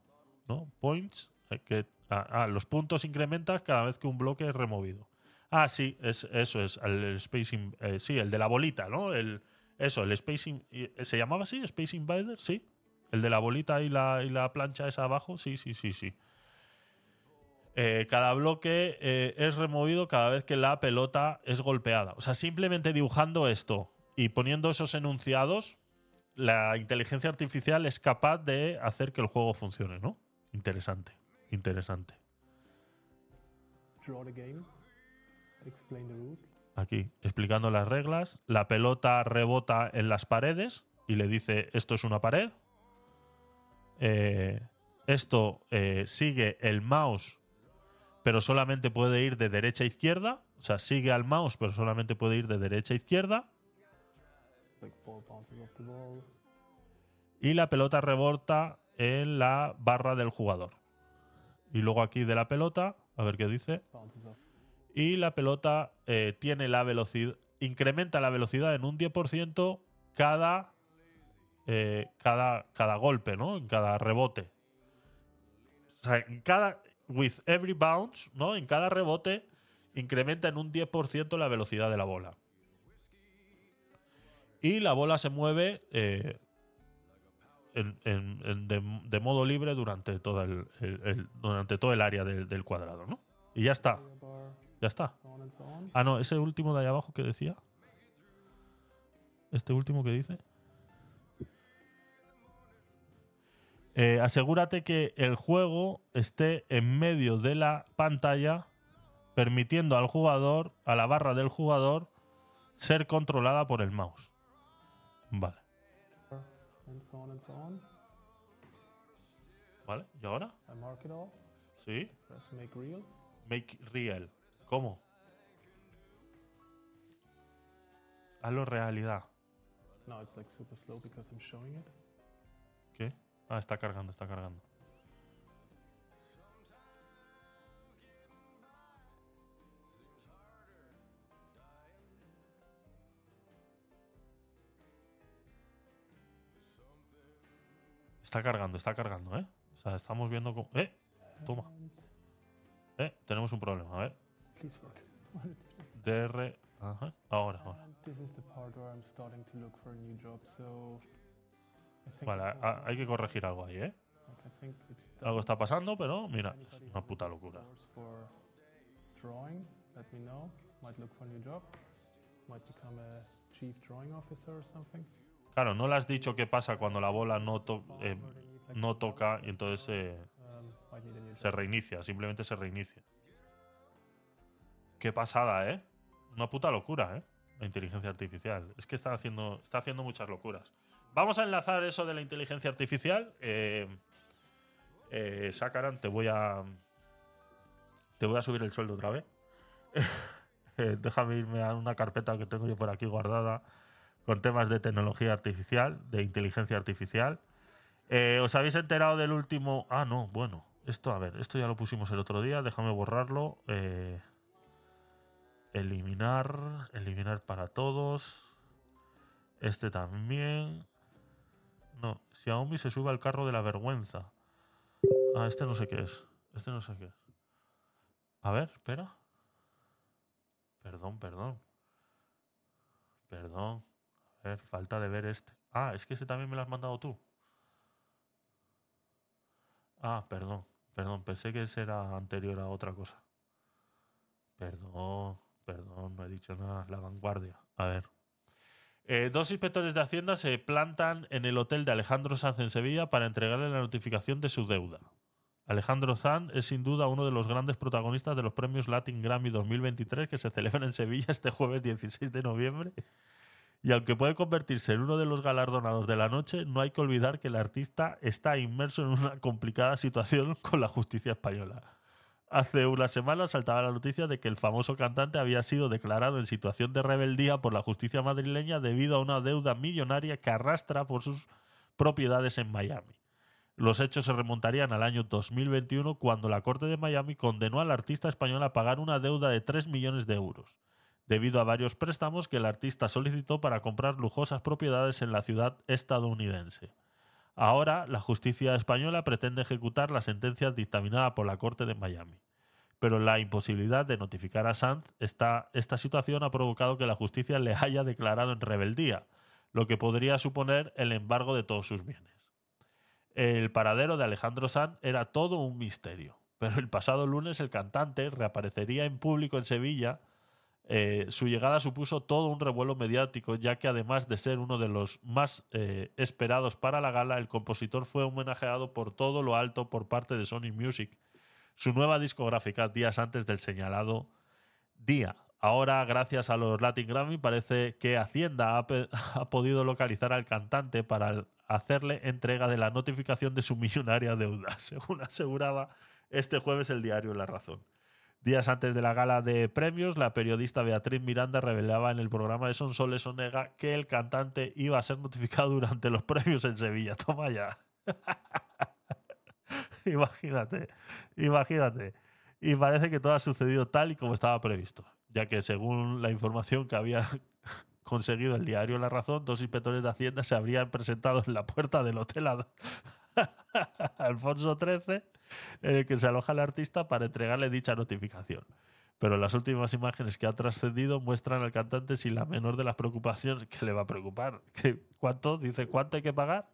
¿No? 0.48 0.70
Points. 0.80 1.30
eh, 1.50 1.60
que, 1.64 1.86
ah, 2.10 2.26
ah, 2.30 2.46
los 2.48 2.66
puntos 2.66 3.04
incrementan 3.04 3.60
cada 3.60 3.84
vez 3.84 3.96
que 3.96 4.06
un 4.06 4.18
bloque 4.18 4.48
es 4.48 4.54
removido. 4.54 5.08
Ah, 5.50 5.68
sí, 5.68 5.96
es, 6.00 6.24
eso 6.32 6.62
es. 6.62 6.78
El, 6.82 7.18
In- 7.52 7.76
eh, 7.80 7.98
sí, 7.98 8.18
el 8.18 8.30
de 8.30 8.38
la 8.38 8.46
bolita, 8.46 8.88
¿no? 8.88 9.14
El, 9.14 9.42
eso, 9.78 10.02
el 10.02 10.12
Space 10.12 10.50
In- 10.50 10.64
eh, 10.70 10.92
¿Se 11.02 11.18
llamaba 11.18 11.42
así? 11.44 11.60
¿Space 11.62 11.96
Invader? 11.96 12.38
Sí. 12.40 12.64
El 13.10 13.22
de 13.22 13.30
la 13.30 13.38
bolita 13.38 13.82
y 13.82 13.88
la, 13.88 14.22
y 14.24 14.30
la 14.30 14.52
plancha 14.52 14.86
esa 14.86 15.04
abajo. 15.04 15.38
Sí, 15.38 15.56
sí, 15.56 15.74
sí, 15.74 15.92
sí. 15.92 16.14
Eh, 17.82 18.06
cada 18.10 18.34
bloque 18.34 18.98
eh, 19.00 19.34
es 19.38 19.56
removido 19.56 20.06
cada 20.06 20.28
vez 20.28 20.44
que 20.44 20.54
la 20.54 20.80
pelota 20.80 21.40
es 21.44 21.62
golpeada. 21.62 22.12
O 22.18 22.20
sea, 22.20 22.34
simplemente 22.34 22.92
dibujando 22.92 23.48
esto 23.48 23.90
y 24.16 24.28
poniendo 24.28 24.68
esos 24.68 24.94
enunciados, 24.94 25.78
la 26.34 26.76
inteligencia 26.76 27.30
artificial 27.30 27.86
es 27.86 27.98
capaz 27.98 28.36
de 28.36 28.78
hacer 28.82 29.14
que 29.14 29.22
el 29.22 29.28
juego 29.28 29.54
funcione, 29.54 29.98
¿no? 29.98 30.18
Interesante, 30.52 31.16
interesante. 31.50 32.12
Aquí, 36.76 37.10
explicando 37.22 37.70
las 37.70 37.88
reglas, 37.88 38.38
la 38.46 38.68
pelota 38.68 39.24
rebota 39.24 39.88
en 39.90 40.10
las 40.10 40.26
paredes 40.26 40.84
y 41.08 41.14
le 41.14 41.28
dice, 41.28 41.70
esto 41.72 41.94
es 41.94 42.04
una 42.04 42.20
pared. 42.20 42.50
Eh, 44.00 44.68
esto 45.06 45.62
sigue 46.04 46.58
el 46.60 46.82
mouse, 46.82 47.39
pero 48.30 48.40
solamente 48.40 48.92
puede 48.92 49.24
ir 49.24 49.36
de 49.36 49.48
derecha 49.48 49.82
a 49.82 49.88
izquierda. 49.88 50.44
O 50.60 50.62
sea, 50.62 50.78
sigue 50.78 51.10
al 51.10 51.24
mouse, 51.24 51.56
pero 51.56 51.72
solamente 51.72 52.14
puede 52.14 52.36
ir 52.36 52.46
de 52.46 52.58
derecha 52.58 52.94
a 52.94 52.96
izquierda. 52.96 53.50
Y 57.40 57.54
la 57.54 57.68
pelota 57.70 58.00
rebota 58.00 58.78
en 58.98 59.40
la 59.40 59.74
barra 59.80 60.14
del 60.14 60.28
jugador. 60.28 60.76
Y 61.72 61.78
luego 61.78 62.02
aquí 62.02 62.22
de 62.22 62.36
la 62.36 62.46
pelota, 62.46 62.94
a 63.16 63.24
ver 63.24 63.36
qué 63.36 63.48
dice. 63.48 63.82
Y 64.94 65.16
la 65.16 65.34
pelota 65.34 65.92
eh, 66.06 66.32
tiene 66.38 66.68
la 66.68 66.84
velocidad, 66.84 67.34
incrementa 67.58 68.20
la 68.20 68.30
velocidad 68.30 68.76
en 68.76 68.84
un 68.84 68.96
10% 68.96 69.80
cada, 70.14 70.72
eh, 71.66 72.06
cada, 72.18 72.66
cada 72.74 72.94
golpe, 72.94 73.36
¿no? 73.36 73.56
En 73.56 73.66
cada 73.66 73.98
rebote. 73.98 74.52
O 76.02 76.04
sea, 76.04 76.18
en 76.28 76.40
cada, 76.42 76.80
with 77.10 77.40
every 77.46 77.72
bounce, 77.74 78.30
¿no? 78.34 78.56
En 78.56 78.66
cada 78.66 78.88
rebote 78.88 79.46
incrementa 79.94 80.48
en 80.48 80.56
un 80.56 80.72
10% 80.72 81.36
la 81.36 81.48
velocidad 81.48 81.90
de 81.90 81.96
la 81.96 82.04
bola. 82.04 82.36
Y 84.62 84.80
la 84.80 84.92
bola 84.92 85.18
se 85.18 85.30
mueve 85.30 85.82
eh, 85.90 86.38
de, 87.74 89.20
modo 89.20 89.44
libre 89.44 89.74
durante, 89.74 90.18
todo 90.18 90.42
el, 90.42 90.66
durante 91.34 91.78
todo 91.78 91.92
el 91.92 92.00
área 92.02 92.24
del- 92.24 92.48
del 92.48 92.64
cuadrado, 92.64 93.06
¿no? 93.06 93.20
Y 93.54 93.64
ya 93.64 93.72
está. 93.72 93.98
Ya 94.80 94.88
está. 94.88 95.14
Ah, 95.94 96.04
no, 96.04 96.18
ese 96.18 96.38
último 96.38 96.74
de 96.74 96.80
ahí 96.82 96.86
abajo 96.86 97.12
que 97.12 97.22
decía. 97.22 97.56
Este 99.50 99.72
último 99.72 100.04
que 100.04 100.10
dice. 100.10 100.38
Eh, 104.02 104.18
asegúrate 104.18 104.82
que 104.82 105.12
el 105.18 105.34
juego 105.34 106.00
esté 106.14 106.64
en 106.74 106.98
medio 106.98 107.36
de 107.36 107.54
la 107.54 107.84
pantalla, 107.96 108.66
permitiendo 109.34 109.98
al 109.98 110.06
jugador, 110.06 110.72
a 110.86 110.94
la 110.94 111.04
barra 111.04 111.34
del 111.34 111.48
jugador, 111.48 112.10
ser 112.76 113.06
controlada 113.06 113.66
por 113.66 113.82
el 113.82 113.90
mouse. 113.90 114.32
Vale. 115.30 115.58
¿Vale? 119.86 120.06
¿Y 120.22 120.26
ahora? 120.26 120.54
Sí. 121.84 122.10
Press 122.26 122.54
make 122.54 122.74
real. 122.74 123.04
Make 123.50 123.76
real. 123.92 124.30
¿Cómo? 124.64 124.98
Hazlo 128.40 128.64
realidad. 128.64 129.24
Now 130.06 130.22
it's 130.22 130.34
like 130.38 130.48
super 130.48 130.78
slow 130.78 130.98
because 131.00 131.30
I'm 131.30 131.38
showing 131.38 131.76
it. 131.76 131.86
¿Qué? 132.96 133.12
Ah, 133.50 133.58
está 133.58 133.76
cargando, 133.76 134.12
está 134.12 134.28
cargando. 134.28 134.62
Está 148.22 148.40
cargando, 148.44 148.76
está 148.76 148.94
cargando, 148.94 149.36
¿eh? 149.36 149.44
O 149.74 149.80
sea, 149.80 149.96
estamos 149.96 150.30
viendo 150.30 150.54
cómo... 150.54 150.70
¡Eh! 150.74 150.96
Toma. 151.44 151.64
Eh, 152.98 153.12
tenemos 153.26 153.52
un 153.52 153.58
problema, 153.58 153.96
a 153.96 154.00
ver. 154.02 154.16
DR... 156.04 156.56
Ajá. 156.80 157.12
Ahora, 157.28 157.60
ahora. 157.64 157.82
And 157.82 157.94
this 158.04 158.18
is 158.20 158.32
the 158.36 158.42
part 158.54 158.76
where 158.76 158.88
I'm 158.90 159.02
starting 159.04 159.44
to 159.44 159.58
look 159.58 159.76
for 159.82 159.90
a 159.90 159.96
new 159.96 160.16
job. 160.22 160.40
So 160.56 160.98
I 160.98 161.00
think 161.00 161.19
Vale, 162.26 162.50
it's 162.50 162.62
a- 162.64 162.82
hay 162.86 162.96
que 162.96 163.06
corregir 163.06 163.44
algo 163.46 163.64
ahí, 163.64 163.76
¿eh? 163.78 163.94
Algo 165.22 165.40
está 165.40 165.56
pasando, 165.58 165.96
pero 165.96 166.28
mira, 166.28 166.54
es 166.60 166.80
una 166.90 167.04
puta 167.06 167.28
locura. 167.28 167.60
Claro, 175.54 175.74
no 175.74 175.88
le 175.88 175.96
has 175.96 176.06
dicho 176.06 176.34
qué 176.36 176.46
pasa 176.46 176.76
cuando 176.78 177.00
la 177.00 177.10
bola 177.10 177.38
no, 177.38 177.62
to- 177.62 177.84
eh, 178.00 178.16
no 178.74 178.96
toca 178.96 179.40
y 179.42 179.50
entonces 179.50 179.88
eh, 179.88 180.26
Um, 180.38 181.36
se 181.36 181.50
reinicia, 181.50 182.02
simplemente 182.02 182.44
se 182.44 182.56
reinicia. 182.56 183.02
Qué 184.98 185.12
pasada, 185.12 185.70
¿eh? 185.70 185.82
Una 186.34 186.48
puta 186.48 186.70
locura, 186.70 187.16
¿eh? 187.16 187.22
La 187.58 187.66
inteligencia 187.66 188.10
artificial. 188.10 188.72
Es 188.76 188.86
que 188.86 188.94
está 188.96 189.12
haciendo, 189.12 189.60
está 189.62 189.78
haciendo 189.78 190.02
muchas 190.02 190.28
locuras. 190.28 190.72
Vamos 191.14 191.38
a 191.38 191.42
enlazar 191.42 191.82
eso 191.84 192.06
de 192.06 192.14
la 192.14 192.20
inteligencia 192.20 192.70
artificial. 192.70 193.32
Eh, 193.40 193.88
eh, 195.10 195.50
Sakaran, 195.52 196.00
te 196.00 196.08
voy 196.08 196.28
a. 196.28 196.62
Te 198.18 198.26
voy 198.26 198.38
a 198.38 198.42
subir 198.42 198.62
el 198.62 198.72
sueldo 198.72 198.94
otra 198.94 199.10
vez. 199.10 199.24
Eh, 200.76 200.96
déjame 200.98 201.36
irme 201.36 201.62
a 201.62 201.74
una 201.74 201.94
carpeta 201.94 202.38
que 202.38 202.46
tengo 202.46 202.66
yo 202.66 202.74
por 202.74 202.88
aquí 202.88 203.04
guardada 203.04 203.62
con 204.24 204.40
temas 204.40 204.70
de 204.70 204.80
tecnología 204.80 205.32
artificial, 205.32 205.98
de 206.10 206.22
inteligencia 206.22 206.76
artificial. 206.76 207.38
Eh, 208.08 208.40
¿Os 208.42 208.54
habéis 208.54 208.74
enterado 208.76 209.16
del 209.16 209.32
último? 209.32 209.86
Ah, 209.90 210.04
no, 210.04 210.28
bueno. 210.28 210.64
Esto, 210.86 211.12
a 211.12 211.18
ver, 211.18 211.36
esto 211.36 211.58
ya 211.58 211.66
lo 211.66 211.76
pusimos 211.76 212.10
el 212.10 212.18
otro 212.18 212.40
día. 212.40 212.62
Déjame 212.62 212.92
borrarlo. 212.92 213.58
Eh, 213.66 214.20
eliminar. 215.74 216.88
Eliminar 216.92 217.40
para 217.40 217.68
todos. 217.68 218.50
Este 219.60 219.90
también. 219.90 220.86
No, 222.00 222.20
Xiaomi 222.32 222.78
se 222.78 222.90
sube 222.90 223.10
al 223.10 223.20
carro 223.20 223.44
de 223.44 223.52
la 223.52 223.60
vergüenza. 223.60 224.32
Ah, 225.36 225.46
este 225.46 225.64
no 225.64 225.74
sé 225.74 225.86
qué 225.86 226.00
es. 226.00 226.24
Este 226.54 226.70
no 226.70 226.80
sé 226.80 226.96
qué 226.96 227.06
es. 227.06 227.14
A 228.42 228.52
ver, 228.52 228.70
espera. 228.70 229.16
Perdón, 230.82 231.18
perdón. 231.18 231.60
Perdón. 233.28 233.84
A 234.42 234.48
ver, 234.48 234.60
falta 234.60 234.98
de 234.98 235.08
ver 235.08 235.26
este. 235.26 235.52
Ah, 235.72 235.92
es 235.94 236.06
que 236.06 236.14
ese 236.14 236.24
también 236.24 236.48
me 236.48 236.56
lo 236.56 236.62
has 236.62 236.68
mandado 236.68 236.98
tú. 236.98 237.18
Ah, 240.02 240.24
perdón, 240.28 240.64
perdón, 240.94 241.22
pensé 241.24 241.52
que 241.52 241.62
ese 241.62 241.82
era 241.82 242.16
anterior 242.16 242.58
a 242.58 242.68
otra 242.68 242.94
cosa. 242.94 243.22
Perdón, 244.56 245.38
perdón, 245.66 246.16
no 246.16 246.24
he 246.24 246.28
dicho 246.30 246.56
nada, 246.56 246.86
la 246.88 246.98
vanguardia. 246.98 247.60
A 247.76 247.84
ver. 247.86 248.19
Eh, 249.04 249.30
dos 249.32 249.50
inspectores 249.50 249.94
de 249.94 250.00
Hacienda 250.00 250.36
se 250.36 250.58
plantan 250.58 251.26
en 251.30 251.44
el 251.44 251.58
hotel 251.58 251.84
de 251.84 251.92
Alejandro 251.92 252.36
Sanz 252.36 252.58
en 252.58 252.70
Sevilla 252.70 253.10
para 253.10 253.26
entregarle 253.26 253.68
la 253.70 253.80
notificación 253.80 254.40
de 254.40 254.48
su 254.48 254.66
deuda. 254.66 255.00
Alejandro 255.66 256.16
Sanz 256.16 256.50
es 256.54 256.66
sin 256.66 256.82
duda 256.82 257.06
uno 257.06 257.24
de 257.24 257.30
los 257.30 257.46
grandes 257.46 257.76
protagonistas 257.76 258.34
de 258.34 258.42
los 258.42 258.52
premios 258.52 258.88
Latin 258.88 259.22
Grammy 259.22 259.50
2023 259.50 260.28
que 260.28 260.38
se 260.38 260.50
celebran 260.50 260.82
en 260.82 260.92
Sevilla 260.92 261.26
este 261.28 261.50
jueves 261.50 261.82
16 261.82 262.32
de 262.32 262.42
noviembre 262.42 262.92
Y 263.82 263.92
aunque 263.92 264.16
puede 264.16 264.34
convertirse 264.34 264.92
en 264.92 265.00
uno 265.00 265.16
de 265.16 265.26
los 265.26 265.42
galardonados 265.42 266.06
de 266.06 266.16
la 266.16 266.28
noche, 266.28 266.64
no 266.66 266.80
hay 266.80 266.90
que 266.90 267.00
olvidar 267.00 267.38
que 267.38 267.48
el 267.48 267.56
artista 267.56 268.18
está 268.20 268.58
inmerso 268.58 269.02
en 269.02 269.08
una 269.08 269.38
complicada 269.40 269.96
situación 269.96 270.56
con 270.62 270.80
la 270.80 270.88
justicia 270.88 271.32
española. 271.32 271.99
Hace 272.50 272.86
una 272.86 273.06
semana 273.06 273.46
saltaba 273.46 273.80
la 273.80 273.92
noticia 273.92 274.26
de 274.26 274.40
que 274.40 274.48
el 274.48 274.56
famoso 274.56 274.96
cantante 274.96 275.38
había 275.38 275.62
sido 275.62 275.88
declarado 275.88 276.40
en 276.40 276.46
situación 276.46 276.92
de 276.92 277.00
rebeldía 277.00 277.58
por 277.58 277.72
la 277.72 277.80
justicia 277.80 278.22
madrileña 278.22 278.80
debido 278.80 279.14
a 279.14 279.20
una 279.20 279.40
deuda 279.40 279.76
millonaria 279.76 280.36
que 280.36 280.50
arrastra 280.50 281.06
por 281.06 281.22
sus 281.22 281.46
propiedades 281.96 282.58
en 282.58 282.72
Miami. 282.72 283.14
Los 283.76 284.00
hechos 284.00 284.24
se 284.24 284.32
remontarían 284.32 284.92
al 284.92 285.04
año 285.04 285.22
2021 285.22 286.16
cuando 286.16 286.48
la 286.48 286.62
Corte 286.62 286.86
de 286.86 286.96
Miami 286.96 287.36
condenó 287.36 287.78
al 287.78 287.92
artista 287.92 288.28
español 288.28 288.64
a 288.64 288.72
pagar 288.72 288.98
una 288.98 289.20
deuda 289.20 289.48
de 289.48 289.60
3 289.60 289.86
millones 289.86 290.26
de 290.26 290.34
euros, 290.34 290.74
debido 291.26 291.60
a 291.60 291.64
varios 291.64 291.94
préstamos 291.94 292.48
que 292.48 292.56
el 292.56 292.66
artista 292.66 293.08
solicitó 293.08 293.60
para 293.60 293.80
comprar 293.80 294.18
lujosas 294.18 294.60
propiedades 294.60 295.22
en 295.22 295.30
la 295.30 295.42
ciudad 295.42 295.78
estadounidense. 295.86 296.90
Ahora, 297.62 298.06
la 298.08 298.22
justicia 298.22 298.74
española 298.74 299.22
pretende 299.22 299.60
ejecutar 299.60 300.10
la 300.10 300.22
sentencia 300.22 300.70
dictaminada 300.70 301.34
por 301.34 301.44
la 301.44 301.58
Corte 301.58 301.84
de 301.84 301.94
Miami. 301.94 302.40
Pero 302.98 303.18
la 303.18 303.38
imposibilidad 303.38 304.06
de 304.06 304.16
notificar 304.16 304.66
a 304.66 304.72
Sanz, 304.72 305.04
esta, 305.18 305.68
esta 305.74 305.98
situación 305.98 306.42
ha 306.42 306.50
provocado 306.50 306.96
que 306.96 307.04
la 307.04 307.16
justicia 307.16 307.58
le 307.58 307.74
haya 307.74 308.02
declarado 308.02 308.52
en 308.52 308.62
rebeldía, 308.62 309.26
lo 309.72 309.86
que 309.86 309.98
podría 309.98 310.38
suponer 310.38 310.94
el 310.96 311.12
embargo 311.12 311.54
de 311.54 311.62
todos 311.62 311.86
sus 311.86 312.02
bienes. 312.02 312.32
El 313.34 313.70
paradero 313.70 314.16
de 314.16 314.24
Alejandro 314.24 314.66
Sanz 314.68 314.96
era 315.02 315.26
todo 315.26 315.58
un 315.58 315.76
misterio, 315.76 316.38
pero 316.56 316.78
el 316.78 316.88
pasado 316.88 317.26
lunes 317.26 317.60
el 317.60 317.68
cantante 317.68 318.30
reaparecería 318.30 319.04
en 319.04 319.18
público 319.18 319.58
en 319.58 319.66
Sevilla 319.66 320.20
eh, 320.92 321.26
su 321.28 321.46
llegada 321.46 321.78
supuso 321.78 322.20
todo 322.20 322.48
un 322.48 322.58
revuelo 322.58 322.96
mediático, 322.96 323.54
ya 323.54 323.76
que 323.76 323.86
además 323.86 324.26
de 324.26 324.36
ser 324.36 324.58
uno 324.58 324.76
de 324.76 324.88
los 324.88 325.20
más 325.22 325.62
eh, 325.70 326.10
esperados 326.16 326.74
para 326.74 327.00
la 327.00 327.12
gala, 327.12 327.38
el 327.38 327.46
compositor 327.46 328.06
fue 328.06 328.24
homenajeado 328.24 328.92
por 328.92 329.14
todo 329.14 329.44
lo 329.44 329.54
alto 329.54 329.88
por 329.88 330.08
parte 330.08 330.36
de 330.36 330.46
Sony 330.46 330.72
Music, 330.74 331.16
su 331.76 331.92
nueva 331.92 332.18
discográfica, 332.18 332.88
días 332.88 333.20
antes 333.20 333.46
del 333.46 333.60
señalado 333.60 334.32
día. 334.96 335.36
Ahora, 335.60 336.04
gracias 336.06 336.50
a 336.50 336.56
los 336.56 336.80
Latin 336.80 337.06
Grammy, 337.06 337.38
parece 337.38 337.96
que 337.96 338.18
Hacienda 338.18 338.76
ha, 338.76 338.86
ha 339.34 339.48
podido 339.48 339.84
localizar 339.84 340.32
al 340.32 340.44
cantante 340.44 341.04
para 341.04 341.46
hacerle 341.68 342.18
entrega 342.24 342.66
de 342.66 342.78
la 342.78 342.90
notificación 342.90 343.54
de 343.54 343.62
su 343.62 343.76
millonaria 343.76 344.34
deuda, 344.34 344.70
según 344.80 345.22
aseguraba 345.22 345.90
este 346.30 346.58
jueves 346.58 346.90
el 346.90 347.00
diario 347.00 347.32
La 347.32 347.46
Razón. 347.46 347.80
Días 348.42 348.68
antes 348.68 348.94
de 348.94 349.02
la 349.02 349.12
gala 349.12 349.42
de 349.42 349.68
premios, 349.68 350.16
la 350.16 350.32
periodista 350.32 350.82
Beatriz 350.82 351.20
Miranda 351.20 351.60
revelaba 351.60 352.10
en 352.10 352.18
el 352.18 352.30
programa 352.30 352.68
de 352.68 352.74
Son 352.74 352.94
Soles 352.94 353.26
Onega 353.26 353.74
que 353.76 353.94
el 353.94 354.06
cantante 354.06 354.72
iba 354.76 354.98
a 354.98 355.02
ser 355.02 355.18
notificado 355.18 355.68
durante 355.68 356.08
los 356.08 356.22
premios 356.22 356.64
en 356.64 356.78
Sevilla. 356.78 357.14
Toma 357.16 357.50
ya. 357.50 357.78
imagínate, 360.06 360.88
imagínate. 361.36 362.14
Y 362.62 362.76
parece 362.76 363.10
que 363.10 363.20
todo 363.20 363.34
ha 363.34 363.40
sucedido 363.40 363.88
tal 363.88 364.12
y 364.12 364.16
como 364.16 364.32
estaba 364.32 364.58
previsto, 364.62 365.04
ya 365.28 365.44
que 365.44 365.60
según 365.60 366.22
la 366.22 366.30
información 366.30 366.88
que 366.88 366.96
había 366.96 367.28
conseguido 368.04 368.56
el 368.56 368.64
diario 368.64 368.98
La 368.98 369.10
Razón, 369.10 369.44
dos 369.44 369.60
inspectores 369.60 370.02
de 370.02 370.08
Hacienda 370.08 370.44
se 370.44 370.54
habrían 370.54 370.90
presentado 370.90 371.44
en 371.46 371.52
la 371.52 371.66
puerta 371.66 372.02
del 372.02 372.16
hotel 372.16 372.46
Alfonso 374.18 374.78
XIII 374.80 375.22
en 375.82 375.96
el 375.96 376.06
que 376.06 376.16
se 376.16 376.26
aloja 376.26 376.52
el 376.52 376.60
artista 376.60 377.08
para 377.08 377.26
entregarle 377.26 377.70
dicha 377.70 377.94
notificación. 377.94 378.64
Pero 379.18 379.36
las 379.36 379.52
últimas 379.52 379.92
imágenes 379.92 380.38
que 380.38 380.46
ha 380.46 380.54
trascendido 380.54 381.20
muestran 381.20 381.62
al 381.62 381.72
cantante 381.72 382.16
sin 382.16 382.34
la 382.34 382.46
menor 382.46 382.76
de 382.76 382.84
las 382.84 382.96
preocupaciones 382.96 383.68
que 383.68 383.84
le 383.84 383.92
va 383.92 384.02
a 384.02 384.06
preocupar. 384.06 384.62
¿Qué, 384.72 384.98
¿Cuánto? 385.18 385.58
Dice, 385.58 385.86
¿cuánto 385.86 386.16
hay 386.16 386.22
que 386.22 386.32
pagar? 386.32 386.68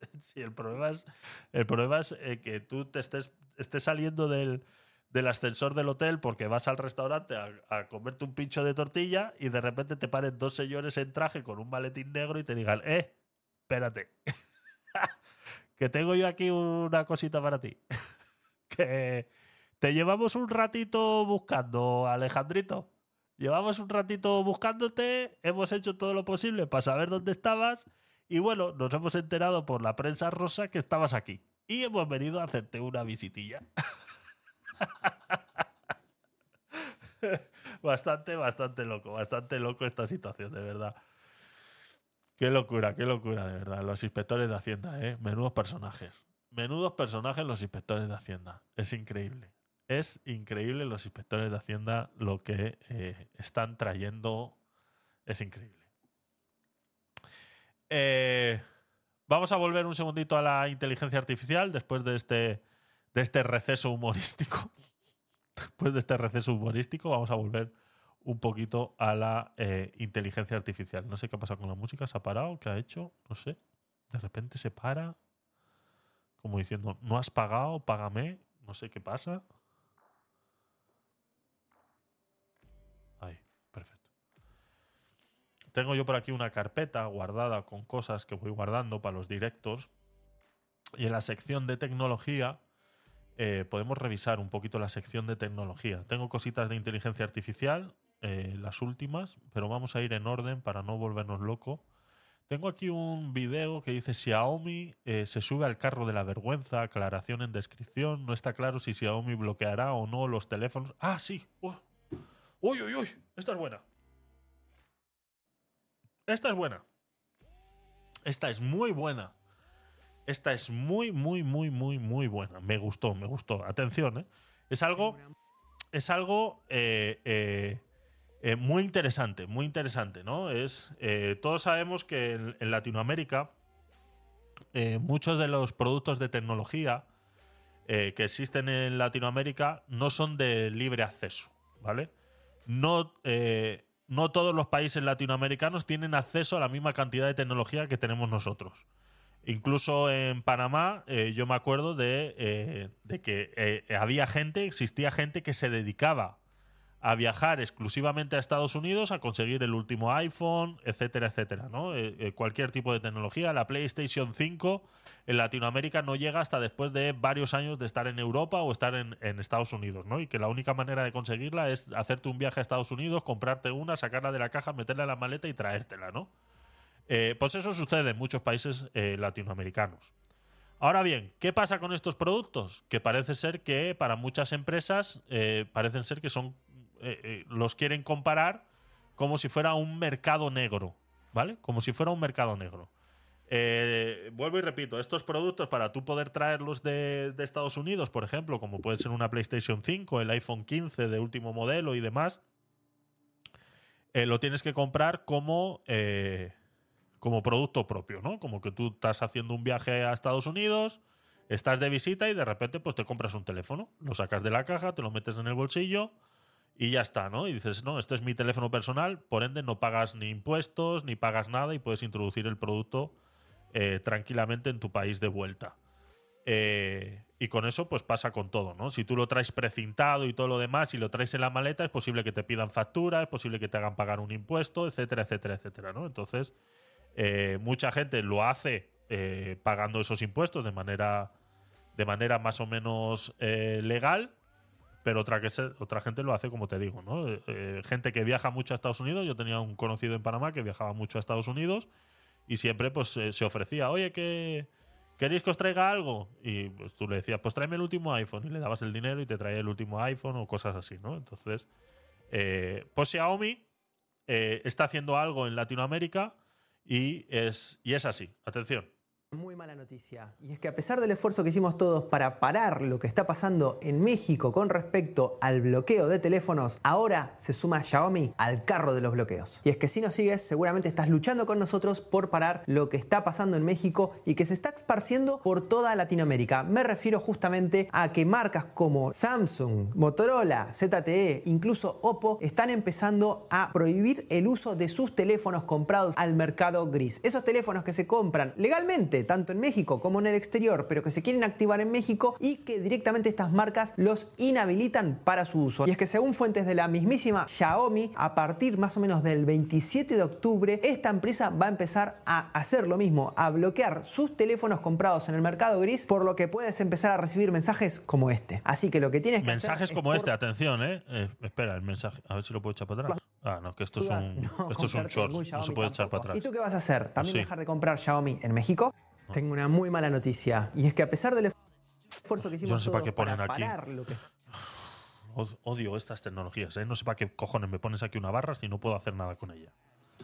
Sí, 0.20 0.40
el 0.40 0.52
problema 0.52 0.88
es, 0.88 1.06
el 1.52 1.64
problema 1.64 2.00
es 2.00 2.10
eh, 2.18 2.40
que 2.40 2.58
tú 2.58 2.86
te 2.86 2.98
estés, 2.98 3.30
estés 3.56 3.84
saliendo 3.84 4.26
del, 4.26 4.64
del 5.10 5.28
ascensor 5.28 5.74
del 5.74 5.88
hotel 5.88 6.18
porque 6.18 6.48
vas 6.48 6.66
al 6.66 6.76
restaurante 6.76 7.36
a, 7.36 7.52
a, 7.68 7.86
comerte 7.86 8.24
un 8.24 8.34
pincho 8.34 8.64
de 8.64 8.74
tortilla 8.74 9.32
y 9.38 9.50
de 9.50 9.60
repente 9.60 9.94
te 9.94 10.08
paren 10.08 10.40
dos 10.40 10.56
señores 10.56 10.96
en 10.96 11.12
traje 11.12 11.44
con 11.44 11.60
un 11.60 11.70
maletín 11.70 12.10
negro 12.12 12.40
y 12.40 12.42
te 12.44 12.56
digan, 12.56 12.80
eh, 12.84 13.14
espérate, 13.60 14.10
que 15.82 15.88
tengo 15.88 16.14
yo 16.14 16.28
aquí 16.28 16.48
una 16.48 17.06
cosita 17.06 17.42
para 17.42 17.60
ti. 17.60 17.76
que 18.68 19.28
te 19.80 19.92
llevamos 19.92 20.36
un 20.36 20.48
ratito 20.48 21.26
buscando, 21.26 22.06
Alejandrito. 22.06 22.88
Llevamos 23.36 23.80
un 23.80 23.88
ratito 23.88 24.44
buscándote, 24.44 25.40
hemos 25.42 25.72
hecho 25.72 25.96
todo 25.96 26.14
lo 26.14 26.24
posible 26.24 26.68
para 26.68 26.82
saber 26.82 27.08
dónde 27.08 27.32
estabas 27.32 27.90
y 28.28 28.38
bueno, 28.38 28.72
nos 28.74 28.94
hemos 28.94 29.16
enterado 29.16 29.66
por 29.66 29.82
la 29.82 29.96
prensa 29.96 30.30
rosa 30.30 30.68
que 30.68 30.78
estabas 30.78 31.14
aquí 31.14 31.42
y 31.66 31.82
hemos 31.82 32.08
venido 32.08 32.40
a 32.40 32.44
hacerte 32.44 32.78
una 32.78 33.02
visitilla. 33.02 33.64
bastante, 37.82 38.36
bastante 38.36 38.84
loco, 38.84 39.14
bastante 39.14 39.58
loco 39.58 39.84
esta 39.84 40.06
situación, 40.06 40.52
de 40.52 40.62
verdad. 40.62 40.94
Qué 42.42 42.50
locura, 42.50 42.96
qué 42.96 43.04
locura, 43.04 43.46
de 43.46 43.56
verdad. 43.56 43.84
Los 43.84 44.02
inspectores 44.02 44.48
de 44.48 44.56
Hacienda, 44.56 45.00
¿eh? 45.00 45.16
Menudos 45.20 45.52
personajes. 45.52 46.24
Menudos 46.50 46.94
personajes 46.94 47.46
los 47.46 47.62
inspectores 47.62 48.08
de 48.08 48.14
Hacienda. 48.14 48.64
Es 48.74 48.92
increíble. 48.92 49.52
Es 49.86 50.18
increíble 50.24 50.84
los 50.84 51.06
inspectores 51.06 51.52
de 51.52 51.56
Hacienda 51.56 52.10
lo 52.16 52.42
que 52.42 52.80
eh, 52.88 53.28
están 53.38 53.76
trayendo. 53.76 54.58
Es 55.24 55.40
increíble. 55.40 55.84
Eh, 57.90 58.60
vamos 59.28 59.52
a 59.52 59.56
volver 59.56 59.86
un 59.86 59.94
segundito 59.94 60.36
a 60.36 60.42
la 60.42 60.66
inteligencia 60.66 61.20
artificial 61.20 61.70
después 61.70 62.02
de 62.02 62.16
este, 62.16 62.64
de 63.14 63.22
este 63.22 63.44
receso 63.44 63.92
humorístico. 63.92 64.72
después 65.54 65.94
de 65.94 66.00
este 66.00 66.16
receso 66.16 66.54
humorístico, 66.54 67.08
vamos 67.08 67.30
a 67.30 67.36
volver 67.36 67.72
un 68.24 68.38
poquito 68.38 68.94
a 68.98 69.14
la 69.14 69.52
eh, 69.56 69.92
inteligencia 69.98 70.56
artificial. 70.56 71.08
No 71.08 71.16
sé 71.16 71.28
qué 71.28 71.36
ha 71.36 71.38
pasado 71.38 71.58
con 71.58 71.68
la 71.68 71.74
música, 71.74 72.06
se 72.06 72.16
ha 72.16 72.22
parado, 72.22 72.58
qué 72.58 72.68
ha 72.68 72.78
hecho, 72.78 73.12
no 73.28 73.34
sé. 73.34 73.58
De 74.10 74.18
repente 74.18 74.58
se 74.58 74.70
para, 74.70 75.16
como 76.40 76.58
diciendo, 76.58 76.98
no 77.02 77.18
has 77.18 77.30
pagado, 77.30 77.80
págame, 77.80 78.38
no 78.66 78.74
sé 78.74 78.90
qué 78.90 79.00
pasa. 79.00 79.42
Ahí, 83.20 83.38
perfecto. 83.70 84.06
Tengo 85.72 85.94
yo 85.94 86.04
por 86.04 86.16
aquí 86.16 86.30
una 86.32 86.50
carpeta 86.50 87.06
guardada 87.06 87.62
con 87.62 87.84
cosas 87.84 88.26
que 88.26 88.34
voy 88.34 88.50
guardando 88.50 89.00
para 89.00 89.16
los 89.16 89.28
directos. 89.28 89.90
Y 90.96 91.06
en 91.06 91.12
la 91.12 91.22
sección 91.22 91.66
de 91.66 91.78
tecnología 91.78 92.60
eh, 93.38 93.64
podemos 93.68 93.96
revisar 93.96 94.40
un 94.40 94.50
poquito 94.50 94.78
la 94.78 94.90
sección 94.90 95.26
de 95.26 95.36
tecnología. 95.36 96.04
Tengo 96.06 96.28
cositas 96.28 96.68
de 96.68 96.76
inteligencia 96.76 97.24
artificial, 97.24 97.94
eh, 98.22 98.54
las 98.58 98.82
últimas, 98.82 99.36
pero 99.52 99.68
vamos 99.68 99.96
a 99.96 100.00
ir 100.00 100.12
en 100.12 100.26
orden 100.26 100.62
para 100.62 100.82
no 100.82 100.96
volvernos 100.96 101.40
locos. 101.40 101.80
Tengo 102.48 102.68
aquí 102.68 102.88
un 102.88 103.32
video 103.32 103.82
que 103.82 103.92
dice 103.92 104.14
Xiaomi 104.14 104.94
eh, 105.04 105.26
se 105.26 105.40
sube 105.40 105.64
al 105.64 105.78
carro 105.78 106.06
de 106.06 106.12
la 106.12 106.22
vergüenza, 106.22 106.82
aclaración 106.82 107.42
en 107.42 107.52
descripción, 107.52 108.26
no 108.26 108.32
está 108.32 108.52
claro 108.52 108.78
si 108.78 108.94
Xiaomi 108.94 109.34
bloqueará 109.34 109.92
o 109.94 110.06
no 110.06 110.28
los 110.28 110.48
teléfonos. 110.48 110.94
Ah, 110.98 111.18
sí. 111.18 111.46
Uh. 111.60 111.74
Uy, 112.60 112.80
uy, 112.82 112.94
uy, 112.94 113.08
esta 113.36 113.52
es 113.52 113.58
buena. 113.58 113.80
Esta 116.26 116.48
es 116.48 116.54
buena. 116.54 116.82
Esta 118.24 118.50
es 118.50 118.60
muy 118.60 118.92
buena. 118.92 119.32
Esta 120.26 120.52
es 120.52 120.70
muy, 120.70 121.10
muy, 121.10 121.42
muy, 121.42 121.70
muy, 121.70 121.98
muy 121.98 122.28
buena. 122.28 122.60
Me 122.60 122.78
gustó, 122.78 123.14
me 123.14 123.26
gustó. 123.26 123.64
Atención, 123.64 124.18
¿eh? 124.18 124.26
Es 124.70 124.82
algo. 124.82 125.16
Es 125.90 126.10
algo. 126.10 126.64
Eh, 126.68 127.20
eh, 127.24 127.80
eh, 128.44 128.56
muy 128.56 128.82
interesante, 128.82 129.46
muy 129.46 129.64
interesante, 129.64 130.24
¿no? 130.24 130.50
Es, 130.50 130.90
eh, 130.98 131.38
todos 131.40 131.62
sabemos 131.62 132.04
que 132.04 132.32
en, 132.32 132.70
Latinoamérica 132.72 133.52
eh, 134.74 134.98
muchos 134.98 135.38
de 135.38 135.46
los 135.46 135.72
productos 135.72 136.18
de 136.18 136.28
tecnología 136.28 137.06
que 137.86 138.24
existen 138.24 138.70
en 138.70 138.96
Latinoamérica 138.96 139.84
no 139.86 140.08
son 140.08 140.38
de 140.38 140.70
libre 140.70 141.02
acceso, 141.02 141.52
¿vale? 141.82 142.10
No, 142.64 143.12
no 144.08 144.30
todos 144.30 144.54
los 144.54 144.68
países 144.68 145.02
latinoamericanos 145.02 145.84
tienen 145.84 146.14
acceso 146.14 146.56
a 146.56 146.60
la 146.60 146.70
misma 146.70 146.94
cantidad 146.94 147.26
de 147.26 147.34
tecnología 147.34 147.88
que 147.88 147.98
tenemos 147.98 148.30
nosotros. 148.30 148.86
Incluso 149.44 150.10
en 150.10 150.42
Panamá, 150.42 151.04
yo 151.34 151.44
me 151.44 151.54
acuerdo 151.54 151.94
de, 151.94 152.88
de 153.04 153.20
que 153.20 153.84
había 154.00 154.26
gente, 154.26 154.64
existía 154.64 155.10
gente 155.10 155.42
que 155.42 155.52
se 155.52 155.68
dedicaba 155.68 156.38
a 157.02 157.16
viajar 157.16 157.60
exclusivamente 157.60 158.36
a 158.36 158.38
Estados 158.38 158.76
Unidos 158.76 159.10
a 159.10 159.18
conseguir 159.18 159.64
el 159.64 159.74
último 159.74 160.12
iPhone, 160.12 160.80
etcétera, 160.84 161.26
etcétera, 161.26 161.68
¿no? 161.68 161.96
Eh, 161.96 162.14
eh, 162.20 162.32
cualquier 162.32 162.70
tipo 162.70 162.92
de 162.92 163.00
tecnología. 163.00 163.52
La 163.52 163.66
PlayStation 163.66 164.32
5 164.32 164.82
en 165.26 165.36
Latinoamérica 165.36 166.02
no 166.02 166.14
llega 166.14 166.40
hasta 166.40 166.60
después 166.60 166.92
de 166.92 167.10
varios 167.10 167.54
años 167.54 167.76
de 167.80 167.86
estar 167.86 168.06
en 168.06 168.20
Europa 168.20 168.62
o 168.62 168.70
estar 168.70 168.94
en, 168.94 169.16
Estados 169.40 169.72
Unidos, 169.72 170.06
¿no? 170.06 170.20
Y 170.20 170.28
que 170.28 170.38
la 170.38 170.46
única 170.46 170.74
manera 170.74 171.02
de 171.02 171.10
conseguirla 171.10 171.70
es 171.70 171.92
hacerte 171.92 172.28
un 172.28 172.38
viaje 172.38 172.60
a 172.60 172.62
Estados 172.62 172.92
Unidos, 172.92 173.24
comprarte 173.24 173.72
una, 173.72 173.96
sacarla 173.96 174.30
de 174.30 174.38
la 174.38 174.50
caja, 174.50 174.72
meterla 174.72 175.02
en 175.02 175.08
la 175.08 175.16
maleta 175.16 175.48
y 175.48 175.54
traértela, 175.54 176.12
¿no? 176.12 176.28
Eh, 177.08 177.34
pues 177.38 177.56
eso 177.56 177.72
sucede 177.72 178.10
en 178.10 178.16
muchos 178.16 178.42
países 178.42 178.88
latinoamericanos. 178.94 180.12
Ahora 180.78 181.02
bien, 181.02 181.32
¿qué 181.40 181.52
pasa 181.52 181.80
con 181.80 181.92
estos 181.92 182.14
productos? 182.14 182.84
Que 182.88 183.00
parece 183.00 183.34
ser 183.34 183.62
que 183.62 183.96
para 183.96 184.14
muchas 184.14 184.52
empresas 184.52 185.20
parecen 185.72 186.04
ser 186.04 186.20
que 186.20 186.30
son 186.30 186.54
eh, 187.02 187.20
eh, 187.24 187.44
los 187.48 187.74
quieren 187.74 188.04
comparar 188.04 188.64
como 189.16 189.36
si 189.36 189.48
fuera 189.48 189.74
un 189.74 189.98
mercado 189.98 190.50
negro, 190.50 190.94
¿vale? 191.32 191.56
Como 191.60 191.80
si 191.80 191.92
fuera 191.92 192.12
un 192.12 192.20
mercado 192.20 192.56
negro. 192.56 192.88
Eh, 193.48 194.30
vuelvo 194.32 194.58
y 194.58 194.60
repito, 194.60 195.00
estos 195.00 195.24
productos 195.24 195.68
para 195.68 195.90
tú 195.90 196.04
poder 196.04 196.30
traerlos 196.30 196.82
de, 196.84 197.34
Estados 197.38 197.76
Unidos, 197.76 198.08
por 198.08 198.22
ejemplo, 198.22 198.60
como 198.60 198.80
puede 198.80 198.98
ser 198.98 199.10
una 199.10 199.30
PlayStation 199.30 199.82
5, 199.84 200.20
el 200.20 200.30
iPhone 200.30 200.64
15 200.64 201.08
de 201.08 201.18
último 201.18 201.52
modelo 201.52 201.96
y 201.96 202.00
demás, 202.00 202.40
lo 204.14 204.38
tienes 204.40 204.62
que 204.62 204.72
comprar 204.72 205.24
como, 205.24 205.82
como 207.18 207.42
producto 207.42 207.86
propio, 207.86 208.22
¿no? 208.22 208.38
Como 208.38 208.60
que 208.60 208.70
tú 208.70 208.92
estás 208.94 209.22
haciendo 209.22 209.54
un 209.54 209.64
viaje 209.64 210.04
a 210.04 210.12
Estados 210.12 210.46
Unidos, 210.46 211.00
estás 211.48 211.80
de 211.80 211.90
visita 211.90 212.30
y 212.30 212.34
de 212.34 212.44
repente 212.44 212.80
pues 212.80 212.94
te 212.94 213.04
compras 213.04 213.34
un 213.34 213.44
teléfono, 213.44 213.90
lo 214.00 214.14
sacas 214.14 214.42
de 214.42 214.50
la 214.50 214.64
caja, 214.64 214.94
te 214.94 215.02
lo 215.02 215.10
metes 215.10 215.36
en 215.36 215.46
el 215.46 215.54
bolsillo 215.54 216.12
y 216.76 216.90
ya 216.90 217.00
está, 217.00 217.30
¿no? 217.30 217.48
Y 217.48 217.52
dices, 217.52 217.84
no, 217.84 217.98
este 217.98 218.14
es 218.14 218.22
mi 218.22 218.34
teléfono 218.34 218.70
personal, 218.70 219.20
por 219.20 219.44
ende 219.44 219.62
no 219.62 219.78
pagas 219.78 220.14
ni 220.14 220.30
impuestos, 220.30 221.04
ni 221.04 221.16
pagas 221.16 221.48
nada 221.48 221.74
y 221.74 221.78
puedes 221.78 222.02
introducir 222.02 222.46
el 222.46 222.56
producto 222.56 223.14
eh, 223.74 224.00
tranquilamente 224.00 224.70
en 224.70 224.80
tu 224.80 224.90
país 224.90 225.20
de 225.20 225.28
vuelta. 225.28 225.76
Eh, 226.44 227.22
y 227.38 227.48
con 227.48 227.66
eso, 227.66 227.88
pues 227.88 228.02
pasa 228.02 228.32
con 228.32 228.50
todo, 228.50 228.74
¿no? 228.74 228.90
Si 228.90 229.04
tú 229.04 229.16
lo 229.16 229.26
traes 229.26 229.52
precintado 229.52 230.26
y 230.26 230.32
todo 230.32 230.48
lo 230.48 230.58
demás 230.58 230.94
y 230.94 230.98
lo 230.98 231.10
traes 231.10 231.34
en 231.34 231.40
la 231.40 231.50
maleta, 231.50 231.84
es 231.84 231.90
posible 231.90 232.24
que 232.24 232.32
te 232.32 232.42
pidan 232.42 232.70
factura, 232.70 233.22
es 233.22 233.28
posible 233.28 233.60
que 233.60 233.68
te 233.68 233.78
hagan 233.78 233.96
pagar 233.96 234.20
un 234.20 234.32
impuesto, 234.32 234.86
etcétera, 234.86 235.22
etcétera, 235.22 235.54
etcétera, 235.54 235.92
¿no? 235.92 236.06
Entonces, 236.06 236.52
eh, 237.16 237.58
mucha 237.60 237.92
gente 237.92 238.22
lo 238.22 238.44
hace 238.44 238.90
eh, 239.08 239.58
pagando 239.62 240.00
esos 240.00 240.22
impuestos 240.22 240.64
de 240.64 240.72
manera, 240.72 241.32
de 241.96 242.04
manera 242.04 242.38
más 242.38 242.60
o 242.60 242.66
menos 242.66 243.34
legal, 243.38 244.34
pero 245.02 245.20
otra, 245.20 245.40
que 245.40 245.48
otra 245.78 246.00
gente 246.00 246.22
lo 246.22 246.32
hace 246.32 246.50
como 246.50 246.68
te 246.68 246.78
digo, 246.78 247.02
¿no? 247.02 247.28
Eh, 247.28 247.42
eh, 247.46 247.82
gente 247.84 248.12
que 248.12 248.24
viaja 248.24 248.50
mucho 248.50 248.74
a 248.74 248.76
Estados 248.76 249.00
Unidos, 249.00 249.26
yo 249.26 249.36
tenía 249.36 249.60
un 249.60 249.76
conocido 249.76 250.14
en 250.14 250.22
Panamá 250.22 250.52
que 250.52 250.62
viajaba 250.62 250.92
mucho 250.92 251.18
a 251.18 251.20
Estados 251.20 251.48
Unidos 251.48 251.88
y 252.46 252.58
siempre 252.58 252.90
pues 252.90 253.16
eh, 253.16 253.32
se 253.32 253.44
ofrecía, 253.44 253.90
oye, 253.90 254.12
que 254.12 254.68
¿queréis 255.18 255.42
que 255.42 255.50
os 255.50 255.56
traiga 255.56 255.90
algo? 255.90 256.28
Y 256.42 256.70
pues, 256.70 256.94
tú 256.94 257.08
le 257.08 257.16
decías, 257.16 257.40
pues 257.40 257.54
tráeme 257.54 257.76
el 257.76 257.82
último 257.82 258.14
iPhone 258.14 258.46
y 258.46 258.50
le 258.50 258.60
dabas 258.60 258.82
el 258.82 258.92
dinero 258.92 259.20
y 259.20 259.26
te 259.26 259.36
traía 259.36 259.58
el 259.58 259.68
último 259.68 260.00
iPhone 260.00 260.36
o 260.36 260.46
cosas 260.46 260.76
así, 260.76 260.98
¿no? 260.98 261.16
Entonces, 261.16 261.68
eh, 262.30 262.86
pues 262.94 263.08
Xiaomi 263.10 263.66
está 264.24 264.84
haciendo 264.84 265.18
algo 265.18 265.46
en 265.46 265.56
Latinoamérica 265.56 266.34
y 266.86 267.26
es, 267.28 267.80
y 267.82 267.92
es 267.92 268.06
así. 268.06 268.30
Atención. 268.46 268.88
Muy 269.32 269.56
mala 269.56 269.74
noticia. 269.74 270.34
Y 270.42 270.52
es 270.52 270.60
que 270.60 270.68
a 270.68 270.76
pesar 270.76 271.00
del 271.00 271.10
esfuerzo 271.10 271.42
que 271.42 271.48
hicimos 271.48 271.78
todos 271.78 272.04
para 272.04 272.38
parar 272.38 272.82
lo 272.82 272.98
que 272.98 273.06
está 273.06 273.26
pasando 273.26 273.78
en 273.80 274.02
México 274.02 274.52
con 274.52 274.68
respecto 274.68 275.38
al 275.40 275.62
bloqueo 275.62 276.06
de 276.06 276.18
teléfonos, 276.18 276.78
ahora 276.82 277.34
se 277.38 277.54
suma 277.54 277.82
Xiaomi 277.82 278.34
al 278.36 278.66
carro 278.66 278.92
de 278.92 279.00
los 279.00 279.12
bloqueos. 279.12 279.62
Y 279.64 279.70
es 279.70 279.78
que 279.78 279.88
si 279.88 280.02
nos 280.02 280.12
sigues, 280.12 280.42
seguramente 280.42 280.86
estás 280.86 281.08
luchando 281.08 281.46
con 281.46 281.58
nosotros 281.58 282.02
por 282.02 282.28
parar 282.28 282.62
lo 282.66 282.90
que 282.90 282.98
está 282.98 283.24
pasando 283.24 283.56
en 283.56 283.64
México 283.64 284.12
y 284.26 284.34
que 284.34 284.44
se 284.44 284.52
está 284.52 284.68
esparciendo 284.68 285.40
por 285.42 285.66
toda 285.66 285.96
Latinoamérica. 285.96 286.62
Me 286.62 286.82
refiero 286.82 287.18
justamente 287.18 287.88
a 287.90 288.12
que 288.12 288.26
marcas 288.26 288.66
como 288.74 289.14
Samsung, 289.14 289.94
Motorola, 289.94 290.74
ZTE, 290.74 291.44
incluso 291.46 292.00
Oppo 292.02 292.36
están 292.42 292.68
empezando 292.68 293.46
a 293.48 293.70
prohibir 293.72 294.26
el 294.28 294.46
uso 294.46 294.76
de 294.76 294.90
sus 294.90 295.14
teléfonos 295.14 295.64
comprados 295.64 296.14
al 296.18 296.34
mercado 296.34 296.86
gris. 296.90 297.18
Esos 297.22 297.44
teléfonos 297.44 297.82
que 297.82 297.94
se 297.94 298.06
compran 298.06 298.52
legalmente, 298.58 299.21
tanto 299.24 299.52
en 299.52 299.60
México 299.60 300.00
como 300.00 300.20
en 300.20 300.26
el 300.26 300.34
exterior, 300.34 300.86
pero 300.88 301.02
que 301.02 301.10
se 301.10 301.22
quieren 301.22 301.44
activar 301.44 301.80
en 301.80 301.90
México 301.90 302.36
y 302.40 302.56
que 302.58 302.80
directamente 302.80 303.28
estas 303.28 303.52
marcas 303.52 303.94
los 303.96 304.32
inhabilitan 304.36 305.18
para 305.24 305.44
su 305.44 305.60
uso. 305.64 305.86
Y 305.86 305.90
es 305.90 305.96
que 305.96 306.06
según 306.06 306.34
fuentes 306.34 306.66
de 306.66 306.74
la 306.74 306.88
mismísima 306.88 307.46
Xiaomi, 307.48 308.12
a 308.16 308.34
partir 308.34 308.78
más 308.78 308.96
o 308.96 309.00
menos 309.00 309.22
del 309.22 309.44
27 309.44 310.16
de 310.16 310.22
octubre, 310.22 310.80
esta 310.82 311.08
empresa 311.10 311.50
va 311.50 311.66
a 311.66 311.68
empezar 311.70 312.20
a 312.26 312.50
hacer 312.52 312.86
lo 312.86 312.96
mismo, 312.98 313.32
a 313.36 313.50
bloquear 313.50 314.04
sus 314.04 314.36
teléfonos 314.36 314.80
comprados 314.80 315.28
en 315.28 315.34
el 315.34 315.42
mercado 315.42 315.80
gris, 315.80 316.06
por 316.06 316.24
lo 316.24 316.36
que 316.36 316.48
puedes 316.48 316.80
empezar 316.80 317.10
a 317.12 317.16
recibir 317.16 317.52
mensajes 317.52 318.00
como 318.00 318.30
este. 318.30 318.60
Así 318.64 318.90
que 318.90 319.00
lo 319.00 319.10
que 319.10 319.20
tienes 319.20 319.40
que 319.42 319.50
hacer 319.50 319.52
Mensajes 319.70 319.90
es 319.90 319.94
como 319.94 320.10
por- 320.10 320.16
este, 320.16 320.30
atención, 320.30 320.82
¿eh? 320.82 321.02
Eh, 321.08 321.28
Espera, 321.42 321.74
el 321.74 321.82
mensaje. 321.82 322.22
A 322.28 322.34
ver 322.34 322.44
si 322.44 322.52
lo 322.52 322.60
puedo 322.62 322.72
echar 322.72 322.86
para 322.86 323.02
atrás. 323.02 323.18
Ah, 323.44 323.58
no, 323.62 323.72
que 323.72 323.82
esto 323.84 324.00
es 324.00 324.06
un, 324.08 324.42
no 324.42 324.68
esto 324.70 324.86
es 324.86 324.94
un 324.94 325.06
short. 325.06 325.32
No 325.32 325.62
se 325.62 325.72
puede 325.72 325.88
echar 325.88 326.08
para 326.08 326.22
tampoco. 326.22 326.36
¿Y 326.36 326.38
atrás. 326.38 326.42
tú 326.44 326.52
qué 326.52 326.58
vas 326.60 326.74
a 326.74 326.76
hacer? 326.76 327.08
¿También 327.12 327.32
Sí. 327.32 327.38
dejar 327.38 327.58
de 327.58 327.66
comprar 327.66 327.98
Xiaomi 327.98 328.38
en 328.42 328.52
México? 328.54 328.94
Tengo 329.32 329.52
una 329.52 329.68
muy 329.68 329.90
mala 329.90 330.10
noticia. 330.10 330.70
Y 330.74 330.86
es 330.86 330.94
que 330.94 331.02
a 331.02 331.10
pesar 331.10 331.34
del 331.34 331.52
esfuerzo 332.10 332.48
que 332.50 332.56
hicimos 332.56 332.70
Yo 332.70 332.74
no 332.76 332.80
sé 332.80 332.90
para 332.90 333.00
todos 333.00 333.04
qué 333.04 333.12
ponen 333.12 333.36
para 333.36 333.52
aquí. 333.54 333.62
parar 333.62 333.88
lo 333.88 334.04
que 334.04 334.14
Od- 335.34 335.58
Odio 335.64 335.96
estas 335.96 336.20
tecnologías, 336.22 336.76
¿eh? 336.76 336.84
No 336.84 336.94
sé 336.94 337.04
para 337.04 337.16
qué 337.16 337.34
cojones 337.34 337.70
me 337.70 337.78
pones 337.78 338.02
aquí 338.02 338.18
una 338.18 338.30
barra 338.30 338.54
si 338.54 338.68
no 338.68 338.78
puedo 338.78 338.94
hacer 338.94 339.14
nada 339.14 339.36
con 339.36 339.50
ella. 339.50 339.72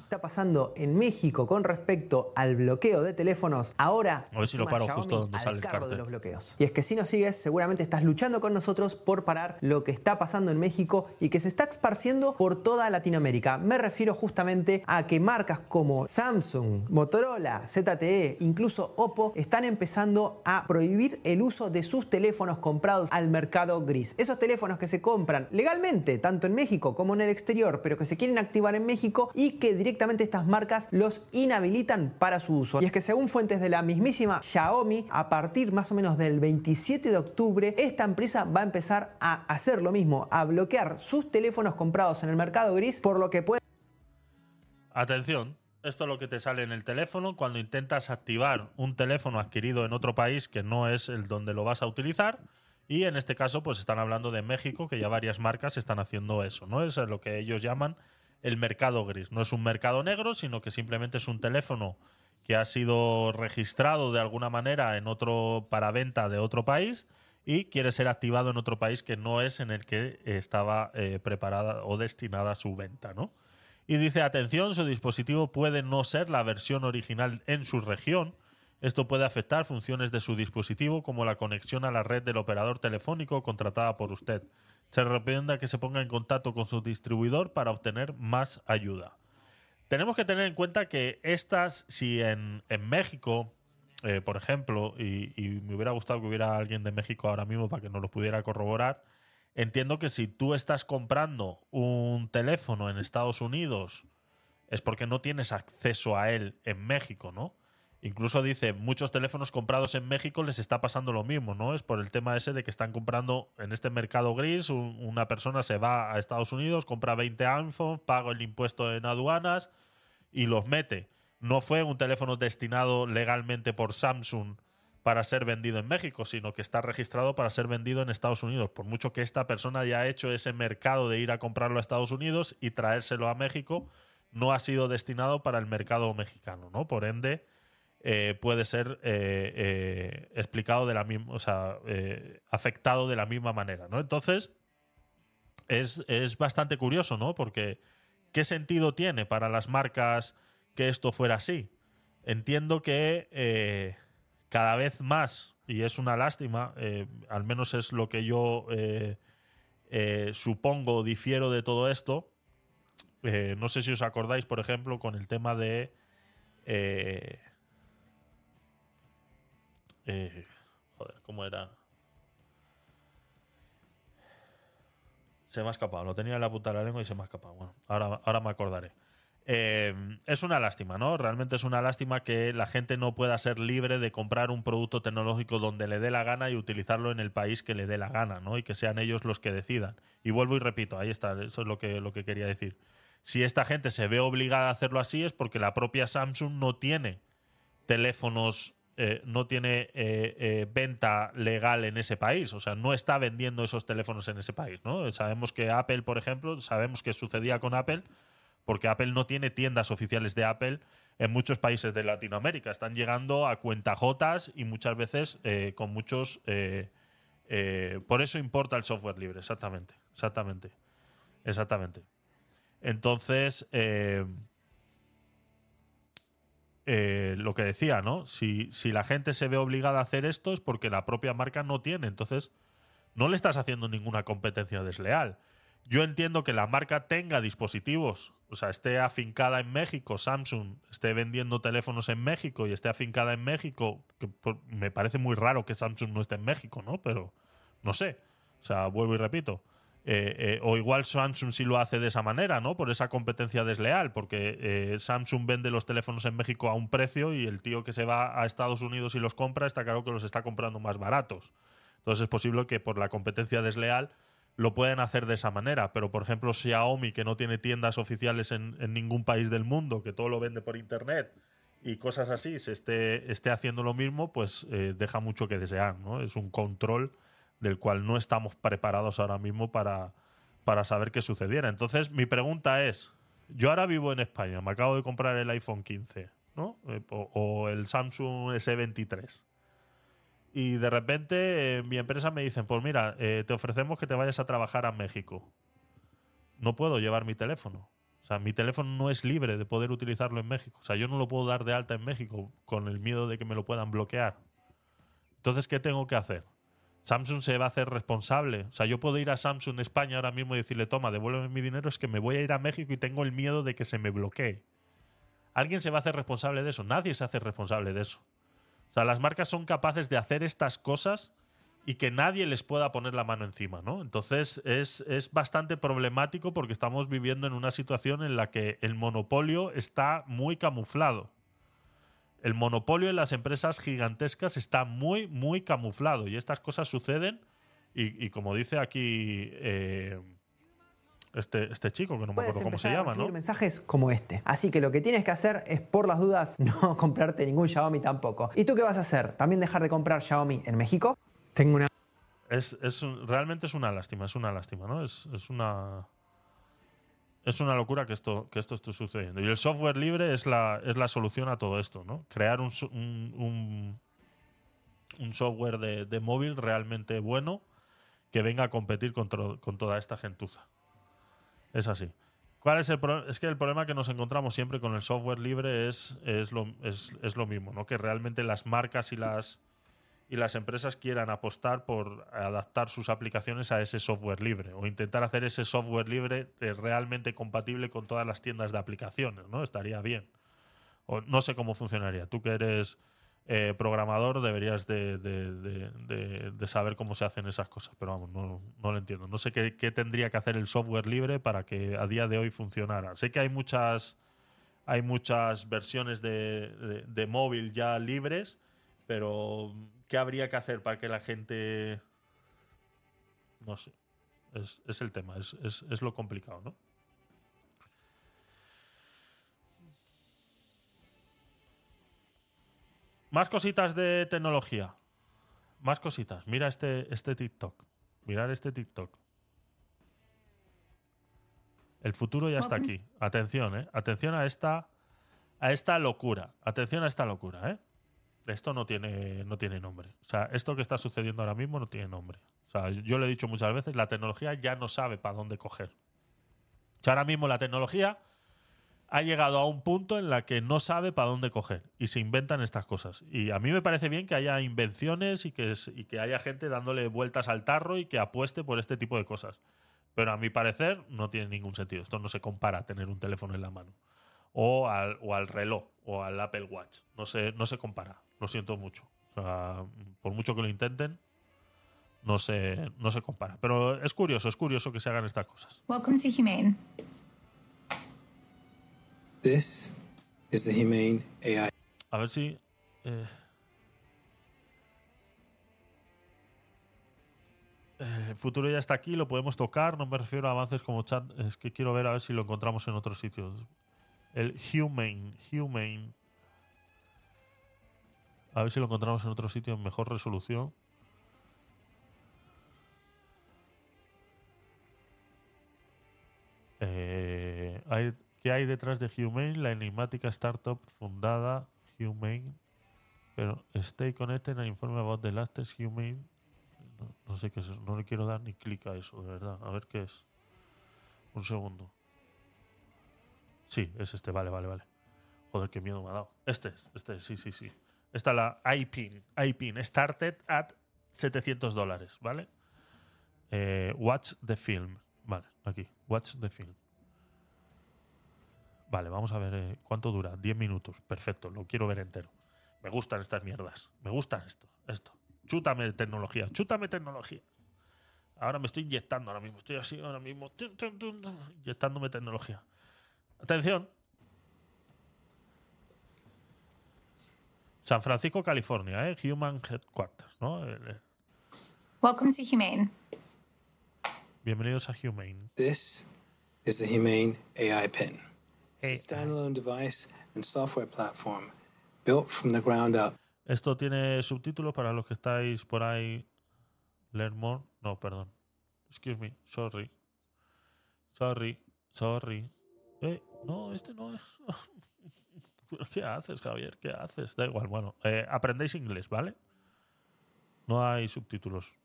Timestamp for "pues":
53.62-53.78, 274.32-274.66, 292.66-292.82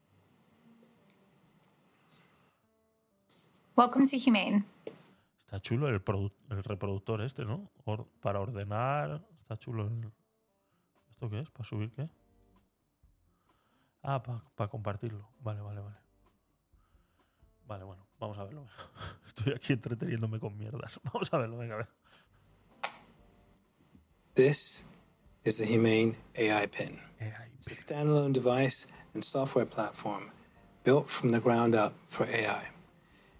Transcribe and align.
Welcome 3.75 4.05
to 4.07 4.17
Humane. 4.17 4.65
Está 5.39 5.59
chulo 5.59 5.87
el, 5.89 6.03
produ- 6.03 6.33
el 6.49 6.63
reproductor 6.63 7.21
este, 7.21 7.45
¿no? 7.45 7.71
Or- 7.85 8.07
para 8.21 8.39
ordenar. 8.39 9.21
Está 9.41 9.57
chulo 9.57 9.87
el. 9.87 10.11
¿Esto 11.09 11.29
qué 11.29 11.39
es? 11.39 11.49
¿Para 11.49 11.63
subir 11.63 11.91
qué? 11.91 12.09
Ah, 14.03 14.21
para 14.21 14.69
compartirlo. 14.69 15.27
Vale, 15.39 15.61
vale, 15.61 15.79
vale. 15.81 15.95
Vale, 17.65 17.83
bueno, 17.85 18.05
vamos 18.19 18.37
a 18.37 18.43
verlo. 18.43 18.65
Estoy 19.27 19.53
aquí 19.53 19.73
entreteniéndome 19.73 20.39
con 20.39 20.55
mierdas. 20.57 20.99
Vamos 21.13 21.33
a 21.33 21.37
verlo, 21.37 21.57
venga, 21.57 21.75
a 21.75 21.77
ver. 21.77 21.89
This 24.35 24.83
is 25.45 25.59
the 25.59 25.65
Humane 25.65 26.15
AI 26.35 26.65
Pen. 26.65 26.99
It's 27.59 27.71
a 27.71 27.75
standalone 27.75 28.33
device 28.33 28.87
and 29.13 29.23
software 29.23 29.67
platform 29.67 30.31
built 30.83 31.07
from 31.07 31.29
the 31.29 31.39
ground 31.39 31.75
up 31.75 31.93
for 32.07 32.25
AI. 32.25 32.63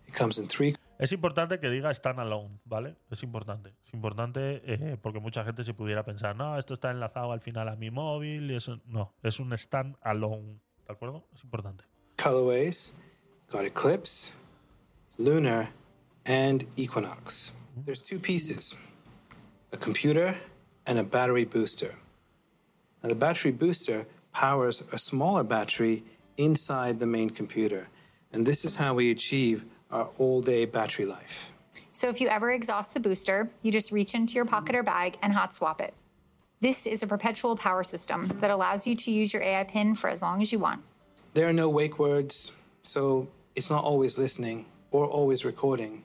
It 0.07 0.13
comes 0.13 0.37
in 0.37 0.47
three 0.47 0.75
Es 0.99 1.11
importante 1.11 1.59
que 1.59 1.71
diga 1.71 1.91
standalone, 1.95 2.59
¿vale? 2.65 2.95
Es 3.09 3.23
importante. 3.23 3.73
Es 3.83 3.91
importante 3.93 4.61
eh, 4.65 4.97
porque 5.01 5.19
mucha 5.19 5.43
gente 5.43 5.63
se 5.63 5.73
pudiera 5.73 6.03
pensar, 6.05 6.35
no, 6.35 6.59
esto 6.59 6.75
está 6.75 6.91
enlazado 6.91 7.31
al 7.31 7.41
final 7.41 7.69
a 7.69 7.75
mi 7.75 7.89
móvil 7.89 8.51
y 8.51 8.55
eso. 8.55 8.79
No, 8.85 9.15
es 9.23 9.39
un 9.39 9.57
standalone, 9.57 10.59
¿de 10.87 10.93
acuerdo? 10.93 11.27
Es 11.33 11.43
importante. 11.43 11.85
colorways. 12.17 12.93
Got 13.49 13.65
Eclipse, 13.65 14.31
Lunar, 15.17 15.69
and 16.25 16.65
Equinox. 16.77 17.51
There's 17.83 17.99
two 17.99 18.19
pieces 18.19 18.75
a 19.71 19.77
computer 19.77 20.35
and 20.85 20.99
a 20.99 21.03
battery 21.03 21.45
booster. 21.45 21.95
Now, 23.01 23.09
the 23.09 23.15
battery 23.15 23.51
booster 23.51 24.05
powers 24.33 24.83
a 24.91 24.97
smaller 24.97 25.43
battery 25.43 26.03
inside 26.37 26.99
the 26.99 27.05
main 27.05 27.29
computer. 27.29 27.87
And 28.31 28.45
this 28.45 28.65
is 28.65 28.75
how 28.75 28.95
we 28.95 29.11
achieve 29.11 29.65
our 29.91 30.09
all 30.17 30.41
day 30.41 30.65
battery 30.65 31.05
life. 31.05 31.53
So 31.91 32.09
if 32.09 32.19
you 32.19 32.27
ever 32.27 32.51
exhaust 32.51 32.93
the 32.95 32.99
booster, 32.99 33.51
you 33.61 33.71
just 33.71 33.91
reach 33.91 34.15
into 34.15 34.33
your 34.33 34.45
pocket 34.45 34.75
or 34.75 34.81
bag 34.81 35.17
and 35.21 35.33
hot 35.33 35.53
swap 35.53 35.79
it. 35.79 35.93
This 36.59 36.87
is 36.87 37.03
a 37.03 37.07
perpetual 37.07 37.55
power 37.55 37.83
system 37.83 38.39
that 38.39 38.49
allows 38.49 38.87
you 38.87 38.95
to 38.95 39.11
use 39.11 39.33
your 39.33 39.43
AI 39.43 39.63
pin 39.65 39.95
for 39.95 40.09
as 40.09 40.21
long 40.21 40.41
as 40.41 40.51
you 40.51 40.59
want. 40.59 40.81
There 41.33 41.47
are 41.47 41.53
no 41.53 41.69
wake 41.69 41.99
words, 41.99 42.51
so 42.83 43.27
it's 43.55 43.69
not 43.69 43.83
always 43.83 44.17
listening 44.17 44.65
or 44.91 45.05
always 45.05 45.45
recording. 45.45 46.03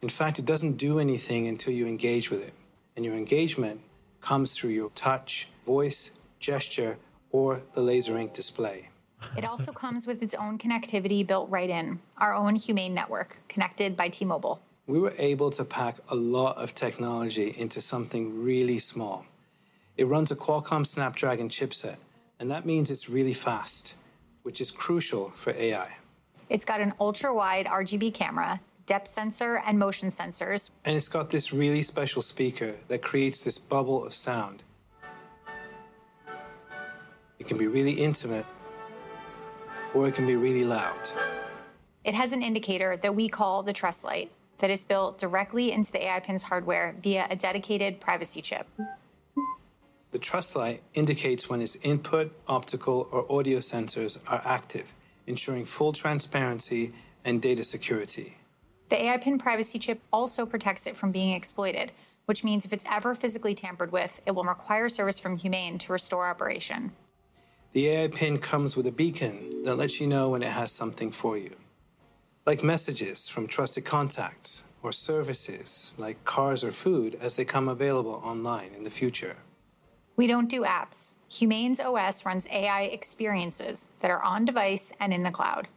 In 0.00 0.08
fact, 0.08 0.38
it 0.38 0.44
doesn't 0.44 0.72
do 0.72 0.98
anything 0.98 1.46
until 1.46 1.72
you 1.72 1.86
engage 1.86 2.30
with 2.30 2.42
it. 2.42 2.54
And 2.96 3.04
your 3.04 3.14
engagement 3.14 3.80
comes 4.20 4.56
through 4.56 4.70
your 4.70 4.90
touch, 4.90 5.48
voice, 5.64 6.12
gesture, 6.38 6.96
or 7.30 7.60
the 7.72 7.80
laser 7.80 8.18
ink 8.18 8.32
display. 8.32 8.88
It 9.36 9.44
also 9.44 9.72
comes 9.72 10.06
with 10.06 10.22
its 10.22 10.34
own 10.34 10.58
connectivity 10.58 11.26
built 11.26 11.50
right 11.50 11.68
in, 11.68 11.98
our 12.18 12.34
own 12.34 12.54
Humane 12.54 12.94
network, 12.94 13.38
connected 13.48 13.96
by 13.96 14.08
T 14.08 14.24
Mobile. 14.24 14.60
We 14.86 14.98
were 15.00 15.14
able 15.18 15.50
to 15.50 15.64
pack 15.64 15.96
a 16.08 16.14
lot 16.14 16.56
of 16.56 16.74
technology 16.74 17.54
into 17.58 17.80
something 17.80 18.42
really 18.42 18.78
small. 18.78 19.26
It 19.96 20.06
runs 20.06 20.30
a 20.30 20.36
Qualcomm 20.36 20.86
Snapdragon 20.86 21.48
chipset, 21.48 21.96
and 22.38 22.50
that 22.50 22.64
means 22.64 22.90
it's 22.90 23.08
really 23.08 23.34
fast, 23.34 23.96
which 24.44 24.60
is 24.60 24.70
crucial 24.70 25.30
for 25.30 25.52
AI. 25.52 25.94
It's 26.48 26.64
got 26.64 26.80
an 26.80 26.94
ultra 27.00 27.34
wide 27.34 27.66
RGB 27.66 28.14
camera, 28.14 28.60
depth 28.88 29.06
sensor, 29.06 29.62
and 29.64 29.78
motion 29.78 30.08
sensors. 30.08 30.70
And 30.84 30.96
it's 30.96 31.08
got 31.08 31.30
this 31.30 31.52
really 31.52 31.82
special 31.82 32.22
speaker 32.22 32.74
that 32.88 33.02
creates 33.02 33.44
this 33.44 33.58
bubble 33.58 34.04
of 34.04 34.12
sound. 34.12 34.64
It 37.38 37.46
can 37.46 37.58
be 37.58 37.68
really 37.68 37.92
intimate, 37.92 38.46
or 39.94 40.08
it 40.08 40.14
can 40.14 40.26
be 40.26 40.34
really 40.34 40.64
loud. 40.64 41.08
It 42.02 42.14
has 42.14 42.32
an 42.32 42.42
indicator 42.42 42.96
that 42.96 43.14
we 43.14 43.28
call 43.28 43.62
the 43.62 43.72
Trust 43.72 44.02
Light 44.02 44.32
that 44.58 44.70
is 44.70 44.84
built 44.86 45.18
directly 45.18 45.70
into 45.70 45.92
the 45.92 46.04
AI 46.06 46.20
Pin's 46.20 46.42
hardware 46.42 46.96
via 47.00 47.28
a 47.30 47.36
dedicated 47.36 48.00
privacy 48.00 48.42
chip. 48.42 48.66
The 50.10 50.18
Trust 50.18 50.56
Light 50.56 50.82
indicates 50.94 51.50
when 51.50 51.60
its 51.60 51.76
input, 51.76 52.32
optical, 52.48 53.06
or 53.12 53.30
audio 53.30 53.58
sensors 53.58 54.20
are 54.26 54.40
active, 54.44 54.94
ensuring 55.26 55.66
full 55.66 55.92
transparency 55.92 56.92
and 57.24 57.42
data 57.42 57.62
security. 57.62 58.38
The 58.88 59.02
AI 59.02 59.18
PIN 59.18 59.38
privacy 59.38 59.78
chip 59.78 60.00
also 60.12 60.46
protects 60.46 60.86
it 60.86 60.96
from 60.96 61.12
being 61.12 61.32
exploited, 61.32 61.92
which 62.26 62.42
means 62.42 62.64
if 62.64 62.72
it's 62.72 62.84
ever 62.90 63.14
physically 63.14 63.54
tampered 63.54 63.92
with, 63.92 64.20
it 64.26 64.30
will 64.32 64.44
require 64.44 64.88
service 64.88 65.18
from 65.18 65.36
Humane 65.36 65.78
to 65.78 65.92
restore 65.92 66.26
operation. 66.26 66.92
The 67.72 67.88
AI 67.88 68.08
pin 68.08 68.38
comes 68.38 68.76
with 68.76 68.86
a 68.86 68.92
beacon 68.92 69.62
that 69.64 69.76
lets 69.76 70.00
you 70.00 70.06
know 70.06 70.30
when 70.30 70.42
it 70.42 70.50
has 70.50 70.72
something 70.72 71.10
for 71.10 71.36
you. 71.36 71.54
Like 72.46 72.62
messages 72.62 73.28
from 73.28 73.46
trusted 73.46 73.84
contacts 73.84 74.64
or 74.82 74.90
services 74.90 75.94
like 75.98 76.24
cars 76.24 76.64
or 76.64 76.72
food 76.72 77.18
as 77.20 77.36
they 77.36 77.44
come 77.44 77.68
available 77.68 78.22
online 78.24 78.70
in 78.74 78.84
the 78.84 78.90
future. 78.90 79.36
We 80.16 80.26
don't 80.26 80.48
do 80.48 80.62
apps. 80.62 81.16
Humane's 81.28 81.78
OS 81.78 82.24
runs 82.24 82.46
AI 82.50 82.84
experiences 82.84 83.88
that 84.00 84.10
are 84.10 84.22
on 84.22 84.46
device 84.46 84.92
and 84.98 85.12
in 85.12 85.22
the 85.22 85.30
cloud. 85.30 85.68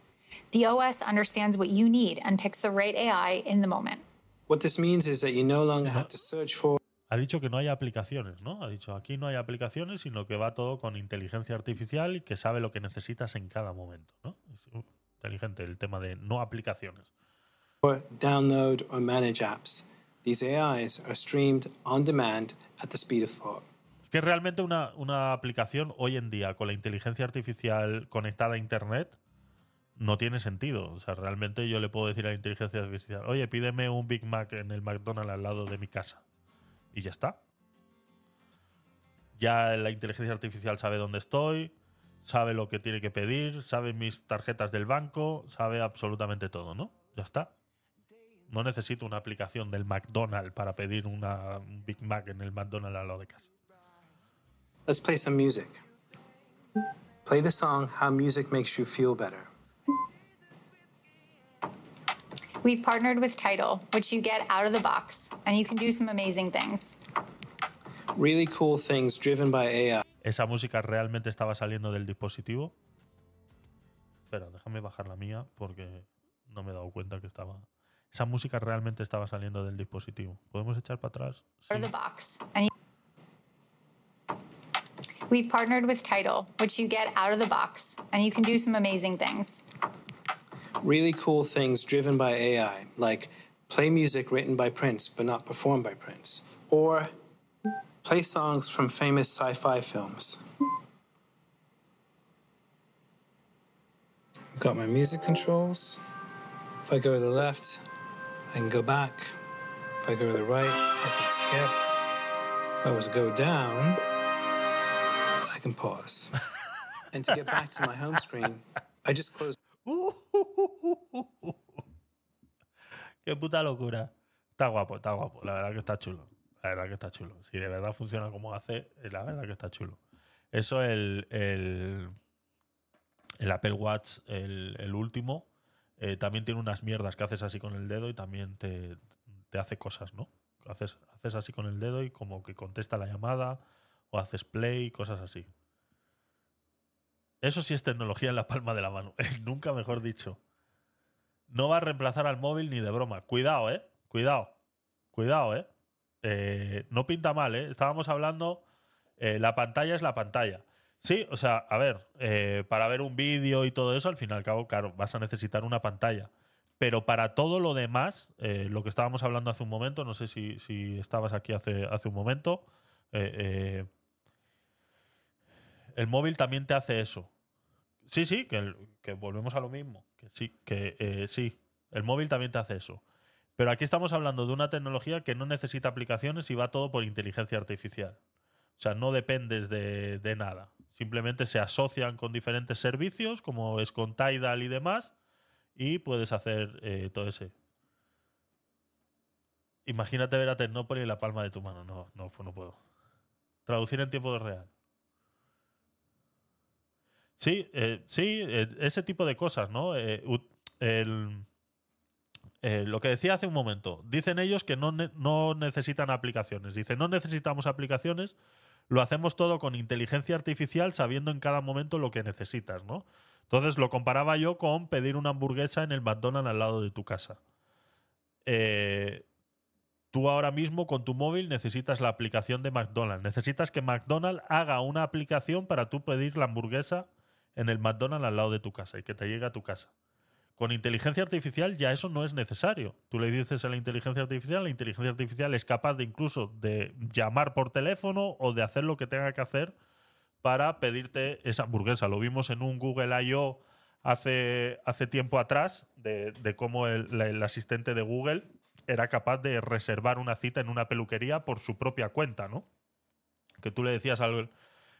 The 0.52 0.66
OS 0.66 1.02
understands 1.02 1.56
what 1.56 1.68
you 1.68 1.88
need 1.88 2.20
and 2.24 2.38
picks 2.38 2.60
the 2.60 2.70
right 2.70 2.94
AI 2.94 3.42
in 3.46 3.60
the 3.60 3.68
moment. 3.68 4.00
What 4.48 4.60
this 4.60 4.78
means 4.78 5.06
is 5.06 5.20
that 5.20 5.32
you 5.32 5.44
no 5.44 5.64
longer 5.64 5.90
have 5.90 6.08
to 6.08 6.18
search 6.18 6.54
for 6.54 6.78
Ha 7.10 7.16
dicho 7.18 7.40
que 7.40 7.50
no 7.50 7.58
hay 7.58 7.68
aplicaciones, 7.68 8.40
¿no? 8.40 8.62
Ha 8.62 8.68
dicho 8.68 8.94
aquí 8.94 9.18
no 9.18 9.26
hay 9.26 9.36
aplicaciones, 9.36 10.00
sino 10.00 10.26
que 10.26 10.36
va 10.36 10.54
todo 10.54 10.80
con 10.80 10.96
inteligencia 10.96 11.54
artificial 11.54 12.16
y 12.16 12.20
que 12.22 12.36
sabe 12.36 12.60
lo 12.60 12.70
que 12.72 12.80
necesitas 12.80 13.36
en 13.36 13.48
cada 13.48 13.74
momento, 13.74 14.14
¿no? 14.24 14.36
Es 14.54 14.66
inteligente 15.18 15.62
el 15.62 15.76
tema 15.76 16.00
de 16.00 16.16
no 16.16 16.40
aplicaciones. 16.40 17.12
or 17.82 18.00
download 18.20 18.86
or 18.90 19.00
manage 19.00 19.42
apps. 19.42 19.84
These 20.22 20.42
AIs 20.44 21.00
are 21.04 21.16
streamed 21.16 21.68
on 21.84 22.04
demand 22.04 22.54
at 22.80 22.90
the 22.90 22.96
speed 22.96 23.24
of 23.24 23.30
thought. 23.30 23.62
Es 24.00 24.08
que 24.08 24.20
realmente 24.20 24.62
una, 24.62 24.92
una 24.96 25.32
aplicación 25.32 25.92
hoy 25.98 26.16
en 26.16 26.30
día 26.30 26.54
con 26.54 26.68
la 26.68 26.72
inteligencia 26.74 27.24
artificial 27.24 28.06
conectada 28.08 28.54
a 28.54 28.58
Internet 28.58 29.10
no 30.02 30.18
tiene 30.18 30.40
sentido. 30.40 30.90
O 30.90 30.98
sea, 30.98 31.14
realmente 31.14 31.68
yo 31.68 31.78
le 31.78 31.88
puedo 31.88 32.08
decir 32.08 32.26
a 32.26 32.30
la 32.30 32.34
inteligencia 32.34 32.80
artificial, 32.80 33.22
oye, 33.26 33.46
pídeme 33.46 33.88
un 33.88 34.08
Big 34.08 34.26
Mac 34.26 34.52
en 34.52 34.72
el 34.72 34.82
McDonald's 34.82 35.30
al 35.30 35.42
lado 35.42 35.64
de 35.64 35.78
mi 35.78 35.86
casa. 35.86 36.22
Y 36.92 37.02
ya 37.02 37.10
está. 37.10 37.40
Ya 39.38 39.76
la 39.76 39.90
inteligencia 39.90 40.32
artificial 40.32 40.78
sabe 40.78 40.98
dónde 40.98 41.18
estoy, 41.18 41.72
sabe 42.22 42.52
lo 42.52 42.68
que 42.68 42.78
tiene 42.78 43.00
que 43.00 43.10
pedir, 43.10 43.62
sabe 43.62 43.92
mis 43.92 44.26
tarjetas 44.26 44.72
del 44.72 44.86
banco, 44.86 45.44
sabe 45.46 45.80
absolutamente 45.80 46.48
todo, 46.48 46.74
¿no? 46.74 46.92
Ya 47.16 47.22
está. 47.22 47.54
No 48.50 48.64
necesito 48.64 49.06
una 49.06 49.16
aplicación 49.16 49.70
del 49.70 49.84
McDonald's 49.84 50.52
para 50.52 50.74
pedir 50.74 51.06
una, 51.06 51.58
un 51.58 51.84
Big 51.84 52.02
Mac 52.02 52.28
en 52.28 52.42
el 52.42 52.52
McDonald's 52.52 52.98
al 52.98 53.06
lado 53.06 53.20
de 53.20 53.26
casa. 53.28 53.50
Let's 54.86 55.00
play 55.00 55.16
some 55.16 55.36
music. 55.36 55.68
Play 57.24 57.40
the 57.40 57.52
song 57.52 57.88
How 58.00 58.10
Music 58.10 58.48
Makes 58.50 58.76
You 58.76 58.84
Feel 58.84 59.14
Better. 59.14 59.51
We've 62.64 62.82
partnered 62.82 63.18
with 63.18 63.36
Tidal, 63.36 63.80
which 63.92 64.12
you 64.12 64.20
get 64.20 64.46
out 64.48 64.66
of 64.66 64.72
the 64.72 64.80
box, 64.80 65.30
and 65.46 65.56
you 65.56 65.64
can 65.64 65.76
do 65.76 65.90
some 65.90 66.08
amazing 66.08 66.52
things. 66.52 66.96
Really 68.16 68.46
cool 68.46 68.76
things 68.76 69.18
driven 69.18 69.50
by 69.50 69.66
AI. 69.66 70.02
¿Esa 70.22 70.46
música 70.46 70.80
realmente 70.80 71.28
estaba 71.28 71.56
saliendo 71.56 71.90
del 71.90 72.06
dispositivo? 72.06 72.72
Espera, 74.24 74.48
déjame 74.50 74.80
bajar 74.80 75.08
la 75.08 75.16
mía 75.16 75.46
porque 75.56 76.04
no 76.54 76.62
me 76.62 76.70
he 76.70 76.74
dado 76.74 76.90
cuenta 76.92 77.20
que 77.20 77.26
estaba. 77.26 77.60
Esa 78.12 78.26
música 78.26 78.60
realmente 78.60 79.02
estaba 79.02 79.26
saliendo 79.26 79.64
del 79.64 79.76
dispositivo. 79.76 80.38
¿Podemos 80.52 80.78
echar 80.78 80.98
para 81.00 81.08
atrás? 81.08 81.42
Out 81.70 81.78
of 81.78 81.82
the 81.82 81.88
box, 81.88 82.38
We've 85.30 85.48
partnered 85.48 85.86
with 85.86 86.02
Tidal, 86.02 86.46
which 86.60 86.78
you 86.78 86.86
get 86.86 87.10
out 87.16 87.32
of 87.32 87.38
the 87.38 87.46
box, 87.46 87.96
and 88.12 88.22
you 88.22 88.30
can 88.30 88.42
do 88.42 88.58
some 88.58 88.74
amazing 88.74 89.16
things. 89.16 89.64
Really 90.82 91.12
cool 91.12 91.44
things 91.44 91.84
driven 91.84 92.16
by 92.16 92.30
AI, 92.32 92.86
like 92.96 93.28
play 93.68 93.88
music 93.90 94.32
written 94.32 94.56
by 94.56 94.70
Prince 94.70 95.08
but 95.08 95.26
not 95.26 95.46
performed 95.46 95.84
by 95.84 95.94
Prince. 95.94 96.42
Or 96.70 97.08
play 98.02 98.22
songs 98.22 98.68
from 98.68 98.88
famous 98.88 99.28
sci 99.28 99.54
fi 99.54 99.80
films. 99.80 100.38
Got 104.58 104.76
my 104.76 104.86
music 104.86 105.22
controls. 105.22 105.98
If 106.82 106.92
I 106.92 106.98
go 106.98 107.14
to 107.14 107.20
the 107.20 107.30
left, 107.30 107.80
I 108.54 108.58
can 108.58 108.68
go 108.68 108.82
back. 108.82 109.26
If 110.02 110.10
I 110.10 110.14
go 110.14 110.32
to 110.32 110.36
the 110.36 110.44
right, 110.44 110.68
I 110.68 111.08
can 111.18 111.28
skip. 111.28 111.70
If 112.80 112.86
I 112.86 112.90
was 112.90 113.06
to 113.06 113.12
go 113.12 113.30
down, 113.30 113.96
I 115.54 115.58
can 115.60 115.74
pause. 115.74 116.30
and 117.12 117.24
to 117.24 117.34
get 117.34 117.46
back 117.46 117.70
to 117.72 117.86
my 117.86 117.94
home 117.94 118.16
screen, 118.18 118.60
I 119.06 119.12
just 119.12 119.34
close. 119.34 119.54
¡Qué 123.24 123.36
puta 123.36 123.62
locura! 123.62 124.12
Está 124.50 124.68
guapo, 124.68 124.96
está 124.96 125.12
guapo. 125.12 125.40
La 125.44 125.54
verdad 125.54 125.72
que 125.72 125.78
está 125.78 125.98
chulo. 125.98 126.28
La 126.62 126.70
verdad 126.70 126.86
que 126.86 126.94
está 126.94 127.10
chulo. 127.10 127.42
Si 127.42 127.58
de 127.58 127.68
verdad 127.68 127.92
funciona 127.92 128.30
como 128.30 128.54
hace, 128.54 128.92
eh, 129.02 129.10
la 129.10 129.22
verdad 129.22 129.42
que 129.44 129.52
está 129.52 129.70
chulo. 129.70 129.98
Eso, 130.50 130.82
el, 130.82 131.26
el, 131.30 132.10
el 133.38 133.50
Apple 133.50 133.72
Watch, 133.72 134.18
el, 134.26 134.94
último, 134.94 135.48
eh, 135.96 136.16
también 136.16 136.44
tiene 136.44 136.60
unas 136.60 136.82
mierdas 136.82 137.16
que 137.16 137.24
haces 137.24 137.42
así 137.42 137.58
con 137.58 137.74
el 137.74 137.88
dedo 137.88 138.08
y 138.08 138.14
también 138.14 138.56
te, 138.58 138.96
te 139.50 139.58
hace 139.58 139.78
cosas, 139.78 140.14
¿no? 140.14 140.28
Haces, 140.66 140.98
haces 141.14 141.34
así 141.34 141.52
con 141.52 141.66
el 141.66 141.80
dedo 141.80 142.02
y 142.02 142.10
como 142.10 142.42
que 142.42 142.54
contesta 142.54 142.96
la 142.96 143.06
llamada 143.06 143.60
o 144.10 144.18
haces 144.18 144.44
play, 144.44 144.90
cosas 144.90 145.20
así. 145.20 145.46
Eso 147.40 147.62
sí 147.62 147.74
es 147.74 147.82
tecnología 147.82 148.28
en 148.30 148.36
la 148.36 148.46
palma 148.46 148.72
de 148.74 148.82
la 148.82 148.90
mano. 148.90 149.14
Nunca 149.42 149.72
mejor 149.72 150.00
dicho. 150.00 150.38
No 151.52 151.68
va 151.68 151.76
a 151.76 151.80
reemplazar 151.80 152.26
al 152.26 152.38
móvil 152.38 152.70
ni 152.70 152.80
de 152.80 152.90
broma. 152.90 153.20
Cuidado, 153.22 153.70
¿eh? 153.70 153.84
Cuidado. 154.08 154.50
Cuidado, 155.10 155.54
¿eh? 155.54 155.66
Eh, 156.22 156.86
no 156.90 157.06
pinta 157.06 157.34
mal, 157.34 157.54
¿eh? 157.54 157.68
Estábamos 157.70 158.08
hablando, 158.08 158.64
eh, 159.18 159.38
la 159.38 159.54
pantalla 159.54 159.94
es 159.94 160.02
la 160.02 160.14
pantalla. 160.14 160.62
Sí, 161.00 161.26
o 161.30 161.36
sea, 161.36 161.56
a 161.58 161.78
ver, 161.78 162.08
eh, 162.20 162.64
para 162.68 162.86
ver 162.88 163.00
un 163.02 163.16
vídeo 163.16 163.64
y 163.64 163.72
todo 163.72 163.96
eso, 163.96 164.08
al 164.08 164.16
fin 164.16 164.30
y 164.30 164.34
al 164.34 164.44
cabo, 164.44 164.68
claro, 164.68 164.92
vas 164.96 165.14
a 165.14 165.18
necesitar 165.18 165.64
una 165.64 165.82
pantalla. 165.82 166.30
Pero 166.78 167.04
para 167.06 167.34
todo 167.34 167.60
lo 167.60 167.74
demás, 167.74 168.32
lo 168.38 168.82
que 168.82 168.88
estábamos 168.88 169.22
hablando 169.22 169.50
hace 169.50 169.62
un 169.62 169.68
momento, 169.68 170.04
no 170.04 170.14
sé 170.14 170.26
si, 170.26 170.58
si 170.58 170.98
estabas 170.98 171.32
aquí 171.32 171.52
hace, 171.52 171.84
hace 171.86 172.08
un 172.08 172.14
momento, 172.14 172.64
el 173.12 173.86
móvil 176.08 176.36
también 176.36 176.66
te 176.66 176.74
hace 176.74 177.00
eso. 177.00 177.30
Sí, 178.06 178.24
sí, 178.24 178.46
que, 178.46 178.74
que 179.00 179.12
volvemos 179.12 179.54
a 179.54 179.60
lo 179.60 179.68
mismo. 179.68 180.04
Que 180.22 180.28
sí, 180.30 180.60
que 180.64 180.96
eh, 181.00 181.26
sí, 181.26 181.58
el 181.90 182.04
móvil 182.04 182.28
también 182.28 182.52
te 182.52 182.58
hace 182.58 182.76
eso. 182.76 183.02
Pero 183.56 183.72
aquí 183.72 183.82
estamos 183.82 184.12
hablando 184.12 184.46
de 184.46 184.52
una 184.52 184.70
tecnología 184.70 185.22
que 185.22 185.34
no 185.34 185.46
necesita 185.46 185.88
aplicaciones 185.88 186.48
y 186.50 186.54
va 186.54 186.70
todo 186.70 186.92
por 186.92 187.02
inteligencia 187.02 187.58
artificial. 187.58 188.16
O 188.78 188.80
sea, 188.80 188.94
no 188.94 189.10
dependes 189.10 189.68
de, 189.68 190.34
nada. 190.36 190.70
Simplemente 190.92 191.46
se 191.46 191.58
asocian 191.58 192.16
con 192.16 192.32
diferentes 192.32 192.78
servicios, 192.78 193.42
como 193.42 193.80
es 193.80 193.90
con 193.90 194.14
Tidal 194.14 194.62
y 194.62 194.68
demás, 194.68 195.12
y 195.74 195.98
puedes 195.98 196.32
hacer 196.32 196.78
eh, 196.82 197.10
todo 197.12 197.28
ese. 197.28 197.52
Imagínate 199.86 200.36
ver 200.36 200.48
a 200.48 200.56
Tecnópolis 200.56 201.02
en 201.02 201.08
la 201.08 201.18
palma 201.18 201.42
de 201.42 201.50
tu 201.50 201.60
mano. 201.60 201.84
No, 201.84 202.10
no, 202.14 202.30
no 202.44 202.54
puedo. 202.54 202.78
Traducir 203.64 204.00
en 204.00 204.10
tiempo 204.10 204.38
real. 204.38 204.71
Sí, 207.42 207.68
eh, 207.72 208.04
sí, 208.06 208.44
eh, 208.46 208.68
ese 208.78 209.02
tipo 209.02 209.26
de 209.26 209.34
cosas, 209.34 209.68
¿no? 209.68 209.96
Eh, 209.96 210.22
eh, 210.78 211.34
lo 212.86 213.00
que 213.00 213.08
decía 213.08 213.34
hace 213.34 213.48
un 213.48 213.52
momento, 213.52 214.04
dicen 214.06 214.38
ellos 214.38 214.62
que 214.62 214.76
no, 214.76 214.92
ne- 214.92 215.10
no 215.16 215.54
necesitan 215.54 216.10
aplicaciones. 216.10 216.76
Dicen, 216.76 217.00
no 217.00 217.08
necesitamos 217.08 217.66
aplicaciones, 217.66 218.36
lo 218.86 219.02
hacemos 219.02 219.34
todo 219.34 219.58
con 219.58 219.74
inteligencia 219.74 220.36
artificial 220.36 220.92
sabiendo 220.92 221.32
en 221.32 221.40
cada 221.40 221.60
momento 221.60 221.98
lo 221.98 222.12
que 222.12 222.22
necesitas, 222.22 222.84
¿no? 222.84 223.04
Entonces 223.42 223.76
lo 223.76 223.90
comparaba 223.90 224.36
yo 224.36 224.56
con 224.56 224.86
pedir 224.86 225.16
una 225.16 225.30
hamburguesa 225.30 225.82
en 225.82 225.90
el 225.90 226.00
McDonald's 226.00 226.48
al 226.48 226.60
lado 226.60 226.80
de 226.80 226.92
tu 226.92 227.02
casa. 227.02 227.40
Tú 230.12 230.30
ahora 230.30 230.52
mismo 230.52 230.86
con 230.86 231.04
tu 231.04 231.14
móvil 231.14 231.48
necesitas 231.48 232.00
la 232.00 232.10
aplicación 232.10 232.62
de 232.62 232.70
McDonald's. 232.70 233.24
Necesitas 233.24 233.72
que 233.72 233.82
McDonald's 233.82 234.44
haga 234.48 234.80
una 234.80 235.02
aplicación 235.02 235.66
para 235.66 235.90
tú 235.90 236.04
pedir 236.04 236.36
la 236.36 236.44
hamburguesa 236.44 237.08
en 237.56 237.68
el 237.68 237.78
McDonald's 237.78 238.26
al 238.26 238.36
lado 238.36 238.50
de 238.50 238.60
tu 238.60 238.72
casa 238.72 238.98
y 238.98 239.02
que 239.02 239.14
te 239.14 239.28
llegue 239.28 239.44
a 239.44 239.52
tu 239.52 239.62
casa. 239.62 239.92
Con 240.54 240.70
inteligencia 240.70 241.22
artificial 241.22 241.76
ya 241.76 241.92
eso 241.92 242.08
no 242.08 242.24
es 242.24 242.34
necesario. 242.34 242.94
Tú 243.08 243.18
le 243.18 243.30
dices 243.30 243.64
a 243.64 243.68
la 243.68 243.76
inteligencia 243.76 244.22
artificial, 244.22 244.62
la 244.62 244.70
inteligencia 244.70 245.10
artificial 245.10 245.54
es 245.54 245.64
capaz 245.64 245.94
de 245.94 246.04
incluso 246.04 246.52
de 246.60 246.94
llamar 246.98 247.54
por 247.54 247.70
teléfono 247.70 248.36
o 248.38 248.52
de 248.52 248.62
hacer 248.62 248.84
lo 248.84 248.96
que 248.96 249.06
tenga 249.06 249.32
que 249.32 249.40
hacer 249.40 249.74
para 250.40 250.78
pedirte 250.78 251.38
esa 251.48 251.64
hamburguesa. 251.64 252.08
Lo 252.08 252.18
vimos 252.18 252.50
en 252.50 252.62
un 252.62 252.78
Google 252.78 253.22
I.O. 253.24 253.60
hace, 254.02 254.80
hace 254.84 255.06
tiempo 255.06 255.38
atrás, 255.38 255.86
de, 255.96 256.54
cómo 256.56 256.86
el 256.86 257.42
asistente 257.42 257.94
de 257.94 258.02
Google 258.02 258.44
era 258.86 259.08
capaz 259.08 259.38
de 259.38 259.60
reservar 259.60 260.18
una 260.18 260.36
cita 260.36 260.60
en 260.60 260.68
una 260.68 260.88
peluquería 260.88 261.44
por 261.44 261.60
su 261.60 261.78
propia 261.78 262.10
cuenta, 262.10 262.48
¿no? 262.48 262.66
Que 263.60 263.70
tú 263.70 263.82
le 263.84 263.90
decías 263.90 264.20
al, 264.20 264.50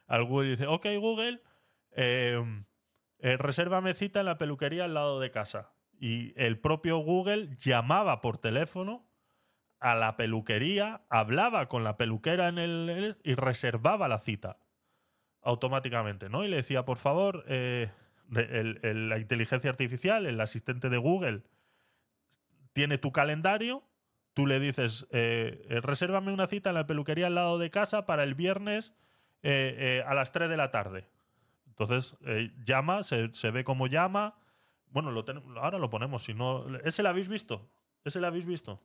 al 0.07 0.25
Google 0.25 0.49
y 0.49 0.51
dice, 0.53 0.67
ok 0.67 0.87
Google, 0.99 1.43
eh, 1.95 2.43
eh, 3.19 3.37
resérvame 3.37 3.95
cita 3.95 4.21
en 4.21 4.27
la 4.27 4.39
peluquería 4.39 4.85
al 4.85 4.95
lado 4.95 5.21
de 5.21 5.31
casa. 5.31 5.73
Y 5.99 6.33
el 6.37 6.59
propio 6.59 6.99
Google 6.99 7.57
llamaba 7.59 8.21
por 8.21 8.39
teléfono 8.39 9.09
a 9.83 9.97
la 9.97 10.17
peluquería, 10.17 11.03
hablaba 11.09 11.69
con 11.69 11.83
la 11.83 11.97
peluquera 11.97 12.49
en 12.49 12.59
el, 12.59 13.19
y 13.25 13.35
reservaba 13.35 14.09
la 14.09 14.19
cita 14.19 14.59
automáticamente, 15.43 16.29
¿no? 16.29 16.45
Y 16.45 16.49
le 16.49 16.57
decía, 16.57 16.85
por 16.85 16.99
favor, 16.99 17.45
eh, 17.49 17.91
la 18.31 19.19
inteligencia 19.19 19.71
artificial, 19.71 20.27
el 20.27 20.41
asistente 20.41 20.89
de 20.89 20.99
Google, 20.99 21.43
tiene 22.73 22.97
tu 22.97 23.11
calendario, 23.11 23.83
tú 24.35 24.47
le 24.47 24.61
dices, 24.61 25.07
eh, 25.11 25.63
eh, 25.69 25.81
resérvame 25.81 26.33
una 26.33 26.47
cita 26.47 26.71
en 26.71 26.75
la 26.75 26.87
peluquería 26.87 27.27
al 27.27 27.35
lado 27.35 27.59
de 27.59 27.71
casa 27.71 28.07
para 28.07 28.23
el 28.23 28.35
viernes 28.35 28.95
a 29.45 30.15
las 30.15 30.31
3 30.31 30.49
de 30.49 30.57
la 30.57 30.71
tarde. 30.71 31.09
Entonces 31.83 32.17
eh, 32.27 32.53
llama, 32.65 33.03
se, 33.03 33.35
se 33.35 33.51
ve 33.51 33.65
cómo 33.65 33.87
llama. 33.87 34.35
Bueno, 34.87 35.11
lo 35.11 35.25
ten- 35.25 35.43
ahora 35.57 35.79
lo 35.79 35.91
ponemos. 35.91 36.25
Si 36.25 36.35
no, 36.35 36.67
¿Ese 36.79 37.03
lo 37.03 37.09
habéis 37.09 37.29
visto? 37.29 37.69
¿Ese 38.05 38.21
lo 38.21 38.27
habéis 38.27 38.47
visto? 38.47 38.81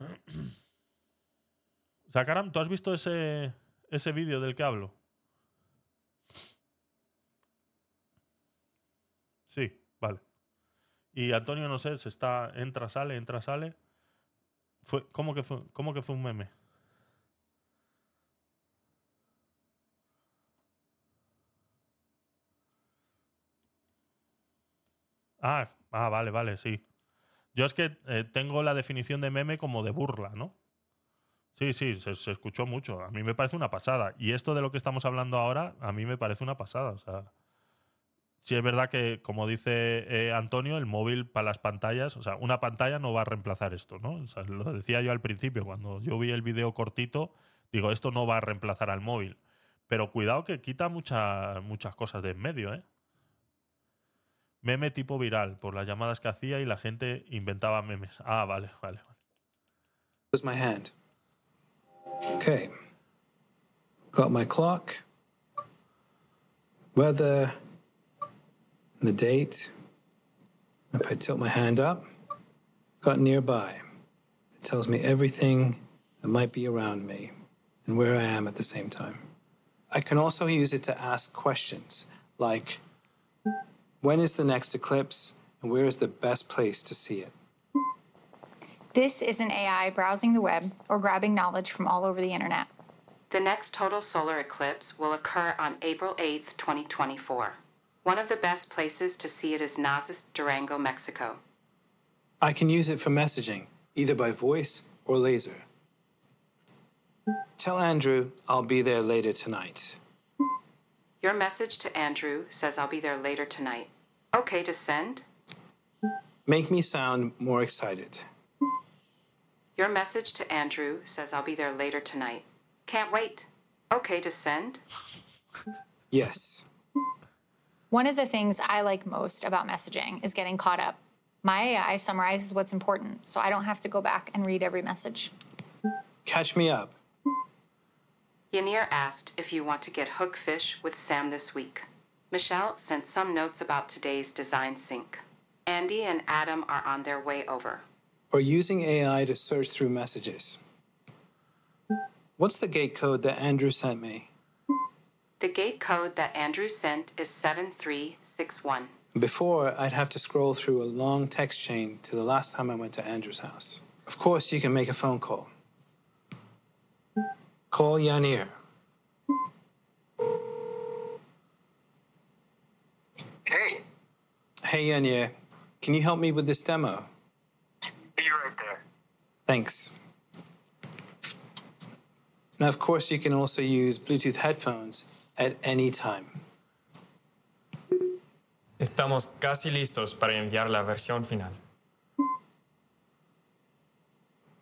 Sakaram, 2.08 2.50
¿tú 2.52 2.60
has 2.60 2.68
visto 2.68 2.94
ese, 2.94 3.52
ese 3.90 4.12
vídeo 4.12 4.40
del 4.40 4.54
que 4.54 4.62
hablo? 4.62 4.94
Sí, 9.46 9.72
vale. 10.00 10.20
Y 11.12 11.32
Antonio, 11.32 11.68
no 11.68 11.78
sé, 11.78 11.98
se 11.98 12.08
está. 12.10 12.52
Entra, 12.56 12.88
sale, 12.90 13.16
entra, 13.16 13.40
sale. 13.42 13.76
Fue, 14.84 15.06
¿cómo, 15.10 15.34
que 15.34 15.42
fue, 15.42 15.62
¿Cómo 15.72 15.92
que 15.94 16.02
fue 16.02 16.14
un 16.14 16.22
meme? 16.22 16.48
Ah, 25.48 25.76
ah, 25.92 26.08
vale, 26.08 26.30
vale, 26.32 26.56
sí. 26.56 26.86
Yo 27.54 27.66
es 27.66 27.74
que 27.74 27.98
eh, 28.08 28.24
tengo 28.24 28.62
la 28.64 28.74
definición 28.74 29.20
de 29.22 29.30
meme 29.30 29.58
como 29.58 29.82
de 29.84 29.92
burla, 29.92 30.30
¿no? 30.36 30.56
Sí, 31.56 31.72
sí, 31.72 31.96
se, 31.96 32.10
escuchó 32.32 32.66
mucho. 32.66 33.00
A 33.02 33.10
mí 33.10 33.22
me 33.22 33.34
parece 33.34 33.56
una 33.56 33.70
pasada. 33.70 34.14
Y 34.18 34.32
esto 34.32 34.54
de 34.54 34.62
lo 34.62 34.70
que 34.72 34.76
estamos 34.78 35.04
hablando 35.04 35.38
ahora, 35.38 35.76
a 35.80 35.92
mí 35.92 36.04
me 36.06 36.18
parece 36.18 36.44
una 36.44 36.56
pasada. 36.56 36.90
O 36.92 36.98
sea, 36.98 37.32
sí 38.38 38.56
es 38.56 38.62
verdad 38.62 38.90
que, 38.90 39.22
como 39.22 39.46
dice 39.46 40.04
eh, 40.28 40.32
Antonio, 40.32 40.76
el 40.78 40.86
móvil 40.86 41.28
para 41.28 41.44
las 41.46 41.58
pantallas, 41.58 42.16
o 42.16 42.22
sea, 42.22 42.36
una 42.36 42.60
pantalla 42.60 42.98
no 42.98 43.12
va 43.12 43.22
a 43.22 43.24
reemplazar 43.24 43.74
esto, 43.74 43.98
¿no? 43.98 44.14
O 44.22 44.26
sea, 44.26 44.42
lo 44.44 44.72
decía 44.72 45.00
yo 45.02 45.12
al 45.12 45.20
principio, 45.20 45.64
cuando 45.64 46.00
yo 46.02 46.18
vi 46.18 46.30
el 46.30 46.42
vídeo 46.42 46.74
cortito, 46.74 47.34
digo, 47.72 47.92
esto 47.92 48.10
no 48.10 48.26
va 48.26 48.38
a 48.38 48.40
reemplazar 48.40 48.90
al 48.90 49.00
móvil. 49.00 49.38
Pero 49.86 50.10
cuidado 50.12 50.44
que 50.44 50.60
quita 50.60 50.88
mucha- 50.88 51.60
muchas 51.62 51.94
cosas 51.96 52.22
de 52.22 52.30
en 52.30 52.38
medio, 52.40 52.74
¿eh? 52.74 52.84
Meme 54.64 54.90
tipo 54.90 55.18
viral, 55.18 55.58
por 55.58 55.74
las 55.74 55.86
llamadas 55.86 56.20
que 56.20 56.28
hacía 56.28 56.58
y 56.58 56.64
la 56.64 56.78
gente 56.78 57.26
inventaba 57.28 57.82
memes. 57.82 58.16
Ah, 58.24 58.46
vale, 58.46 58.70
vale. 58.80 58.98
Here's 60.32 60.42
my 60.42 60.54
hand. 60.54 60.90
Okay. 62.36 62.70
Got 64.10 64.30
my 64.30 64.46
clock, 64.46 65.02
weather, 66.94 67.52
the 69.02 69.12
date. 69.12 69.70
If 70.94 71.10
I 71.10 71.14
tilt 71.14 71.38
my 71.38 71.48
hand 71.48 71.78
up, 71.78 72.06
got 73.02 73.18
nearby. 73.18 73.74
It 74.54 74.64
tells 74.64 74.88
me 74.88 75.00
everything 75.00 75.76
that 76.22 76.28
might 76.28 76.52
be 76.52 76.66
around 76.66 77.06
me 77.06 77.32
and 77.86 77.98
where 77.98 78.16
I 78.16 78.22
am 78.22 78.48
at 78.48 78.54
the 78.54 78.64
same 78.64 78.88
time. 78.88 79.18
I 79.90 80.00
can 80.00 80.16
also 80.16 80.46
use 80.46 80.72
it 80.72 80.82
to 80.84 80.98
ask 80.98 81.34
questions 81.34 82.06
like 82.38 82.80
when 84.04 84.20
is 84.20 84.36
the 84.36 84.44
next 84.44 84.74
eclipse 84.74 85.32
and 85.62 85.72
where 85.72 85.86
is 85.86 85.96
the 85.96 86.06
best 86.06 86.46
place 86.50 86.82
to 86.82 86.94
see 86.94 87.20
it? 87.20 87.32
This 88.92 89.22
isn't 89.22 89.50
AI 89.50 89.90
browsing 89.90 90.34
the 90.34 90.42
web 90.42 90.70
or 90.90 90.98
grabbing 90.98 91.34
knowledge 91.34 91.70
from 91.70 91.88
all 91.88 92.04
over 92.04 92.20
the 92.20 92.34
internet. 92.34 92.66
The 93.30 93.40
next 93.40 93.72
total 93.72 94.02
solar 94.02 94.38
eclipse 94.38 94.98
will 94.98 95.14
occur 95.14 95.54
on 95.58 95.76
April 95.80 96.14
8th, 96.16 96.54
2024. 96.58 97.54
One 98.02 98.18
of 98.18 98.28
the 98.28 98.36
best 98.36 98.68
places 98.68 99.16
to 99.16 99.26
see 99.26 99.54
it 99.54 99.62
is 99.62 99.78
Nazas, 99.78 100.24
Durango, 100.34 100.76
Mexico. 100.76 101.36
I 102.42 102.52
can 102.52 102.68
use 102.68 102.90
it 102.90 103.00
for 103.00 103.08
messaging, 103.08 103.68
either 103.96 104.14
by 104.14 104.32
voice 104.32 104.82
or 105.06 105.16
laser. 105.16 105.64
Tell 107.56 107.78
Andrew 107.80 108.32
I'll 108.46 108.62
be 108.62 108.82
there 108.82 109.00
later 109.00 109.32
tonight. 109.32 109.96
Your 111.22 111.32
message 111.32 111.78
to 111.78 111.96
Andrew 111.96 112.44
says 112.50 112.76
I'll 112.76 112.86
be 112.86 113.00
there 113.00 113.16
later 113.16 113.46
tonight. 113.46 113.88
Okay 114.34 114.64
to 114.64 114.72
send? 114.72 115.22
Make 116.44 116.68
me 116.68 116.82
sound 116.82 117.32
more 117.38 117.62
excited. 117.62 118.18
Your 119.76 119.88
message 119.88 120.32
to 120.34 120.52
Andrew 120.52 120.98
says 121.04 121.32
I'll 121.32 121.44
be 121.44 121.54
there 121.54 121.72
later 121.72 122.00
tonight. 122.00 122.42
Can't 122.86 123.12
wait. 123.12 123.46
Okay 123.92 124.20
to 124.20 124.32
send? 124.32 124.80
Yes. 126.10 126.64
One 127.90 128.08
of 128.08 128.16
the 128.16 128.26
things 128.26 128.60
I 128.60 128.80
like 128.80 129.06
most 129.06 129.44
about 129.44 129.68
messaging 129.68 130.24
is 130.24 130.34
getting 130.34 130.56
caught 130.56 130.80
up. 130.80 130.98
My 131.44 131.62
AI 131.62 131.96
summarizes 131.96 132.52
what's 132.52 132.72
important, 132.72 133.26
so 133.28 133.40
I 133.40 133.50
don't 133.50 133.64
have 133.64 133.80
to 133.82 133.88
go 133.88 134.00
back 134.00 134.32
and 134.34 134.44
read 134.44 134.64
every 134.64 134.82
message. 134.82 135.30
Catch 136.24 136.56
me 136.56 136.70
up. 136.70 136.92
Yanir 138.52 138.88
asked 138.90 139.32
if 139.36 139.52
you 139.52 139.62
want 139.62 139.82
to 139.82 139.92
get 139.92 140.08
hook 140.08 140.36
fish 140.36 140.78
with 140.82 140.96
Sam 140.96 141.30
this 141.30 141.54
week. 141.54 141.82
Michelle 142.34 142.76
sent 142.76 143.06
some 143.06 143.32
notes 143.32 143.60
about 143.60 143.88
today's 143.88 144.32
design 144.32 144.76
sync. 144.76 145.20
Andy 145.68 146.02
and 146.02 146.20
Adam 146.26 146.64
are 146.68 146.82
on 146.84 147.04
their 147.04 147.20
way 147.20 147.46
over. 147.46 147.82
Or 148.32 148.40
using 148.40 148.82
AI 148.82 149.24
to 149.26 149.36
search 149.36 149.70
through 149.70 149.90
messages. 149.90 150.58
What's 152.36 152.58
the 152.58 152.66
gate 152.66 152.96
code 152.96 153.22
that 153.22 153.38
Andrew 153.38 153.70
sent 153.70 154.02
me? 154.02 154.30
The 155.38 155.46
gate 155.46 155.78
code 155.78 156.16
that 156.16 156.34
Andrew 156.34 156.68
sent 156.68 157.12
is 157.16 157.30
7361. 157.30 158.88
Before, 159.16 159.72
I'd 159.78 159.92
have 159.92 160.08
to 160.08 160.18
scroll 160.18 160.54
through 160.54 160.82
a 160.82 160.90
long 161.02 161.28
text 161.28 161.60
chain 161.60 162.00
to 162.02 162.16
the 162.16 162.24
last 162.24 162.52
time 162.56 162.68
I 162.68 162.74
went 162.74 162.94
to 162.94 163.06
Andrew's 163.06 163.38
house. 163.38 163.80
Of 164.08 164.18
course, 164.18 164.50
you 164.50 164.60
can 164.60 164.72
make 164.72 164.88
a 164.88 164.94
phone 164.94 165.20
call. 165.20 165.46
Call 167.70 167.94
Yanir. 167.94 168.48
Hey, 174.64 174.86
Yanir, 174.86 175.30
can 175.82 175.92
you 175.92 176.00
help 176.00 176.18
me 176.18 176.32
with 176.32 176.46
this 176.46 176.62
demo? 176.62 177.04
you're 178.16 178.34
right 178.42 178.56
there. 178.56 178.80
Thanks. 179.46 179.90
Now, 182.58 182.68
of 182.68 182.78
course, 182.78 183.10
you 183.10 183.18
can 183.18 183.34
also 183.34 183.60
use 183.60 183.98
Bluetooth 183.98 184.36
headphones 184.36 185.04
at 185.36 185.56
any 185.62 185.90
time. 185.90 186.24
Estamos 188.80 189.28
casi 189.38 189.70
listos 189.70 190.18
para 190.18 190.32
enviar 190.32 190.70
la 190.70 190.82
versión 190.82 191.26
final. 191.26 191.52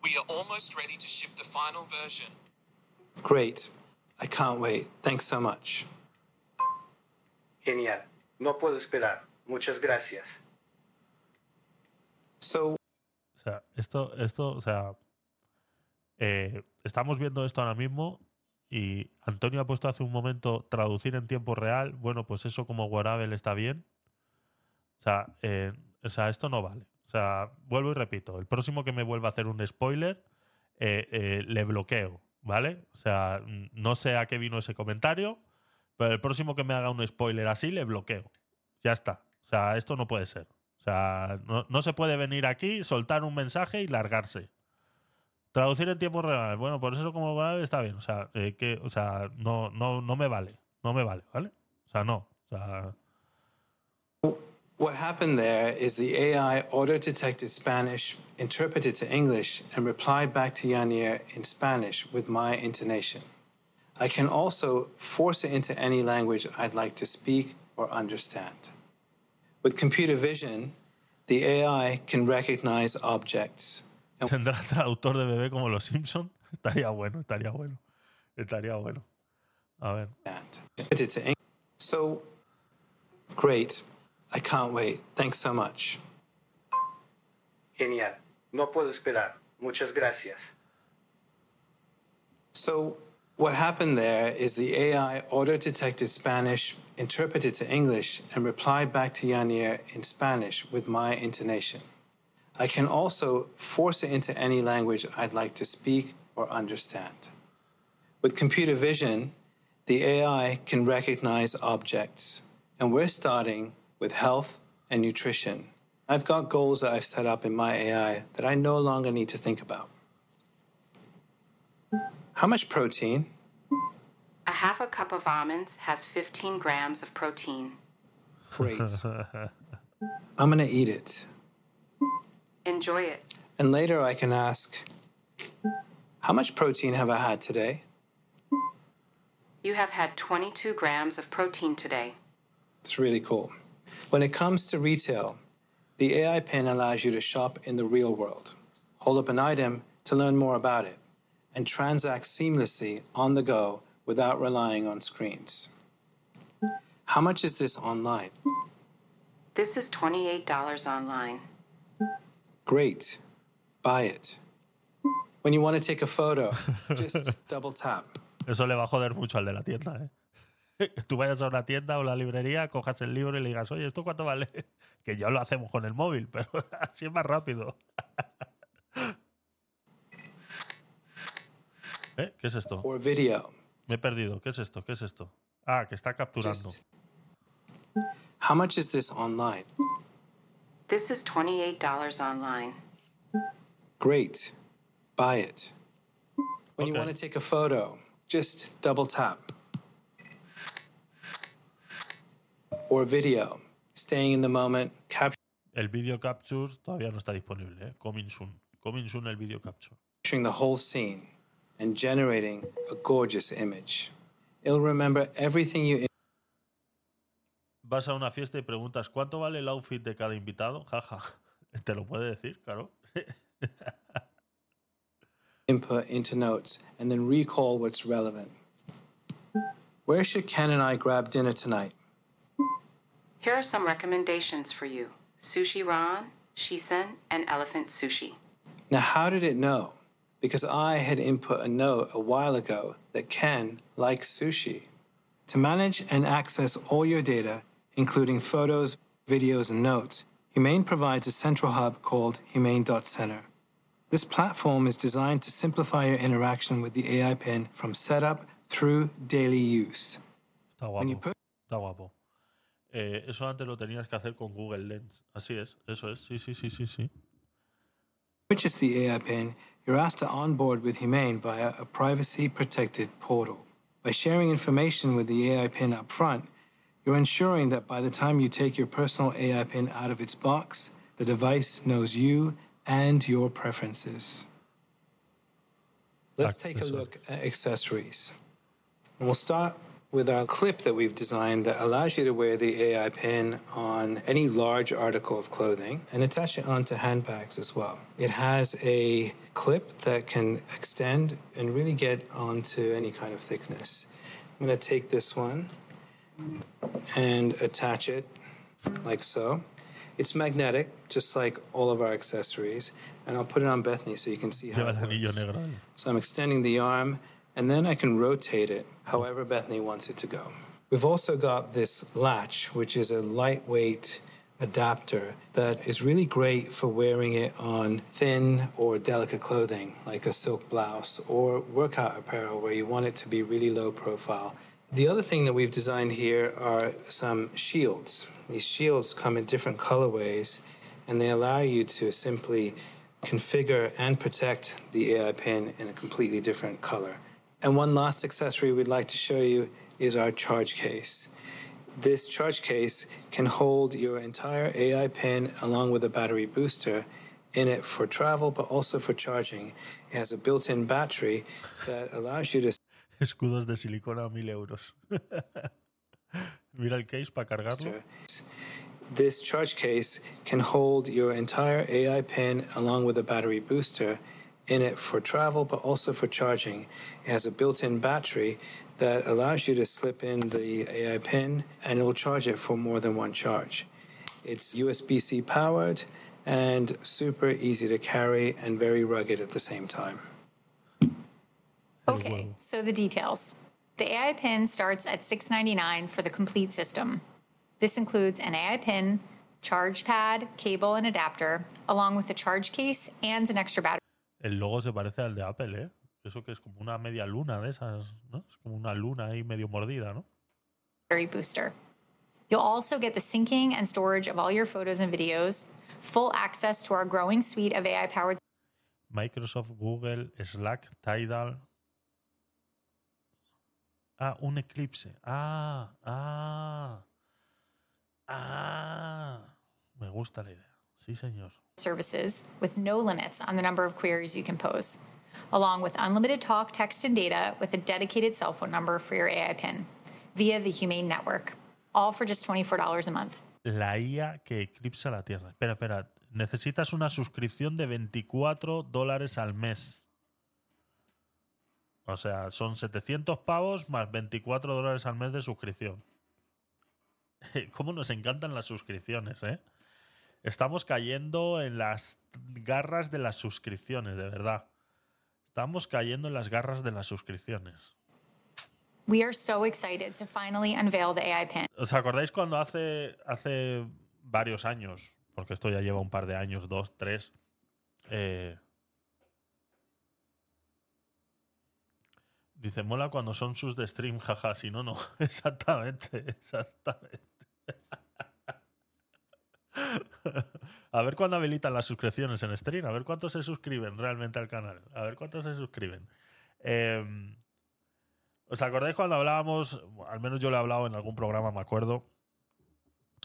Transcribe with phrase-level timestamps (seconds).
[0.03, 2.27] We are almost ready to ship the final version.
[3.23, 3.69] Great.
[4.19, 4.87] I can't wait.
[5.01, 5.85] Thanks so much.
[7.65, 7.99] Genial.
[8.39, 9.19] No puedo esperar.
[9.45, 10.43] Muchas gracias.
[12.39, 14.95] So, O sea, esto, esto, o sea,
[16.17, 18.19] eh, estamos viendo esto ahora mismo
[18.69, 21.93] y Antonio ha puesto hace un momento traducir en tiempo real.
[21.93, 23.85] Bueno, pues eso como Wearable está bien.
[24.99, 25.73] O sea, eh,
[26.03, 26.85] o sea, esto no vale.
[27.05, 30.23] O sea, vuelvo y repito, el próximo que me vuelva a hacer un spoiler,
[30.77, 32.85] eh, le bloqueo, ¿vale?
[32.93, 33.41] O sea,
[33.73, 35.39] no sé a qué vino ese comentario,
[35.97, 38.31] pero el próximo que me haga un spoiler así, le bloqueo.
[38.83, 39.23] Ya está.
[39.45, 40.47] O sea, esto no puede ser.
[40.79, 44.49] O sea, no, no se puede venir aquí, soltar un mensaje y largarse.
[45.53, 46.57] Traducir en tiempo real.
[46.57, 47.95] Bueno, por eso como Wearable está bien.
[47.95, 50.57] O sea, eh, que, o sea no, no, no me vale.
[50.83, 51.51] No me vale, ¿vale?
[51.85, 52.27] O sea, no.
[52.49, 52.93] O sea,
[54.77, 60.55] what happened there is the AI auto detected Spanish, interpreted to English, and replied back
[60.55, 63.21] to Yanir in Spanish with my intonation.
[63.99, 68.71] I can also force it into any language I'd like to speak or understand.
[69.63, 70.73] With computer vision,
[71.27, 73.83] the AI can recognize objects.
[74.19, 76.29] ¿Tendrá traductor de bebé como los Simpson?
[76.53, 77.77] Estaría bueno, estaría bueno.
[78.37, 79.01] Estaría bueno.
[79.81, 80.07] A ver.
[80.77, 81.37] Interpreted to English.
[81.77, 82.21] So
[83.35, 83.83] great.
[84.31, 84.99] I can't wait.
[85.15, 85.99] Thanks so much.
[87.77, 88.13] Genial.
[88.51, 89.33] No puedo esperar.
[89.61, 90.53] Muchas gracias.
[92.53, 92.97] So
[93.37, 99.13] what happened there is the AI auto detected Spanish, interpreted to English, and replied back
[99.15, 101.81] to Yanir in Spanish with my intonation.
[102.57, 107.29] I can also force it into any language I'd like to speak or understand.
[108.21, 109.33] With computer vision,
[109.85, 112.43] the AI can recognize objects,
[112.79, 115.67] and we're starting with health and nutrition.
[116.07, 119.29] I've got goals that I've set up in my AI that I no longer need
[119.29, 119.89] to think about.
[122.33, 123.25] How much protein?
[124.63, 127.73] A half a cup of almonds has 15 grams of protein.
[128.51, 128.79] Great.
[130.37, 131.25] I'm gonna eat it.
[132.65, 133.21] Enjoy it.
[133.59, 134.87] And later I can ask,
[136.21, 137.81] how much protein have I had today?
[139.65, 142.13] You have had 22 grams of protein today.
[142.79, 143.51] It's really cool.
[144.11, 145.35] When it comes to retail,
[145.97, 148.55] the AI pin allows you to shop in the real world,
[148.99, 150.97] hold up an item to learn more about it,
[151.53, 155.69] and transact seamlessly on the go without relying on screens.
[157.05, 158.31] How much is this online?
[159.55, 161.39] This is $28 online.
[162.65, 163.19] Great.
[163.83, 164.39] Buy it.
[165.41, 166.53] When you want to take a photo,
[166.95, 168.05] just double tap.
[168.47, 170.09] Eso le va a joder mucho al de la tienda, ¿eh?
[171.07, 173.87] Tú vayas a una tienda o una librería, cojas el libro y le digas, oye,
[173.87, 174.49] ¿esto cuánto vale?
[175.03, 176.47] Que ya lo hacemos con el móvil, pero
[176.79, 177.75] así es más rápido.
[182.15, 182.33] ¿Eh?
[182.37, 182.79] ¿Qué es esto?
[182.83, 183.51] Or video.
[183.93, 184.41] Me he perdido.
[184.41, 184.83] ¿Qué es esto?
[184.83, 185.29] ¿Qué es esto?
[185.67, 186.73] Ah, que está capturando.
[188.39, 189.65] How much is this online?
[190.87, 192.73] This is $28 online.
[193.99, 194.51] Great.
[195.15, 195.73] Buy it.
[196.75, 199.37] When you want to take a photo, just double tap.
[202.89, 203.61] Or video.
[203.93, 205.37] Staying in the moment, capturing
[205.75, 207.93] El video capture todavía no está disponible, ¿eh?
[207.99, 208.59] Coming soon.
[208.83, 209.95] Coming soon el video capture.
[210.23, 211.27] the whole scene
[211.83, 214.11] and generating a gorgeous image.
[214.63, 216.07] It'll remember everything you
[217.83, 220.85] Vas a una fiesta y preguntas, ¿cuánto vale el outfit de cada invitado?
[220.89, 221.19] Jaja.
[221.83, 222.89] Te lo puede decir, claro.
[225.67, 228.49] input into notes and then recall what's relevant.
[230.05, 231.91] Where should Ken and I grab dinner tonight?
[233.39, 238.33] Here are some recommendations for you Sushi Ron, Shisen, and Elephant Sushi.
[238.89, 239.93] Now, how did it know?
[240.43, 244.81] Because I had input a note a while ago that Ken likes sushi.
[245.47, 247.61] To manage and access all your data,
[247.95, 253.43] including photos, videos, and notes, Humane provides a central hub called Humane.center.
[254.09, 259.11] This platform is designed to simplify your interaction with the AI pin from setup through
[259.25, 260.19] daily use.
[260.75, 261.31] Está guapo.
[261.71, 262.11] Está guapo.
[262.93, 265.23] Eh, eso antes lo tenías que hacer con Google Lens.
[265.33, 266.19] Así es, eso es.
[266.19, 267.09] Sí, sí, sí, sí, sí.
[268.53, 273.65] Purchase the AI pin, you're asked to onboard with Humane via a privacy protected portal.
[274.03, 276.47] By sharing information with the AI pin up front,
[277.03, 280.35] you're ensuring that by the time you take your personal AI pin out of its
[280.35, 284.45] box, the device knows you and your preferences.
[286.37, 288.33] Let's take a look at accessories.
[289.17, 289.75] We'll start
[290.13, 294.21] with our clip that we've designed that allows you to wear the AI pin on
[294.27, 297.97] any large article of clothing and attach it onto handbags as well.
[298.19, 304.05] It has a clip that can extend and really get onto any kind of thickness.
[304.59, 305.67] I'm going to take this one
[307.15, 308.23] and attach it
[309.03, 309.63] like so.
[310.19, 312.91] It's magnetic, just like all of our accessories.
[313.25, 315.01] And I'll put it on Bethany so you can see how it works.
[315.95, 317.19] So I'm extending the arm,
[317.55, 320.51] and then I can rotate it however Bethany wants it to go.
[320.89, 324.21] We've also got this latch, which is a lightweight
[324.59, 330.33] adapter that is really great for wearing it on thin or delicate clothing, like a
[330.33, 334.55] silk blouse, or workout apparel where you want it to be really low profile.
[334.93, 338.27] The other thing that we've designed here are some shields.
[338.49, 340.59] These shields come in different colorways,
[341.07, 342.75] and they allow you to simply
[343.23, 347.15] configure and protect the AI pin in a completely different color.
[347.63, 351.29] And one last accessory we'd like to show you is our charge case.
[351.97, 357.05] This charge case can hold your entire AI pin along with a battery booster
[357.53, 359.71] in it for travel, but also for charging.
[360.11, 361.45] It has a built in battery
[361.87, 362.77] that allows you to
[363.21, 364.91] Escudos de silicona a mil euros.
[366.77, 368.03] Mira el case para cargarlo.
[369.13, 374.19] This charge case can hold your entire AI pin along with a battery booster
[374.67, 376.87] in it for travel, but also for charging.
[377.25, 378.57] It has a built in battery
[378.97, 382.77] that allows you to slip in the AI pin and it will charge it for
[382.77, 383.87] more than one charge.
[384.45, 386.03] It's USB C powered
[386.45, 390.19] and super easy to carry and very rugged at the same time.
[392.07, 393.55] Okay, so the details.
[393.97, 397.21] The AI pin starts at $6.99 for the complete system.
[397.79, 399.19] This includes an AI pin,
[399.61, 403.99] charge pad, cable, and adapter, along with a charge case and an extra battery.
[404.43, 405.89] El logo se parece al de Apple, ¿eh?
[406.25, 408.43] Eso que es como una media luna de esas, ¿no?
[408.47, 410.25] Es como una luna ahí medio mordida, ¿no?
[411.31, 411.71] booster.
[412.49, 415.67] You'll also get the syncing and storage of all your photos and videos,
[416.01, 418.37] full access to our growing suite of AI powered
[419.13, 421.57] Microsoft, Google, Slack, Tidal.
[424.19, 425.15] Ah, un eclipse.
[425.23, 427.03] Ah, ah.
[428.27, 429.39] Ah.
[429.99, 430.77] Me gusta la idea.
[430.95, 431.62] Sí, señor.
[431.77, 434.99] Services with no limits on the number of queries you can pose,
[435.51, 439.27] along with unlimited talk, text, and data with a dedicated cell phone number for your
[439.27, 439.85] AI PIN
[440.35, 441.53] via the Humane Network,
[441.95, 443.41] all for just $24 a month.
[443.63, 445.49] La IA que eclipsa la Tierra.
[445.49, 446.09] Espera, espera.
[446.31, 450.03] Necesitas una suscripción de 24 dólares al mes.
[452.05, 456.03] O sea, son 700 pavos más 24 dólares al mes de suscripción.
[457.71, 459.59] ¿Cómo nos encantan las suscripciones, eh?
[460.43, 462.19] Estamos cayendo en las
[462.53, 464.67] garras de las suscripciones, de verdad.
[465.47, 467.97] Estamos cayendo en las garras de las suscripciones.
[469.07, 471.65] We are so excited to finally unveil the AI PIN.
[471.77, 473.85] ¿Os acordáis cuando hace, hace
[474.23, 477.33] varios años, porque esto ya lleva un par de años, dos, tres,
[478.09, 478.57] eh,
[482.55, 484.97] dice, mola cuando son sus de stream, jaja, si no, no.
[485.19, 487.19] Exactamente, exactamente.
[490.91, 494.47] A ver cuándo habilitan las suscripciones en stream, a ver cuántos se suscriben realmente al
[494.47, 496.07] canal, a ver cuántos se suscriben.
[496.61, 497.35] Eh,
[498.47, 502.05] ¿Os acordáis cuando hablábamos, al menos yo le he hablado en algún programa, me acuerdo,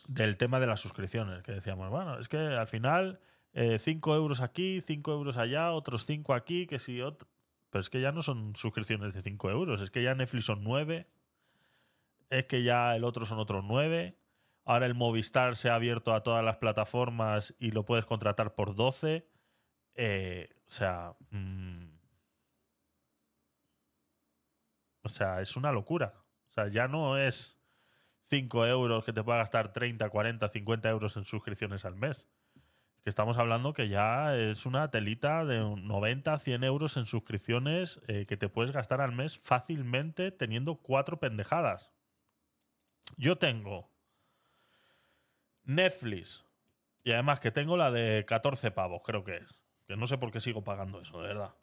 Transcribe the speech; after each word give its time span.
del 0.06 0.36
tema 0.36 0.60
de 0.60 0.66
las 0.66 0.80
suscripciones? 0.80 1.42
Que 1.42 1.52
decíamos, 1.52 1.90
bueno, 1.90 2.18
es 2.18 2.28
que 2.28 2.38
al 2.38 2.66
final 2.66 3.20
5 3.54 4.14
euros 4.14 4.40
aquí, 4.40 4.80
5 4.80 5.12
euros 5.12 5.36
allá, 5.36 5.72
otros 5.72 6.06
5 6.06 6.34
aquí, 6.34 6.66
que 6.66 6.78
si 6.78 7.02
otro... 7.02 7.28
Pero 7.70 7.82
es 7.82 7.90
que 7.90 8.00
ya 8.00 8.12
no 8.12 8.22
son 8.22 8.56
suscripciones 8.56 9.12
de 9.12 9.20
5 9.20 9.50
euros, 9.50 9.82
es 9.82 9.90
que 9.90 10.02
ya 10.02 10.14
Netflix 10.14 10.46
son 10.46 10.64
9, 10.64 11.06
es 12.30 12.46
que 12.46 12.62
ya 12.62 12.96
el 12.96 13.04
otro 13.04 13.26
son 13.26 13.38
otros 13.38 13.64
9. 13.64 14.17
Ahora 14.68 14.84
el 14.84 14.94
Movistar 14.94 15.56
se 15.56 15.70
ha 15.70 15.76
abierto 15.76 16.12
a 16.12 16.22
todas 16.22 16.44
las 16.44 16.58
plataformas 16.58 17.54
y 17.58 17.70
lo 17.70 17.86
puedes 17.86 18.04
contratar 18.04 18.54
por 18.54 18.74
12. 18.74 19.26
Eh, 19.94 20.50
o 20.58 20.70
sea... 20.70 21.16
mm, 21.30 21.86
o 25.04 25.08
sea, 25.08 25.40
es 25.40 25.56
una 25.56 25.72
locura. 25.72 26.12
O 26.48 26.50
sea, 26.50 26.68
ya 26.68 26.86
no 26.86 27.16
es 27.16 27.58
5 28.24 28.66
euros 28.66 29.06
que 29.06 29.14
te 29.14 29.24
pueda 29.24 29.38
gastar 29.38 29.72
30, 29.72 30.10
40, 30.10 30.46
50 30.50 30.90
euros 30.90 31.16
en 31.16 31.24
suscripciones 31.24 31.86
al 31.86 31.94
mes. 31.94 32.28
Que 33.02 33.08
estamos 33.08 33.38
hablando 33.38 33.72
que 33.72 33.88
ya 33.88 34.36
es 34.36 34.66
una 34.66 34.90
telita 34.90 35.46
de 35.46 35.62
un 35.62 35.88
90, 35.88 36.38
100 36.38 36.64
euros 36.64 36.98
en 36.98 37.06
suscripciones 37.06 38.02
eh, 38.06 38.26
que 38.26 38.36
te 38.36 38.50
puedes 38.50 38.72
gastar 38.72 39.00
al 39.00 39.12
mes 39.12 39.38
fácilmente 39.38 40.30
teniendo 40.30 40.74
cuatro 40.74 41.18
pendejadas. 41.18 41.90
Yo 43.16 43.38
tengo 43.38 43.97
Netflix 45.68 46.44
y 47.04 47.12
además 47.12 47.40
que 47.40 47.50
tengo 47.50 47.76
la 47.76 47.90
de 47.90 48.24
14 48.26 48.70
pavos, 48.70 49.02
creo 49.04 49.22
que 49.22 49.36
es. 49.36 49.58
Que 49.86 49.96
no 49.96 50.06
sé 50.06 50.18
por 50.18 50.30
qué 50.32 50.40
sigo 50.40 50.64
pagando 50.64 51.00
eso, 51.00 51.20
de 51.22 51.28
verdad. 51.28 51.54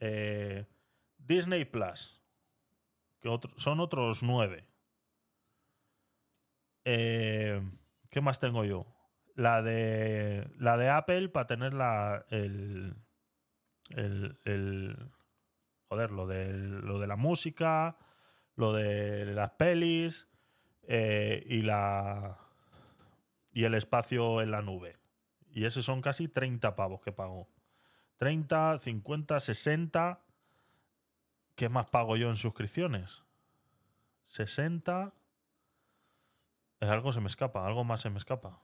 Eh, 0.00 0.64
Disney 1.18 1.64
Plus 1.64 2.20
que 3.20 3.28
son 3.56 3.80
otros 3.80 4.22
nueve. 4.22 4.64
Eh, 6.84 7.60
¿Qué 8.10 8.20
más 8.20 8.38
tengo 8.40 8.64
yo? 8.64 8.86
La 9.34 9.62
de, 9.62 10.48
la 10.56 10.76
de 10.76 10.88
Apple 10.88 11.28
para 11.28 11.46
tener 11.46 11.74
la, 11.74 12.24
el, 12.30 12.94
el, 13.96 14.38
el- 14.44 15.10
Joder, 15.90 16.10
lo 16.10 16.26
de, 16.26 16.52
lo 16.52 16.98
de 16.98 17.06
la 17.06 17.16
música, 17.16 17.96
lo 18.56 18.74
de 18.74 19.24
las 19.24 19.52
pelis 19.52 20.28
eh, 20.86 21.42
y 21.46 21.62
la. 21.62 22.36
Y 23.52 23.64
el 23.64 23.74
espacio 23.74 24.40
en 24.42 24.50
la 24.50 24.62
nube. 24.62 24.96
Y 25.50 25.64
esos 25.64 25.84
son 25.84 26.00
casi 26.00 26.28
30 26.28 26.76
pavos 26.76 27.00
que 27.00 27.12
pago. 27.12 27.48
30, 28.18 28.78
50, 28.78 29.40
60. 29.40 30.20
¿Qué 31.54 31.68
más 31.68 31.90
pago 31.90 32.16
yo 32.16 32.28
en 32.28 32.36
suscripciones? 32.36 33.24
60. 34.24 35.12
Es 36.80 36.88
algo 36.88 37.12
se 37.12 37.20
me 37.20 37.26
escapa, 37.26 37.66
algo 37.66 37.84
más 37.84 38.00
se 38.00 38.10
me 38.10 38.18
escapa. 38.18 38.62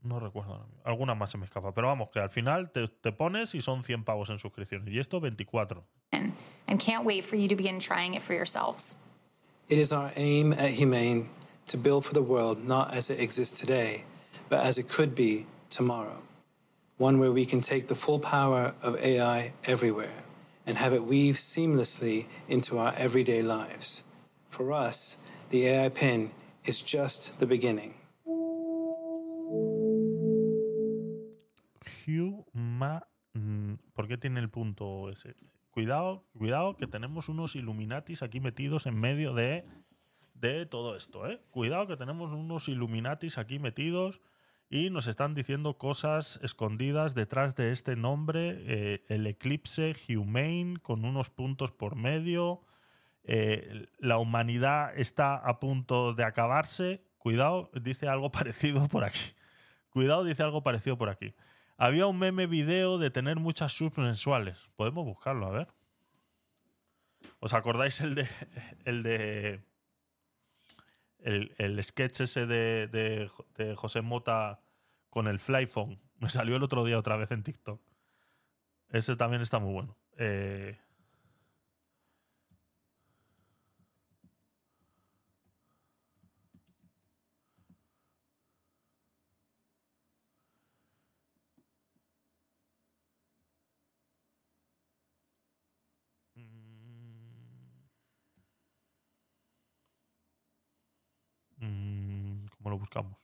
No 0.00 0.18
recuerdo. 0.18 0.68
Alguna 0.84 1.14
más 1.14 1.30
se 1.30 1.38
me 1.38 1.44
escapa. 1.44 1.72
Pero 1.74 1.88
vamos, 1.88 2.10
que 2.10 2.18
al 2.18 2.30
final 2.30 2.70
te, 2.70 2.88
te 2.88 3.12
pones 3.12 3.54
y 3.54 3.62
son 3.62 3.84
100 3.84 4.04
pavos 4.04 4.30
en 4.30 4.38
suscripciones. 4.38 4.92
Y 4.92 4.98
esto 4.98 5.20
24. 5.20 5.84
and 6.72 6.80
can't 6.80 7.04
wait 7.04 7.24
for 7.24 7.36
you 7.36 7.48
to 7.48 7.54
begin 7.54 7.78
trying 7.78 8.14
it 8.14 8.22
for 8.22 8.34
yourselves. 8.34 8.96
It 9.68 9.78
is 9.78 9.92
our 9.92 10.12
aim 10.16 10.52
at 10.52 10.70
Humane 10.70 11.28
to 11.68 11.76
build 11.78 12.04
for 12.04 12.14
the 12.14 12.22
world 12.22 12.64
not 12.64 12.92
as 12.92 13.10
it 13.10 13.20
exists 13.20 13.58
today, 13.58 14.04
but 14.48 14.60
as 14.60 14.78
it 14.78 14.88
could 14.88 15.14
be 15.14 15.46
tomorrow. 15.70 16.18
One 16.98 17.18
where 17.18 17.32
we 17.32 17.46
can 17.46 17.60
take 17.60 17.88
the 17.88 17.94
full 17.94 18.18
power 18.18 18.74
of 18.82 18.96
AI 18.96 19.52
everywhere 19.64 20.22
and 20.66 20.76
have 20.76 20.92
it 20.92 21.04
weave 21.04 21.36
seamlessly 21.36 22.26
into 22.48 22.78
our 22.78 22.94
everyday 22.96 23.42
lives. 23.42 24.04
For 24.50 24.72
us, 24.72 25.16
the 25.50 25.66
AI 25.66 25.88
pin 25.88 26.30
is 26.64 26.82
just 26.82 27.38
the 27.38 27.46
beginning. 27.46 27.94
Huma. 32.06 33.02
mm, 33.34 33.74
¿Por 33.94 34.06
qué 34.06 34.18
tiene 34.18 34.40
el 34.40 34.48
punto 34.48 35.08
ese? 35.08 35.34
Cuidado, 35.72 36.22
cuidado, 36.36 36.76
que 36.76 36.86
tenemos 36.86 37.30
unos 37.30 37.56
Illuminatis 37.56 38.22
aquí 38.22 38.40
metidos 38.40 38.84
en 38.84 38.94
medio 39.00 39.32
de, 39.32 39.64
de 40.34 40.66
todo 40.66 40.96
esto, 40.96 41.26
¿eh? 41.26 41.40
Cuidado, 41.50 41.86
que 41.86 41.96
tenemos 41.96 42.30
unos 42.30 42.68
Illuminatis 42.68 43.38
aquí 43.38 43.58
metidos 43.58 44.20
y 44.68 44.90
nos 44.90 45.06
están 45.06 45.34
diciendo 45.34 45.78
cosas 45.78 46.38
escondidas 46.42 47.14
detrás 47.14 47.56
de 47.56 47.72
este 47.72 47.96
nombre, 47.96 48.56
eh, 48.66 49.04
el 49.08 49.26
eclipse 49.26 49.96
Humane, 50.14 50.76
con 50.82 51.06
unos 51.06 51.30
puntos 51.30 51.72
por 51.72 51.96
medio. 51.96 52.60
eh, 53.24 53.86
la 53.98 54.18
humanidad 54.18 54.92
está 54.98 55.36
a 55.36 55.58
punto 55.58 56.12
de 56.12 56.24
acabarse. 56.24 57.02
Cuidado, 57.16 57.70
dice 57.80 58.08
algo 58.08 58.30
parecido 58.38 58.88
por 58.88 59.04
aquí. 59.04 59.32
Cuidado, 59.90 60.24
dice 60.24 60.42
algo 60.42 60.62
parecido 60.62 60.98
por 60.98 61.08
aquí. 61.08 61.34
Había 61.76 62.06
un 62.06 62.18
meme 62.18 62.46
video 62.46 62.98
de 62.98 63.10
tener 63.10 63.38
muchas 63.38 63.72
subs 63.72 63.98
mensuales. 63.98 64.70
Podemos 64.76 65.04
buscarlo, 65.04 65.46
a 65.46 65.50
ver. 65.50 65.68
¿Os 67.40 67.54
acordáis 67.54 68.00
el 68.00 68.14
de. 68.14 68.28
el 68.84 69.02
de. 69.02 69.60
el, 71.18 71.54
el 71.58 71.82
sketch 71.82 72.20
ese 72.20 72.46
de, 72.46 72.88
de, 72.88 73.30
de 73.56 73.76
José 73.76 74.02
Mota 74.02 74.60
con 75.10 75.28
el 75.28 75.40
Flyphone. 75.40 76.00
Me 76.18 76.30
salió 76.30 76.56
el 76.56 76.62
otro 76.62 76.84
día 76.84 76.98
otra 76.98 77.16
vez 77.16 77.30
en 77.32 77.42
TikTok. 77.42 77.80
Ese 78.90 79.16
también 79.16 79.42
está 79.42 79.58
muy 79.58 79.72
bueno. 79.72 79.96
Eh, 80.18 80.78
buscamos? 102.82 103.16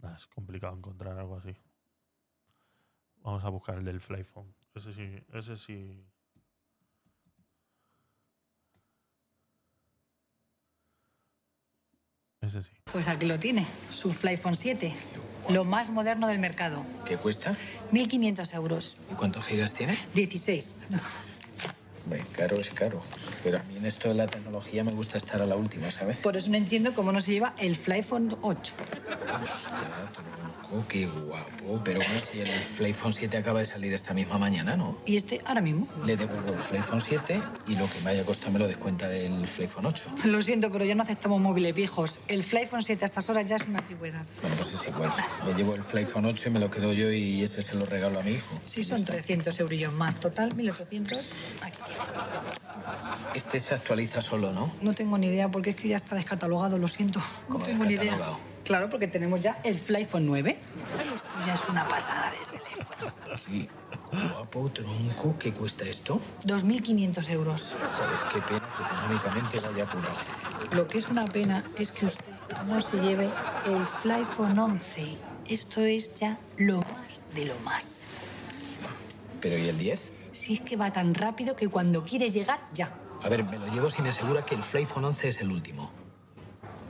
Nah, 0.00 0.14
es 0.14 0.26
complicado 0.26 0.76
encontrar 0.76 1.18
algo 1.18 1.36
así. 1.36 1.56
Vamos 3.22 3.42
a 3.42 3.48
buscar 3.48 3.78
el 3.78 3.84
del 3.84 4.00
Flyphone. 4.00 4.54
Ese 4.74 4.92
sí, 4.92 5.26
ese 5.32 5.56
sí. 5.56 6.06
Ese 12.42 12.62
sí. 12.62 12.70
Pues 12.84 13.08
aquí 13.08 13.26
lo 13.26 13.38
tiene, 13.38 13.66
su 13.90 14.12
Flyphone 14.12 14.54
7, 14.54 14.92
lo 15.48 15.64
más 15.64 15.90
moderno 15.90 16.28
del 16.28 16.38
mercado. 16.38 16.84
¿Qué 17.06 17.16
cuesta? 17.16 17.56
1.500 17.92 18.54
euros, 18.54 18.98
¿Y 19.10 19.14
cuántos 19.14 19.46
gigas 19.46 19.72
tiene? 19.72 19.98
16. 20.14 20.88
Hombre, 22.08 22.24
caro 22.34 22.56
es 22.56 22.70
caro. 22.70 23.02
Pero 23.44 23.58
a 23.58 23.62
mí 23.64 23.76
en 23.76 23.84
esto 23.84 24.08
de 24.08 24.14
la 24.14 24.26
tecnología 24.26 24.82
me 24.82 24.92
gusta 24.92 25.18
estar 25.18 25.42
a 25.42 25.46
la 25.46 25.56
última, 25.56 25.90
¿sabes? 25.90 26.16
Por 26.16 26.38
eso 26.38 26.48
no 26.50 26.56
entiendo 26.56 26.94
cómo 26.94 27.12
no 27.12 27.20
se 27.20 27.32
lleva 27.32 27.52
el 27.58 27.76
Flyphone 27.76 28.34
8. 28.40 28.74
Ostras, 29.42 29.68
tronco, 30.68 30.88
qué 30.88 31.06
guapo. 31.06 31.80
Pero 31.84 32.00
bueno, 32.00 32.20
si 32.20 32.40
el 32.40 32.48
Flyphone 32.48 33.12
7 33.12 33.36
acaba 33.36 33.60
de 33.60 33.66
salir 33.66 33.92
esta 33.92 34.14
misma 34.14 34.38
mañana, 34.38 34.76
¿no? 34.76 34.98
Y 35.06 35.16
este 35.16 35.40
ahora 35.46 35.60
mismo. 35.60 35.86
Le 36.04 36.16
devuelvo 36.16 36.52
el 36.52 36.60
Flyphone 36.60 37.00
7 37.00 37.40
y 37.66 37.76
lo 37.76 37.88
que 37.88 38.00
me 38.04 38.10
haya 38.10 38.24
costado 38.24 38.52
me 38.52 38.58
lo 38.58 38.68
descuenta 38.68 39.08
del 39.08 39.46
Flyphone 39.46 39.86
8. 39.86 40.10
Lo 40.24 40.42
siento, 40.42 40.70
pero 40.70 40.84
ya 40.84 40.94
no 40.94 41.02
aceptamos 41.02 41.40
móviles 41.40 41.74
viejos. 41.74 42.20
El 42.28 42.44
Flyphone 42.44 42.82
7 42.82 43.04
a 43.04 43.06
estas 43.06 43.28
horas 43.28 43.44
ya 43.46 43.56
es 43.56 43.68
una 43.68 43.80
antigüedad. 43.80 44.24
Bueno, 44.40 44.56
pues 44.56 44.74
es 44.74 44.88
igual. 44.88 45.12
Me 45.46 45.54
llevo 45.54 45.74
el 45.74 45.82
Flyphone 45.82 46.26
8 46.26 46.48
y 46.48 46.52
me 46.52 46.60
lo 46.60 46.70
quedo 46.70 46.92
yo 46.92 47.10
y 47.10 47.42
ese 47.42 47.62
se 47.62 47.76
lo 47.76 47.84
regalo 47.84 48.20
a 48.20 48.22
mi 48.22 48.32
hijo. 48.32 48.58
Sí, 48.62 48.84
son 48.84 49.04
300 49.04 49.58
eurillos 49.60 49.92
más. 49.92 50.18
Total, 50.20 50.54
1.800. 50.54 51.18
Aquí. 51.62 51.78
Este 53.34 53.60
se 53.60 53.74
actualiza 53.74 54.20
solo, 54.22 54.52
¿no? 54.52 54.72
No 54.80 54.94
tengo 54.94 55.18
ni 55.18 55.28
idea 55.28 55.50
porque 55.50 55.70
es 55.70 55.76
que 55.76 55.88
ya 55.88 55.96
está 55.96 56.16
descatalogado, 56.16 56.78
lo 56.78 56.88
siento. 56.88 57.20
No 57.20 57.54
¿Cómo 57.54 57.64
tengo 57.64 57.84
ni 57.84 57.94
idea. 57.94 58.16
Claro, 58.68 58.90
porque 58.90 59.06
tenemos 59.06 59.40
ya 59.40 59.58
el 59.64 59.78
Flyphone 59.78 60.26
9. 60.26 60.58
Esto 60.60 61.26
ya 61.46 61.54
es 61.54 61.68
una 61.70 61.88
pasada 61.88 62.30
de 62.32 62.58
teléfono. 62.58 63.12
Sí. 63.38 63.66
Guapo, 64.12 64.68
tronco. 64.68 65.38
¿Qué 65.38 65.54
cuesta 65.54 65.86
esto? 65.86 66.20
2.500 66.44 67.30
euros. 67.30 67.74
Joder, 67.96 68.18
qué 68.30 68.42
pena 68.42 68.68
que 68.76 68.82
económicamente 68.82 69.60
lo 69.62 69.68
haya 69.70 69.84
apurado. 69.84 70.14
Lo 70.72 70.86
que 70.86 70.98
es 70.98 71.08
una 71.08 71.24
pena 71.24 71.64
es 71.78 71.92
que 71.92 72.04
usted 72.04 72.26
no 72.66 72.78
se 72.82 72.98
lleve 72.98 73.30
el 73.64 73.86
Flyphone 73.86 74.58
11. 74.58 75.16
Esto 75.46 75.80
es 75.80 76.14
ya 76.16 76.38
lo 76.58 76.76
más 76.80 77.24
de 77.34 77.46
lo 77.46 77.58
más. 77.60 78.04
¿Pero 79.40 79.56
y 79.56 79.66
el 79.66 79.78
10? 79.78 80.12
Si 80.32 80.52
es 80.52 80.60
que 80.60 80.76
va 80.76 80.92
tan 80.92 81.14
rápido 81.14 81.56
que 81.56 81.68
cuando 81.68 82.04
quiere 82.04 82.28
llegar, 82.28 82.60
ya. 82.74 82.92
A 83.22 83.30
ver, 83.30 83.44
me 83.44 83.58
lo 83.58 83.66
llevo 83.68 83.88
si 83.88 84.02
me 84.02 84.10
asegura 84.10 84.44
que 84.44 84.54
el 84.54 84.62
Flyphone 84.62 85.06
11 85.06 85.28
es 85.30 85.40
el 85.40 85.52
último. 85.52 85.90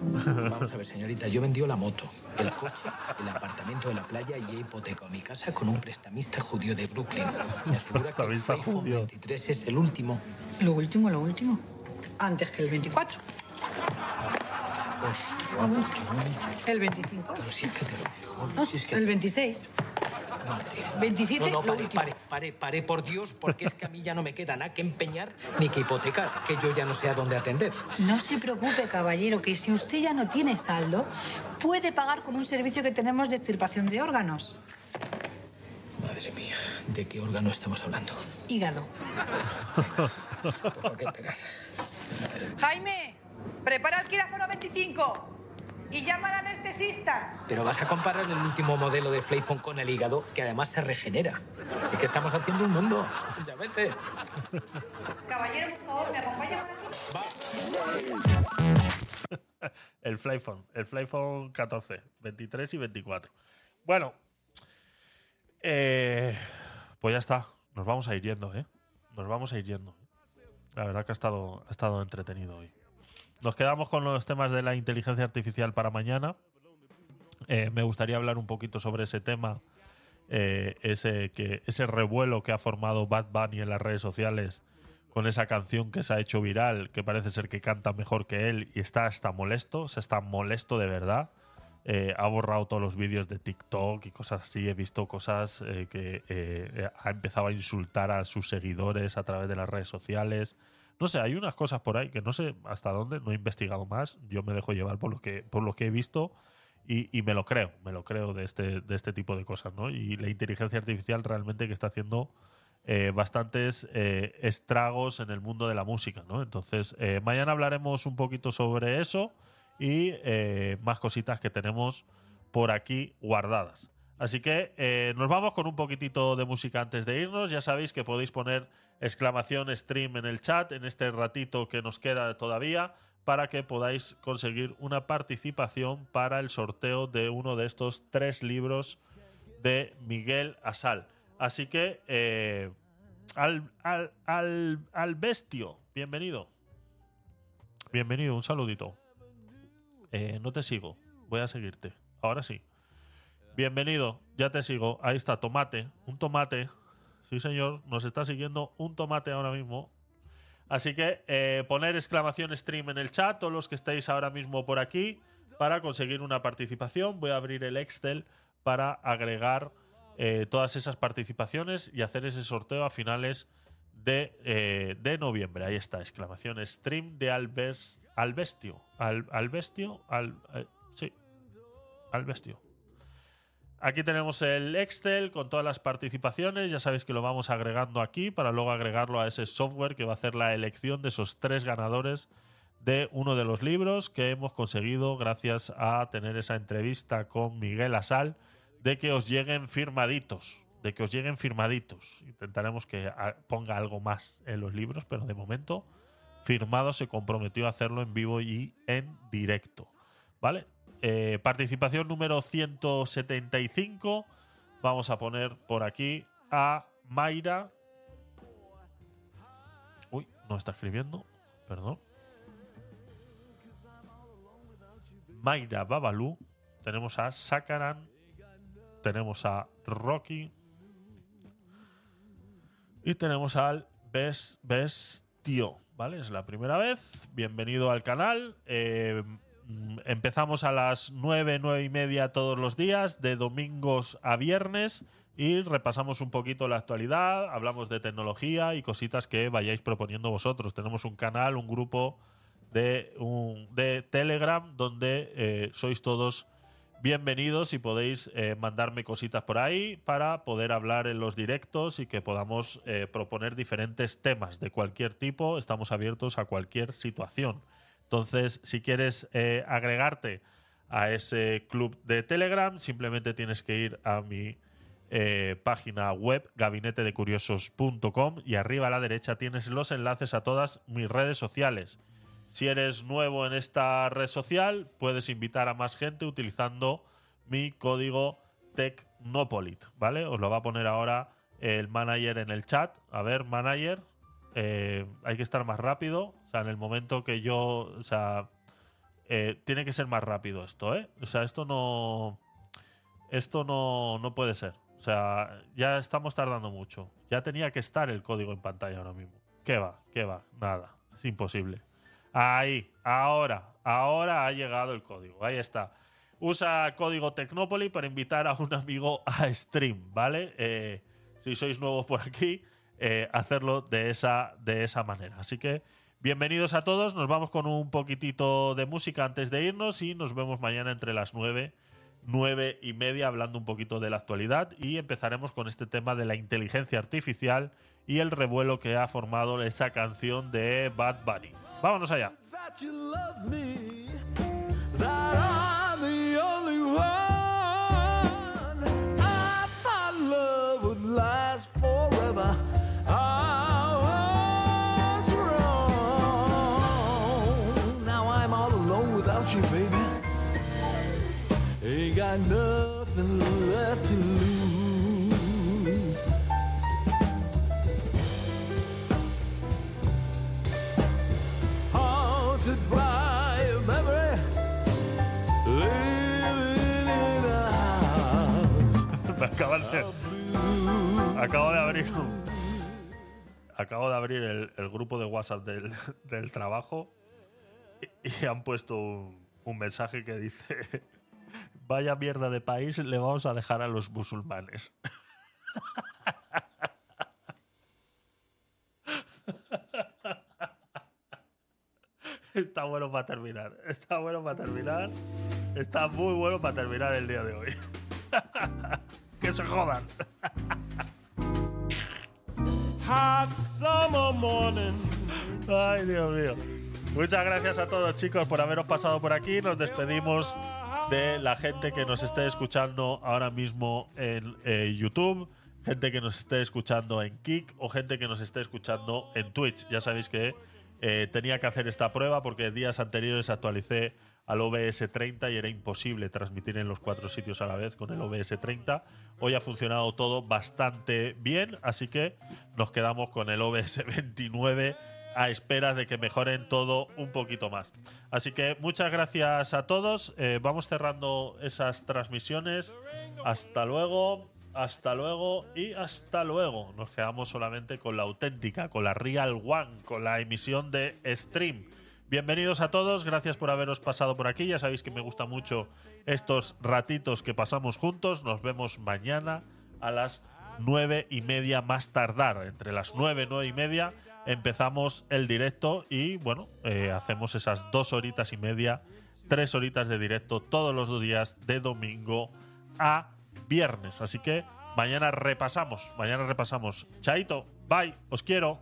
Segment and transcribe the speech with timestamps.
[0.01, 2.05] Vamos a ver, señorita, yo vendí la moto,
[2.39, 6.41] el coche, el apartamento de la playa y he hipotecado mi casa con un prestamista
[6.41, 7.27] judío de Brooklyn.
[7.65, 8.99] Me asegura que el judío.
[8.99, 10.21] 23 es el último.
[10.61, 11.59] Lo último, lo último.
[12.19, 13.19] Antes que el 24.
[16.67, 17.35] El 25.
[17.35, 18.67] Pero si es que te lo dejo.
[18.67, 19.69] Si es que El 26.
[21.01, 21.51] 27.
[21.51, 24.23] No, no, pare, pare, pare, pare, por Dios, porque es que a mí ya no
[24.23, 27.37] me queda nada que empeñar ni que hipotecar, que yo ya no sé a dónde
[27.37, 27.73] atender.
[27.99, 31.07] No se preocupe, caballero, que si usted ya no tiene saldo,
[31.61, 34.57] puede pagar con un servicio que tenemos de extirpación de órganos.
[36.03, 36.57] Madre mía,
[36.89, 38.13] ¿de qué órgano estamos hablando?
[38.49, 38.87] Hígado.
[40.83, 41.37] ¿Por qué esperar?
[42.61, 43.17] Jaime,
[43.65, 45.38] prepara el quirófano 25
[45.91, 47.45] y llama al anestesista.
[47.49, 50.81] Pero vas a comparar el último modelo de Flayphone con el hígado, que además se
[50.81, 51.41] regenera.
[51.93, 53.07] Es que estamos haciendo un mundo.
[53.45, 53.91] Ya vete.
[55.29, 56.77] Caballero, por favor, ¿me acompaña por
[57.95, 58.13] aquí?
[60.03, 63.33] el Flyphone, el Flyphone 14, 23 y 24.
[63.85, 64.13] Bueno,
[65.63, 66.39] eh,
[67.01, 67.49] pues ya está.
[67.75, 68.67] Nos vamos a ir yendo, ¿eh?
[69.17, 69.97] Nos vamos a ir yendo.
[70.75, 72.73] La verdad que ha estado, ha estado entretenido hoy.
[73.41, 76.35] Nos quedamos con los temas de la inteligencia artificial para mañana.
[77.47, 79.61] Eh, me gustaría hablar un poquito sobre ese tema,
[80.29, 84.61] eh, ese, que, ese revuelo que ha formado Bad Bunny en las redes sociales
[85.11, 88.49] con esa canción que se ha hecho viral, que parece ser que canta mejor que
[88.51, 91.31] él y está hasta molesto, o sea, está molesto de verdad.
[91.85, 94.69] Eh, ha borrado todos los vídeos de TikTok y cosas así.
[94.69, 99.69] He visto cosas que ha empezado a insultar a sus seguidores a través de las
[99.69, 100.57] redes sociales.
[101.01, 103.87] No sé, hay unas cosas por ahí que no sé hasta dónde, no he investigado
[103.87, 104.19] más.
[104.29, 106.33] Yo me dejo llevar por lo que, por lo que he visto
[106.87, 109.75] y, y me lo creo, me lo creo de este, de este tipo de cosas,
[109.75, 109.91] ¿no?
[109.91, 112.31] Y la inteligencia artificial realmente que está haciendo
[112.91, 116.41] eh, bastantes eh, estragos en el mundo de la música, ¿no?
[116.41, 119.31] Entonces, eh, mañana hablaremos un poquito sobre eso
[119.79, 120.15] y
[120.81, 122.07] más cositas que tenemos
[122.51, 123.91] por aquí guardadas.
[124.19, 127.53] Así que nos vamos con un poquitito de música antes de irnos.
[127.53, 128.69] Ya sabéis que podéis poner
[129.01, 132.95] exclamación stream en el chat en este ratito que nos queda todavía
[133.25, 138.99] para que podáis conseguir una participación para el sorteo de uno de estos tres libros
[139.63, 141.07] de Miguel Asal.
[141.39, 142.71] Así que eh,
[143.35, 146.49] al, al, al, al bestio, bienvenido.
[147.93, 148.97] Bienvenido, un saludito.
[150.11, 150.97] Eh, no te sigo,
[151.29, 151.93] voy a seguirte.
[152.23, 152.63] Ahora sí.
[153.57, 154.99] Bienvenido, ya te sigo.
[155.03, 155.89] Ahí está, tomate.
[156.07, 156.71] Un tomate.
[157.29, 159.91] Sí, señor, nos está siguiendo un tomate ahora mismo.
[160.69, 164.65] Así que eh, poner exclamación stream en el chat, todos los que estéis ahora mismo
[164.65, 165.21] por aquí,
[165.59, 167.21] para conseguir una participación.
[167.21, 168.25] Voy a abrir el Excel
[168.63, 169.73] para agregar
[170.17, 173.49] eh, todas esas participaciones y hacer ese sorteo a finales
[173.95, 175.65] de, eh, de noviembre.
[175.65, 178.83] Ahí está, exclamación stream de Albes, Albestio.
[178.99, 181.13] Al, Albestio, al, eh, sí,
[182.13, 182.61] Albestio.
[183.81, 186.71] Aquí tenemos el Excel con todas las participaciones.
[186.71, 190.13] Ya sabéis que lo vamos agregando aquí para luego agregarlo a ese software que va
[190.13, 192.29] a hacer la elección de esos tres ganadores
[192.81, 197.95] de uno de los libros que hemos conseguido gracias a tener esa entrevista con Miguel
[197.95, 198.37] Asal
[198.83, 200.65] de que os lleguen firmaditos.
[200.83, 202.23] De que os lleguen firmaditos.
[202.23, 205.85] Intentaremos que a- ponga algo más en los libros, pero de momento
[206.45, 209.89] firmado se comprometió a hacerlo en vivo y en directo.
[210.41, 210.67] ¿Vale?
[211.01, 214.27] Eh, participación número 175.
[214.83, 217.71] Vamos a poner por aquí a Mayra.
[220.11, 221.25] Uy, no está escribiendo.
[221.69, 222.01] Perdón.
[225.41, 226.37] Mayra Babalu.
[226.83, 228.09] Tenemos a Sakaran.
[229.03, 230.53] Tenemos a Rocky.
[233.05, 235.79] Y tenemos al Bes Bestio.
[235.97, 236.19] ¿Vale?
[236.19, 237.29] Es la primera vez.
[237.33, 238.57] Bienvenido al canal.
[238.67, 239.23] Eh,
[240.05, 245.05] empezamos a las 9, 9 y media todos los días, de domingos a viernes.
[245.37, 250.75] Y repasamos un poquito la actualidad, hablamos de tecnología y cositas que vayáis proponiendo vosotros.
[250.75, 252.19] Tenemos un canal, un grupo
[252.73, 256.49] de, un, de Telegram donde eh, sois todos
[257.01, 262.07] bienvenidos y podéis eh, mandarme cositas por ahí para poder hablar en los directos y
[262.07, 265.59] que podamos eh, proponer diferentes temas de cualquier tipo.
[265.59, 267.63] Estamos abiertos a cualquier situación.
[268.09, 270.41] Entonces, si quieres eh, agregarte
[270.89, 274.57] a ese club de Telegram, simplemente tienes que ir a mi
[275.11, 281.07] eh, página web gabinetedecuriosos.com y arriba a la derecha tienes los enlaces a todas mis
[281.07, 281.99] redes sociales.
[282.47, 287.05] Si eres nuevo en esta red social, puedes invitar a más gente utilizando
[287.47, 288.41] mi código
[288.75, 290.25] Tecnopolit, ¿vale?
[290.25, 291.29] Os lo va a poner ahora
[291.59, 292.97] el manager en el chat.
[293.11, 294.01] A ver, manager,
[294.55, 296.38] eh, hay que estar más rápido.
[296.49, 298.49] O sea, en el momento que yo, o sea,
[299.29, 301.11] eh, tiene que ser más rápido esto, ¿eh?
[301.21, 302.41] O sea, esto no,
[303.31, 304.73] esto no, no puede ser.
[304.97, 307.11] O sea, ya estamos tardando mucho.
[307.31, 309.39] Ya tenía que estar el código en pantalla ahora mismo.
[309.63, 310.01] ¿Qué va?
[310.11, 310.43] ¿Qué va?
[310.59, 310.97] Nada.
[311.13, 311.83] Es imposible.
[312.33, 315.45] Ahí, ahora, ahora ha llegado el código.
[315.45, 315.93] Ahí está.
[316.41, 320.55] Usa código Tecnópoli para invitar a un amigo a stream, ¿vale?
[320.57, 321.03] Eh,
[321.41, 322.65] si sois nuevos por aquí,
[322.97, 325.37] eh, hacerlo de esa, de esa manera.
[325.39, 325.83] Así que
[326.21, 327.15] bienvenidos a todos.
[327.15, 331.13] Nos vamos con un poquitito de música antes de irnos y nos vemos mañana entre
[331.13, 331.73] las 9
[332.25, 336.27] nueve y media hablando un poquito de la actualidad y empezaremos con este tema de
[336.27, 337.73] la inteligencia artificial
[338.07, 341.53] y el revuelo que ha formado esa canción de Bad Bunny.
[341.81, 342.33] Vámonos allá.
[351.09, 351.48] that
[362.29, 363.39] got nothing
[363.73, 365.39] left to lose.
[371.93, 374.39] haunted by a memory.
[375.67, 379.39] Living in a house.
[379.39, 380.05] Me acaban de-
[381.41, 382.07] acabo de abrir
[383.77, 385.93] acabo de abrir el, el grupo de WhatsApp del,
[386.25, 387.09] del trabajo
[388.25, 391.03] y, y han puesto un, un mensaje que dice
[391.89, 394.93] vaya mierda de país le vamos a dejar a los musulmanes.
[402.55, 403.77] Está bueno para terminar.
[403.87, 405.11] Está bueno para terminar.
[405.75, 407.69] Está muy bueno para terminar el día de hoy.
[409.41, 410.05] que se jodan.
[413.07, 414.93] Hot summer morning.
[415.69, 416.57] Ay, Dios mío.
[417.15, 419.63] Muchas gracias a todos, chicos, por haberos pasado por aquí.
[419.63, 420.55] Nos despedimos
[421.11, 425.49] de la gente que nos esté escuchando ahora mismo en eh, YouTube,
[425.83, 429.89] gente que nos esté escuchando en Kik o gente que nos esté escuchando en Twitch.
[429.89, 430.55] Ya sabéis que
[431.01, 435.69] eh, tenía que hacer esta prueba porque días anteriores actualicé al OBS 30 y era
[435.69, 439.05] imposible transmitir en los cuatro sitios a la vez con el OBS 30.
[439.41, 442.37] Hoy ha funcionado todo bastante bien, así que
[442.77, 444.97] nos quedamos con el OBS 29
[445.39, 447.93] a esperas de que mejoren todo un poquito más.
[448.33, 450.35] Así que muchas gracias a todos.
[450.37, 452.93] Eh, vamos cerrando esas transmisiones.
[453.45, 456.93] Hasta luego, hasta luego y hasta luego.
[456.97, 461.85] Nos quedamos solamente con la auténtica, con la Real One, con la emisión de stream.
[462.29, 464.67] Bienvenidos a todos, gracias por haberos pasado por aquí.
[464.67, 465.87] Ya sabéis que me gusta mucho
[466.27, 468.43] estos ratitos que pasamos juntos.
[468.43, 469.63] Nos vemos mañana
[470.01, 470.43] a las
[470.81, 472.67] nueve y media más tardar.
[472.67, 474.15] Entre las nueve, nueve y media
[474.49, 479.03] empezamos el directo y bueno, eh, hacemos esas dos horitas y media,
[479.47, 482.51] tres horitas de directo todos los días de domingo
[482.99, 483.29] a
[483.69, 484.23] viernes.
[484.23, 484.65] Así que
[484.97, 487.07] mañana repasamos, mañana repasamos.
[487.21, 488.81] Chaito, bye, os quiero.